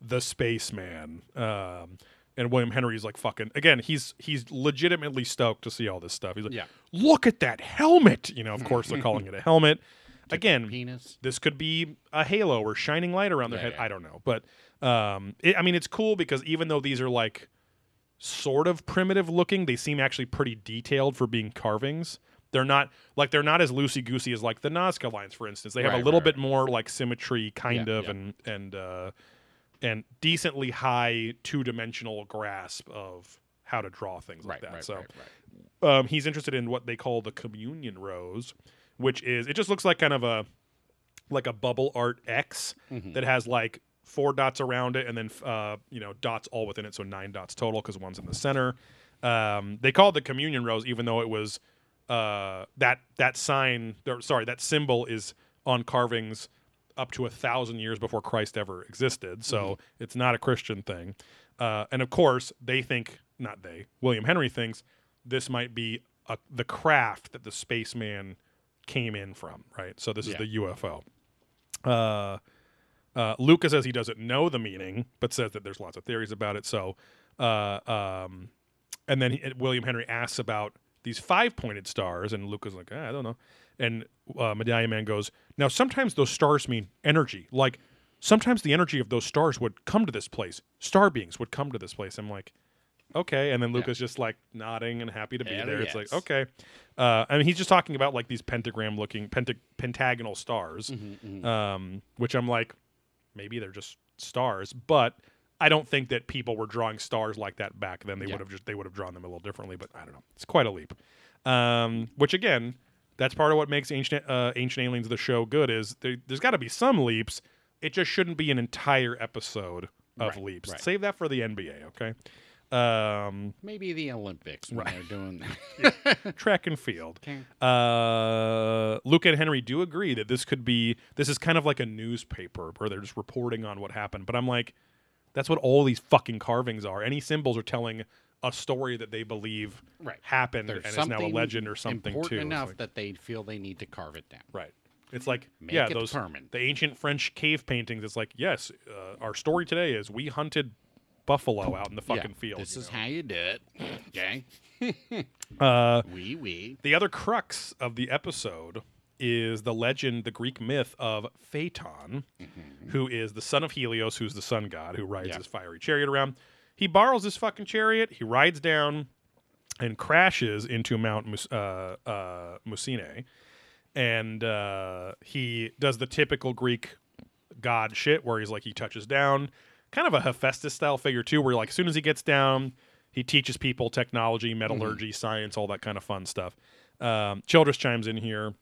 the 0.00 0.20
spaceman 0.20 1.22
um 1.34 1.96
and 2.36 2.50
william 2.50 2.70
henry's 2.70 3.04
like 3.04 3.16
fucking 3.16 3.50
again 3.54 3.78
he's 3.78 4.14
he's 4.18 4.44
legitimately 4.50 5.24
stoked 5.24 5.62
to 5.62 5.70
see 5.70 5.88
all 5.88 6.00
this 6.00 6.12
stuff 6.12 6.34
he's 6.36 6.44
like 6.44 6.52
Yeah. 6.54 6.64
look 6.92 7.26
at 7.26 7.40
that 7.40 7.60
helmet 7.60 8.30
you 8.30 8.42
know 8.44 8.54
of 8.54 8.64
course 8.64 8.88
they're 8.88 9.00
calling 9.02 9.26
it 9.26 9.34
a 9.34 9.40
helmet 9.40 9.80
again 10.30 10.68
Penis. 10.68 11.18
this 11.22 11.38
could 11.38 11.58
be 11.58 11.96
a 12.12 12.24
halo 12.24 12.60
or 12.62 12.74
shining 12.74 13.12
light 13.12 13.32
around 13.32 13.50
their 13.50 13.58
Yeah, 13.60 13.64
head 13.64 13.72
yeah. 13.76 13.82
i 13.82 13.88
don't 13.88 14.02
know 14.02 14.20
but 14.24 14.44
um 14.82 15.34
it, 15.40 15.56
i 15.58 15.62
mean 15.62 15.74
it's 15.74 15.86
cool 15.86 16.16
because 16.16 16.42
even 16.44 16.68
though 16.68 16.80
these 16.80 17.00
are 17.00 17.10
like 17.10 17.48
sort 18.18 18.66
of 18.66 18.86
primitive 18.86 19.28
looking 19.28 19.66
they 19.66 19.76
seem 19.76 20.00
actually 20.00 20.24
pretty 20.26 20.54
detailed 20.64 21.16
for 21.16 21.26
being 21.26 21.50
carvings 21.52 22.18
they're 22.52 22.64
not 22.64 22.90
like 23.16 23.30
they're 23.32 23.42
not 23.42 23.60
as 23.60 23.70
loosey 23.72 24.02
goosey 24.04 24.32
as 24.32 24.40
like 24.40 24.60
the 24.60 24.68
Nazca 24.68 25.12
lines, 25.12 25.34
for 25.34 25.48
instance. 25.48 25.74
They 25.74 25.82
have 25.82 25.92
a 25.92 25.96
little 25.98 26.20
right, 26.20 26.24
bit 26.26 26.36
more 26.36 26.68
like 26.68 26.88
symmetry, 26.88 27.50
kind 27.56 27.88
Yeah, 27.88 27.94
of, 27.94 28.08
and 28.08 28.32
and 28.46 28.74
uh, 28.76 29.10
and 29.84 30.02
decently 30.20 30.70
high 30.70 31.34
two 31.42 31.62
dimensional 31.62 32.24
grasp 32.24 32.88
of 32.90 33.38
how 33.64 33.80
to 33.80 33.90
draw 33.90 34.20
things 34.20 34.44
like 34.44 34.62
Right, 34.62 34.62
that. 34.62 34.74
right, 34.74 34.84
so 34.84 34.94
right, 35.82 35.98
um, 35.98 36.06
he's 36.06 36.26
interested 36.26 36.54
in 36.54 36.70
what 36.70 36.86
they 36.86 36.96
call 36.96 37.22
the 37.22 37.32
communion 37.32 37.98
rose, 37.98 38.54
which 38.96 39.22
is 39.22 39.46
it 39.46 39.54
just 39.54 39.68
looks 39.68 39.84
like 39.84 39.98
kind 39.98 40.12
of 40.12 40.22
a 40.24 40.46
like 41.30 41.46
a 41.46 41.52
bubble 41.52 41.90
art 41.94 42.20
X 42.26 42.74
Mm-hmm. 42.92 43.12
that 43.12 43.24
has 43.24 43.46
like 43.46 43.80
four 44.02 44.32
dots 44.34 44.60
around 44.60 44.96
it 44.96 45.06
and 45.06 45.16
then 45.16 45.30
uh, 45.44 45.76
you 45.90 46.00
know 46.00 46.12
dots 46.20 46.48
all 46.52 46.66
within 46.66 46.84
it, 46.86 46.94
so 46.94 47.02
nine 47.02 47.32
dots 47.32 47.54
total 47.54 47.80
because 47.80 47.98
one's 47.98 48.18
in 48.18 48.26
the 48.26 48.34
center. 48.34 48.74
Um, 49.22 49.78
they 49.80 49.90
call 49.92 50.10
it 50.10 50.12
the 50.12 50.20
communion 50.20 50.64
rose, 50.64 50.84
even 50.86 51.06
though 51.06 51.20
it 51.22 51.28
was 51.30 51.58
uh, 52.10 52.66
that 52.76 53.00
that 53.16 53.36
sign. 53.36 53.94
Or, 54.06 54.20
sorry, 54.20 54.44
that 54.44 54.60
symbol 54.60 55.06
is 55.06 55.32
on 55.64 55.82
carvings 55.82 56.48
up 56.96 57.10
to 57.12 57.26
a 57.26 57.30
thousand 57.30 57.78
years 57.80 57.98
before 57.98 58.20
Christ 58.22 58.56
ever 58.56 58.82
existed. 58.82 59.44
So 59.44 59.78
it's 59.98 60.14
not 60.16 60.34
a 60.34 60.38
Christian 60.38 60.82
thing. 60.82 61.14
Uh, 61.58 61.84
and 61.92 62.02
of 62.02 62.10
course, 62.10 62.52
they 62.60 62.82
think 62.82 63.18
not 63.38 63.62
they. 63.62 63.86
William 64.00 64.24
Henry 64.24 64.48
thinks 64.48 64.82
this 65.24 65.48
might 65.50 65.74
be 65.74 66.00
a, 66.28 66.38
the 66.50 66.64
craft 66.64 67.32
that 67.32 67.44
the 67.44 67.50
spaceman 67.52 68.36
came 68.86 69.14
in 69.14 69.34
from. 69.34 69.64
Right. 69.78 69.98
So 69.98 70.12
this 70.12 70.26
Yeah. 70.26 70.32
is 70.34 70.38
the 70.38 70.56
UFO. 70.58 71.02
Uh, 71.84 72.38
uh, 73.16 73.34
Lucas 73.38 73.72
says 73.72 73.84
he 73.84 73.92
doesn't 73.92 74.18
know 74.18 74.48
the 74.48 74.58
meaning, 74.58 75.06
but 75.20 75.32
says 75.32 75.52
that 75.52 75.64
there's 75.64 75.80
lots 75.80 75.96
of 75.96 76.04
theories 76.04 76.32
about 76.32 76.56
it. 76.56 76.64
So, 76.66 76.96
uh, 77.38 77.78
um, 77.86 78.48
and 79.06 79.20
then 79.22 79.32
he, 79.32 79.52
William 79.56 79.84
Henry 79.84 80.08
asks 80.08 80.38
about 80.38 80.74
these 81.04 81.18
five 81.18 81.54
pointed 81.56 81.86
stars, 81.86 82.32
and 82.32 82.46
Lucas 82.48 82.74
like, 82.74 82.90
"Ah, 82.92 83.08
I 83.08 83.12
don't 83.12 83.24
know. 83.24 83.36
And 83.78 84.04
uh, 84.38 84.54
Medallion 84.54 84.90
Man 84.90 85.04
goes, 85.04 85.30
Now, 85.58 85.68
sometimes 85.68 86.14
those 86.14 86.30
stars 86.30 86.68
mean 86.68 86.88
energy. 87.02 87.48
Like, 87.50 87.78
sometimes 88.20 88.62
the 88.62 88.72
energy 88.72 88.98
of 89.00 89.08
those 89.08 89.24
stars 89.24 89.60
would 89.60 89.84
come 89.84 90.06
to 90.06 90.12
this 90.12 90.28
place. 90.28 90.60
Star 90.78 91.10
beings 91.10 91.38
would 91.38 91.50
come 91.50 91.72
to 91.72 91.78
this 91.78 91.94
place. 91.94 92.16
I'm 92.16 92.30
like, 92.30 92.52
okay. 93.16 93.50
And 93.50 93.62
then 93.62 93.72
Lucas 93.72 93.98
just 93.98 94.18
like 94.18 94.36
nodding 94.52 95.02
and 95.02 95.10
happy 95.10 95.38
to 95.38 95.44
be 95.44 95.50
Hell 95.54 95.66
there. 95.66 95.80
It's 95.82 95.94
like, 95.94 96.12
okay. 96.12 96.46
Uh, 96.96 97.24
I 97.28 97.36
mean, 97.36 97.46
he's 97.46 97.56
just 97.56 97.68
talking 97.68 97.96
about 97.96 98.14
like 98.14 98.28
these 98.28 98.42
pentagram 98.42 98.96
looking, 98.96 99.28
penta- 99.28 99.56
pentagonal 99.76 100.34
stars, 100.36 100.90
Mm-hmm, 100.90 101.44
um, 101.44 102.02
which 102.16 102.34
I'm 102.36 102.46
like, 102.48 102.74
maybe 103.34 103.58
they're 103.58 103.70
just 103.72 103.98
stars, 104.18 104.72
but 104.72 105.18
I 105.64 105.68
don't 105.68 105.88
think 105.88 106.10
that 106.10 106.26
people 106.26 106.56
were 106.56 106.66
drawing 106.66 106.98
stars 106.98 107.38
like 107.38 107.56
that 107.56 107.78
back 107.80 108.04
then. 108.04 108.18
They 108.18 108.26
Yeah. 108.26 108.32
would 108.34 108.40
have 108.40 108.48
just 108.50 108.66
they 108.66 108.74
would 108.74 108.86
have 108.86 108.94
drawn 108.94 109.14
them 109.14 109.24
a 109.24 109.26
little 109.26 109.38
differently, 109.40 109.76
but 109.76 109.88
I 109.94 110.00
don't 110.04 110.12
know. 110.12 110.22
It's 110.36 110.44
quite 110.44 110.66
a 110.66 110.70
leap. 110.70 110.92
Um, 111.46 112.08
which 112.16 112.34
again, 112.34 112.74
that's 113.16 113.34
part 113.34 113.50
of 113.52 113.56
what 113.58 113.68
makes 113.68 113.90
ancient 113.90 114.28
uh, 114.28 114.52
ancient 114.56 114.84
aliens 114.84 115.08
the 115.08 115.16
show 115.16 115.44
good 115.46 115.70
is 115.70 115.96
there, 116.00 116.16
there's 116.26 116.40
got 116.40 116.50
to 116.50 116.58
be 116.58 116.68
some 116.68 117.04
leaps. 117.04 117.40
It 117.80 117.92
just 117.92 118.10
shouldn't 118.10 118.36
be 118.36 118.50
an 118.50 118.58
entire 118.58 119.16
episode 119.20 119.88
of 120.18 120.36
Right, 120.36 120.44
leaps. 120.44 120.70
right. 120.70 120.80
Save 120.80 121.00
that 121.02 121.16
for 121.16 121.28
the 121.28 121.40
NBA, 121.40 121.84
okay? 121.88 122.14
Um, 122.72 123.54
Maybe 123.62 123.92
the 123.92 124.10
Olympics 124.12 124.70
when 124.70 124.84
Right. 124.86 124.94
they're 124.94 125.18
doing 125.18 125.42
that. 125.82 126.36
track 126.36 126.66
and 126.66 126.78
field. 126.78 127.20
Okay. 127.22 127.38
Uh, 127.60 128.98
Luke 129.04 129.24
and 129.26 129.36
Henry 129.36 129.60
do 129.60 129.82
agree 129.82 130.14
that 130.14 130.28
this 130.28 130.44
could 130.44 130.64
be 130.64 130.96
this 131.16 131.28
is 131.28 131.38
kind 131.38 131.56
of 131.58 131.64
like 131.66 131.78
a 131.80 131.86
newspaper 131.86 132.72
where 132.78 132.88
they're 132.88 133.00
just 133.00 133.16
reporting 133.16 133.64
on 133.64 133.80
what 133.80 133.92
happened. 133.92 134.26
But 134.26 134.34
I'm 134.34 134.48
like, 134.48 134.74
that's 135.34 135.48
what 135.50 135.58
all 135.58 135.84
these 135.84 135.98
fucking 135.98 136.38
carvings 136.38 136.84
are. 136.86 137.02
Any 137.02 137.20
symbols 137.20 137.58
are 137.58 137.62
telling 137.62 138.04
a 138.42 138.52
story 138.52 138.96
that 138.96 139.10
they 139.10 139.22
believe 139.22 139.82
Right. 140.02 140.18
happened 140.22 140.68
There's 140.68 140.84
and 140.84 140.98
is 140.98 141.08
now 141.08 141.20
a 141.20 141.28
legend 141.28 141.66
or 141.68 141.76
something 141.76 142.12
important 142.14 142.30
too. 142.30 142.36
It's 142.36 142.42
enough 142.44 142.68
like- 142.68 142.76
that 142.78 142.94
they 142.94 143.12
feel 143.14 143.42
they 143.42 143.58
need 143.58 143.78
to 143.80 143.86
carve 143.86 144.16
it 144.16 144.28
down. 144.28 144.40
right. 144.52 144.72
It's 145.12 145.26
like 145.28 145.48
Make 145.60 145.72
yeah, 145.74 145.86
it 145.86 145.94
those 145.94 146.12
permanent. 146.12 146.50
the 146.50 146.58
ancient 146.58 146.98
French 146.98 147.34
cave 147.36 147.66
paintings. 147.66 148.02
It's 148.02 148.16
like 148.16 148.32
yes, 148.36 148.72
uh, 148.90 149.14
our 149.20 149.32
story 149.34 149.64
today 149.64 149.92
is 149.92 150.10
we 150.10 150.26
hunted 150.26 150.72
buffalo 151.24 151.74
out 151.76 151.88
in 151.88 151.94
the 151.96 152.02
fucking 152.02 152.32
yeah, 152.32 152.36
field. 152.36 152.60
This 152.60 152.76
is 152.76 152.90
know? 152.92 152.98
how 152.98 153.04
you 153.06 153.22
do 153.22 153.34
it. 153.34 153.62
Okay. 154.08 154.44
uh, 155.60 156.02
Wee 156.12 156.34
wee. 156.36 156.78
The 156.82 156.94
other 156.94 157.08
crux 157.08 157.72
of 157.80 157.94
the 157.96 158.10
episode 158.10 158.82
is 159.18 159.62
the 159.62 159.74
legend, 159.74 160.24
the 160.24 160.30
Greek 160.30 160.60
myth 160.60 160.94
of 160.98 161.26
Phaeton, 161.40 162.24
who 162.88 163.06
is 163.08 163.32
the 163.32 163.42
son 163.42 163.62
of 163.64 163.72
Helios, 163.72 164.16
who's 164.16 164.34
the 164.34 164.42
sun 164.42 164.68
god, 164.68 164.96
who 164.96 165.04
rides 165.04 165.28
Yeah. 165.28 165.36
his 165.38 165.46
fiery 165.46 165.78
chariot 165.78 166.08
around. 166.08 166.36
He 166.76 166.86
borrows 166.86 167.22
this 167.22 167.36
fucking 167.36 167.66
chariot, 167.66 168.12
he 168.12 168.24
rides 168.24 168.60
down 168.60 169.06
and 169.80 169.96
crashes 169.98 170.64
into 170.64 170.96
Mount 170.98 171.26
Mus- 171.26 171.50
uh, 171.50 171.96
uh, 172.06 172.58
Musinè. 172.66 173.24
And 173.94 174.42
uh, 174.42 175.12
he 175.24 175.70
does 175.78 175.98
the 175.98 176.06
typical 176.06 176.52
Greek 176.52 176.96
god 177.60 177.96
shit 177.96 178.24
where 178.24 178.40
he's 178.40 178.50
like, 178.50 178.64
he 178.64 178.72
touches 178.72 179.06
down. 179.06 179.50
Kind 179.92 180.06
of 180.08 180.14
a 180.14 180.20
Hephaestus 180.20 180.74
style 180.74 180.98
figure, 180.98 181.22
too, 181.22 181.40
where 181.40 181.54
like 181.54 181.68
as 181.68 181.74
soon 181.74 181.86
as 181.86 181.94
he 181.94 182.00
gets 182.00 182.22
down, 182.22 182.72
he 183.12 183.22
teaches 183.22 183.56
people 183.56 183.90
technology, 183.90 184.52
metallurgy, 184.54 185.12
science, 185.12 185.56
all 185.56 185.68
that 185.68 185.80
kind 185.80 185.96
of 185.96 186.02
fun 186.02 186.26
stuff. 186.26 186.56
Um, 187.00 187.42
Childress 187.46 187.76
chimes 187.76 188.08
in 188.08 188.16
here 188.16 188.54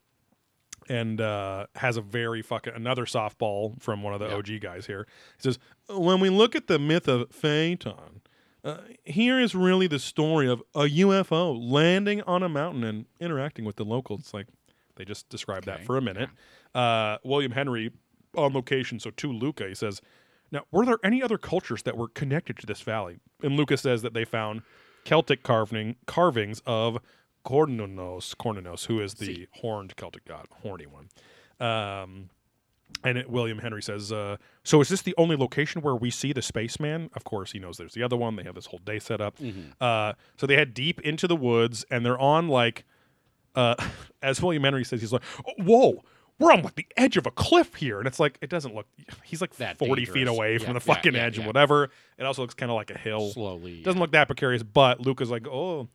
and 0.89 1.19
uh, 1.21 1.67
has 1.75 1.97
a 1.97 2.01
very 2.01 2.41
fucking 2.41 2.73
another 2.75 3.05
softball 3.05 3.81
from 3.81 4.03
one 4.03 4.13
of 4.13 4.19
the 4.19 4.27
Yeah. 4.27 4.35
OG 4.35 4.59
guys 4.61 4.85
here. 4.87 5.07
He 5.37 5.43
says, 5.43 5.59
"When 5.89 6.19
we 6.19 6.29
look 6.29 6.55
at 6.55 6.67
the 6.67 6.79
myth 6.79 7.07
of 7.07 7.31
Phaeton, 7.31 8.21
uh, 8.63 8.77
here 9.03 9.39
is 9.39 9.53
really 9.55 9.87
the 9.87 9.99
story 9.99 10.47
of 10.47 10.61
a 10.75 10.83
UFO 10.87 11.51
landing 11.53 12.21
on 12.23 12.43
a 12.43 12.49
mountain 12.49 12.83
and 12.83 13.05
interacting 13.19 13.65
with 13.65 13.75
the 13.77 13.85
locals." 13.85 14.21
It's 14.21 14.33
like 14.33 14.47
they 14.95 15.05
just 15.05 15.29
described 15.29 15.65
that 15.65 15.83
for 15.85 15.97
a 15.97 16.01
minute. 16.01 16.29
Uh, 16.75 17.17
William 17.23 17.51
Henry 17.53 17.91
on 18.35 18.53
location, 18.53 18.99
so 18.99 19.11
to 19.11 19.31
Luca, 19.31 19.67
he 19.67 19.75
says, 19.75 20.01
"Now, 20.51 20.65
were 20.71 20.85
there 20.85 20.99
any 21.03 21.21
other 21.21 21.37
cultures 21.37 21.83
that 21.83 21.97
were 21.97 22.07
connected 22.09 22.57
to 22.59 22.65
this 22.65 22.81
valley?" 22.81 23.19
And 23.41 23.55
Luca 23.57 23.77
says 23.77 24.01
that 24.01 24.13
they 24.13 24.25
found 24.25 24.61
Celtic 25.03 25.43
carving 25.43 25.97
carvings 26.07 26.61
of 26.65 26.97
Cernunnos, 27.45 28.35
Cernunnos, 28.35 28.85
who 28.85 28.99
is 29.01 29.15
the 29.15 29.25
See. 29.25 29.47
horned 29.61 29.95
Celtic 29.95 30.25
god, 30.25 30.47
horny 30.61 30.85
one. 30.85 31.09
Um, 31.59 32.29
and 33.03 33.17
it, 33.17 33.29
William 33.29 33.57
Henry 33.59 33.81
says, 33.81 34.11
uh, 34.11 34.37
"So 34.63 34.79
is 34.81 34.89
this 34.89 35.01
the 35.01 35.15
only 35.17 35.35
location 35.35 35.81
where 35.81 35.95
we 35.95 36.09
see 36.09 36.31
the 36.31 36.41
spaceman?" 36.41 37.09
Of 37.15 37.23
course, 37.23 37.51
he 37.51 37.59
knows 37.59 37.77
there's 37.77 37.93
the 37.93 38.03
other 38.03 38.15
one. 38.15 38.35
They 38.35 38.43
have 38.43 38.55
this 38.55 38.67
whole 38.67 38.79
day 38.79 38.99
set 38.99 39.19
up. 39.19 39.37
Uh, 39.81 40.13
so 40.37 40.45
they 40.47 40.55
head 40.55 40.73
deep 40.73 41.01
into 41.01 41.27
the 41.27 41.35
woods, 41.35 41.85
and 41.89 42.05
they're 42.05 42.19
on 42.19 42.47
like, 42.47 42.85
uh, 43.55 43.75
as 44.21 44.41
William 44.41 44.63
Henry 44.63 44.83
says, 44.85 45.01
he's 45.01 45.11
like, 45.11 45.23
"Oh, 45.47 45.53
"Whoa, 45.63 46.03
we're 46.39 46.51
on 46.53 46.61
like 46.61 46.75
the 46.75 46.85
edge 46.95 47.17
of 47.17 47.25
a 47.25 47.31
cliff 47.31 47.75
here," 47.75 47.97
and 47.99 48.07
it's 48.07 48.19
like 48.19 48.37
it 48.41 48.49
doesn't 48.49 48.73
look. 48.75 48.85
He's 49.23 49.41
like 49.41 49.55
That 49.57 49.77
forty 49.79 50.05
feet 50.05 50.27
away 50.27 50.53
Yeah, 50.53 50.59
from 50.59 50.67
the 50.75 50.81
yeah, 50.85 50.93
fucking 50.93 51.15
yeah, 51.15 51.23
edge 51.23 51.37
and 51.39 51.47
whatever. 51.47 51.89
It 52.17 52.23
also 52.25 52.43
looks 52.43 52.53
kind 52.53 52.71
of 52.71 52.75
like 52.75 52.91
a 52.91 52.97
hill. 52.97 53.31
Slowly. 53.31 53.81
Doesn't 53.81 53.99
look 53.99 54.11
that 54.11 54.27
precarious, 54.27 54.63
but 54.63 55.01
Luca's 55.01 55.31
like, 55.31 55.47
oh, 55.47 55.89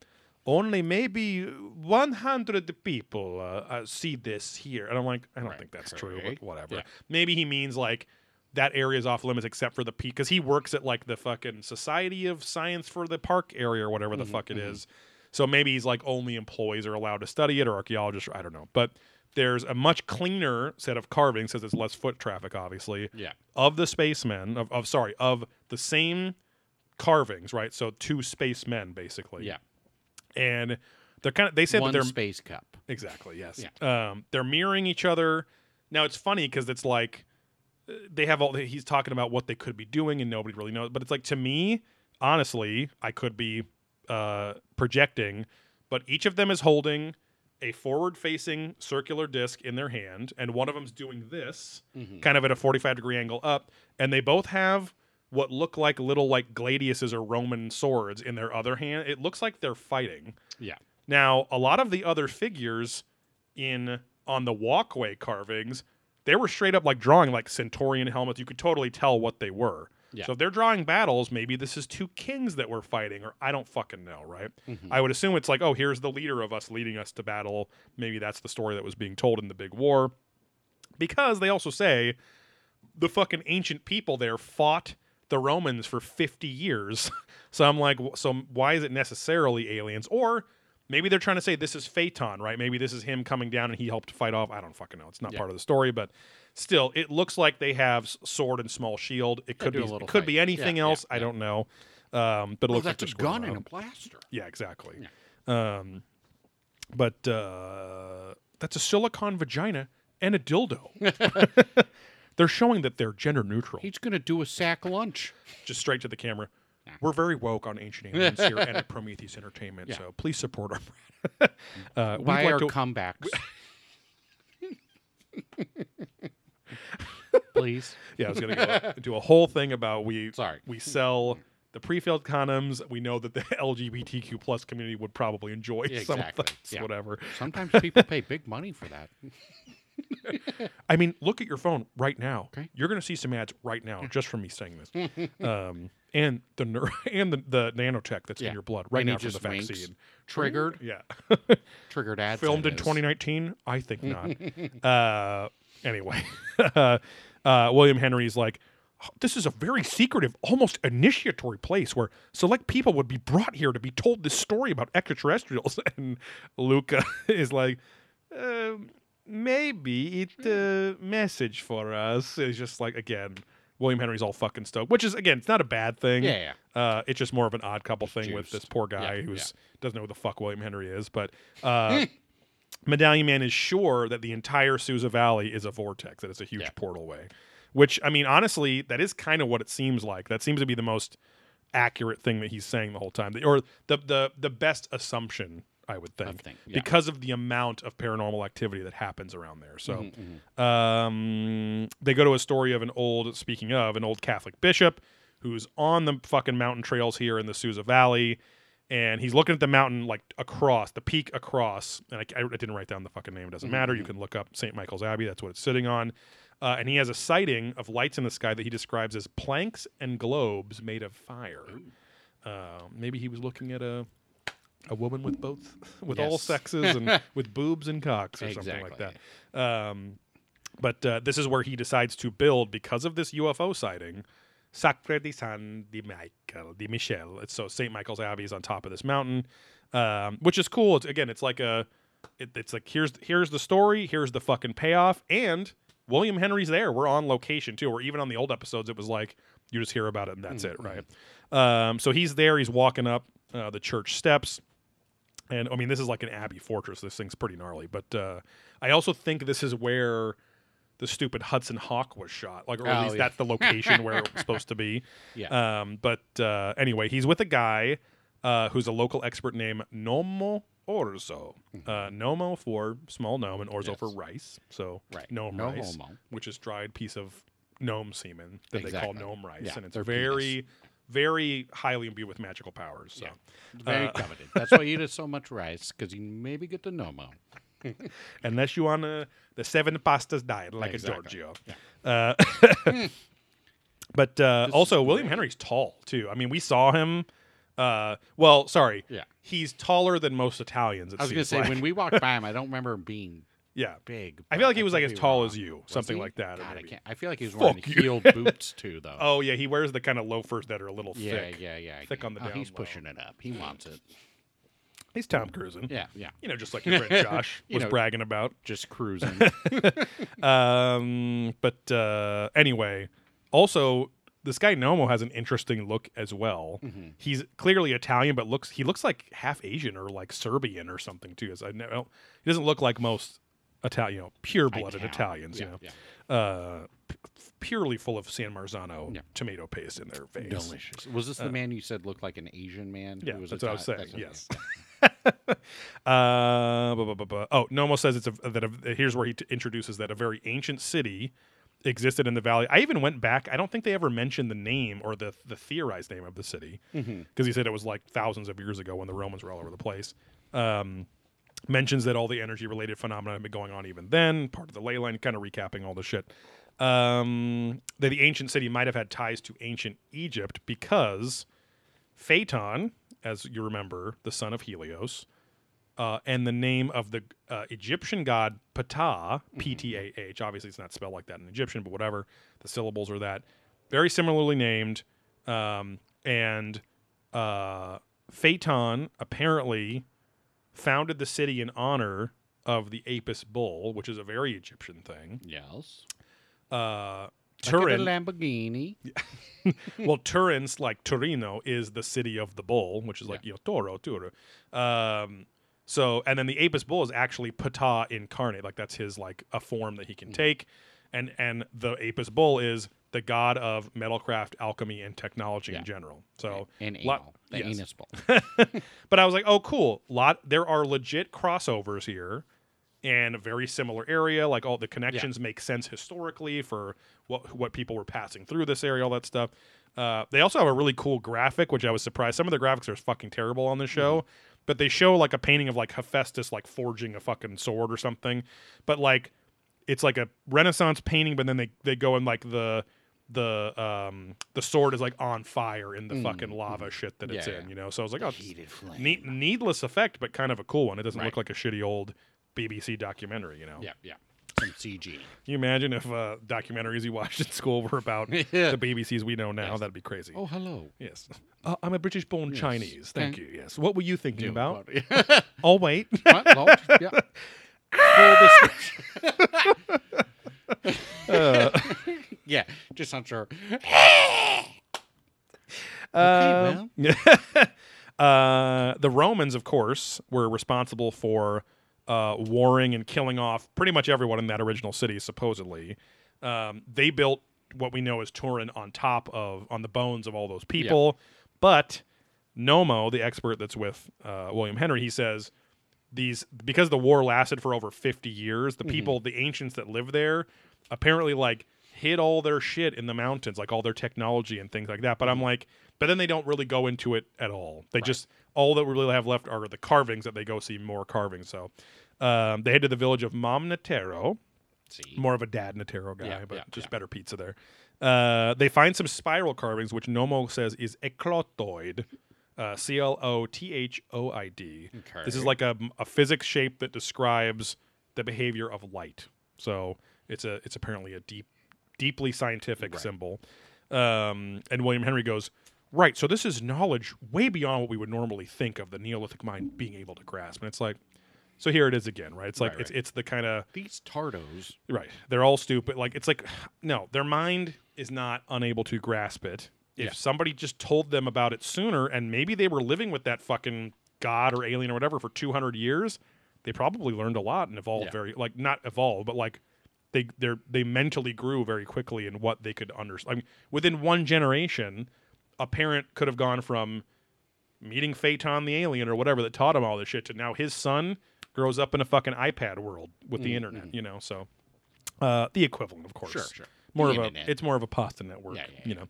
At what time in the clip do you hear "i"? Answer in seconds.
5.35-5.39, 18.35-18.41, 43.01-43.11, 73.41-73.51, 74.91-75.01, 94.51-94.59, 101.15-101.17, 128.27-128.29, 140.89-140.95, 153.67-153.79, 188.03-188.09, 195.89-195.97, 212.21-212.25, 212.39-212.47, 255.71-255.75, 258.81-258.91, 296.29-296.35, 301.19-301.23, 302.43-302.51, 304.51-304.57, 306.77-306.81, 307.05-307.13, 331.61-331.71, 343.69-343.73, 352.69-352.79, 353.51-353.57, 419.19-419.25, 431.83-431.89, 448.01-448.05, 524.31-524.49, 563.31-563.35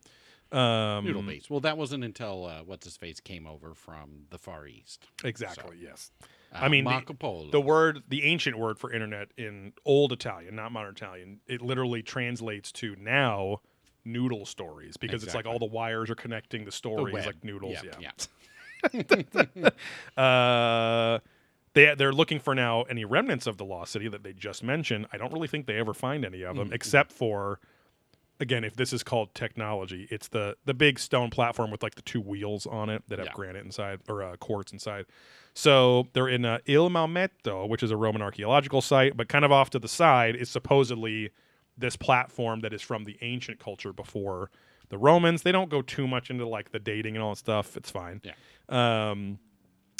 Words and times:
Um, 0.52 1.04
Noodle 1.04 1.22
base. 1.22 1.48
Well, 1.48 1.60
that 1.60 1.78
wasn't 1.78 2.02
until 2.04 2.44
uh, 2.44 2.60
what's 2.64 2.84
his 2.84 2.96
face 2.96 3.20
came 3.20 3.46
over 3.46 3.72
from 3.74 4.24
the 4.30 4.38
Far 4.38 4.66
East. 4.66 5.06
Exactly. 5.24 5.78
Yes. 5.80 6.10
I 6.52 6.68
mean, 6.68 6.84
the- 6.84 6.90
Marco 6.90 7.14
Polo. 7.14 7.50
The 7.50 7.60
word, 7.60 8.02
the 8.08 8.24
ancient 8.24 8.58
word 8.58 8.78
for 8.78 8.92
internet 8.92 9.28
in 9.36 9.72
old 9.84 10.12
Italian, 10.12 10.56
not 10.56 10.72
modern 10.72 10.92
Italian, 10.94 11.40
it 11.46 11.60
literally 11.62 12.02
translates 12.02 12.72
to 12.72 12.96
now 12.98 13.60
noodle 14.04 14.46
stories 14.46 14.96
because 14.96 15.22
it's 15.22 15.34
like 15.34 15.44
Exactly. 15.44 15.52
all 15.52 15.58
the 15.58 15.72
wires 15.74 16.10
are 16.10 16.14
connecting 16.14 16.60
the 16.62 16.66
The 16.66 16.72
stories 16.72 17.12
web. 17.14 17.26
like 17.26 17.44
noodles. 17.44 17.76
Yeah, 17.84 17.92
yeah. 18.00 18.10
Uh, 20.16 21.18
they 21.74 21.94
they're 21.94 22.12
looking 22.12 22.40
for 22.40 22.54
now 22.54 22.82
any 22.84 23.04
remnants 23.04 23.46
of 23.46 23.56
the 23.56 23.64
lost 23.64 23.92
city 23.92 24.08
that 24.08 24.22
they 24.22 24.32
just 24.32 24.62
mentioned. 24.64 25.06
I 25.12 25.18
don't 25.18 25.32
really 25.32 25.48
think 25.48 25.66
they 25.66 25.76
ever 25.76 25.94
find 25.94 26.24
any 26.24 26.42
of 26.42 26.56
them, 26.56 26.66
Mm-hmm. 26.66 26.74
except 26.74 27.12
for 27.12 27.60
again, 28.40 28.64
if 28.64 28.74
this 28.74 28.92
is 28.92 29.02
called 29.02 29.34
technology, 29.34 30.08
it's 30.10 30.28
the 30.28 30.56
the 30.64 30.74
big 30.74 30.98
stone 30.98 31.30
platform 31.30 31.70
with 31.70 31.82
like 31.82 31.94
the 31.94 32.02
two 32.02 32.20
wheels 32.20 32.66
on 32.66 32.88
it 32.90 33.02
that 33.08 33.18
have 33.18 33.28
Yeah. 33.28 33.32
granite 33.34 33.64
inside 33.64 34.00
or 34.08 34.22
uh, 34.22 34.36
quartz 34.36 34.72
inside. 34.72 35.04
So 35.54 36.08
they're 36.12 36.28
in 36.28 36.44
uh, 36.44 36.58
Il 36.66 36.88
Maometto, 36.90 37.68
which 37.68 37.82
is 37.82 37.90
a 37.90 37.96
Roman 37.96 38.22
archaeological 38.22 38.80
site, 38.80 39.16
but 39.16 39.28
kind 39.28 39.44
of 39.44 39.52
off 39.52 39.70
to 39.70 39.78
the 39.78 39.88
side 39.88 40.36
is 40.36 40.48
supposedly 40.48 41.30
this 41.76 41.96
platform 41.96 42.60
that 42.60 42.72
is 42.72 42.82
from 42.82 43.04
the 43.04 43.16
ancient 43.22 43.58
culture 43.58 43.92
before 43.92 44.50
the 44.90 44.98
Romans. 44.98 45.42
They 45.42 45.52
don't 45.52 45.70
go 45.70 45.82
too 45.82 46.06
much 46.06 46.30
into 46.30 46.46
like 46.46 46.72
the 46.72 46.78
dating 46.78 47.16
and 47.16 47.22
all 47.22 47.30
that 47.30 47.38
stuff. 47.38 47.76
It's 47.76 47.90
fine. 47.90 48.20
Yeah. 48.22 48.32
Um, 48.68 49.38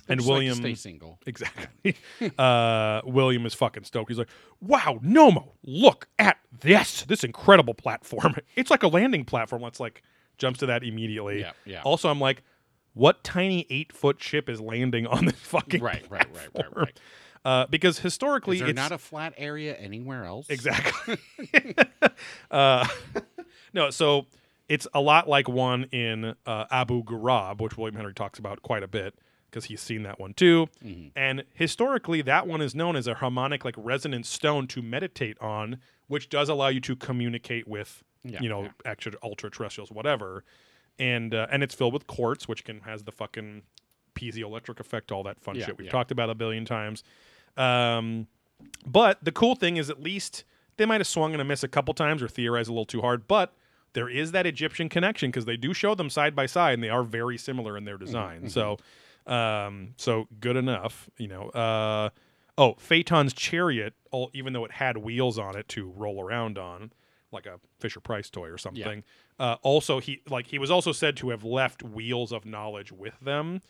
and 0.08 0.18
Just 0.18 0.28
like 0.28 0.34
William 0.36 0.54
stay 0.56 0.74
single. 0.74 1.18
Exactly. 1.26 1.94
uh, 2.38 3.00
William 3.04 3.46
is 3.46 3.54
fucking 3.54 3.84
stoked. 3.84 4.10
He's 4.10 4.18
like, 4.18 4.30
"Wow, 4.60 4.98
Nomo, 5.04 5.52
look 5.62 6.08
at 6.18 6.38
this! 6.60 7.04
This 7.04 7.22
incredible 7.22 7.74
platform. 7.74 8.34
It's 8.56 8.70
like 8.70 8.82
a 8.82 8.88
landing 8.88 9.24
platform." 9.24 9.62
Let's 9.62 9.78
like 9.78 10.02
jumps 10.36 10.58
to 10.60 10.66
that 10.66 10.82
immediately. 10.82 11.40
Yeah, 11.40 11.52
yeah. 11.64 11.82
Also, 11.82 12.08
I'm 12.08 12.18
like, 12.20 12.42
"What 13.00 13.24
tiny 13.24 13.66
eight 13.70 13.92
foot 13.92 14.22
ship 14.22 14.48
is 14.48 14.60
landing 14.60 15.06
on 15.06 15.24
this 15.24 15.34
fucking 15.40 15.82
Right, 15.82 16.04
right, 16.10 16.26
right, 16.26 16.28
right, 16.34 16.52
platform?" 16.52 16.84
right. 16.84 17.00
Uh, 17.42 17.66
because 17.70 17.98
historically, 18.00 18.56
Is 18.56 18.60
there 18.60 18.68
it's 18.68 18.76
not 18.76 18.92
a 18.92 18.98
flat 18.98 19.32
area 19.38 19.74
anywhere 19.74 20.24
else? 20.24 20.46
Exactly. 20.50 21.16
uh, 22.50 22.86
no, 23.72 23.88
so 23.88 24.26
it's 24.68 24.86
a 24.92 25.00
lot 25.00 25.26
like 25.26 25.48
one 25.48 25.84
in 25.84 26.34
uh, 26.44 26.64
Abu 26.70 27.02
Ghurab, 27.02 27.60
which 27.60 27.78
William 27.78 27.96
Henry 27.96 28.12
talks 28.12 28.38
about 28.38 28.60
quite 28.60 28.82
a 28.82 28.88
bit 28.88 29.14
because 29.50 29.64
he's 29.64 29.80
seen 29.80 30.02
that 30.02 30.20
one 30.20 30.34
too. 30.34 30.68
Mm-hmm. 30.84 31.08
And 31.16 31.44
historically, 31.54 32.20
that 32.22 32.46
one 32.46 32.60
is 32.60 32.74
known 32.74 32.94
as 32.94 33.06
a 33.06 33.14
harmonic, 33.14 33.64
like 33.64 33.74
resonance 33.78 34.28
stone 34.28 34.66
to 34.68 34.82
meditate 34.82 35.38
on, 35.40 35.78
which 36.08 36.28
does 36.28 36.50
allow 36.50 36.68
you 36.68 36.80
to 36.80 36.94
communicate 36.94 37.66
with, 37.66 38.04
Yeah, 38.22 38.40
you 38.42 38.50
know, 38.50 38.64
yeah. 38.64 38.70
extra 38.84 39.12
ultra 39.22 39.50
terrestrials, 39.50 39.90
whatever. 39.90 40.44
And 41.00 41.34
uh, 41.34 41.46
and 41.50 41.62
it's 41.62 41.74
filled 41.74 41.94
with 41.94 42.06
quartz, 42.06 42.46
which 42.46 42.64
can 42.64 42.80
has 42.80 43.02
the 43.04 43.12
fucking 43.12 43.62
piezoelectric 44.14 44.80
effect, 44.80 45.10
all 45.10 45.22
that 45.24 45.40
fun 45.40 45.56
Yeah, 45.56 45.66
shit 45.66 45.78
we've 45.78 45.86
yeah. 45.86 45.90
talked 45.90 46.10
about 46.10 46.30
a 46.30 46.34
billion 46.34 46.64
times. 46.64 47.02
Um, 47.56 48.26
but 48.86 49.24
the 49.24 49.32
cool 49.32 49.54
thing 49.54 49.78
is, 49.78 49.88
at 49.88 50.02
least 50.02 50.44
they 50.76 50.84
might 50.86 51.00
have 51.00 51.06
swung 51.06 51.32
and 51.32 51.40
a 51.40 51.44
miss 51.44 51.62
a 51.62 51.68
couple 51.68 51.94
times 51.94 52.22
or 52.22 52.28
theorized 52.28 52.68
a 52.68 52.72
little 52.72 52.84
too 52.84 53.00
hard, 53.00 53.26
but 53.26 53.54
there 53.92 54.08
is 54.08 54.32
that 54.32 54.46
Egyptian 54.46 54.88
connection 54.88 55.30
because 55.30 55.46
they 55.46 55.56
do 55.56 55.74
show 55.74 55.94
them 55.94 56.10
side 56.10 56.36
by 56.36 56.46
side 56.46 56.74
and 56.74 56.82
they 56.82 56.90
are 56.90 57.02
very 57.02 57.38
similar 57.38 57.76
in 57.76 57.84
their 57.84 57.98
design. 57.98 58.48
So, 58.48 58.76
um, 59.26 59.94
so 59.96 60.28
good 60.40 60.56
enough, 60.56 61.08
you 61.16 61.28
know. 61.28 61.48
Uh, 61.48 62.10
oh, 62.56 62.74
Phaeton's 62.74 63.32
chariot, 63.32 63.94
all, 64.10 64.30
even 64.32 64.52
though 64.52 64.64
it 64.64 64.72
had 64.72 64.98
wheels 64.98 65.38
on 65.38 65.56
it 65.56 65.66
to 65.68 65.90
roll 65.96 66.22
around 66.22 66.58
on, 66.58 66.92
like 67.32 67.46
a 67.46 67.58
Fisher 67.78 68.00
Price 68.00 68.28
toy 68.30 68.48
or 68.48 68.58
something. 68.58 69.02
Uh, 69.40 69.56
also, 69.62 69.98
he 70.00 70.20
like 70.28 70.46
he 70.48 70.58
was 70.58 70.70
also 70.70 70.92
said 70.92 71.16
to 71.16 71.30
have 71.30 71.42
left 71.42 71.82
wheels 71.82 72.30
of 72.30 72.44
knowledge 72.44 72.92
with 72.92 73.18
them. 73.20 73.60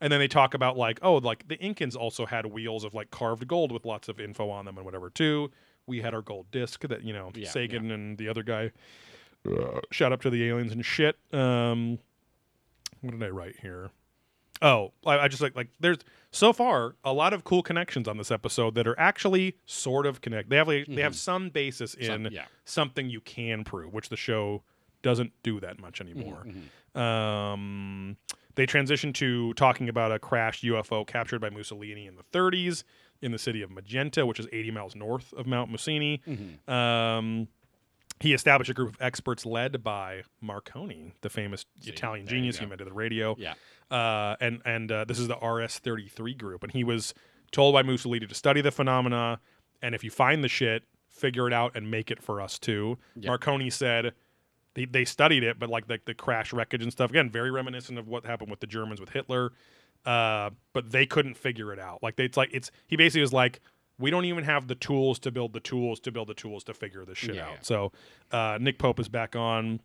And 0.00 0.12
then 0.12 0.20
they 0.20 0.28
talk 0.28 0.54
about 0.54 0.76
like, 0.78 0.98
oh, 1.02 1.16
like 1.16 1.46
the 1.48 1.56
Incans 1.58 1.94
also 1.96 2.24
had 2.24 2.46
wheels 2.46 2.82
of 2.84 2.94
like 2.94 3.10
carved 3.10 3.46
gold 3.46 3.70
with 3.70 3.84
lots 3.84 4.08
of 4.08 4.18
info 4.20 4.48
on 4.48 4.64
them 4.64 4.76
and 4.78 4.84
whatever 4.84 5.10
too. 5.10 5.50
We 5.86 6.00
had 6.00 6.14
our 6.14 6.22
gold 6.22 6.50
disc 6.50 6.80
that 6.88 7.02
you 7.04 7.12
know 7.12 7.30
Yeah, 7.34 7.48
Sagan 7.50 7.90
and 7.90 8.16
the 8.16 8.28
other 8.28 8.42
guy 8.42 8.70
shout 9.90 10.12
up 10.12 10.20
to 10.22 10.30
the 10.30 10.46
aliens 10.48 10.72
and 10.72 10.84
shit. 10.84 11.16
Um, 11.32 11.98
what 13.00 13.12
did 13.12 13.22
I 13.22 13.28
write 13.28 13.56
here? 13.60 13.90
Oh, 14.60 14.92
I, 15.06 15.18
I 15.20 15.28
just 15.28 15.40
like 15.42 15.54
like 15.54 15.68
there's 15.78 15.98
so 16.30 16.52
far 16.52 16.94
a 17.04 17.12
lot 17.12 17.32
of 17.32 17.44
cool 17.44 17.62
connections 17.62 18.08
on 18.08 18.18
this 18.18 18.30
episode 18.30 18.74
that 18.74 18.86
are 18.86 18.98
actually 18.98 19.56
sort 19.66 20.04
of 20.06 20.20
connect. 20.20 20.50
They 20.50 20.56
have 20.56 20.68
like, 20.68 20.86
they 20.86 21.02
have 21.02 21.14
some 21.16 21.48
basis 21.50 21.94
in 21.94 22.06
Mm-hmm. 22.08 22.24
Some- 22.24 22.32
yeah. 22.32 22.44
something 22.64 23.08
you 23.10 23.20
can 23.20 23.64
prove, 23.64 23.92
which 23.94 24.08
the 24.08 24.16
show 24.16 24.62
doesn't 25.02 25.32
do 25.42 25.60
that 25.60 25.80
much 25.80 26.00
Mm-hmm, 26.00 26.18
anymore. 26.18 26.46
Um, 26.94 28.16
they 28.54 28.66
transition 28.66 29.12
to 29.14 29.54
talking 29.54 29.88
about 29.88 30.10
a 30.10 30.18
crashed 30.18 30.64
UFO 30.64 31.06
captured 31.06 31.40
by 31.40 31.50
Mussolini 31.50 32.06
in 32.06 32.16
the 32.16 32.24
30s 32.32 32.82
in 33.22 33.32
the 33.32 33.38
city 33.38 33.62
of 33.62 33.70
Magenta, 33.70 34.26
which 34.26 34.40
is 34.40 34.46
80 34.52 34.70
miles 34.72 34.96
north 34.96 35.32
of 35.34 35.46
Mount 35.46 35.70
Musinè. 35.70 36.20
Mm-hmm. 36.24 36.70
Um, 36.70 37.48
he 38.20 38.34
established 38.34 38.70
a 38.70 38.74
group 38.74 38.88
of 38.88 38.96
experts 39.00 39.46
led 39.46 39.82
by 39.84 40.22
Marconi, 40.40 41.14
the 41.20 41.30
famous 41.30 41.66
Italian 41.84 42.26
genius 42.26 42.58
he 42.58 42.64
invented 42.64 42.88
the 42.88 42.92
radio. 42.92 43.36
Yeah. 43.38 43.54
Uh, 43.90 44.36
and 44.40 44.60
and 44.64 44.90
uh, 44.90 45.04
this 45.04 45.18
is 45.18 45.28
the 45.28 45.36
RS-33 45.36 46.36
group, 46.36 46.62
and 46.62 46.72
he 46.72 46.82
was 46.84 47.14
told 47.52 47.74
by 47.74 47.82
Mussolini 47.82 48.26
to 48.26 48.34
study 48.34 48.60
the 48.60 48.72
phenomena, 48.72 49.40
and 49.80 49.94
if 49.94 50.02
you 50.02 50.10
find 50.10 50.42
the 50.42 50.48
shit, 50.48 50.82
figure 51.08 51.46
it 51.46 51.52
out 51.52 51.76
and 51.76 51.90
make 51.90 52.10
it 52.10 52.22
for 52.22 52.40
us 52.40 52.58
too. 52.58 52.98
Yeah. 53.14 53.28
Marconi 53.28 53.70
said 53.70 54.14
they, 54.78 54.84
they 54.86 55.04
studied 55.04 55.42
it, 55.42 55.58
but 55.58 55.68
like 55.68 55.86
the, 55.88 55.98
the 56.06 56.14
crash 56.14 56.52
wreckage 56.52 56.82
and 56.82 56.92
stuff 56.92 57.10
again, 57.10 57.28
very 57.30 57.50
reminiscent 57.50 57.98
of 57.98 58.06
what 58.08 58.24
happened 58.24 58.50
with 58.50 58.60
the 58.60 58.66
Germans 58.66 59.00
with 59.00 59.10
Hitler. 59.10 59.52
Uh, 60.06 60.50
but 60.72 60.90
they 60.92 61.04
couldn't 61.04 61.36
figure 61.36 61.72
it 61.72 61.78
out. 61.78 62.02
Like 62.02 62.16
they, 62.16 62.24
it's 62.24 62.36
like 62.36 62.50
it's 62.52 62.70
he 62.86 62.96
basically 62.96 63.20
was 63.22 63.32
like, 63.32 63.60
we 63.98 64.10
don't 64.12 64.24
even 64.26 64.44
have 64.44 64.68
the 64.68 64.76
tools 64.76 65.18
to 65.20 65.30
build 65.32 65.52
the 65.52 65.60
tools 65.60 65.98
to 66.00 66.12
build 66.12 66.28
the 66.28 66.34
tools 66.34 66.62
to 66.64 66.74
figure 66.74 67.04
this 67.04 67.18
shit 67.18 67.34
Yeah, 67.34 67.46
out. 67.46 67.50
yeah. 67.54 67.58
So 67.62 67.92
uh, 68.30 68.58
Nick 68.60 68.78
Pope 68.78 69.00
is 69.00 69.08
back 69.08 69.34
on 69.34 69.80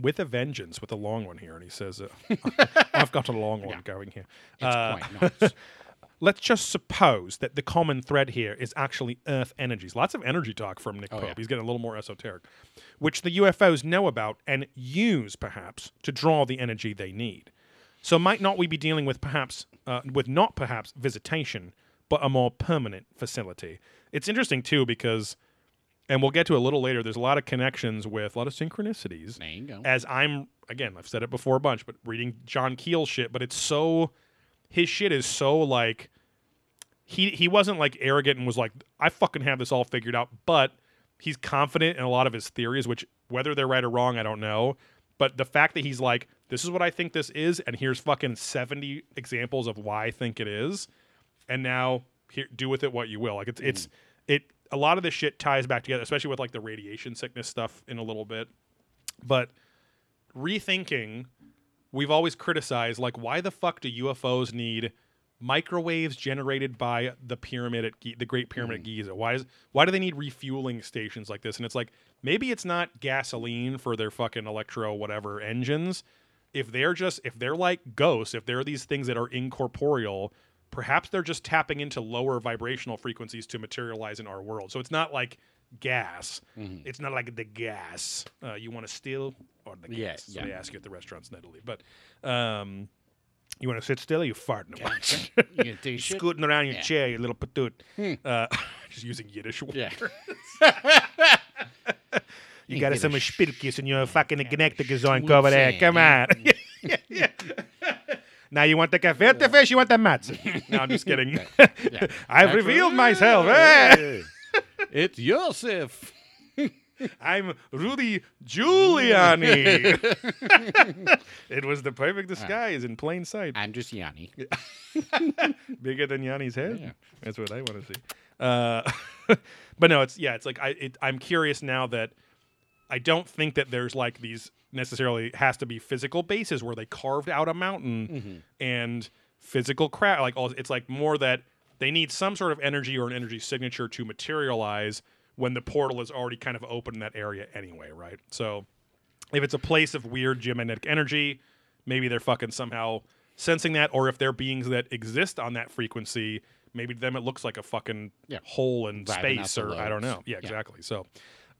with 0.00 0.18
a 0.18 0.24
vengeance 0.24 0.80
with 0.80 0.90
a 0.92 0.96
long 0.96 1.24
one 1.24 1.38
here, 1.38 1.54
and 1.54 1.62
he 1.62 1.70
says, 1.70 2.00
uh, 2.00 2.08
"I've 2.94 3.12
got 3.12 3.28
a 3.28 3.32
long 3.32 3.62
one 3.62 3.80
going 3.84 4.10
here." 4.10 4.26
It's 4.60 4.64
Uh, 4.74 4.98
quite 4.98 5.32
nice. 5.40 5.52
let's 6.20 6.40
just 6.40 6.68
suppose 6.70 7.38
that 7.38 7.54
the 7.56 7.62
common 7.62 8.02
thread 8.02 8.30
here 8.30 8.52
is 8.54 8.72
actually 8.76 9.18
Earth 9.26 9.54
energies. 9.58 9.94
Lots 9.94 10.14
of 10.14 10.22
energy 10.24 10.52
talk 10.54 10.80
from 10.80 10.98
Nick 10.98 11.12
Oh, 11.12 11.18
Pope. 11.18 11.28
yeah. 11.28 11.34
He's 11.36 11.46
getting 11.46 11.62
a 11.62 11.66
little 11.66 11.80
more 11.80 11.96
esoteric, 11.96 12.44
which 12.98 13.22
the 13.22 13.36
UFOs 13.38 13.84
know 13.84 14.06
about 14.06 14.38
and 14.46 14.66
use 14.74 15.36
perhaps 15.36 15.92
to 16.02 16.12
draw 16.12 16.44
the 16.44 16.58
energy 16.58 16.92
they 16.92 17.12
need. 17.12 17.50
So 18.02 18.18
might 18.18 18.40
not 18.40 18.58
we 18.58 18.66
be 18.66 18.76
dealing 18.76 19.04
with 19.06 19.20
perhaps 19.20 19.66
uh, 19.86 20.00
with 20.12 20.28
not 20.28 20.54
perhaps 20.56 20.92
visitation, 20.96 21.72
but 22.08 22.24
a 22.24 22.28
more 22.28 22.50
permanent 22.50 23.06
facility? 23.16 23.78
It's 24.12 24.28
interesting 24.28 24.62
too 24.62 24.86
because, 24.86 25.36
and 26.08 26.22
we'll 26.22 26.30
get 26.30 26.46
to 26.46 26.56
a 26.56 26.58
little 26.58 26.80
later. 26.80 27.02
There's 27.02 27.16
a 27.16 27.20
lot 27.20 27.38
of 27.38 27.44
connections 27.44 28.06
with 28.06 28.36
a 28.36 28.38
lot 28.38 28.46
of 28.46 28.54
synchronicities 28.54 29.38
there 29.38 29.48
you 29.48 29.64
go. 29.64 29.82
as 29.84 30.04
I'm 30.08 30.46
again, 30.68 30.94
I've 30.96 31.08
said 31.08 31.22
it 31.22 31.30
before 31.30 31.56
a 31.56 31.60
bunch, 31.60 31.84
but 31.86 31.96
reading 32.04 32.34
John 32.44 32.76
Keel 32.76 33.04
shit, 33.06 33.32
but 33.32 33.42
it's 33.42 33.56
so 33.56 34.10
his 34.68 34.88
shit 34.88 35.12
is 35.12 35.26
so 35.26 35.58
like 35.58 36.10
he 37.04 37.30
he 37.30 37.48
wasn't 37.48 37.78
like 37.78 37.96
arrogant 38.00 38.38
and 38.38 38.46
was 38.46 38.58
like 38.58 38.72
I 39.00 39.08
fucking 39.08 39.42
have 39.42 39.58
this 39.58 39.72
all 39.72 39.84
figured 39.84 40.14
out, 40.14 40.28
but 40.46 40.72
he's 41.18 41.36
confident 41.36 41.96
in 41.96 42.04
a 42.04 42.08
lot 42.08 42.26
of 42.26 42.32
his 42.32 42.48
theories, 42.48 42.86
which 42.86 43.04
whether 43.28 43.54
they're 43.54 43.66
right 43.68 43.84
or 43.84 43.90
wrong, 43.90 44.18
I 44.18 44.22
don't 44.22 44.40
know. 44.40 44.76
But 45.18 45.36
the 45.36 45.44
fact 45.44 45.74
that 45.74 45.84
he's 45.84 46.00
like, 46.00 46.28
this 46.48 46.64
is 46.64 46.70
what 46.70 46.80
I 46.80 46.90
think 46.90 47.12
this 47.12 47.30
is, 47.30 47.60
and 47.60 47.74
here's 47.74 47.98
fucking 47.98 48.36
70 48.36 49.02
examples 49.16 49.66
of 49.66 49.76
why 49.76 50.06
I 50.06 50.10
think 50.12 50.38
it 50.38 50.46
is, 50.46 50.86
and 51.48 51.62
now 51.62 52.04
here 52.30 52.46
do 52.54 52.68
with 52.68 52.84
it 52.84 52.92
what 52.92 53.08
you 53.08 53.20
will. 53.20 53.36
Like 53.36 53.48
it's 53.48 53.60
it's 53.60 53.86
mm. 53.86 53.90
it 54.28 54.42
a 54.70 54.76
lot 54.76 54.98
of 54.98 55.02
this 55.02 55.14
shit 55.14 55.38
ties 55.38 55.66
back 55.66 55.82
together, 55.84 56.02
especially 56.02 56.30
with 56.30 56.38
like 56.38 56.52
the 56.52 56.60
radiation 56.60 57.14
sickness 57.14 57.48
stuff 57.48 57.82
in 57.88 57.98
a 57.98 58.02
little 58.02 58.24
bit. 58.24 58.48
But 59.24 59.50
rethinking, 60.36 61.26
we've 61.92 62.10
always 62.10 62.34
criticized 62.34 62.98
like 62.98 63.18
why 63.18 63.40
the 63.40 63.50
fuck 63.50 63.80
do 63.80 63.90
UFOs 64.04 64.52
need 64.52 64.92
microwaves 65.40 66.16
generated 66.16 66.76
by 66.76 67.12
the 67.24 67.36
pyramid 67.36 67.84
at 67.84 68.00
Gi- 68.00 68.16
the 68.18 68.26
Great 68.26 68.50
Pyramid 68.50 68.76
at 68.76 68.82
mm. 68.82 68.84
Giza? 68.84 69.14
Why 69.14 69.34
is 69.34 69.46
why 69.72 69.84
do 69.84 69.90
they 69.90 69.98
need 69.98 70.16
refueling 70.16 70.82
stations 70.82 71.28
like 71.30 71.42
this? 71.42 71.56
And 71.56 71.66
it's 71.66 71.74
like 71.74 71.92
maybe 72.22 72.50
it's 72.50 72.64
not 72.64 73.00
gasoline 73.00 73.78
for 73.78 73.96
their 73.96 74.10
fucking 74.10 74.46
electro 74.46 74.94
whatever 74.94 75.40
engines. 75.40 76.02
If 76.52 76.72
they're 76.72 76.94
just 76.94 77.20
if 77.24 77.38
they're 77.38 77.56
like 77.56 77.80
ghosts, 77.94 78.34
if 78.34 78.44
they're 78.46 78.64
these 78.64 78.84
things 78.84 79.06
that 79.06 79.16
are 79.16 79.28
incorporeal, 79.28 80.32
perhaps 80.70 81.08
they're 81.08 81.22
just 81.22 81.44
tapping 81.44 81.80
into 81.80 82.00
lower 82.00 82.40
vibrational 82.40 82.96
frequencies 82.96 83.46
to 83.48 83.58
materialize 83.58 84.20
in 84.20 84.26
our 84.26 84.42
world. 84.42 84.72
So 84.72 84.80
it's 84.80 84.90
not 84.90 85.12
like 85.12 85.38
gas. 85.80 86.40
It's 86.56 87.00
not 87.00 87.12
like 87.12 87.34
the 87.36 87.44
gas 87.44 88.24
uh, 88.42 88.54
you 88.54 88.70
want 88.70 88.86
to 88.86 88.92
steal 88.92 89.34
or 89.64 89.74
the 89.80 89.94
Yeah, 89.94 90.08
gas. 90.12 90.28
yeah. 90.28 90.42
So 90.42 90.46
they 90.48 90.52
ask 90.54 90.72
you 90.72 90.78
at 90.78 90.82
the 90.82 90.90
restaurants 90.90 91.30
Natalie. 91.30 91.60
But 91.64 91.82
um, 92.28 92.88
you 93.60 93.68
want 93.68 93.80
to 93.80 93.86
sit 93.86 93.98
still 93.98 94.22
or 94.22 94.24
you 94.24 94.34
farting 94.34 94.80
a 94.80 94.84
bunch? 94.84 95.32
you 95.64 95.76
do? 95.82 95.98
Scooting 95.98 96.44
around 96.44 96.66
your 96.66 96.74
Yeah. 96.76 96.80
chair, 96.82 97.08
you 97.08 97.18
little 97.18 97.36
patoot. 97.36 97.72
Uh, 98.24 98.46
just 98.88 99.04
using 99.04 99.28
Yiddish. 99.28 99.62
Yeah. 99.72 99.90
You 102.70 102.78
got 102.80 102.94
some 102.98 103.12
spilkis 103.12 103.78
and 103.78 103.88
you're 103.88 104.04
fucking 104.04 104.38
Gnechtegezoink 104.40 105.30
over 105.30 105.48
there. 105.48 105.72
Come 105.80 105.96
on. 105.96 106.26
now 108.50 108.64
you 108.64 108.76
want 108.76 108.90
the 108.90 108.98
gefilte 108.98 109.50
fish, 109.50 109.70
you 109.70 109.78
want 109.78 109.88
the 109.88 109.96
mats. 109.96 110.30
no, 110.68 110.78
I'm 110.80 110.90
just 110.90 111.06
kidding. 111.06 111.38
Yeah. 111.58 112.08
I've 112.28 112.52
revealed 112.52 112.92
myself. 112.92 113.46
It's 114.92 115.18
Joseph. 115.18 116.12
I'm 117.20 117.54
Rudy 117.72 118.22
Giuliani. 118.44 119.98
it 121.48 121.64
was 121.64 121.82
the 121.82 121.92
perfect 121.92 122.28
disguise 122.28 122.84
in 122.84 122.96
plain 122.96 123.24
sight. 123.24 123.52
I'm 123.56 123.72
just 123.72 123.92
Yanni. 123.92 124.32
Bigger 125.82 126.06
than 126.06 126.22
Yanni's 126.22 126.54
head. 126.54 126.78
Yeah. 126.80 126.90
That's 127.22 127.38
what 127.38 127.52
I 127.52 127.58
want 127.58 127.86
to 127.86 127.94
see. 127.94 128.00
Uh, 128.40 128.82
but 129.78 129.90
no, 129.90 130.02
it's 130.02 130.18
yeah, 130.18 130.34
it's 130.34 130.46
like 130.46 130.58
I 130.60 130.68
it, 130.70 130.98
I'm 131.02 131.18
curious 131.18 131.62
now 131.62 131.86
that 131.88 132.12
I 132.90 132.98
don't 132.98 133.28
think 133.28 133.54
that 133.54 133.70
there's 133.70 133.94
like 133.94 134.20
these 134.20 134.50
necessarily 134.72 135.30
has 135.34 135.56
to 135.58 135.66
be 135.66 135.78
physical 135.78 136.22
bases 136.22 136.62
where 136.62 136.74
they 136.74 136.86
carved 136.86 137.28
out 137.28 137.48
a 137.48 137.54
mountain 137.54 138.42
and 138.60 139.08
physical 139.40 139.88
craft. 139.88 140.20
Like 140.20 140.36
all, 140.36 140.50
it's 140.52 140.70
like 140.70 140.88
more 140.88 141.16
that 141.18 141.42
they 141.78 141.90
need 141.90 142.10
some 142.12 142.36
sort 142.36 142.52
of 142.52 142.60
energy 142.60 142.98
or 142.98 143.06
an 143.08 143.12
energy 143.12 143.38
signature 143.38 143.88
to 143.88 144.04
materialize 144.04 145.02
when 145.36 145.54
the 145.54 145.60
portal 145.60 146.00
is 146.00 146.10
already 146.10 146.36
kind 146.36 146.56
of 146.56 146.64
open 146.64 146.94
in 146.94 147.00
that 147.00 147.12
area 147.14 147.46
anyway, 147.54 147.90
right? 147.90 148.18
So 148.30 148.66
if 149.32 149.42
it's 149.44 149.54
a 149.54 149.58
place 149.58 149.94
of 149.94 150.04
weird 150.06 150.40
geomagnetic 150.40 150.86
energy, 150.86 151.40
maybe 151.86 152.08
they're 152.08 152.18
fucking 152.20 152.50
somehow 152.50 153.02
sensing 153.36 153.72
that, 153.74 153.90
or 153.92 154.08
if 154.08 154.18
they're 154.18 154.32
beings 154.32 154.68
that 154.68 154.86
exist 154.90 155.38
on 155.38 155.52
that 155.52 155.70
frequency, 155.70 156.40
maybe 156.74 156.92
to 156.94 156.98
them 157.00 157.14
it 157.14 157.20
looks 157.20 157.44
like 157.44 157.56
a 157.56 157.62
fucking 157.62 158.10
Yeah. 158.26 158.38
hole 158.42 158.88
in 158.88 159.02
out 159.08 159.10
space, 159.20 159.56
or 159.56 159.74
I 159.74 159.88
don't 159.88 160.02
know. 160.02 160.22
Yeah, 160.26 160.34
Yeah. 160.34 160.38
exactly. 160.38 160.82
So, 160.82 161.06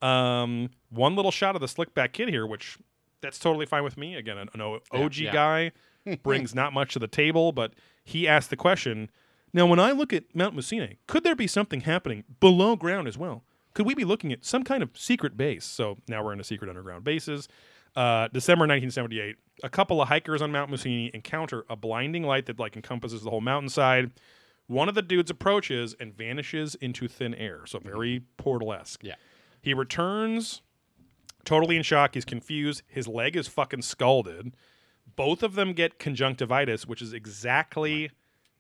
um, 0.03 0.71
one 0.91 1.15
little 1.17 1.31
shot 1.31 1.55
of 1.55 1.61
the 1.61 1.69
slick 1.69 1.95
back 1.95 2.13
kid 2.13 2.29
here, 2.29 2.47
which 2.47 2.79
that's 3.21 3.39
totally 3.39 3.67
fine 3.67 3.85
with 3.85 3.97
me. 3.97 4.15
Again, 4.17 4.39
an, 4.39 4.49
an 4.55 4.81
OG 4.93 5.17
yeah. 5.25 5.33
guy 5.33 5.73
brings 6.23 6.55
not 6.55 6.73
much 6.73 6.93
to 6.95 6.99
the 6.99 7.09
table, 7.09 7.53
but 7.53 7.75
he 8.05 8.27
asked 8.27 8.51
the 8.51 8.57
question. 8.57 9.11
Now, 9.53 9.67
when 9.67 9.79
I 9.79 9.93
look 9.93 10.13
at 10.13 10.25
Mount 10.35 10.55
Musinè, 10.57 10.97
could 11.07 11.25
there 11.25 11.35
be 11.35 11.47
something 11.47 11.81
happening 11.81 12.25
below 12.41 12.77
ground 12.77 13.09
as 13.09 13.17
well? 13.17 13.45
Could 13.75 13.87
we 13.87 13.95
be 13.95 14.05
looking 14.05 14.33
at 14.33 14.45
some 14.45 14.65
kind 14.65 14.83
of 14.83 14.91
secret 14.95 15.37
base? 15.37 15.65
So 15.65 15.99
now 16.09 16.23
we're 16.25 16.33
in 16.33 16.41
a 16.41 16.45
secret 16.45 16.69
underground 16.69 17.05
bases. 17.05 17.49
Uh, 17.97 18.29
December 18.29 18.63
1978, 18.63 19.37
a 19.63 19.69
couple 19.69 20.01
of 20.03 20.09
hikers 20.09 20.43
on 20.43 20.53
Mount 20.53 20.71
Musinè 20.71 21.11
encounter 21.13 21.65
a 21.69 21.77
blinding 21.77 22.23
light 22.23 22.47
that 22.47 22.59
like 22.59 22.77
encompasses 22.77 23.23
the 23.23 23.31
whole 23.31 23.41
mountainside. 23.41 24.13
One 24.67 24.89
of 24.89 24.95
the 24.95 25.03
dudes 25.03 25.31
approaches 25.31 25.97
and 25.99 26.15
vanishes 26.15 26.75
into 26.77 27.09
thin 27.09 27.35
air, 27.35 27.63
so 27.67 27.79
very 27.79 28.23
portal 28.37 28.73
esque. 28.73 29.03
Yeah. 29.03 29.15
He 29.63 29.73
returns 29.75 30.61
totally 31.45 31.77
in 31.77 31.83
shock. 31.83 32.15
He's 32.15 32.25
confused. 32.25 32.83
His 32.87 33.09
leg 33.09 33.35
is 33.35 33.49
fucking 33.49 33.83
scalded. 33.83 34.55
Both 35.17 35.43
of 35.43 35.55
them 35.55 35.73
get 35.73 35.99
conjunctivitis, 35.99 36.87
which 36.87 37.01
is 37.01 37.13
exactly, 37.13 38.11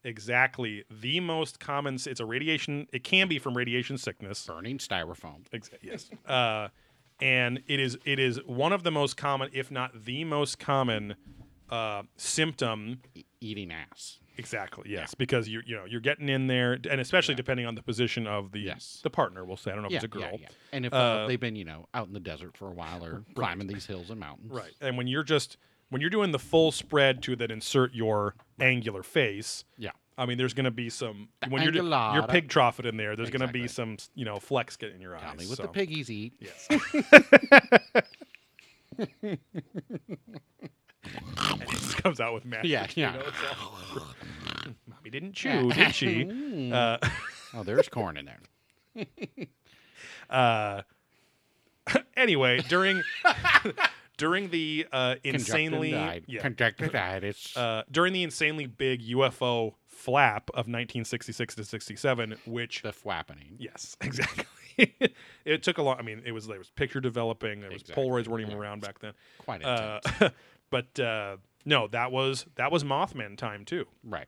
exactly 0.08 0.84
the 0.90 1.20
most 1.20 1.60
common. 1.60 1.94
It's 2.04 2.20
a 2.20 2.26
radiation. 2.26 2.86
It 2.92 3.04
can 3.04 3.28
be 3.28 3.38
from 3.38 3.56
radiation 3.56 3.98
sickness. 3.98 4.44
Burning 4.46 4.78
styrofoam. 4.78 5.48
Exa- 5.52 5.78
yes. 5.82 6.10
Uh, 6.26 6.68
and 7.20 7.60
it 7.66 7.78
is 7.80 7.98
it 8.04 8.18
is 8.18 8.38
one 8.46 8.72
of 8.72 8.82
the 8.82 8.90
most 8.90 9.16
common, 9.16 9.50
if 9.52 9.70
not 9.70 10.04
the 10.04 10.24
most 10.24 10.58
common, 10.58 11.14
uh, 11.70 12.02
symptom. 12.16 13.00
E- 13.14 13.24
eating 13.40 13.70
ass. 13.72 14.18
Exactly. 14.36 14.84
Yes, 14.88 15.14
because 15.16 15.48
you 15.48 15.62
you 15.66 15.74
know 15.74 15.84
you're 15.84 16.00
getting 16.00 16.28
in 16.28 16.46
there, 16.46 16.78
and 16.88 17.00
especially 17.00 17.34
depending 17.34 17.66
on 17.66 17.74
the 17.74 17.82
position 17.82 18.26
of 18.28 18.52
the 18.52 18.60
Yes. 18.60 19.00
the 19.02 19.10
partner. 19.10 19.44
We'll 19.44 19.56
say 19.56 19.72
I 19.72 19.74
don't 19.74 19.82
know 19.82 19.88
if 19.88 19.94
it's 19.96 20.04
a 20.04 20.08
girl. 20.08 20.22
yeah, 20.22 20.36
yeah. 20.42 20.48
And 20.72 20.86
if 20.86 20.92
uh, 20.92 20.96
Uh, 20.96 21.26
they've 21.26 21.40
been, 21.40 21.56
you 21.56 21.64
know, 21.64 21.88
out 21.92 22.06
in 22.06 22.12
the 22.12 22.20
desert 22.20 22.56
for 22.56 22.68
a 22.68 22.72
while 22.72 23.04
or 23.04 23.24
climbing 23.34 23.66
these 23.66 23.86
hills 23.86 24.10
and 24.10 24.20
mountains. 24.20 24.52
Right. 24.52 24.72
And 24.80 24.96
when 24.96 25.08
you're 25.08 25.24
just 25.24 25.56
when 25.90 26.00
you're 26.00 26.10
doing 26.10 26.30
the 26.30 26.38
full 26.38 26.70
spread 26.70 27.20
to 27.24 27.34
then 27.34 27.50
insert 27.50 27.94
your 27.94 28.36
angular 28.60 29.02
face, 29.02 29.64
Yeah. 29.76 29.90
I 30.16 30.26
mean, 30.26 30.36
there's 30.36 30.52
going 30.54 30.64
to 30.64 30.70
be 30.72 30.90
some 30.90 31.28
The 31.42 31.48
when 31.50 31.62
you're 31.62 31.70
do- 31.70 31.78
you're 31.78 31.86
angulata. 31.86 32.28
pig 32.28 32.48
troughed 32.48 32.84
in 32.84 32.96
there. 32.96 33.14
There's 33.14 33.30
going 33.30 33.46
to 33.46 33.52
be 33.52 33.68
some 33.68 33.98
you 34.16 34.24
know 34.24 34.38
flex 34.40 34.76
getting 34.76 34.96
in 34.96 35.00
your 35.02 35.16
Tell 35.16 35.30
eyes. 35.30 35.38
me 35.38 35.46
what 35.46 35.56
so. 35.58 35.62
the 35.62 35.68
piggies 35.68 36.10
eat. 36.10 36.32
Yes. 36.40 36.66
and 38.98 39.38
it 41.62 41.68
just 41.70 42.02
comes 42.02 42.20
out 42.20 42.34
with 42.34 42.44
magic. 42.44 42.70
Yeah, 42.70 42.82
you 42.94 43.02
yeah. 43.02 43.12
know, 43.12 43.20
it's 43.20 43.36
all- 43.60 44.06
Mommy 44.86 45.10
didn't 45.10 45.32
chew, 45.34 45.70
did 45.72 45.94
she? 45.94 46.70
Uh, 46.72 46.98
Oh, 47.54 47.62
there's 47.62 47.88
corn 47.88 48.18
in 48.18 48.26
there. 48.26 49.06
uh, 50.28 50.82
anyway, 52.16 52.58
during 52.68 53.02
during 54.18 54.50
the 54.50 54.86
uh, 54.92 55.14
insanely 55.24 55.90
yeah, 56.26 56.40
Conjunctivitis. 56.40 57.56
uh, 57.56 57.84
during 57.90 58.12
the 58.12 58.22
insanely 58.22 58.66
big 58.66 59.02
UFO 59.08 59.72
flap 59.86 60.50
of 60.50 60.66
1966 60.68 61.54
to 61.54 61.64
67, 61.64 62.36
which 62.46 62.82
the 62.82 62.90
fwappening. 62.92 63.54
yes, 63.58 63.96
exactly. 64.02 64.44
it 65.44 65.62
took 65.62 65.78
a 65.78 65.82
long. 65.82 65.96
I 65.98 66.02
mean, 66.02 66.22
it 66.26 66.32
was 66.32 66.46
there 66.46 66.58
was 66.58 66.70
picture 66.70 67.00
developing. 67.00 67.60
There 67.60 67.70
was 67.70 67.80
Exactly, 67.82 68.04
Polaroids 68.04 68.28
weren't 68.28 68.42
even 68.42 68.52
yeah. 68.52 68.58
around 68.62 68.82
back 68.82 68.98
then. 69.00 69.12
Quite 69.38 69.64
Uh, 69.64 70.00
intense. 70.04 70.32
but 70.70 71.00
uh, 71.00 71.36
no, 71.64 71.88
that 71.88 72.12
was 72.12 72.46
that 72.56 72.70
was 72.70 72.84
Mothman 72.84 73.36
time 73.38 73.64
too. 73.64 73.86
right. 74.04 74.26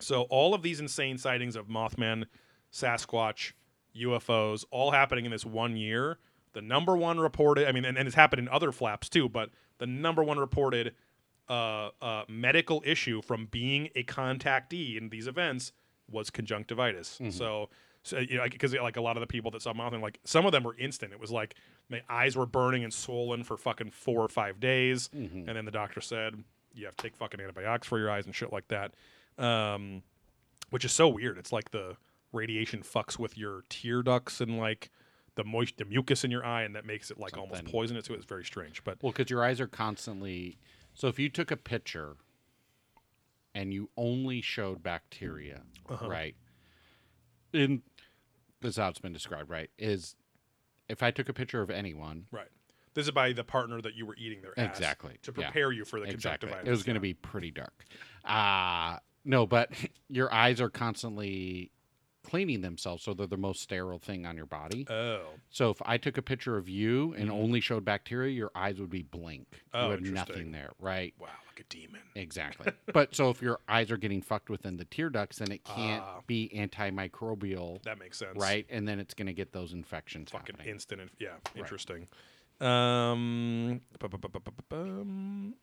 So 0.00 0.22
all 0.22 0.54
of 0.54 0.62
these 0.62 0.80
insane 0.80 1.16
sightings 1.18 1.54
of 1.54 1.68
Mothman, 1.68 2.24
Sasquatch, 2.72 3.52
UFOs 3.96 4.64
all 4.72 4.90
happening 4.90 5.24
in 5.26 5.30
this 5.30 5.44
one 5.46 5.76
year. 5.76 6.18
The 6.52 6.62
number 6.62 6.96
one 6.96 7.18
reported, 7.18 7.66
I 7.68 7.72
mean, 7.72 7.84
and, 7.84 7.96
and 7.96 8.06
it's 8.06 8.16
happened 8.16 8.40
in 8.40 8.48
other 8.48 8.72
flaps 8.72 9.08
too, 9.08 9.28
but 9.28 9.50
the 9.78 9.86
number 9.86 10.22
one 10.22 10.38
reported 10.38 10.94
uh, 11.48 11.90
uh, 12.00 12.24
medical 12.28 12.82
issue 12.84 13.22
from 13.22 13.46
being 13.46 13.88
a 13.94 14.04
contactee 14.04 14.96
in 14.96 15.08
these 15.08 15.26
events 15.26 15.72
was 16.10 16.30
conjunctivitis. 16.30 17.18
So, 17.30 17.68
so 18.02 18.18
you 18.18 18.36
know, 18.36 18.44
because 18.48 18.74
like 18.74 18.96
a 18.96 19.00
lot 19.00 19.16
of 19.16 19.20
the 19.22 19.26
people 19.26 19.50
that 19.52 19.62
saw 19.62 19.72
Mothman, 19.72 20.02
like 20.02 20.18
some 20.24 20.46
of 20.46 20.52
them 20.52 20.62
were 20.62 20.76
instant. 20.76 21.12
It 21.12 21.20
was 21.20 21.30
like 21.30 21.54
my 21.88 22.02
eyes 22.08 22.36
were 22.36 22.46
burning 22.46 22.84
and 22.84 22.92
swollen 22.92 23.44
for 23.44 23.56
fucking 23.56 23.90
four 23.90 24.20
or 24.20 24.28
five 24.28 24.60
days, 24.60 25.08
and 25.48 25.56
then 25.56 25.64
the 25.64 25.70
doctor 25.70 26.00
said 26.00 26.42
you 26.74 26.86
have 26.86 26.96
to 26.96 27.02
take 27.02 27.16
fucking 27.16 27.40
antibiotics 27.40 27.86
for 27.86 27.98
your 27.98 28.10
eyes 28.10 28.26
and 28.26 28.34
shit 28.34 28.52
like 28.52 28.68
that. 28.68 28.94
Um, 29.38 30.02
which 30.70 30.84
is 30.84 30.92
so 30.92 31.08
weird. 31.08 31.38
It's 31.38 31.52
like 31.52 31.70
the 31.70 31.96
radiation 32.32 32.82
fucks 32.82 33.18
with 33.18 33.36
your 33.36 33.62
tear 33.68 34.02
ducts 34.02 34.40
and 34.40 34.58
like 34.58 34.90
the 35.34 35.44
moist, 35.44 35.78
the 35.78 35.84
mucus 35.84 36.24
in 36.24 36.30
your 36.30 36.44
eye, 36.44 36.62
and 36.62 36.74
that 36.76 36.84
makes 36.84 37.10
it 37.10 37.18
like 37.18 37.36
almost 37.38 37.64
poisonous. 37.64 38.06
So 38.06 38.14
it's 38.14 38.24
very 38.24 38.44
strange. 38.44 38.84
But 38.84 38.98
Well, 39.02 39.12
because 39.12 39.30
your 39.30 39.44
eyes 39.44 39.60
are 39.60 39.66
constantly. 39.66 40.58
So 40.94 41.08
if 41.08 41.18
you 41.18 41.28
took 41.30 41.50
a 41.50 41.56
picture 41.56 42.16
and 43.54 43.72
you 43.72 43.90
only 43.96 44.40
showed 44.42 44.82
bacteria, 44.82 45.62
Uh-huh. 45.88 46.08
right? 46.08 46.36
In 47.52 47.82
this 48.60 48.70
is 48.72 48.76
how 48.76 48.88
it's 48.88 48.98
been 48.98 49.12
described, 49.12 49.50
right? 49.50 49.70
Is 49.78 50.14
if 50.88 51.02
I 51.02 51.10
took 51.10 51.28
a 51.28 51.32
picture 51.32 51.60
of 51.62 51.70
anyone, 51.70 52.26
right, 52.30 52.48
this 52.94 53.06
is 53.06 53.10
by 53.10 53.32
the 53.32 53.44
partner 53.44 53.80
that 53.80 53.94
you 53.94 54.06
were 54.06 54.16
eating 54.16 54.40
their 54.42 54.58
ass 54.58 54.76
Exactly, 54.78 55.18
to 55.22 55.32
yeah. 55.36 55.44
prepare 55.44 55.72
you 55.72 55.84
for 55.84 55.98
the 56.00 56.06
exactly, 56.06 56.48
conjunctivitis. 56.48 56.68
it 56.68 56.70
was 56.70 56.82
going 56.82 56.94
to 56.94 57.00
be 57.00 57.14
pretty 57.14 57.50
dark. 57.50 57.84
Uh 58.24 58.98
no, 59.24 59.46
but 59.46 59.70
your 60.08 60.32
eyes 60.32 60.60
are 60.60 60.70
constantly 60.70 61.70
cleaning 62.22 62.60
themselves, 62.60 63.02
so 63.02 63.14
they're 63.14 63.26
the 63.26 63.36
most 63.36 63.60
sterile 63.62 63.98
thing 63.98 64.24
on 64.26 64.36
your 64.36 64.46
body. 64.46 64.86
Oh, 64.88 65.22
So 65.50 65.70
if 65.70 65.80
I 65.84 65.98
took 65.98 66.16
a 66.18 66.22
picture 66.22 66.56
of 66.56 66.68
you 66.68 67.14
and 67.18 67.30
only 67.30 67.60
showed 67.60 67.84
bacteria, 67.84 68.32
your 68.32 68.50
eyes 68.54 68.78
would 68.78 68.90
be 68.90 69.02
blank. 69.02 69.48
Mm-hmm. 69.50 69.76
Oh, 69.76 69.84
you 69.86 69.90
have 69.90 69.98
interesting. 70.00 70.14
nothing 70.14 70.52
there, 70.52 70.70
right? 70.78 71.14
wow, 71.18 71.26
like 71.48 71.60
a 71.60 71.64
demon. 71.74 72.00
Exactly. 72.14 72.72
but 72.92 73.14
so 73.14 73.30
if 73.30 73.42
your 73.42 73.58
eyes 73.68 73.90
are 73.90 73.96
getting 73.96 74.22
fucked 74.22 74.50
within 74.50 74.76
the 74.76 74.84
tear 74.86 75.10
ducts, 75.10 75.38
then 75.38 75.50
it 75.50 75.64
can't 75.64 76.02
Ah. 76.06 76.20
be 76.26 76.50
antimicrobial, 76.54 77.82
That 77.82 77.98
makes 77.98 78.18
sense, 78.18 78.36
right? 78.36 78.66
And 78.70 78.86
then 78.86 79.00
it's 79.00 79.14
going 79.14 79.26
to 79.26 79.32
get 79.34 79.52
those 79.52 79.72
infections 79.72 80.30
Fucking 80.30 80.54
happening. 80.56 80.74
instant. 80.74 81.00
inf- 81.02 81.16
Yeah, 81.18 81.34
interesting. 81.56 82.06
Um, 82.60 83.80
bu- 83.98 84.08
bu- 84.08 84.18
bu- 84.18 84.28
bu- 84.28 84.38
bu- 84.40 84.50
bu- 84.52 84.62
bum. 84.68 85.54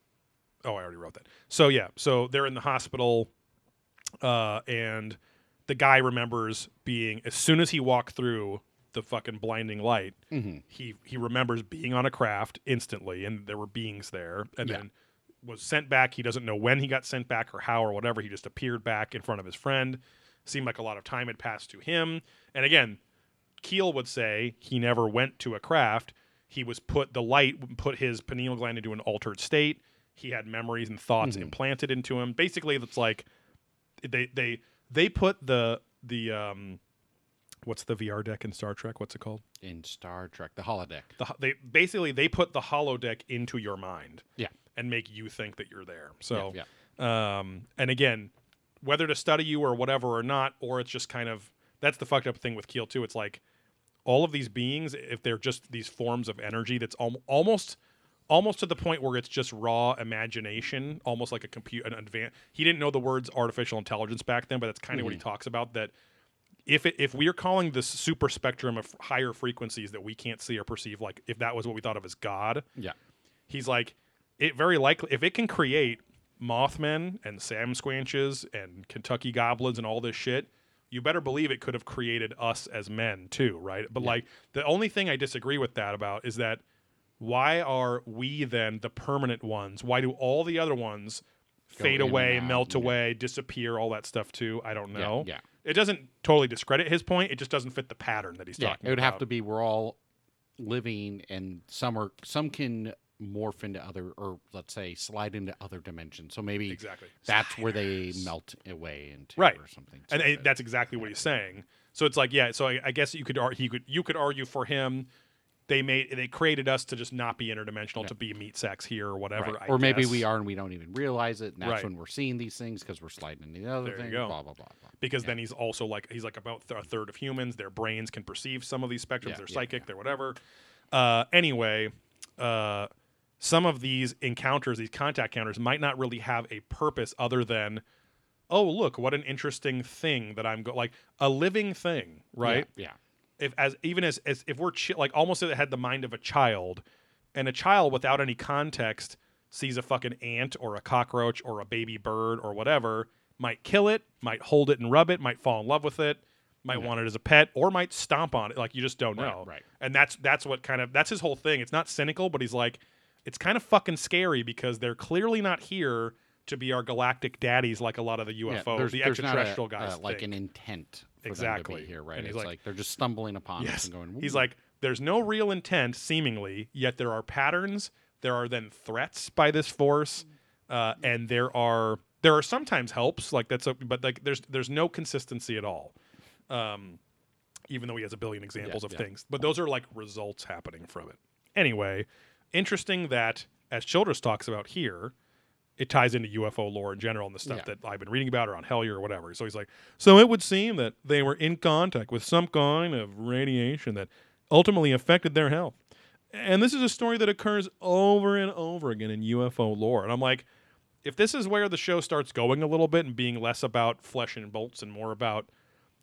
oh, 0.66 0.76
I 0.76 0.82
already 0.84 0.98
wrote 0.98 1.14
that. 1.14 1.28
So 1.48 1.70
yeah, 1.70 1.88
so 1.96 2.28
they're 2.28 2.46
in 2.46 2.54
the 2.54 2.60
hospital, 2.62 3.30
uh, 4.22 4.60
and 4.68 5.18
the 5.70 5.76
guy 5.76 5.98
remembers 5.98 6.68
being 6.84 7.22
as 7.24 7.36
soon 7.36 7.60
as 7.60 7.70
he 7.70 7.80
walked 7.80 8.16
through 8.16 8.60
the 8.94 9.04
fucking 9.04 9.38
blinding 9.38 9.78
light, 9.80 10.16
Mhm. 10.32 10.64
he 10.68 10.96
he 11.06 11.16
remembers 11.16 11.62
being 11.62 11.94
on 11.94 12.06
a 12.08 12.12
craft 12.12 12.60
instantly, 12.66 13.24
and 13.24 13.46
there 13.46 13.56
were 13.58 13.68
beings 13.68 14.10
there, 14.10 14.46
and 14.58 14.68
Yeah. 14.70 14.78
then 14.78 14.92
was 15.46 15.62
sent 15.62 15.88
back. 15.88 16.16
He 16.16 16.24
doesn't 16.24 16.44
know 16.44 16.56
when 16.56 16.80
he 16.80 16.88
got 16.88 17.06
sent 17.06 17.28
back 17.28 17.54
or 17.54 17.60
how 17.62 17.86
or 17.86 17.94
whatever. 17.94 18.20
He 18.22 18.28
just 18.30 18.48
appeared 18.48 18.84
back 18.84 19.14
in 19.14 19.22
front 19.22 19.40
of 19.40 19.46
his 19.46 19.54
friend. 19.56 20.00
Seemed 20.44 20.66
like 20.66 20.80
a 20.80 20.84
lot 20.84 20.98
of 20.98 21.04
time 21.04 21.28
had 21.28 21.38
passed 21.38 21.70
to 21.70 21.80
him. 21.80 22.22
And 22.56 22.66
again, 22.66 22.98
Keel 23.62 23.94
would 23.94 24.08
say 24.08 24.56
he 24.60 24.80
never 24.80 25.08
went 25.08 25.38
to 25.40 25.54
a 25.54 25.60
craft. 25.60 26.14
He 26.48 26.64
was 26.64 26.80
put 26.80 27.14
the 27.14 27.22
light 27.22 27.78
put 27.78 28.00
his 28.00 28.22
pineal 28.22 28.56
gland 28.56 28.80
into 28.80 28.92
an 28.92 29.02
altered 29.02 29.40
state. 29.40 29.82
He 30.16 30.32
had 30.32 30.48
memories 30.48 30.90
and 30.90 31.00
thoughts 31.00 31.36
implanted 31.36 31.92
into 31.92 32.20
him. 32.20 32.34
Basically, 32.34 32.76
it's 32.76 32.98
like 32.98 33.24
they 34.02 34.26
they 34.34 34.62
they 34.92 35.10
put 35.10 35.38
the 35.46 35.82
the 36.04 36.32
um 36.32 36.80
what's 37.66 37.84
the 37.84 37.96
VR 37.96 38.24
deck 38.24 38.46
in 38.46 38.52
Star 38.54 38.74
Trek? 38.74 39.00
What's 39.00 39.16
it 39.16 39.20
called? 39.20 39.42
In 39.62 39.84
Star 39.84 40.28
Trek, 40.30 40.52
the 40.56 40.62
holodeck. 40.64 41.02
The 41.18 41.26
they 41.40 41.54
basically 41.72 42.12
they 42.12 42.28
put 42.30 42.54
the 42.54 42.62
holodeck 42.62 43.22
into 43.28 43.58
your 43.58 43.78
mind 43.78 44.24
Yeah. 44.38 44.48
and 44.78 44.90
make 44.90 45.12
you 45.12 45.30
think 45.30 45.58
that 45.58 45.70
you're 45.70 45.86
there. 45.86 46.12
So 46.22 46.54
yeah, 46.56 46.64
um, 47.40 47.64
and 47.78 47.90
again, 47.92 48.30
whether 48.82 49.06
to 49.08 49.16
study 49.16 49.44
you 49.44 49.62
or 49.62 49.76
whatever 49.76 50.08
or 50.08 50.24
not, 50.24 50.54
or 50.62 50.80
it's 50.80 50.90
just 50.90 51.10
kind 51.10 51.28
of 51.30 51.52
that's 51.82 51.98
the 51.98 52.06
fucked 52.06 52.28
up 52.28 52.38
thing 52.38 52.56
with 52.56 52.68
Keel 52.68 52.88
too. 52.88 53.04
It's 53.04 53.16
like 53.16 53.42
all 54.06 54.24
of 54.24 54.32
these 54.32 54.48
beings, 54.50 54.96
if 54.98 55.22
they're 55.22 55.38
just 55.38 55.72
these 55.72 55.88
forms 55.88 56.30
of 56.30 56.40
energy, 56.40 56.78
that's 56.78 56.96
al- 57.00 57.22
almost 57.28 57.78
almost 58.30 58.60
to 58.60 58.66
the 58.66 58.76
point 58.76 59.02
where 59.02 59.18
it's 59.18 59.28
just 59.28 59.52
raw 59.52 59.94
imagination, 59.94 61.02
almost 61.04 61.32
like 61.32 61.44
a 61.44 61.48
compute 61.48 61.86
an 61.86 61.94
advanced. 61.94 62.38
He 62.54 62.64
didn't 62.64 62.80
know 62.80 62.92
the 62.92 63.00
words 63.00 63.30
artificial 63.36 63.78
intelligence 63.78 64.22
back 64.22 64.48
then, 64.48 64.60
but 64.60 64.68
that's 64.68 64.80
kind 64.80 65.00
of 65.00 65.04
what 65.04 65.12
he 65.12 65.20
mm-hmm. 65.20 65.28
talks 65.28 65.48
about. 65.48 65.74
That 65.74 65.92
if 66.66 66.86
it, 66.86 66.96
if 66.98 67.14
we 67.14 67.28
are 67.28 67.34
calling 67.34 67.72
this 67.72 67.88
super 67.88 68.30
spectrum 68.30 68.78
of 68.78 68.96
higher 69.02 69.34
frequencies 69.34 69.92
that 69.92 70.04
we 70.04 70.16
can't 70.16 70.42
see 70.42 70.58
or 70.58 70.64
perceive, 70.64 71.02
like 71.02 71.22
if 71.28 71.40
that 71.40 71.56
was 71.56 71.66
what 71.66 71.76
we 71.76 71.82
thought 71.82 71.98
of 71.98 72.06
as 72.06 72.16
God, 72.16 72.64
yeah, 72.76 72.94
he's 73.48 73.68
like, 73.68 73.96
it 74.38 74.56
very 74.56 74.78
likely 74.78 75.10
if 75.12 75.24
it 75.24 75.34
can 75.34 75.48
create 75.48 76.00
Mothmen 76.42 77.20
and 77.26 77.42
Sam 77.42 77.74
Squanches 77.74 78.46
and 78.54 78.88
Kentucky 78.88 79.32
Goblins 79.32 79.78
and 79.78 79.86
all 79.86 80.00
this 80.00 80.16
shit, 80.16 80.48
you 80.92 81.02
better 81.02 81.22
believe 81.22 81.52
it 81.52 81.62
could 81.62 81.74
have 81.74 81.86
created 81.86 82.34
us 82.40 82.68
as 82.68 82.90
men 82.90 83.28
too, 83.30 83.58
right? 83.58 83.86
But 83.92 84.04
like 84.04 84.26
the 84.54 84.64
only 84.66 84.88
thing 84.88 85.10
I 85.10 85.16
disagree 85.16 85.58
with 85.58 85.74
that 85.76 85.96
about 85.96 86.26
is 86.26 86.36
that 86.36 86.60
why 87.20 87.62
are 87.62 88.02
we 88.06 88.44
then 88.46 88.80
the 88.82 88.90
permanent 88.90 89.44
ones? 89.44 89.84
Why 89.84 90.02
do 90.02 90.12
all 90.12 90.44
the 90.44 90.58
other 90.60 90.74
ones 90.76 91.22
Go 91.78 91.84
fade 91.84 92.02
away, 92.02 92.40
melt 92.40 92.74
yeah. 92.74 92.82
away, 92.82 93.14
disappear, 93.14 93.78
all 93.78 93.92
that 93.92 94.06
stuff 94.06 94.32
too? 94.32 94.62
I 94.66 94.74
don't 94.74 94.92
know. 94.94 95.24
yeah. 95.28 95.40
It 95.64 95.74
doesn't 95.74 96.08
totally 96.24 96.48
discredit 96.48 96.88
his 96.92 97.04
point. 97.04 97.32
It 97.32 97.36
just 97.38 97.52
doesn't 97.52 97.72
fit 97.72 97.90
the 97.90 97.96
pattern 97.96 98.38
that 98.38 98.48
he's 98.48 98.58
yeah. 98.58 98.70
talking 98.70 98.88
It 98.88 98.90
would 98.90 99.00
have 99.00 99.20
to 99.20 99.26
be 99.28 99.40
we're 99.42 99.64
all 99.64 99.98
living, 100.58 101.22
and 101.30 101.62
some 101.68 101.98
are 101.98 102.12
some 102.24 102.50
can 102.50 102.94
morph 103.22 103.64
into 103.66 103.86
other, 103.86 104.12
or 104.18 104.40
let's 104.54 104.74
say 104.74 104.96
slide 104.96 105.36
into 105.36 105.54
other 105.60 105.80
dimensions. 105.80 106.34
So 106.34 106.42
maybe 106.42 106.72
Exactly. 106.72 107.10
that's 107.26 107.58
where 107.58 107.72
they 107.74 108.14
melt 108.24 108.56
away 108.68 109.12
into, 109.14 109.40
Right. 109.40 109.58
or 109.60 109.68
something. 109.68 110.02
and 110.10 110.22
it- 110.22 110.44
that's 110.44 110.62
exactly 110.62 110.98
what 110.98 111.10
he's 111.10 111.20
saying. 111.20 111.66
So 111.92 112.06
it's 112.06 112.16
like, 112.18 112.32
yeah. 112.32 112.52
So 112.52 112.68
I, 112.68 112.80
I 112.86 112.92
guess 112.92 113.14
you 113.14 113.26
could 113.26 113.38
ar- 113.38 113.52
he 113.52 113.68
could 113.68 113.84
you 113.88 114.04
could 114.04 114.16
argue 114.16 114.46
for 114.46 114.64
him. 114.66 115.08
They 115.70 115.82
made 115.82 116.12
they 116.16 116.28
created 116.28 116.68
us 116.68 116.84
to 116.86 116.96
just 116.98 117.14
not 117.14 117.38
be 117.38 117.48
interdimensional, 117.48 118.06
to 118.08 118.16
be 118.16 118.34
meat 118.34 118.58
sacks 118.58 118.84
here 118.86 119.08
or 119.08 119.18
whatever. 119.18 119.54
Right. 119.54 119.70
Or 119.70 119.78
maybe 119.78 120.06
we 120.06 120.24
are 120.26 120.36
and 120.36 120.46
we 120.46 120.56
don't 120.56 120.74
even 120.74 120.92
realize 120.94 121.40
it, 121.42 121.54
and 121.54 121.62
that's 121.62 121.72
Right. 121.72 121.84
when 121.86 121.96
we're 121.96 122.08
seeing 122.08 122.38
these 122.38 122.58
things 122.58 122.82
because 122.82 123.02
we're 123.02 123.10
sliding 123.10 123.44
into 123.44 123.62
the 123.62 123.72
other 123.72 123.86
There 123.92 123.98
you 123.98 124.04
thing. 124.04 124.12
go. 124.12 124.28
Blah 124.28 124.42
blah 124.44 124.54
blah 124.54 124.66
blah. 124.82 124.90
because 125.00 125.24
then 125.24 125.38
he's 125.38 125.54
also 125.54 125.86
like 125.86 126.12
he's 126.12 126.26
like 126.26 126.36
about 126.38 126.68
th- 126.68 126.82
a 126.82 126.84
third 126.84 127.08
of 127.08 127.16
humans. 127.16 127.56
Their 127.56 127.70
brains 127.70 128.10
can 128.12 128.24
perceive 128.24 128.66
some 128.66 128.84
of 128.84 128.90
these 128.90 129.06
spectrums. 129.06 129.30
Yeah, 129.30 129.38
they're 129.38 129.46
yeah, 129.48 129.54
psychic. 129.54 129.86
They're 129.86 129.96
whatever. 129.96 130.36
Uh, 130.92 131.24
anyway, 131.32 131.90
uh, 132.38 132.88
some 133.38 133.66
of 133.66 133.80
these 133.80 134.16
encounters, 134.22 134.78
these 134.80 134.90
contact 134.90 135.34
counters, 135.34 135.60
might 135.60 135.80
not 135.80 135.98
really 135.98 136.20
have 136.20 136.46
a 136.52 136.60
purpose 136.62 137.14
other 137.20 137.46
than, 137.46 137.82
oh 138.50 138.64
look, 138.70 138.98
what 138.98 139.14
an 139.14 139.22
interesting 139.24 139.84
thing 139.84 140.34
that 140.34 140.46
I'm 140.46 140.64
go 140.64 140.74
like 140.74 140.92
a 141.20 141.30
living 141.30 141.74
thing, 141.76 142.24
right? 142.36 142.68
Yeah. 142.76 142.94
If 143.40 143.54
as 143.58 143.76
even 143.84 144.04
as, 144.04 144.20
as 144.26 144.44
if 144.48 144.58
we're 144.58 144.72
chi- 144.72 144.94
like 144.98 145.12
almost 145.14 145.42
if 145.44 145.50
it 145.50 145.56
had 145.58 145.72
the 145.72 145.78
mind 145.78 146.04
of 146.06 146.14
a 146.14 146.18
child 146.18 146.82
and 147.36 147.48
a 147.48 147.52
child 147.52 147.94
without 147.94 148.20
any 148.22 148.36
context 148.36 149.18
sees 149.50 149.78
a 149.78 149.82
fucking 149.82 150.14
ant 150.22 150.56
or 150.60 150.76
a 150.76 150.82
cockroach 150.82 151.42
or 151.46 151.60
a 151.60 151.66
baby 151.66 151.98
bird 151.98 152.40
or 152.42 152.54
whatever 152.54 153.08
might 153.38 153.64
kill 153.64 153.88
it 153.88 154.04
might 154.22 154.42
hold 154.44 154.70
it 154.70 154.80
and 154.80 154.92
rub 154.92 155.10
it 155.10 155.20
might 155.20 155.40
fall 155.40 155.62
in 155.62 155.68
love 155.68 155.84
with 155.84 156.00
it 156.00 156.18
might 156.64 156.82
want 156.82 157.00
it 157.00 157.06
as 157.06 157.16
a 157.16 157.20
pet 157.20 157.50
or 157.54 157.72
might 157.72 157.94
stomp 157.94 158.36
on 158.36 158.52
it 158.52 158.58
like 158.58 158.76
you 158.76 158.82
just 158.82 158.98
don't 158.98 159.16
Right, 159.18 159.32
know 159.32 159.44
right. 159.48 159.64
and 159.80 159.96
that's 159.96 160.18
that's 160.18 160.46
what 160.46 160.62
kind 160.62 160.82
of 160.82 160.92
that's 160.92 161.10
his 161.10 161.22
whole 161.22 161.36
thing 161.38 161.62
it's 161.62 161.72
not 161.72 161.88
cynical 161.88 162.30
but 162.30 162.42
he's 162.42 162.54
like 162.54 162.80
it's 163.26 163.38
kind 163.38 163.56
of 163.56 163.64
fucking 163.64 163.98
scary 163.98 164.44
because 164.44 164.80
they're 164.80 164.96
clearly 164.96 165.42
not 165.42 165.62
here 165.62 166.14
to 166.48 166.58
be 166.58 166.74
our 166.74 166.84
galactic 166.84 167.40
daddies 167.40 167.80
like 167.80 167.98
a 167.98 168.02
lot 168.02 168.20
of 168.20 168.26
the 168.28 168.34
Yeah, 168.34 168.62
UFOs, 168.64 168.78
there's, 168.78 168.92
the 168.92 169.02
there's 169.04 169.22
not 169.22 169.38
a- 169.38 169.42
extraterrestrial 169.42 169.68
guys. 169.68 169.94
uh, 169.94 170.00
like 170.00 170.22
an 170.22 170.34
intent 170.34 171.06
Exactly. 171.24 171.76
them 171.76 171.82
to 171.82 171.88
be 171.88 171.92
here, 171.92 172.04
right? 172.04 172.20
And 172.20 172.28
it's 172.28 172.36
like- 172.36 172.46
like, 172.46 172.64
they're 172.64 172.74
just 172.74 172.92
stumbling 172.92 173.36
upon 173.36 173.68
us 173.68 173.86
and 173.86 173.94
going. 173.94 174.22
He's 174.22 174.36
like, 174.36 174.56
there's 174.82 175.02
no 175.02 175.20
real 175.20 175.52
intent, 175.52 175.96
seemingly, 175.96 176.70
yet 176.72 176.98
there 176.98 177.12
are 177.12 177.22
patterns. 177.22 177.92
There 178.22 178.34
are 178.34 178.48
then 178.48 178.70
threats 178.70 179.30
by 179.30 179.52
this 179.52 179.68
force, 179.68 180.26
uh, 180.70 180.94
and 181.04 181.30
there 181.30 181.56
are 181.56 182.00
there 182.22 182.36
are 182.36 182.42
sometimes 182.42 182.92
helps, 182.92 183.32
like 183.32 183.48
that's, 183.48 183.66
a, 183.66 183.74
but 183.74 184.04
like 184.04 184.24
there's 184.24 184.42
there's 184.50 184.70
no 184.70 184.90
consistency 184.90 185.58
at 185.58 185.64
all. 185.64 185.94
Um, 186.50 187.00
even 187.70 187.88
though 187.88 187.96
he 187.96 188.04
has 188.04 188.14
a 188.14 188.18
billion 188.18 188.44
examples 188.44 188.84
of 188.84 188.92
yeah. 188.92 188.98
things, 188.98 189.26
but 189.30 189.42
those 189.42 189.60
are 189.60 189.68
like 189.68 189.84
results 189.94 190.44
happening 190.44 190.86
from 190.86 191.10
it. 191.10 191.18
Anyway, 191.56 192.06
interesting 192.52 193.10
that 193.10 193.46
as 193.72 193.86
Childress 193.86 194.20
talks 194.20 194.48
about 194.48 194.68
here, 194.68 195.14
it 195.80 195.90
ties 195.90 196.14
into 196.14 196.28
UFO 196.42 196.72
lore 196.72 196.94
in 196.94 197.00
general 197.00 197.26
and 197.26 197.34
the 197.36 197.40
stuff 197.40 197.60
Yeah. 197.66 197.74
that 197.74 197.86
I've 197.88 198.00
been 198.00 198.10
reading 198.10 198.28
about 198.28 198.48
or 198.50 198.56
on 198.56 198.64
Hellier 198.66 198.92
or 198.92 199.00
whatever. 199.02 199.34
So 199.34 199.46
he's 199.46 199.56
like, 199.56 199.70
so 199.98 200.20
it 200.20 200.30
would 200.30 200.44
seem 200.44 200.76
that 200.76 200.94
they 201.04 201.24
were 201.24 201.34
in 201.34 201.56
contact 201.58 202.12
with 202.12 202.24
some 202.24 202.46
kind 202.48 202.94
of 202.94 203.18
radiation 203.18 203.96
that 203.96 204.10
ultimately 204.52 204.92
affected 204.92 205.34
their 205.34 205.50
health. 205.50 205.74
And 206.32 206.62
this 206.62 206.74
is 206.74 206.82
a 206.84 206.90
story 206.90 207.18
that 207.18 207.30
occurs 207.30 207.68
over 207.82 208.38
and 208.38 208.52
over 208.52 208.92
again 208.92 209.10
in 209.10 209.22
UFO 209.22 209.76
lore. 209.76 210.04
And 210.04 210.12
I'm 210.12 210.20
like, 210.20 210.46
if 211.04 211.16
this 211.16 211.34
is 211.34 211.48
where 211.48 211.68
the 211.70 211.78
show 211.78 212.02
starts 212.02 212.32
going 212.32 212.62
a 212.62 212.68
little 212.68 212.88
bit 212.90 213.06
and 213.06 213.16
being 213.16 213.40
less 213.40 213.64
about 213.64 214.02
flesh 214.04 214.36
and 214.38 214.52
bolts 214.52 214.84
and 214.84 214.92
more 214.92 215.12
about 215.12 215.48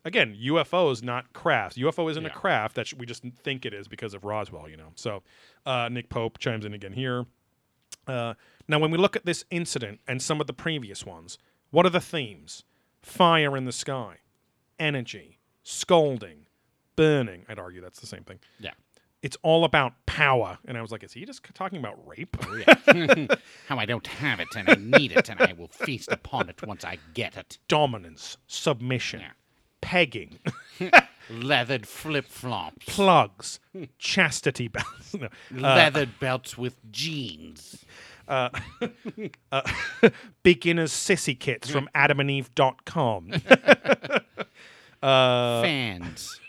again, 0.06 0.36
UFOs 0.42 1.02
not 1.02 1.32
crafts. 1.32 1.76
UFO 1.76 2.10
isn't 2.10 2.24
a 2.24 2.30
craft 2.30 2.76
that 2.76 2.92
we 2.94 3.04
just 3.04 3.24
think 3.42 3.66
it 3.66 3.74
is 3.74 3.88
because 3.88 4.14
of 4.14 4.24
Roswell, 4.24 4.68
you 4.68 4.76
know. 4.76 4.92
So 4.94 5.22
uh, 5.66 5.88
Nick 5.92 6.08
Pope 6.08 6.38
chimes 6.38 6.64
in 6.64 6.72
again 6.74 6.92
here. 6.92 7.26
Uh, 8.06 8.34
now, 8.68 8.78
when 8.78 8.90
we 8.90 8.98
look 8.98 9.16
at 9.16 9.24
this 9.24 9.44
incident 9.50 10.00
and 10.08 10.20
some 10.22 10.40
of 10.40 10.46
the 10.46 10.52
previous 10.52 11.04
ones, 11.06 11.38
what 11.70 11.86
are 11.86 11.90
the 11.90 12.00
themes? 12.00 12.64
Fire 13.02 13.56
in 13.56 13.64
the 13.64 13.72
sky, 13.72 14.16
energy, 14.78 15.38
scolding, 15.62 16.46
burning. 16.96 17.44
I'd 17.48 17.58
argue 17.58 17.80
that's 17.80 18.00
the 18.00 18.06
same 18.06 18.24
thing. 18.24 18.40
Yeah. 18.58 18.72
It's 19.22 19.36
all 19.42 19.64
about 19.64 19.94
power. 20.06 20.58
And 20.66 20.76
I 20.76 20.82
was 20.82 20.92
like, 20.92 21.02
is 21.02 21.12
he 21.12 21.24
just 21.24 21.42
talking 21.54 21.78
about 21.78 21.98
rape? 22.06 22.36
Oh, 22.44 23.26
How 23.68 23.78
I 23.78 23.84
don't 23.86 24.06
have 24.06 24.40
it 24.40 24.48
and 24.56 24.68
I 24.68 24.74
need 24.74 25.12
it 25.12 25.28
and 25.28 25.40
I 25.40 25.52
will 25.52 25.68
feast 25.68 26.12
upon 26.12 26.48
it 26.48 26.62
once 26.66 26.84
I 26.84 26.98
get 27.14 27.36
it. 27.36 27.58
Dominance, 27.66 28.36
submission, 28.46 29.20
Yeah. 29.20 29.30
pegging, 29.80 30.38
Leathered 31.30 31.88
flip 31.88 32.26
flops, 32.26 32.86
plugs, 32.86 33.58
chastity 33.98 34.68
belts. 34.68 35.14
No. 35.14 35.26
Uh, 35.26 35.74
leathered 35.74 36.20
belts 36.20 36.56
with 36.56 36.76
jeans, 36.92 37.84
Beginner's 40.42 40.92
sissy 40.92 41.38
kits 41.38 41.70
from 41.70 41.88
adamandeve.com. 41.94 43.32
Uh, 45.02 45.60
fans. 45.62 46.40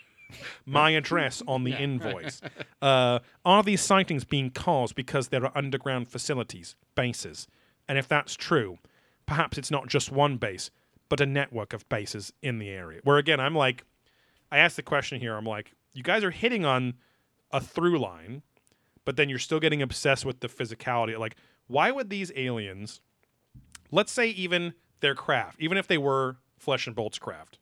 my 0.64 0.90
address 0.90 1.42
on 1.46 1.64
the 1.64 1.72
invoice. 1.72 2.40
Uh, 2.80 3.18
are 3.44 3.62
these 3.62 3.80
sightings 3.82 4.24
being 4.24 4.50
caused 4.50 4.94
because 4.94 5.28
there 5.28 5.44
are 5.44 5.52
underground 5.54 6.08
facilities, 6.08 6.74
bases? 6.94 7.46
And 7.88 7.98
if 7.98 8.08
that's 8.08 8.34
true, 8.34 8.78
perhaps 9.26 9.58
it's 9.58 9.70
not 9.70 9.86
just 9.86 10.10
one 10.10 10.38
base, 10.38 10.70
but 11.08 11.20
a 11.20 11.26
network 11.26 11.72
of 11.72 11.88
bases 11.90 12.32
in 12.42 12.58
the 12.58 12.70
area. 12.70 13.00
Where 13.04 13.18
again, 13.18 13.38
I'm 13.38 13.54
like, 13.54 13.84
I 14.50 14.58
asked 14.58 14.76
the 14.76 14.82
question 14.82 15.20
here. 15.20 15.36
I'm 15.36 15.44
like, 15.44 15.72
you 15.92 16.02
guys 16.02 16.24
are 16.24 16.30
hitting 16.30 16.64
on 16.64 16.94
a 17.52 17.60
through 17.60 17.98
line, 17.98 18.42
but 19.04 19.16
then 19.16 19.28
you're 19.28 19.38
still 19.38 19.60
getting 19.60 19.82
obsessed 19.82 20.24
with 20.24 20.40
the 20.40 20.48
physicality. 20.48 21.18
Like, 21.18 21.36
why 21.68 21.90
would 21.92 22.10
these 22.10 22.32
aliens, 22.36 23.00
let's 23.90 24.10
say 24.12 24.28
even 24.30 24.74
their 25.00 25.14
craft, 25.14 25.60
even 25.60 25.78
if 25.78 25.86
they 25.86 25.98
were 25.98 26.36
flesh 26.58 26.86
and 26.86 26.96
bolts 26.96 27.18
craft, 27.18 27.58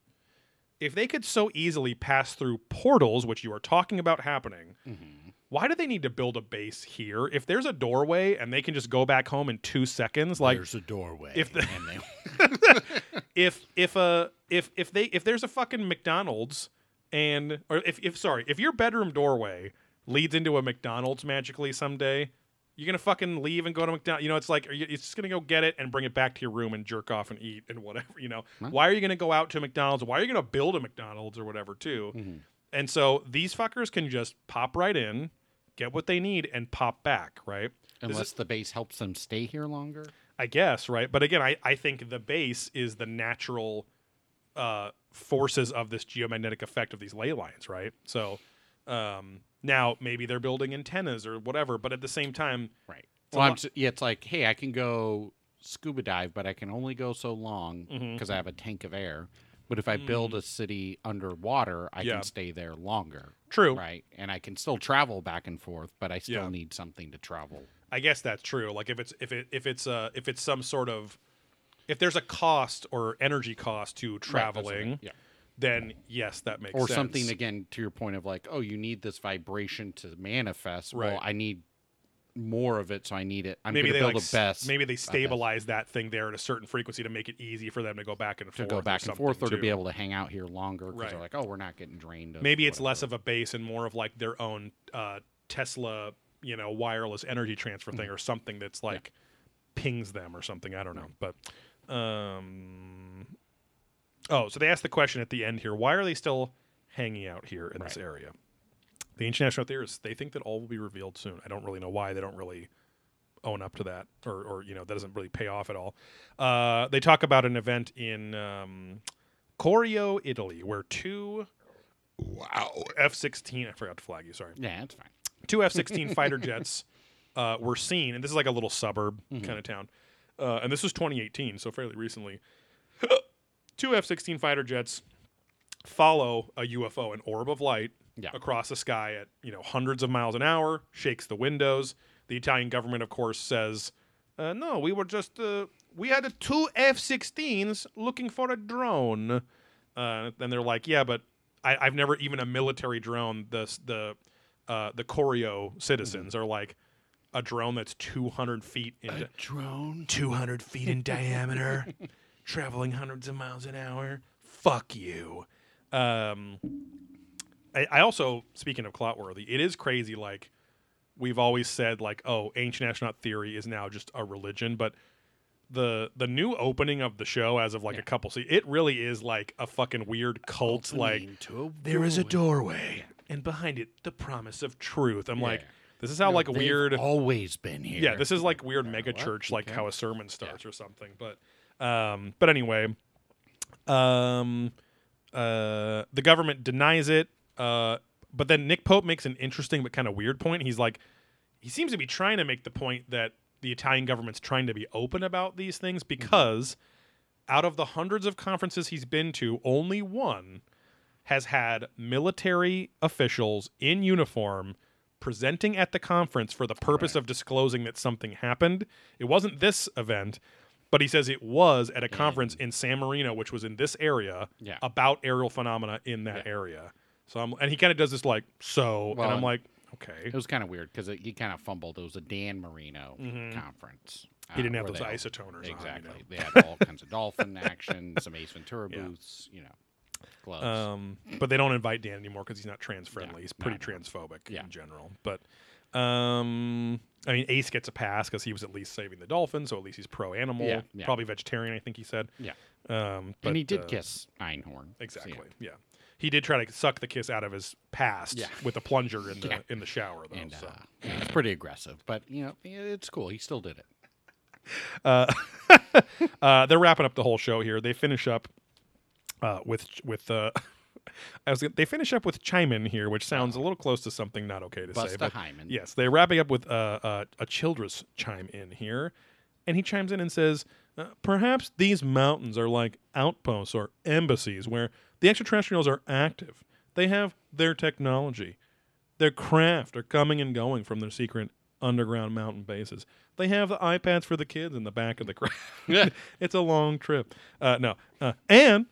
if 0.81 0.95
they 0.95 1.07
could 1.07 1.25
so 1.25 1.51
easily 1.55 1.95
pass 1.95 2.35
through 2.35 2.59
portals, 2.71 3.25
which 3.27 3.45
you 3.45 3.53
are 3.53 3.61
talking 3.61 3.99
about 3.99 4.21
happening, 4.21 4.75
why 5.49 5.69
do 5.69 5.75
they 5.75 5.87
need 5.87 6.03
to 6.03 6.11
build 6.11 6.37
a 6.37 6.41
base 6.41 6.83
here? 6.83 7.27
If 7.29 7.47
there's 7.47 7.67
a 7.67 7.73
doorway 7.73 8.37
and 8.37 8.53
they 8.53 8.61
can 8.63 8.75
just 8.75 8.91
go 8.91 9.07
back 9.07 9.29
home 9.29 9.49
in 9.49 9.59
two 9.59 9.87
seconds, 9.87 10.41
like 10.41 10.59
There's 10.59 10.75
a 10.75 10.81
doorway. 10.81 11.33
if 11.35 11.53
the- 11.53 11.67
they, 12.39 13.21
if 13.35 13.67
if 13.77 13.97
uh 13.97 14.29
if 14.51 14.71
if 14.77 14.93
they 14.93 15.05
if 15.05 15.25
there's 15.25 15.43
a 15.43 15.49
fucking 15.49 15.87
McDonald's 15.89 16.69
and 17.13 17.61
or 17.71 17.79
if 17.79 17.99
if 18.03 18.17
sorry 18.17 18.45
if 18.47 18.59
your 18.59 18.73
bedroom 18.73 19.13
doorway 19.13 19.73
leads 20.07 20.35
into 20.35 20.57
a 20.59 20.63
McDonald's 20.63 21.25
magically 21.25 21.73
someday, 21.73 22.31
you're 22.77 22.87
gonna 22.87 22.99
fucking 22.99 23.43
leave 23.43 23.67
and 23.67 23.75
go 23.75 23.85
to 23.87 23.93
McDonald's. 23.93 24.23
You 24.23 24.29
know, 24.29 24.37
it's 24.37 24.49
like 24.49 24.69
are 24.69 24.73
you, 24.73 24.87
it's 24.89 25.03
just 25.03 25.17
gonna 25.17 25.29
go 25.29 25.41
get 25.41 25.65
it 25.65 25.75
and 25.79 25.91
bring 25.91 26.05
it 26.05 26.15
back 26.15 26.35
to 26.37 26.41
your 26.43 26.51
room 26.51 26.75
and 26.75 26.85
jerk 26.85 27.11
off 27.11 27.31
and 27.31 27.41
eat 27.41 27.65
and 27.69 27.83
whatever. 27.83 28.19
You 28.19 28.29
know, 28.29 28.45
why 28.61 28.89
are 28.89 28.93
you 28.93 29.01
gonna 29.01 29.17
go 29.17 29.33
out 29.33 29.51
to 29.51 29.61
McDonald's? 29.61 30.05
Why 30.05 30.19
are 30.19 30.21
you 30.21 30.27
gonna 30.27 30.43
build 30.43 30.77
a 30.77 30.81
McDonald's 30.81 31.39
or 31.39 31.45
whatever 31.45 31.75
too? 31.75 32.41
And 32.73 32.91
so 32.91 33.23
these 33.29 33.55
fuckers 33.55 33.91
can 33.91 34.09
just 34.11 34.35
pop 34.49 34.77
right 34.77 34.97
in, 34.97 35.31
get 35.77 35.93
what 35.95 36.07
they 36.07 36.21
need, 36.21 36.49
and 36.53 36.71
pop 36.71 37.03
back. 37.03 37.39
Right. 37.47 37.71
This 38.01 38.11
is- 38.11 38.17
unless 38.17 38.33
the 38.33 38.45
base 38.45 38.73
helps 38.73 38.99
them 38.99 39.15
stay 39.15 39.47
here 39.47 39.65
longer. 39.67 40.05
I 40.39 40.47
guess, 40.47 40.91
right? 40.91 41.11
But 41.11 41.23
again, 41.23 41.41
I, 41.41 41.57
I 41.63 41.77
think 41.77 42.11
the 42.11 42.19
base 42.19 42.71
is 42.75 42.97
the 42.97 43.07
natural 43.07 43.87
uh, 44.55 44.91
forces 45.13 45.73
of 45.73 45.89
this 45.89 46.05
geomagnetic 46.05 46.61
effect 46.63 46.93
of 46.93 47.01
these 47.01 47.15
ley 47.15 47.33
lines, 47.33 47.71
right? 47.71 47.93
So 48.07 48.39
um, 48.87 49.41
now 49.67 49.97
maybe 50.01 50.25
they're 50.27 50.41
building 50.41 50.73
antennas 50.73 51.27
or 51.27 51.39
whatever, 51.39 51.77
but 51.79 51.93
at 51.93 52.01
the 52.01 52.09
same 52.09 52.33
time, 52.33 52.71
Right. 52.87 53.07
a 53.33 53.37
Well, 53.37 53.45
I'm 53.47 53.51
lot- 53.51 53.65
yeah, 53.75 53.89
it's 53.89 54.01
like, 54.03 54.25
hey, 54.25 54.47
I 54.47 54.55
can 54.55 54.73
go 54.73 55.33
scuba 55.61 56.03
dive, 56.03 56.33
but 56.33 56.47
I 56.47 56.53
can 56.53 56.71
only 56.71 56.95
go 56.95 57.13
so 57.13 57.33
long 57.35 57.85
because 58.15 58.31
I 58.31 58.37
have 58.37 58.47
a 58.47 58.53
tank 58.53 58.85
of 58.85 58.95
air. 58.95 59.29
But 59.69 59.81
if 59.81 59.89
I 59.89 59.97
build 59.97 60.33
a 60.33 60.43
city 60.43 61.01
underwater, 61.05 61.89
I 61.93 62.03
Yeah. 62.03 62.15
can 62.15 62.23
stay 62.23 62.53
there 62.53 62.75
longer. 62.77 63.33
true. 63.49 63.75
Right. 63.75 64.05
And 64.19 64.31
I 64.31 64.39
can 64.41 64.57
still 64.57 64.77
travel 64.77 65.23
back 65.23 65.47
and 65.47 65.61
forth, 65.63 65.93
but 66.01 66.11
I 66.11 66.19
still 66.19 66.43
Yeah. 66.43 66.49
need 66.49 66.75
something 66.75 67.13
to 67.13 67.19
travel. 67.19 67.65
I 67.93 68.01
guess 68.01 68.21
that's 68.21 68.43
true. 68.43 68.73
Like 68.73 68.91
if 68.91 68.99
it's 68.99 69.13
if 69.21 69.31
it 69.33 69.47
if 69.53 69.67
it's 69.69 69.87
uh 69.87 70.11
if 70.15 70.27
it's 70.29 70.43
some 70.43 70.63
sort 70.65 70.89
of 70.89 71.17
if 71.87 71.99
there's 72.01 72.17
a 72.17 72.21
cost 72.21 72.87
or 72.91 73.17
energy 73.21 73.55
cost 73.55 73.97
to 73.99 74.15
Right, 74.15 74.21
that's 74.21 74.33
what 74.33 74.37
I 74.37 74.49
mean. 74.51 74.55
traveling, 74.57 74.99
Yeah. 75.01 75.11
Then 75.59 75.95
yes, 76.09 76.41
that 76.43 76.61
makes 76.61 76.75
Or 76.75 76.87
sense. 76.87 76.95
something 76.95 77.29
again 77.31 77.67
to 77.73 77.81
your 77.81 77.91
point 77.91 78.17
of 78.17 78.25
like, 78.25 78.47
oh, 78.51 78.61
you 78.61 78.77
need 78.77 79.03
this 79.03 79.19
vibration 79.19 79.93
to 79.95 80.15
manifest. 80.19 80.93
Right. 80.93 81.13
Well, 81.13 81.21
I 81.23 81.33
need 81.33 81.63
more 82.39 82.79
of 82.79 82.91
it, 82.91 83.07
so 83.07 83.17
I 83.17 83.23
need 83.25 83.47
it. 83.47 83.59
I'm 83.65 83.73
maybe 83.73 83.91
they 83.93 84.01
build 84.01 84.13
like 84.13 84.23
s- 84.23 84.31
best. 84.31 84.69
maybe 84.69 84.85
they 84.85 84.97
stabilize 84.97 85.65
that 85.67 85.89
thing 85.89 86.11
there 86.11 86.29
at 86.29 86.35
a 86.35 86.39
certain 86.39 86.67
frequency 86.67 87.03
to 87.03 87.09
make 87.09 87.31
it 87.31 87.41
easy 87.41 87.71
for 87.71 87.83
them 87.83 87.97
to 87.97 88.05
go 88.05 88.15
back 88.15 88.43
and 88.43 88.51
to 88.53 88.55
forth. 88.57 88.69
go 88.69 88.77
or 88.77 88.83
back 88.83 89.07
and 89.07 89.17
forth, 89.17 89.43
or 89.43 89.49
to 89.49 89.57
be 89.57 89.71
able 89.71 89.85
to 89.87 89.93
hang 89.93 90.13
out 90.13 90.31
here 90.31 90.45
longer 90.45 90.87
because 90.89 91.01
Right. 91.01 91.11
they're 91.13 91.19
like, 91.21 91.35
oh, 91.35 91.45
we're 91.45 91.57
not 91.57 91.77
getting 91.77 91.97
drained. 91.97 92.37
Of 92.37 92.43
maybe 92.43 92.67
it's 92.67 92.79
whatever. 92.79 92.89
less 92.91 93.03
of 93.03 93.13
a 93.15 93.19
base 93.19 93.55
and 93.55 93.65
more 93.65 93.87
of 93.87 93.95
like 93.95 94.19
their 94.19 94.41
own 94.43 94.73
uh, 94.93 95.21
Tesla, 95.49 96.11
you 96.43 96.59
know, 96.59 96.71
wireless 96.71 97.25
energy 97.27 97.57
transfer 97.57 97.91
Mm-hmm. 97.93 98.01
thing 98.01 98.11
or 98.11 98.19
something 98.19 98.59
that's 98.59 98.83
like 98.83 99.13
pings 99.75 100.13
them 100.13 100.37
or 100.37 100.43
something. 100.43 100.75
I 100.75 100.83
don't 100.83 100.97
know, 100.97 101.07
but 101.19 101.35
um, 101.95 103.27
oh, 104.31 104.49
so 104.49 104.59
they 104.59 104.69
asked 104.69 104.83
the 104.83 104.89
question 104.89 105.21
at 105.21 105.31
the 105.31 105.45
end 105.45 105.61
here: 105.61 105.75
Why 105.75 105.95
are 105.95 106.05
they 106.05 106.15
still 106.15 106.53
hanging 106.89 107.27
out 107.27 107.47
here 107.47 107.69
in 107.69 107.83
this 107.83 107.97
area? 107.97 108.31
The 109.17 109.27
international 109.27 109.65
theorists 109.67 109.99
they 109.99 110.15
think 110.15 110.33
that 110.33 110.43
all 110.43 110.61
will 110.61 110.69
be 110.69 110.79
revealed 110.79 111.17
soon. 111.17 111.41
I 111.45 111.49
don't 111.49 111.65
really 111.65 111.81
know 111.81 111.89
why 111.89 112.13
they 112.13 112.21
don't 112.21 112.37
really 112.37 112.69
own 113.45 113.63
up 113.63 113.75
to 113.77 113.85
that, 113.85 114.07
or 114.27 114.43
or 114.43 114.63
you 114.63 114.75
know 114.75 114.85
that 114.85 114.93
doesn't 114.93 115.15
really 115.15 115.29
pay 115.29 115.47
off 115.47 115.71
at 115.71 115.77
all. 115.77 115.95
Uh, 116.39 116.89
they 116.89 117.01
talk 117.01 117.23
about 117.23 117.45
an 117.45 117.57
event 117.57 117.93
in 117.97 118.35
um, 118.35 119.01
Corio, 119.59 120.19
Italy, 120.25 120.63
where 120.63 120.83
two 120.85 121.47
wow 122.19 122.71
F 122.99 123.15
sixteen 123.15 123.67
I 123.69 123.73
forgot 123.73 123.97
to 123.99 124.05
flag 124.05 124.27
you. 124.27 124.33
Sorry, 124.33 124.53
Yeah, 124.57 124.81
that's 124.81 124.95
fine. 124.95 125.09
two 125.47 125.63
F 125.65 125.73
sixteen 125.73 126.09
fighter 126.15 126.37
jets 126.39 126.85
uh, 127.37 127.57
were 127.59 127.77
seen, 127.77 128.15
and 128.15 128.23
this 128.23 128.31
is 128.31 128.35
like 128.37 128.47
a 128.47 128.51
little 128.51 128.71
suburb 128.71 129.21
kind 129.31 129.59
of 129.59 129.63
town. 129.65 129.89
Uh, 130.39 130.61
and 130.63 130.71
this 130.71 130.83
was 130.83 130.93
2018, 130.93 131.57
so 131.59 131.71
fairly 131.71 131.97
recently. 131.97 132.41
Two 133.77 133.95
F 133.95 134.05
sixteen 134.05 134.39
fighter 134.39 134.63
jets 134.63 135.03
follow 135.85 136.51
a 136.57 136.63
UFO, 136.63 137.15
an 137.15 137.21
orb 137.25 137.49
of 137.49 137.61
light, 137.61 137.93
Yeah. 138.17 138.31
across 138.35 138.69
the 138.69 138.77
sky 138.77 139.15
at 139.15 139.29
you 139.43 139.53
know 139.53 139.63
hundreds 139.63 140.03
of 140.03 140.11
miles 140.11 140.35
an 140.35 140.43
hour, 140.43 140.83
shakes 140.91 141.27
the 141.27 141.37
windows. 141.37 141.95
The 142.29 142.37
Italian 142.37 142.69
government, 142.71 143.03
of 143.03 143.09
course, 143.09 143.39
says, 143.39 143.93
uh, 144.39 144.53
"No, 144.53 144.79
we 144.79 144.93
were 144.93 145.05
just 145.05 145.39
uh, 145.39 145.67
we 145.95 146.09
had 146.09 146.33
two 146.41 146.69
F-16s 146.75 147.87
looking 147.97 148.29
for 148.31 148.51
a 148.51 148.57
drone." 148.57 149.43
Uh, 149.97 150.31
and 150.41 150.53
they're 150.53 150.61
like, 150.63 150.87
"Yeah, 150.89 151.05
but 151.05 151.23
I, 151.63 151.77
I've 151.81 151.95
never 151.95 152.17
even 152.17 152.41
a 152.41 152.47
military 152.47 152.99
drone. 153.01 153.47
The 153.51 153.65
the 153.85 154.17
uh, 154.69 154.91
the 154.95 155.05
Corio 155.05 155.75
citizens 155.79 156.35
are 156.35 156.45
like 156.45 156.75
a 157.33 157.41
drone 157.43 157.75
that's 157.77 157.95
200 157.95 158.65
feet 158.65 158.95
in 159.03 159.29
Drone. 159.37 160.07
200 160.09 160.63
feet 160.63 160.89
in 160.89 161.03
diameter, 161.03 161.87
traveling 162.47 162.93
hundreds 162.93 163.29
of 163.29 163.35
miles 163.35 163.67
an 163.67 163.75
hour. 163.75 164.23
Fuck 164.43 164.97
you. 164.97 165.45
Um, 165.93 166.59
I, 167.75 167.87
I 167.91 168.01
also, 168.01 168.45
speaking 168.55 168.87
of 168.87 168.93
Clotworthy, 168.95 169.45
it 169.47 169.61
is 169.61 169.77
crazy. 169.77 170.15
Like, 170.15 170.51
we've 171.19 171.39
always 171.39 171.69
said, 171.69 172.01
like, 172.01 172.23
oh, 172.25 172.53
ancient 172.57 172.89
astronaut 172.89 173.17
theory 173.21 173.57
is 173.57 173.67
now 173.67 173.89
just 173.91 174.11
a 174.15 174.25
religion, 174.25 174.77
but 174.77 174.95
the 175.69 176.13
the 176.17 176.29
new 176.29 176.55
opening 176.55 177.01
of 177.03 177.17
the 177.17 177.25
show 177.25 177.59
as 177.59 177.75
of 177.75 177.83
like 177.83 177.99
a 177.99 178.03
couple 178.03 178.31
see 178.31 178.43
it 178.49 178.65
really 178.69 179.05
is 179.05 179.21
like 179.21 179.53
a 179.59 179.67
fucking 179.67 180.07
weird 180.07 180.47
cult 180.47 180.93
like 180.93 181.23
Opening 181.51 181.73
a 181.83 181.83
there 181.83 182.05
is 182.05 182.19
a 182.19 182.23
doorway. 182.23 183.05
and 183.29 183.43
behind 183.43 183.81
it 183.81 183.89
the 184.05 184.13
promise 184.13 184.63
of 184.63 184.79
truth 184.79 185.29
i'm 185.29 185.41
like 185.41 185.63
this 186.01 186.13
is 186.13 186.19
how 186.21 186.31
like 186.31 186.47
a 186.47 186.53
weird 186.53 186.95
Always 186.95 187.57
been 187.57 187.83
here. 187.83 188.01
yeah, 188.01 188.15
this 188.15 188.31
is 188.31 188.43
like 188.43 188.63
weird 188.63 188.87
mega 188.87 189.11
what? 189.11 189.17
church, 189.17 189.51
like 189.51 189.67
Okay. 189.67 189.75
how 189.75 189.89
a 189.89 189.93
sermon 189.93 190.29
starts 190.29 190.65
or 190.65 190.71
something. 190.71 191.13
But, 191.19 191.39
um, 191.81 192.35
but 192.39 192.49
anyway, 192.49 192.95
um, 193.87 194.73
uh, 195.33 196.05
the 196.13 196.23
government 196.23 196.65
denies 196.65 197.09
it. 197.09 197.29
Uh, 197.57 197.99
but 198.33 198.49
then 198.49 198.67
Nick 198.67 198.85
Pope 198.85 199.05
makes 199.05 199.25
an 199.25 199.37
interesting 199.37 199.83
but 199.83 199.93
kind 199.93 200.07
of 200.07 200.15
weird 200.15 200.39
point. 200.39 200.63
He's 200.63 200.79
like, 200.79 200.99
he 201.61 201.69
seems 201.69 201.93
to 201.93 201.99
be 201.99 202.07
trying 202.07 202.37
to 202.39 202.45
make 202.45 202.65
the 202.65 202.71
point 202.71 203.11
that 203.11 203.33
the 203.63 203.73
Italian 203.73 204.05
government's 204.05 204.41
trying 204.41 204.67
to 204.67 204.75
be 204.75 204.87
open 204.93 205.23
about 205.23 205.57
these 205.57 205.79
things 205.79 206.03
because 206.03 206.77
out 207.49 207.65
of 207.65 207.77
the 207.77 207.87
hundreds 207.87 208.27
of 208.27 208.37
conferences 208.37 208.89
he's 208.89 209.05
been 209.05 209.33
to, 209.33 209.61
only 209.65 210.03
one 210.03 210.61
has 211.25 211.47
had 211.47 211.87
military 211.97 212.91
officials 213.03 213.71
in 213.81 214.03
uniform 214.03 214.77
presenting 215.19 215.77
at 215.77 215.93
the 215.93 215.99
conference 215.99 216.53
for 216.53 216.67
the 216.67 216.75
purpose 216.75 217.15
of 217.17 217.27
disclosing 217.27 217.85
that 217.85 217.97
something 217.97 218.33
happened. 218.33 218.87
It 219.19 219.25
wasn't 219.25 219.61
this 219.61 219.89
event. 219.97 220.39
But 220.91 221.01
he 221.01 221.09
says 221.09 221.29
it 221.29 221.43
was 221.43 221.91
at 221.91 222.05
a 222.05 222.09
conference 222.09 222.55
in 222.55 222.71
San 222.73 222.99
Marino, 223.01 223.33
which 223.35 223.53
was 223.53 223.65
in 223.65 223.77
this 223.77 223.97
area, 224.01 224.49
Yeah. 224.61 224.79
about 224.83 225.21
aerial 225.25 225.51
phenomena 225.51 226.01
in 226.05 226.25
that 226.25 226.47
area. 226.47 226.93
So 227.27 227.41
I'm, 227.41 227.53
and 227.61 227.71
he 227.71 227.77
kind 227.77 227.91
of 227.91 227.97
does 227.97 228.11
this 228.11 228.25
like 228.25 228.45
so, 228.61 229.15
Well, 229.17 229.29
and 229.29 229.37
I'm 229.37 229.43
like, 229.43 229.63
okay, 229.95 230.13
It 230.27 230.35
was 230.35 230.47
kind 230.47 230.63
of 230.63 230.69
weird 230.71 230.93
because 230.93 231.07
he 231.09 231.33
kind 231.33 231.53
of 231.53 231.61
fumbled. 231.61 231.99
It 231.99 232.03
was 232.03 232.17
a 232.17 232.21
Dan 232.21 232.61
Marino 232.61 233.17
conference. 233.55 234.27
he 234.55 234.63
didn't 234.63 234.77
uh, 234.77 234.79
have 234.79 234.85
where 234.85 234.93
those 234.93 235.01
they 235.01 235.07
all- 235.07 235.13
isotoners. 235.53 235.57
on, 235.59 235.65
you 235.65 235.71
Exactly. 235.73 236.11
know. 236.11 236.17
They 236.29 236.37
had 236.37 236.57
all 236.65 236.77
kinds 236.77 237.03
of 237.03 237.11
dolphin 237.11 237.57
action, 237.57 238.15
some 238.21 238.35
Ace 238.37 238.53
Ventura 238.53 238.89
Yeah. 238.93 238.99
booths, 239.03 239.49
you 239.53 239.63
know, 239.63 239.75
gloves. 240.45 240.65
Um, 240.65 241.19
but 241.41 241.51
they 241.51 241.57
don't 241.57 241.73
invite 241.75 242.01
Dan 242.03 242.15
anymore 242.19 242.45
because 242.45 242.59
he's 242.59 242.67
not 242.67 242.79
trans 242.79 243.09
friendly. 243.09 243.43
he's 243.43 243.53
pretty 243.53 243.79
transphobic 243.79 244.49
Yeah. 244.49 244.63
in 244.63 244.71
general. 244.71 245.11
But 245.25 245.41
um, 245.97 247.01
I 247.27 247.33
mean, 247.33 247.47
Ace 247.49 247.71
gets 247.71 247.89
a 247.89 247.93
pass 247.93 248.29
because 248.29 248.45
he 248.45 248.53
was 248.53 248.63
at 248.63 248.73
least 248.73 248.93
saving 248.93 249.19
the 249.19 249.27
dolphin, 249.27 249.67
so 249.67 249.77
at 249.77 249.83
least 249.83 249.97
he's 249.97 250.07
pro 250.07 250.35
animal. 250.35 250.67
Yeah, 250.67 250.83
yeah. 250.95 251.05
Probably 251.05 251.25
vegetarian, 251.25 251.75
I 251.75 251.79
think 251.79 251.97
he 251.97 252.05
said. 252.05 252.29
yeah. 252.39 252.53
Um, 252.89 253.35
but, 253.43 253.49
and 253.49 253.57
he 253.57 253.65
did 253.65 253.81
uh, 253.81 253.87
kiss 253.87 254.29
Einhorn. 254.41 254.91
so, 254.91 254.95
Exactly. 255.01 255.33
yeah. 255.59 255.71
Yeah. 255.71 255.77
He 256.19 256.31
did 256.31 256.45
try 256.45 256.65
to 256.65 256.73
suck 256.73 257.01
the 257.01 257.07
kiss 257.09 257.29
out 257.29 257.45
of 257.45 257.53
his 257.53 257.75
past 257.93 258.41
with 258.63 258.77
a 258.77 258.81
plunger 258.81 259.31
in 259.31 259.41
the 259.41 259.63
in 259.69 259.81
the 259.81 259.87
shower 259.87 260.25
though. 260.31 260.39
And 260.41 260.53
so. 260.53 260.67
uh, 260.69 260.73
it's 261.03 261.31
pretty 261.31 261.51
aggressive, 261.51 262.03
but 262.07 262.23
you 262.29 262.45
know, 262.45 262.57
it's 262.65 263.11
cool. 263.11 263.29
He 263.29 263.37
still 263.39 263.61
did 263.61 263.79
it. 263.79 263.87
Uh, 265.05 265.27
uh, 266.43 266.67
they're 266.67 266.79
wrapping 266.79 267.05
up 267.05 267.15
the 267.17 267.23
whole 267.23 267.37
show 267.39 267.61
here. 267.61 267.81
They 267.81 267.93
finish 267.93 268.27
up 268.27 268.49
uh, 269.43 269.59
with 269.67 269.87
with 270.05 270.31
uh, 270.31 270.53
I 271.47 271.51
was 271.51 271.61
they 271.61 271.85
finish 271.85 272.13
up 272.13 272.25
with 272.25 272.43
chime 272.43 272.73
in 272.73 272.87
here, 272.87 273.09
which 273.09 273.25
sounds 273.25 273.57
a 273.57 273.61
little 273.61 273.77
close 273.77 274.01
to 274.03 274.11
something 274.11 274.47
not 274.47 274.63
okay 274.65 274.87
to 274.87 274.95
say. 274.95 275.17
But 275.19 275.33
Hyman. 275.33 275.69
yes, 275.71 275.95
they're 275.95 276.11
wrapping 276.11 276.39
up 276.39 276.51
with 276.51 276.69
uh, 276.71 276.99
uh, 277.03 277.25
a 277.39 277.47
Childress 277.47 278.05
chime 278.17 278.49
in 278.53 278.73
here, 278.73 279.13
and 279.67 279.77
he 279.77 279.83
chimes 279.83 280.13
in 280.13 280.21
and 280.21 280.31
says, 280.31 280.65
uh, 280.97 281.07
"Perhaps 281.23 281.73
these 281.77 282.03
mountains 282.03 282.57
are 282.59 282.69
like 282.69 282.99
outposts 283.15 283.75
or 283.75 283.91
embassies 284.05 284.69
where 284.69 284.91
the 285.21 285.29
extraterrestrials 285.29 285.89
are 285.89 286.03
active. 286.09 286.65
They 286.95 287.09
have 287.09 287.35
their 287.53 287.75
technology." 287.75 288.57
Their 289.19 289.31
craft 289.31 289.97
are 289.97 290.03
coming 290.03 290.43
and 290.43 290.55
going 290.55 290.85
from 290.85 291.01
their 291.01 291.11
secret 291.11 291.51
underground 291.81 292.35
mountain 292.35 292.65
bases. 292.65 293.07
They 293.37 293.49
have 293.49 293.69
the 293.69 293.79
iPads 293.79 294.25
for 294.25 294.37
the 294.37 294.45
kids 294.45 294.75
in 294.75 294.85
the 294.85 294.91
back 294.91 295.21
of 295.21 295.27
the 295.27 295.35
craft. 295.35 295.55
It's 296.41 296.55
a 296.55 296.61
long 296.61 296.99
trip. 296.99 297.35
Uh, 297.61 297.79
no, 297.81 297.95
uh, 298.21 298.33
and 298.49 298.87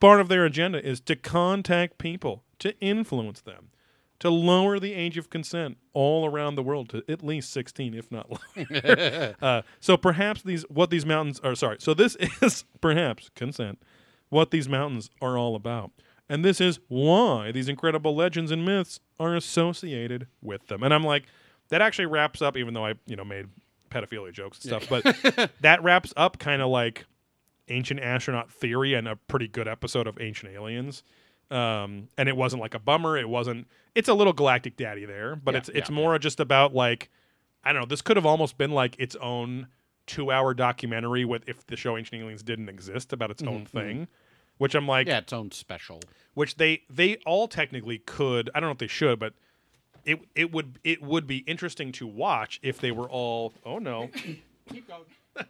part 0.00 0.20
of 0.20 0.28
their 0.28 0.44
agenda 0.44 0.84
is 0.84 1.00
to 1.02 1.16
contact 1.16 1.98
people, 1.98 2.44
to 2.58 2.78
influence 2.80 3.40
them, 3.40 3.70
to 4.18 4.30
lower 4.30 4.78
the 4.78 4.94
age 4.94 5.16
of 5.16 5.30
consent 5.30 5.78
all 5.92 6.26
around 6.26 6.56
the 6.56 6.62
world 6.62 6.88
to 6.90 7.02
at 7.08 7.22
least 7.22 7.52
sixteen, 7.52 7.94
if 7.94 8.10
not 8.10 8.30
lower. 8.30 9.34
uh, 9.42 9.62
so 9.80 9.96
perhaps 9.96 10.42
these 10.42 10.62
what 10.68 10.90
these 10.90 11.06
mountains 11.06 11.40
are. 11.40 11.54
Sorry. 11.54 11.76
So 11.80 11.94
this 11.94 12.16
is 12.42 12.64
perhaps 12.80 13.30
consent. 13.34 13.80
What 14.28 14.50
these 14.50 14.68
mountains 14.68 15.08
are 15.22 15.38
all 15.38 15.56
about. 15.56 15.90
And 16.28 16.44
this 16.44 16.60
is 16.60 16.78
why 16.88 17.50
these 17.52 17.68
incredible 17.68 18.14
legends 18.14 18.50
and 18.50 18.64
myths 18.64 19.00
are 19.18 19.34
associated 19.34 20.26
with 20.42 20.66
them. 20.66 20.82
And 20.82 20.92
I'm 20.92 21.04
like, 21.04 21.24
that 21.70 21.80
actually 21.80 22.06
wraps 22.06 22.42
up, 22.42 22.54
even 22.56 22.74
though 22.74 22.84
I, 22.84 22.94
you 23.06 23.16
know, 23.16 23.24
made 23.24 23.46
pedophilia 23.90 24.32
jokes 24.32 24.62
and 24.62 24.82
stuff, 24.82 24.88
but 24.88 25.50
that 25.62 25.82
wraps 25.82 26.12
up 26.16 26.38
kind 26.38 26.60
of 26.60 26.68
like 26.68 27.06
ancient 27.70 28.00
astronaut 28.00 28.50
theory 28.50 28.94
and 28.94 29.06
a 29.08 29.16
pretty 29.16 29.48
good 29.48 29.68
episode 29.68 30.06
of 30.06 30.20
Ancient 30.20 30.52
Aliens. 30.52 31.02
Um, 31.50 32.08
and 32.18 32.28
it 32.28 32.36
wasn't 32.36 32.60
like 32.60 32.74
a 32.74 32.78
bummer. 32.78 33.16
It 33.16 33.28
wasn't. 33.28 33.66
It's 33.94 34.08
a 34.08 34.14
little 34.14 34.32
Galactic 34.34 34.76
Daddy 34.76 35.04
there, 35.06 35.34
but 35.36 35.52
Yeah, 35.54 35.58
it's 35.58 35.68
it's 35.70 35.90
yeah, 35.90 35.96
more 35.96 36.18
just 36.18 36.40
about 36.40 36.74
like 36.74 37.08
I 37.64 37.72
don't 37.72 37.82
know. 37.82 37.86
This 37.86 38.02
could 38.02 38.16
have 38.16 38.26
almost 38.26 38.58
been 38.58 38.70
like 38.72 38.94
its 38.98 39.16
own 39.16 39.68
two-hour 40.06 40.54
documentary 40.54 41.24
with 41.24 41.48
if 41.48 41.66
the 41.66 41.76
show 41.76 41.96
Ancient 41.96 42.20
Aliens 42.20 42.42
didn't 42.42 42.68
exist 42.68 43.12
about 43.12 43.30
its 43.30 43.42
own 43.42 43.64
thing. 43.66 44.08
Which 44.58 44.74
I'm 44.74 44.86
like, 44.88 45.06
Yeah, 45.06 45.18
its 45.18 45.32
own 45.32 45.50
special. 45.52 46.00
which 46.34 46.56
they 46.56 46.82
they 46.90 47.16
all 47.24 47.48
technically 47.48 47.98
could. 47.98 48.50
I 48.54 48.60
don't 48.60 48.68
know 48.68 48.72
if 48.72 48.78
they 48.78 48.86
should, 48.86 49.18
but 49.18 49.32
it 50.04 50.20
it 50.34 50.52
would 50.52 50.78
it 50.84 51.00
would 51.02 51.26
be 51.26 51.38
interesting 51.38 51.92
to 51.92 52.06
watch 52.06 52.58
if 52.62 52.78
they 52.78 52.90
were 52.90 53.08
all. 53.08 53.54
Oh 53.64 53.78
no, 53.78 54.10
Keep 54.70 54.86
going. 54.88 55.04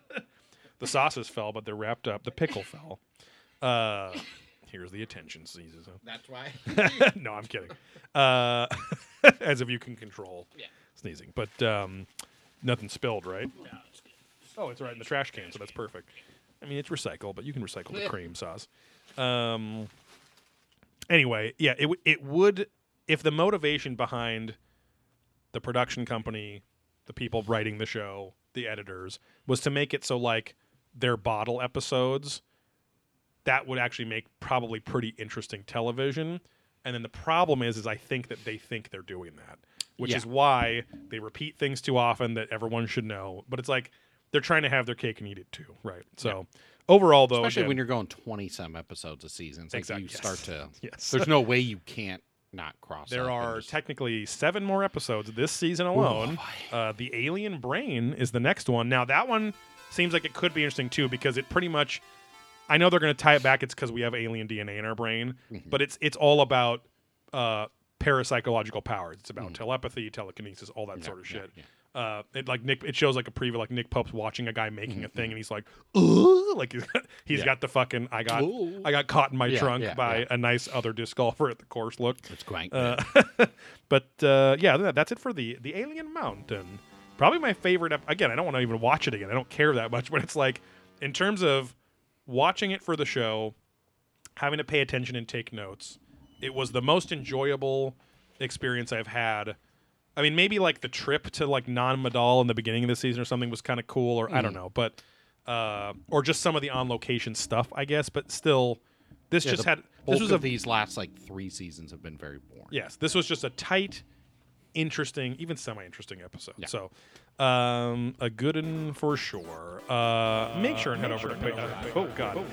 the 0.78 0.86
sauces 0.86 1.28
fell, 1.28 1.52
but 1.52 1.64
they're 1.64 1.74
wrapped 1.74 2.06
up. 2.08 2.24
The 2.24 2.30
pickle 2.30 2.62
fell. 2.64 2.98
Uh, 3.60 4.12
here's 4.70 4.90
the 4.90 5.02
attention 5.02 5.44
huh? 5.86 5.92
That's 6.04 6.28
why. 6.28 6.52
no, 7.16 7.32
I'm 7.32 7.44
kidding. 7.44 7.70
Uh, 8.14 8.66
as 9.40 9.60
if 9.60 9.68
you 9.68 9.78
can 9.78 9.96
control 9.96 10.46
Yeah. 10.56 10.66
sneezing, 10.94 11.32
but 11.34 11.62
um, 11.62 12.06
nothing 12.62 12.88
spilled, 12.88 13.26
right? 13.26 13.50
Oh, 14.56 14.70
it's 14.70 14.80
right 14.80 14.92
in 14.92 14.98
the 14.98 15.04
trash 15.04 15.30
can, 15.30 15.52
so 15.52 15.58
that's 15.58 15.70
perfect. 15.72 16.08
I 16.62 16.66
mean, 16.66 16.78
it's 16.78 16.88
recycled, 16.88 17.36
but 17.36 17.44
you 17.44 17.52
can 17.52 17.62
recycle 17.62 17.92
the 17.94 18.08
cream 18.08 18.34
sauce. 18.34 18.66
Um, 19.16 19.88
anyway, 21.08 21.54
yeah, 21.58 21.72
it 21.78 21.82
w- 21.82 22.00
it 22.04 22.22
would 22.24 22.66
if 23.06 23.22
the 23.22 23.30
motivation 23.30 23.94
behind 23.94 24.54
the 25.52 25.60
production 25.60 26.04
company, 26.04 26.62
the 27.06 27.12
people 27.12 27.42
writing 27.44 27.78
the 27.78 27.86
show, 27.86 28.34
the 28.52 28.66
editors, 28.68 29.18
was 29.46 29.60
to 29.60 29.70
make 29.70 29.94
it 29.94 30.04
so 30.04 30.16
like 30.16 30.56
their 30.98 31.16
bottle 31.16 31.60
episodes, 31.60 32.42
that 33.44 33.66
would 33.66 33.78
actually 33.78 34.04
make 34.06 34.26
probably 34.40 34.80
pretty 34.80 35.14
interesting 35.18 35.62
television. 35.64 36.40
And 36.84 36.94
then 36.94 37.02
the 37.02 37.08
problem 37.08 37.62
is, 37.62 37.76
is 37.76 37.86
I 37.86 37.96
think 37.96 38.28
that 38.28 38.44
they 38.44 38.56
think 38.58 38.90
they're 38.90 39.02
doing 39.02 39.32
that, 39.36 39.58
which 39.96 40.10
Yeah. 40.10 40.18
is 40.18 40.26
why 40.26 40.82
they 41.08 41.18
repeat 41.18 41.56
things 41.58 41.80
too 41.80 41.96
often 41.96 42.34
that 42.34 42.48
everyone 42.50 42.86
should 42.86 43.04
know. 43.04 43.44
But 43.48 43.58
it's 43.58 43.68
like 43.68 43.90
they're 44.30 44.40
trying 44.40 44.62
to 44.62 44.68
have 44.68 44.86
their 44.86 44.94
cake 44.94 45.20
and 45.20 45.28
eat 45.28 45.38
it 45.38 45.50
too, 45.52 45.74
right? 45.82 46.04
So 46.16 46.46
overall, 46.88 47.26
though, 47.26 47.36
Especially 47.44 47.62
again- 47.62 47.68
when 47.68 47.76
you're 47.78 47.86
going 47.86 48.06
20 48.06 48.48
some 48.48 48.76
episodes 48.76 49.24
a 49.24 49.28
season. 49.28 49.64
It's 49.72 49.74
like 49.90 49.98
you 50.00 50.06
yes. 50.10 50.16
start 50.16 50.38
to. 50.40 50.68
Yes. 50.82 51.10
There's 51.10 51.28
no 51.28 51.40
way 51.40 51.58
you 51.60 51.78
can't 51.86 52.22
not 52.52 52.74
cross. 52.80 53.10
There 53.10 53.30
are 53.30 53.56
just- 53.56 53.68
technically 53.70 54.24
seven 54.26 54.64
more 54.64 54.82
episodes 54.84 55.30
this 55.32 55.52
season 55.52 55.86
alone. 55.86 56.38
uh, 56.72 56.92
the 56.92 57.10
Alien 57.14 57.58
Brain 57.60 58.14
is 58.14 58.30
the 58.30 58.40
next 58.40 58.68
one. 58.68 58.88
Now 58.88 59.04
that 59.04 59.28
one 59.28 59.52
seems 59.90 60.12
like 60.12 60.24
it 60.24 60.34
could 60.34 60.54
be 60.54 60.62
interesting 60.62 60.88
too 60.88 61.08
because 61.08 61.36
it 61.38 61.48
pretty 61.48 61.68
much. 61.68 62.00
I 62.70 62.76
know 62.76 62.90
they're 62.90 63.00
going 63.00 63.14
to 63.14 63.22
tie 63.22 63.34
it 63.34 63.42
back. 63.42 63.62
It's 63.62 63.74
because 63.74 63.90
we 63.90 64.02
have 64.02 64.14
alien 64.14 64.46
DNA 64.46 64.78
in 64.78 64.84
our 64.84 64.94
brain, 64.94 65.36
but 65.66 65.80
it's 65.80 65.96
it's 66.02 66.16
all 66.16 66.40
about 66.42 66.82
uh, 67.32 67.66
parapsychological 67.98 68.84
powers. 68.84 69.16
It's 69.20 69.30
about 69.30 69.54
telepathy, 69.54 70.10
telekinesis, 70.10 70.70
all 70.70 70.86
that 70.86 70.98
Yeah, 70.98 71.04
sort 71.04 71.18
of 71.20 71.30
yeah, 71.30 71.40
shit. 71.40 71.50
yeah. 71.56 71.62
Uh, 71.94 72.22
it 72.34 72.46
like 72.46 72.62
Nick. 72.62 72.84
It 72.84 72.94
shows 72.94 73.16
like 73.16 73.26
a 73.26 73.30
preview, 73.30 73.56
like 73.56 73.70
Nick 73.70 73.88
Pope's 73.88 74.12
watching 74.12 74.46
a 74.46 74.52
guy 74.52 74.68
making 74.68 75.04
a 75.04 75.08
thing, 75.08 75.30
and 75.30 75.36
he's 75.38 75.50
like, 75.50 75.64
"Ugh," 75.94 76.56
like 76.56 76.72
he's 76.74 76.84
got, 76.84 77.06
he's 77.24 77.42
got 77.42 77.60
the 77.62 77.66
fucking 77.68 78.08
I 78.12 78.22
got 78.22 78.42
Ooh. 78.42 78.82
I 78.84 78.90
got 78.90 79.06
caught 79.06 79.32
in 79.32 79.38
my 79.38 79.52
trunk 79.56 79.96
by 79.96 80.26
a 80.30 80.36
nice 80.36 80.68
other 80.72 80.92
disc 80.92 81.16
golfer 81.16 81.48
at 81.48 81.58
the 81.58 81.64
course 81.64 81.98
look. 81.98 82.18
It's 82.30 82.42
quite. 82.42 82.72
Uh, 82.74 82.98
but 83.88 84.08
uh, 84.22 84.56
yeah, 84.60 84.92
that's 84.92 85.10
it 85.10 85.18
for 85.18 85.32
the 85.32 85.56
the 85.60 85.74
Alien 85.76 86.12
Mountain. 86.12 86.78
Probably 87.18 87.38
my 87.38 87.52
favorite. 87.52 87.92
Ep- 87.92 88.08
again, 88.08 88.30
I 88.30 88.34
don't 88.36 88.44
want 88.46 88.56
to 88.56 88.62
even 88.62 88.80
watch 88.80 89.06
it 89.06 89.12
again. 89.14 89.28
I 89.30 89.34
don't 89.34 89.48
care 89.50 89.74
that 89.74 89.90
much. 89.90 90.10
But 90.10 90.22
it's 90.22 90.36
like, 90.36 90.60
in 91.02 91.12
terms 91.12 91.42
of 91.42 91.74
watching 92.26 92.70
it 92.70 92.82
for 92.82 92.96
the 92.96 93.04
show, 93.04 93.54
having 94.36 94.56
to 94.58 94.64
pay 94.64 94.80
attention 94.80 95.16
and 95.16 95.28
take 95.28 95.52
notes, 95.52 95.98
it 96.40 96.54
was 96.54 96.72
the 96.72 96.80
most 96.82 97.12
enjoyable 97.12 97.94
experience 98.40 98.92
I've 98.92 99.08
had. 99.08 99.56
I 100.16 100.22
mean, 100.22 100.34
maybe 100.34 100.58
like 100.58 100.80
the 100.80 100.88
trip 100.88 101.30
to 101.32 101.46
like 101.46 101.68
Nan 101.68 102.02
Madol 102.02 102.40
in 102.40 102.46
the 102.46 102.54
beginning 102.54 102.84
of 102.84 102.88
the 102.88 102.96
season 102.96 103.20
or 103.20 103.24
something 103.24 103.50
was 103.50 103.60
kind 103.60 103.78
of 103.78 103.86
cool, 103.86 104.16
or 104.18 104.32
I 104.34 104.40
don't 104.42 104.54
know, 104.54 104.70
but 104.72 105.00
uh, 105.46 105.92
or 106.10 106.22
just 106.22 106.40
some 106.40 106.56
of 106.56 106.62
the 106.62 106.70
on 106.70 106.88
location 106.88 107.34
stuff, 107.34 107.68
I 107.74 107.84
guess. 107.84 108.08
But 108.08 108.30
still, 108.32 108.78
this 109.30 109.44
Yeah, 109.44 109.52
just 109.52 109.64
had 109.64 109.82
this 110.06 110.20
was 110.20 110.30
of 110.32 110.40
a 110.40 110.42
these 110.42 110.66
last 110.66 110.96
like 110.96 111.16
three 111.20 111.50
seasons 111.50 111.90
have 111.92 112.02
been 112.02 112.16
very 112.18 112.38
boring. 112.38 112.66
yes, 112.70 112.96
this 112.96 113.14
was 113.14 113.26
just 113.26 113.44
a 113.44 113.50
tight, 113.50 114.02
interesting, 114.74 115.36
even 115.38 115.56
semi-interesting 115.56 116.20
episode. 116.22 116.54
Yeah. 116.58 116.66
So, 116.66 116.90
um, 117.42 118.14
a 118.20 118.28
good 118.30 118.56
one 118.56 118.92
for 118.94 119.16
sure. 119.16 119.80
Uh, 119.88 120.58
make 120.60 120.76
sure 120.76 120.94
and 120.94 121.02
head 121.02 121.12
over 121.12 121.28
to 121.28 121.34
pa- 121.36 121.56
uh, 121.56 121.84
oh 121.94 122.08
god, 122.16 122.44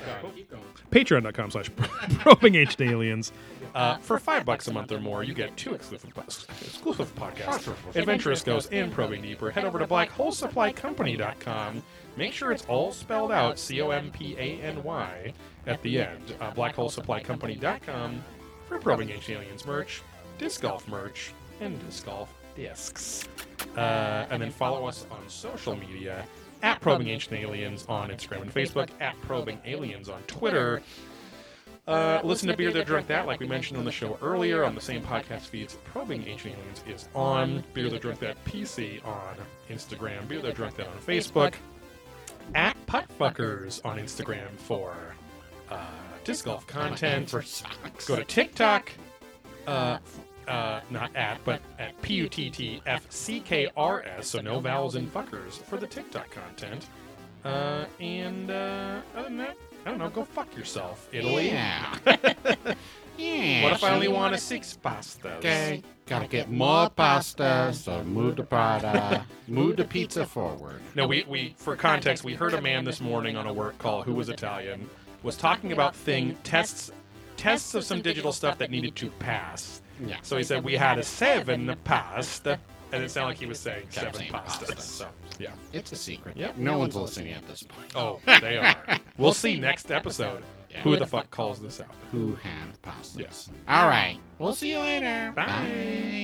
patreon.com 0.90 1.50
slash 1.50 1.70
probing 2.20 2.54
aged 2.54 2.80
aliens. 2.80 3.32
Uh, 3.74 3.98
for 3.98 4.18
five 4.18 4.44
bucks 4.44 4.68
a 4.68 4.72
month 4.72 4.92
or 4.92 5.00
more, 5.00 5.22
you 5.24 5.34
get 5.34 5.54
two 5.56 5.74
exclusive, 5.74 6.14
po- 6.14 6.22
exclusive 6.22 7.14
podcasts. 7.16 7.68
Adventurous 7.96 8.42
Goes 8.42 8.66
and 8.68 8.92
Probing 8.92 9.22
Deeper. 9.22 9.50
Head 9.50 9.64
over 9.64 9.78
to 9.78 9.86
blackholesupplycompany.com. 9.86 11.82
Make 12.16 12.32
sure 12.32 12.52
it's 12.52 12.64
all 12.66 12.92
spelled 12.92 13.32
out, 13.32 13.58
C-O-M-P-A-N-Y, 13.58 15.32
at 15.66 15.82
the 15.82 16.00
end. 16.00 16.34
Uh, 16.40 16.50
blackholesupplycompany.com 16.52 18.24
for 18.68 18.78
Probing 18.78 19.10
Aged 19.10 19.30
Aliens 19.30 19.66
merch, 19.66 20.02
disc 20.38 20.62
golf 20.62 20.88
merch, 20.88 21.32
and 21.60 21.84
disc 21.84 22.04
golf 22.06 22.32
discs. 22.54 23.28
Uh, 23.76 24.26
and 24.30 24.40
then 24.40 24.50
follow 24.50 24.86
us 24.86 25.06
on 25.10 25.28
social 25.28 25.76
media 25.76 26.24
at 26.62 26.80
Probing 26.80 27.08
Ancient 27.08 27.34
Aliens 27.34 27.84
on 27.88 28.10
Instagram 28.10 28.42
and 28.42 28.52
Facebook, 28.54 28.88
at 29.00 29.20
Probing 29.22 29.58
Aliens 29.64 30.08
on 30.08 30.22
Twitter. 30.22 30.82
Uh, 31.86 32.20
listen 32.24 32.48
to 32.48 32.56
Beer 32.56 32.72
That 32.72 32.86
Drunk 32.86 33.06
That, 33.06 33.26
like 33.26 33.38
we 33.38 33.46
mentioned 33.46 33.78
on 33.78 33.84
the 33.84 33.92
show 33.92 34.18
earlier, 34.20 34.64
on 34.64 34.74
the 34.74 34.80
same 34.80 35.02
podcast 35.02 35.42
feeds. 35.42 35.76
Probing 35.84 36.26
Ancient 36.26 36.54
Aliens 36.56 36.82
is 36.88 37.08
on 37.14 37.62
Beer 37.74 37.88
That 37.90 38.02
Drunk 38.02 38.18
That 38.20 38.42
PC 38.44 39.04
on 39.06 39.36
Instagram, 39.70 40.26
Beer 40.26 40.42
That 40.42 40.56
Drunk 40.56 40.74
That 40.76 40.88
on 40.88 40.98
Facebook, 40.98 41.54
at 42.54 42.76
Puttfuckers 42.86 43.84
on 43.84 43.98
Instagram 43.98 44.50
for 44.56 44.94
uh, 45.70 45.86
disc 46.24 46.44
golf 46.46 46.66
content. 46.66 47.30
for 47.30 47.42
socks. 47.42 48.08
Go 48.08 48.16
to 48.16 48.24
TikTok, 48.24 48.90
uh, 49.68 49.98
uh, 50.48 50.80
not 50.90 51.14
at, 51.16 51.42
but 51.44 51.60
at 51.78 52.00
P 52.02 52.14
U 52.14 52.28
T 52.28 52.50
T 52.50 52.82
F 52.86 53.06
C 53.10 53.40
K 53.40 53.68
R 53.76 54.02
S, 54.02 54.28
so 54.28 54.40
no 54.40 54.60
vowels 54.60 54.96
in 54.96 55.06
fuckers 55.08 55.52
for 55.52 55.76
the 55.76 55.86
TikTok 55.86 56.30
content. 56.30 56.86
Uh, 57.44 57.84
and 58.00 58.50
uh, 58.50 59.00
other 59.14 59.28
than 59.28 59.36
that, 59.38 59.56
I 59.84 59.90
don't 59.90 59.98
know, 59.98 60.08
go 60.08 60.24
fuck 60.24 60.54
yourself, 60.56 61.08
Italy. 61.12 61.48
Yeah. 61.48 61.96
yeah. 63.16 63.62
What 63.62 63.72
if 63.72 63.84
I 63.84 63.92
only 63.92 64.08
want 64.08 64.34
a 64.34 64.38
six 64.38 64.76
pastas? 64.84 65.36
Okay. 65.36 65.82
Gotta 66.06 66.26
get 66.26 66.50
more 66.50 66.90
pasta, 66.90 67.72
so 67.72 68.02
move 68.04 68.36
the 68.36 68.42
Prada, 68.42 69.24
move 69.48 69.76
the 69.76 69.84
pizza 69.84 70.24
forward. 70.24 70.80
No, 70.94 71.06
we, 71.06 71.24
we 71.28 71.54
for 71.56 71.76
context, 71.76 72.24
we 72.24 72.34
heard 72.34 72.54
a 72.54 72.60
man 72.60 72.84
this 72.84 73.00
morning 73.00 73.36
on 73.36 73.46
a 73.46 73.52
work 73.52 73.78
call 73.78 74.02
who 74.02 74.14
was 74.14 74.28
Italian, 74.28 74.88
was 75.22 75.36
talking 75.36 75.72
about 75.72 75.94
thing 75.94 76.36
tests 76.44 76.90
tests 77.36 77.74
of 77.74 77.84
some 77.84 78.00
digital 78.00 78.32
stuff 78.32 78.58
that 78.58 78.70
needed 78.70 78.94
to 78.96 79.10
pass. 79.18 79.82
Yeah. 80.04 80.16
So 80.22 80.36
he 80.36 80.42
said 80.44 80.64
we 80.64 80.74
had 80.74 80.98
a 80.98 81.02
seven 81.02 81.76
pasta, 81.84 82.58
and 82.92 83.02
it 83.02 83.10
sounded 83.10 83.28
like 83.28 83.38
he 83.38 83.46
was 83.46 83.58
saying 83.58 83.82
Kept 83.84 83.94
seven 83.94 84.14
saying 84.14 84.32
pastas. 84.32 84.74
pasta. 84.74 84.80
So 84.80 85.08
yeah. 85.38 85.50
It's 85.72 85.92
a 85.92 85.96
secret. 85.96 86.36
Yep. 86.36 86.56
No 86.56 86.78
one's 86.78 86.96
listening 86.96 87.32
at 87.32 87.46
this 87.46 87.62
point. 87.62 87.92
Oh, 87.94 88.20
they 88.40 88.58
are. 88.58 88.76
We'll 89.18 89.32
see 89.32 89.58
next 89.58 89.90
episode. 89.90 90.42
Yeah. 90.70 90.82
Who 90.82 90.96
the 90.96 91.06
fuck 91.06 91.30
calls 91.30 91.58
this 91.58 91.80
out? 91.80 91.94
Who 92.12 92.34
had 92.36 92.82
pastas? 92.82 93.18
Yes. 93.18 93.50
All 93.66 93.88
right. 93.88 94.18
We'll 94.38 94.52
see 94.54 94.72
you 94.72 94.78
later. 94.80 95.32
Bye. 95.34 96.22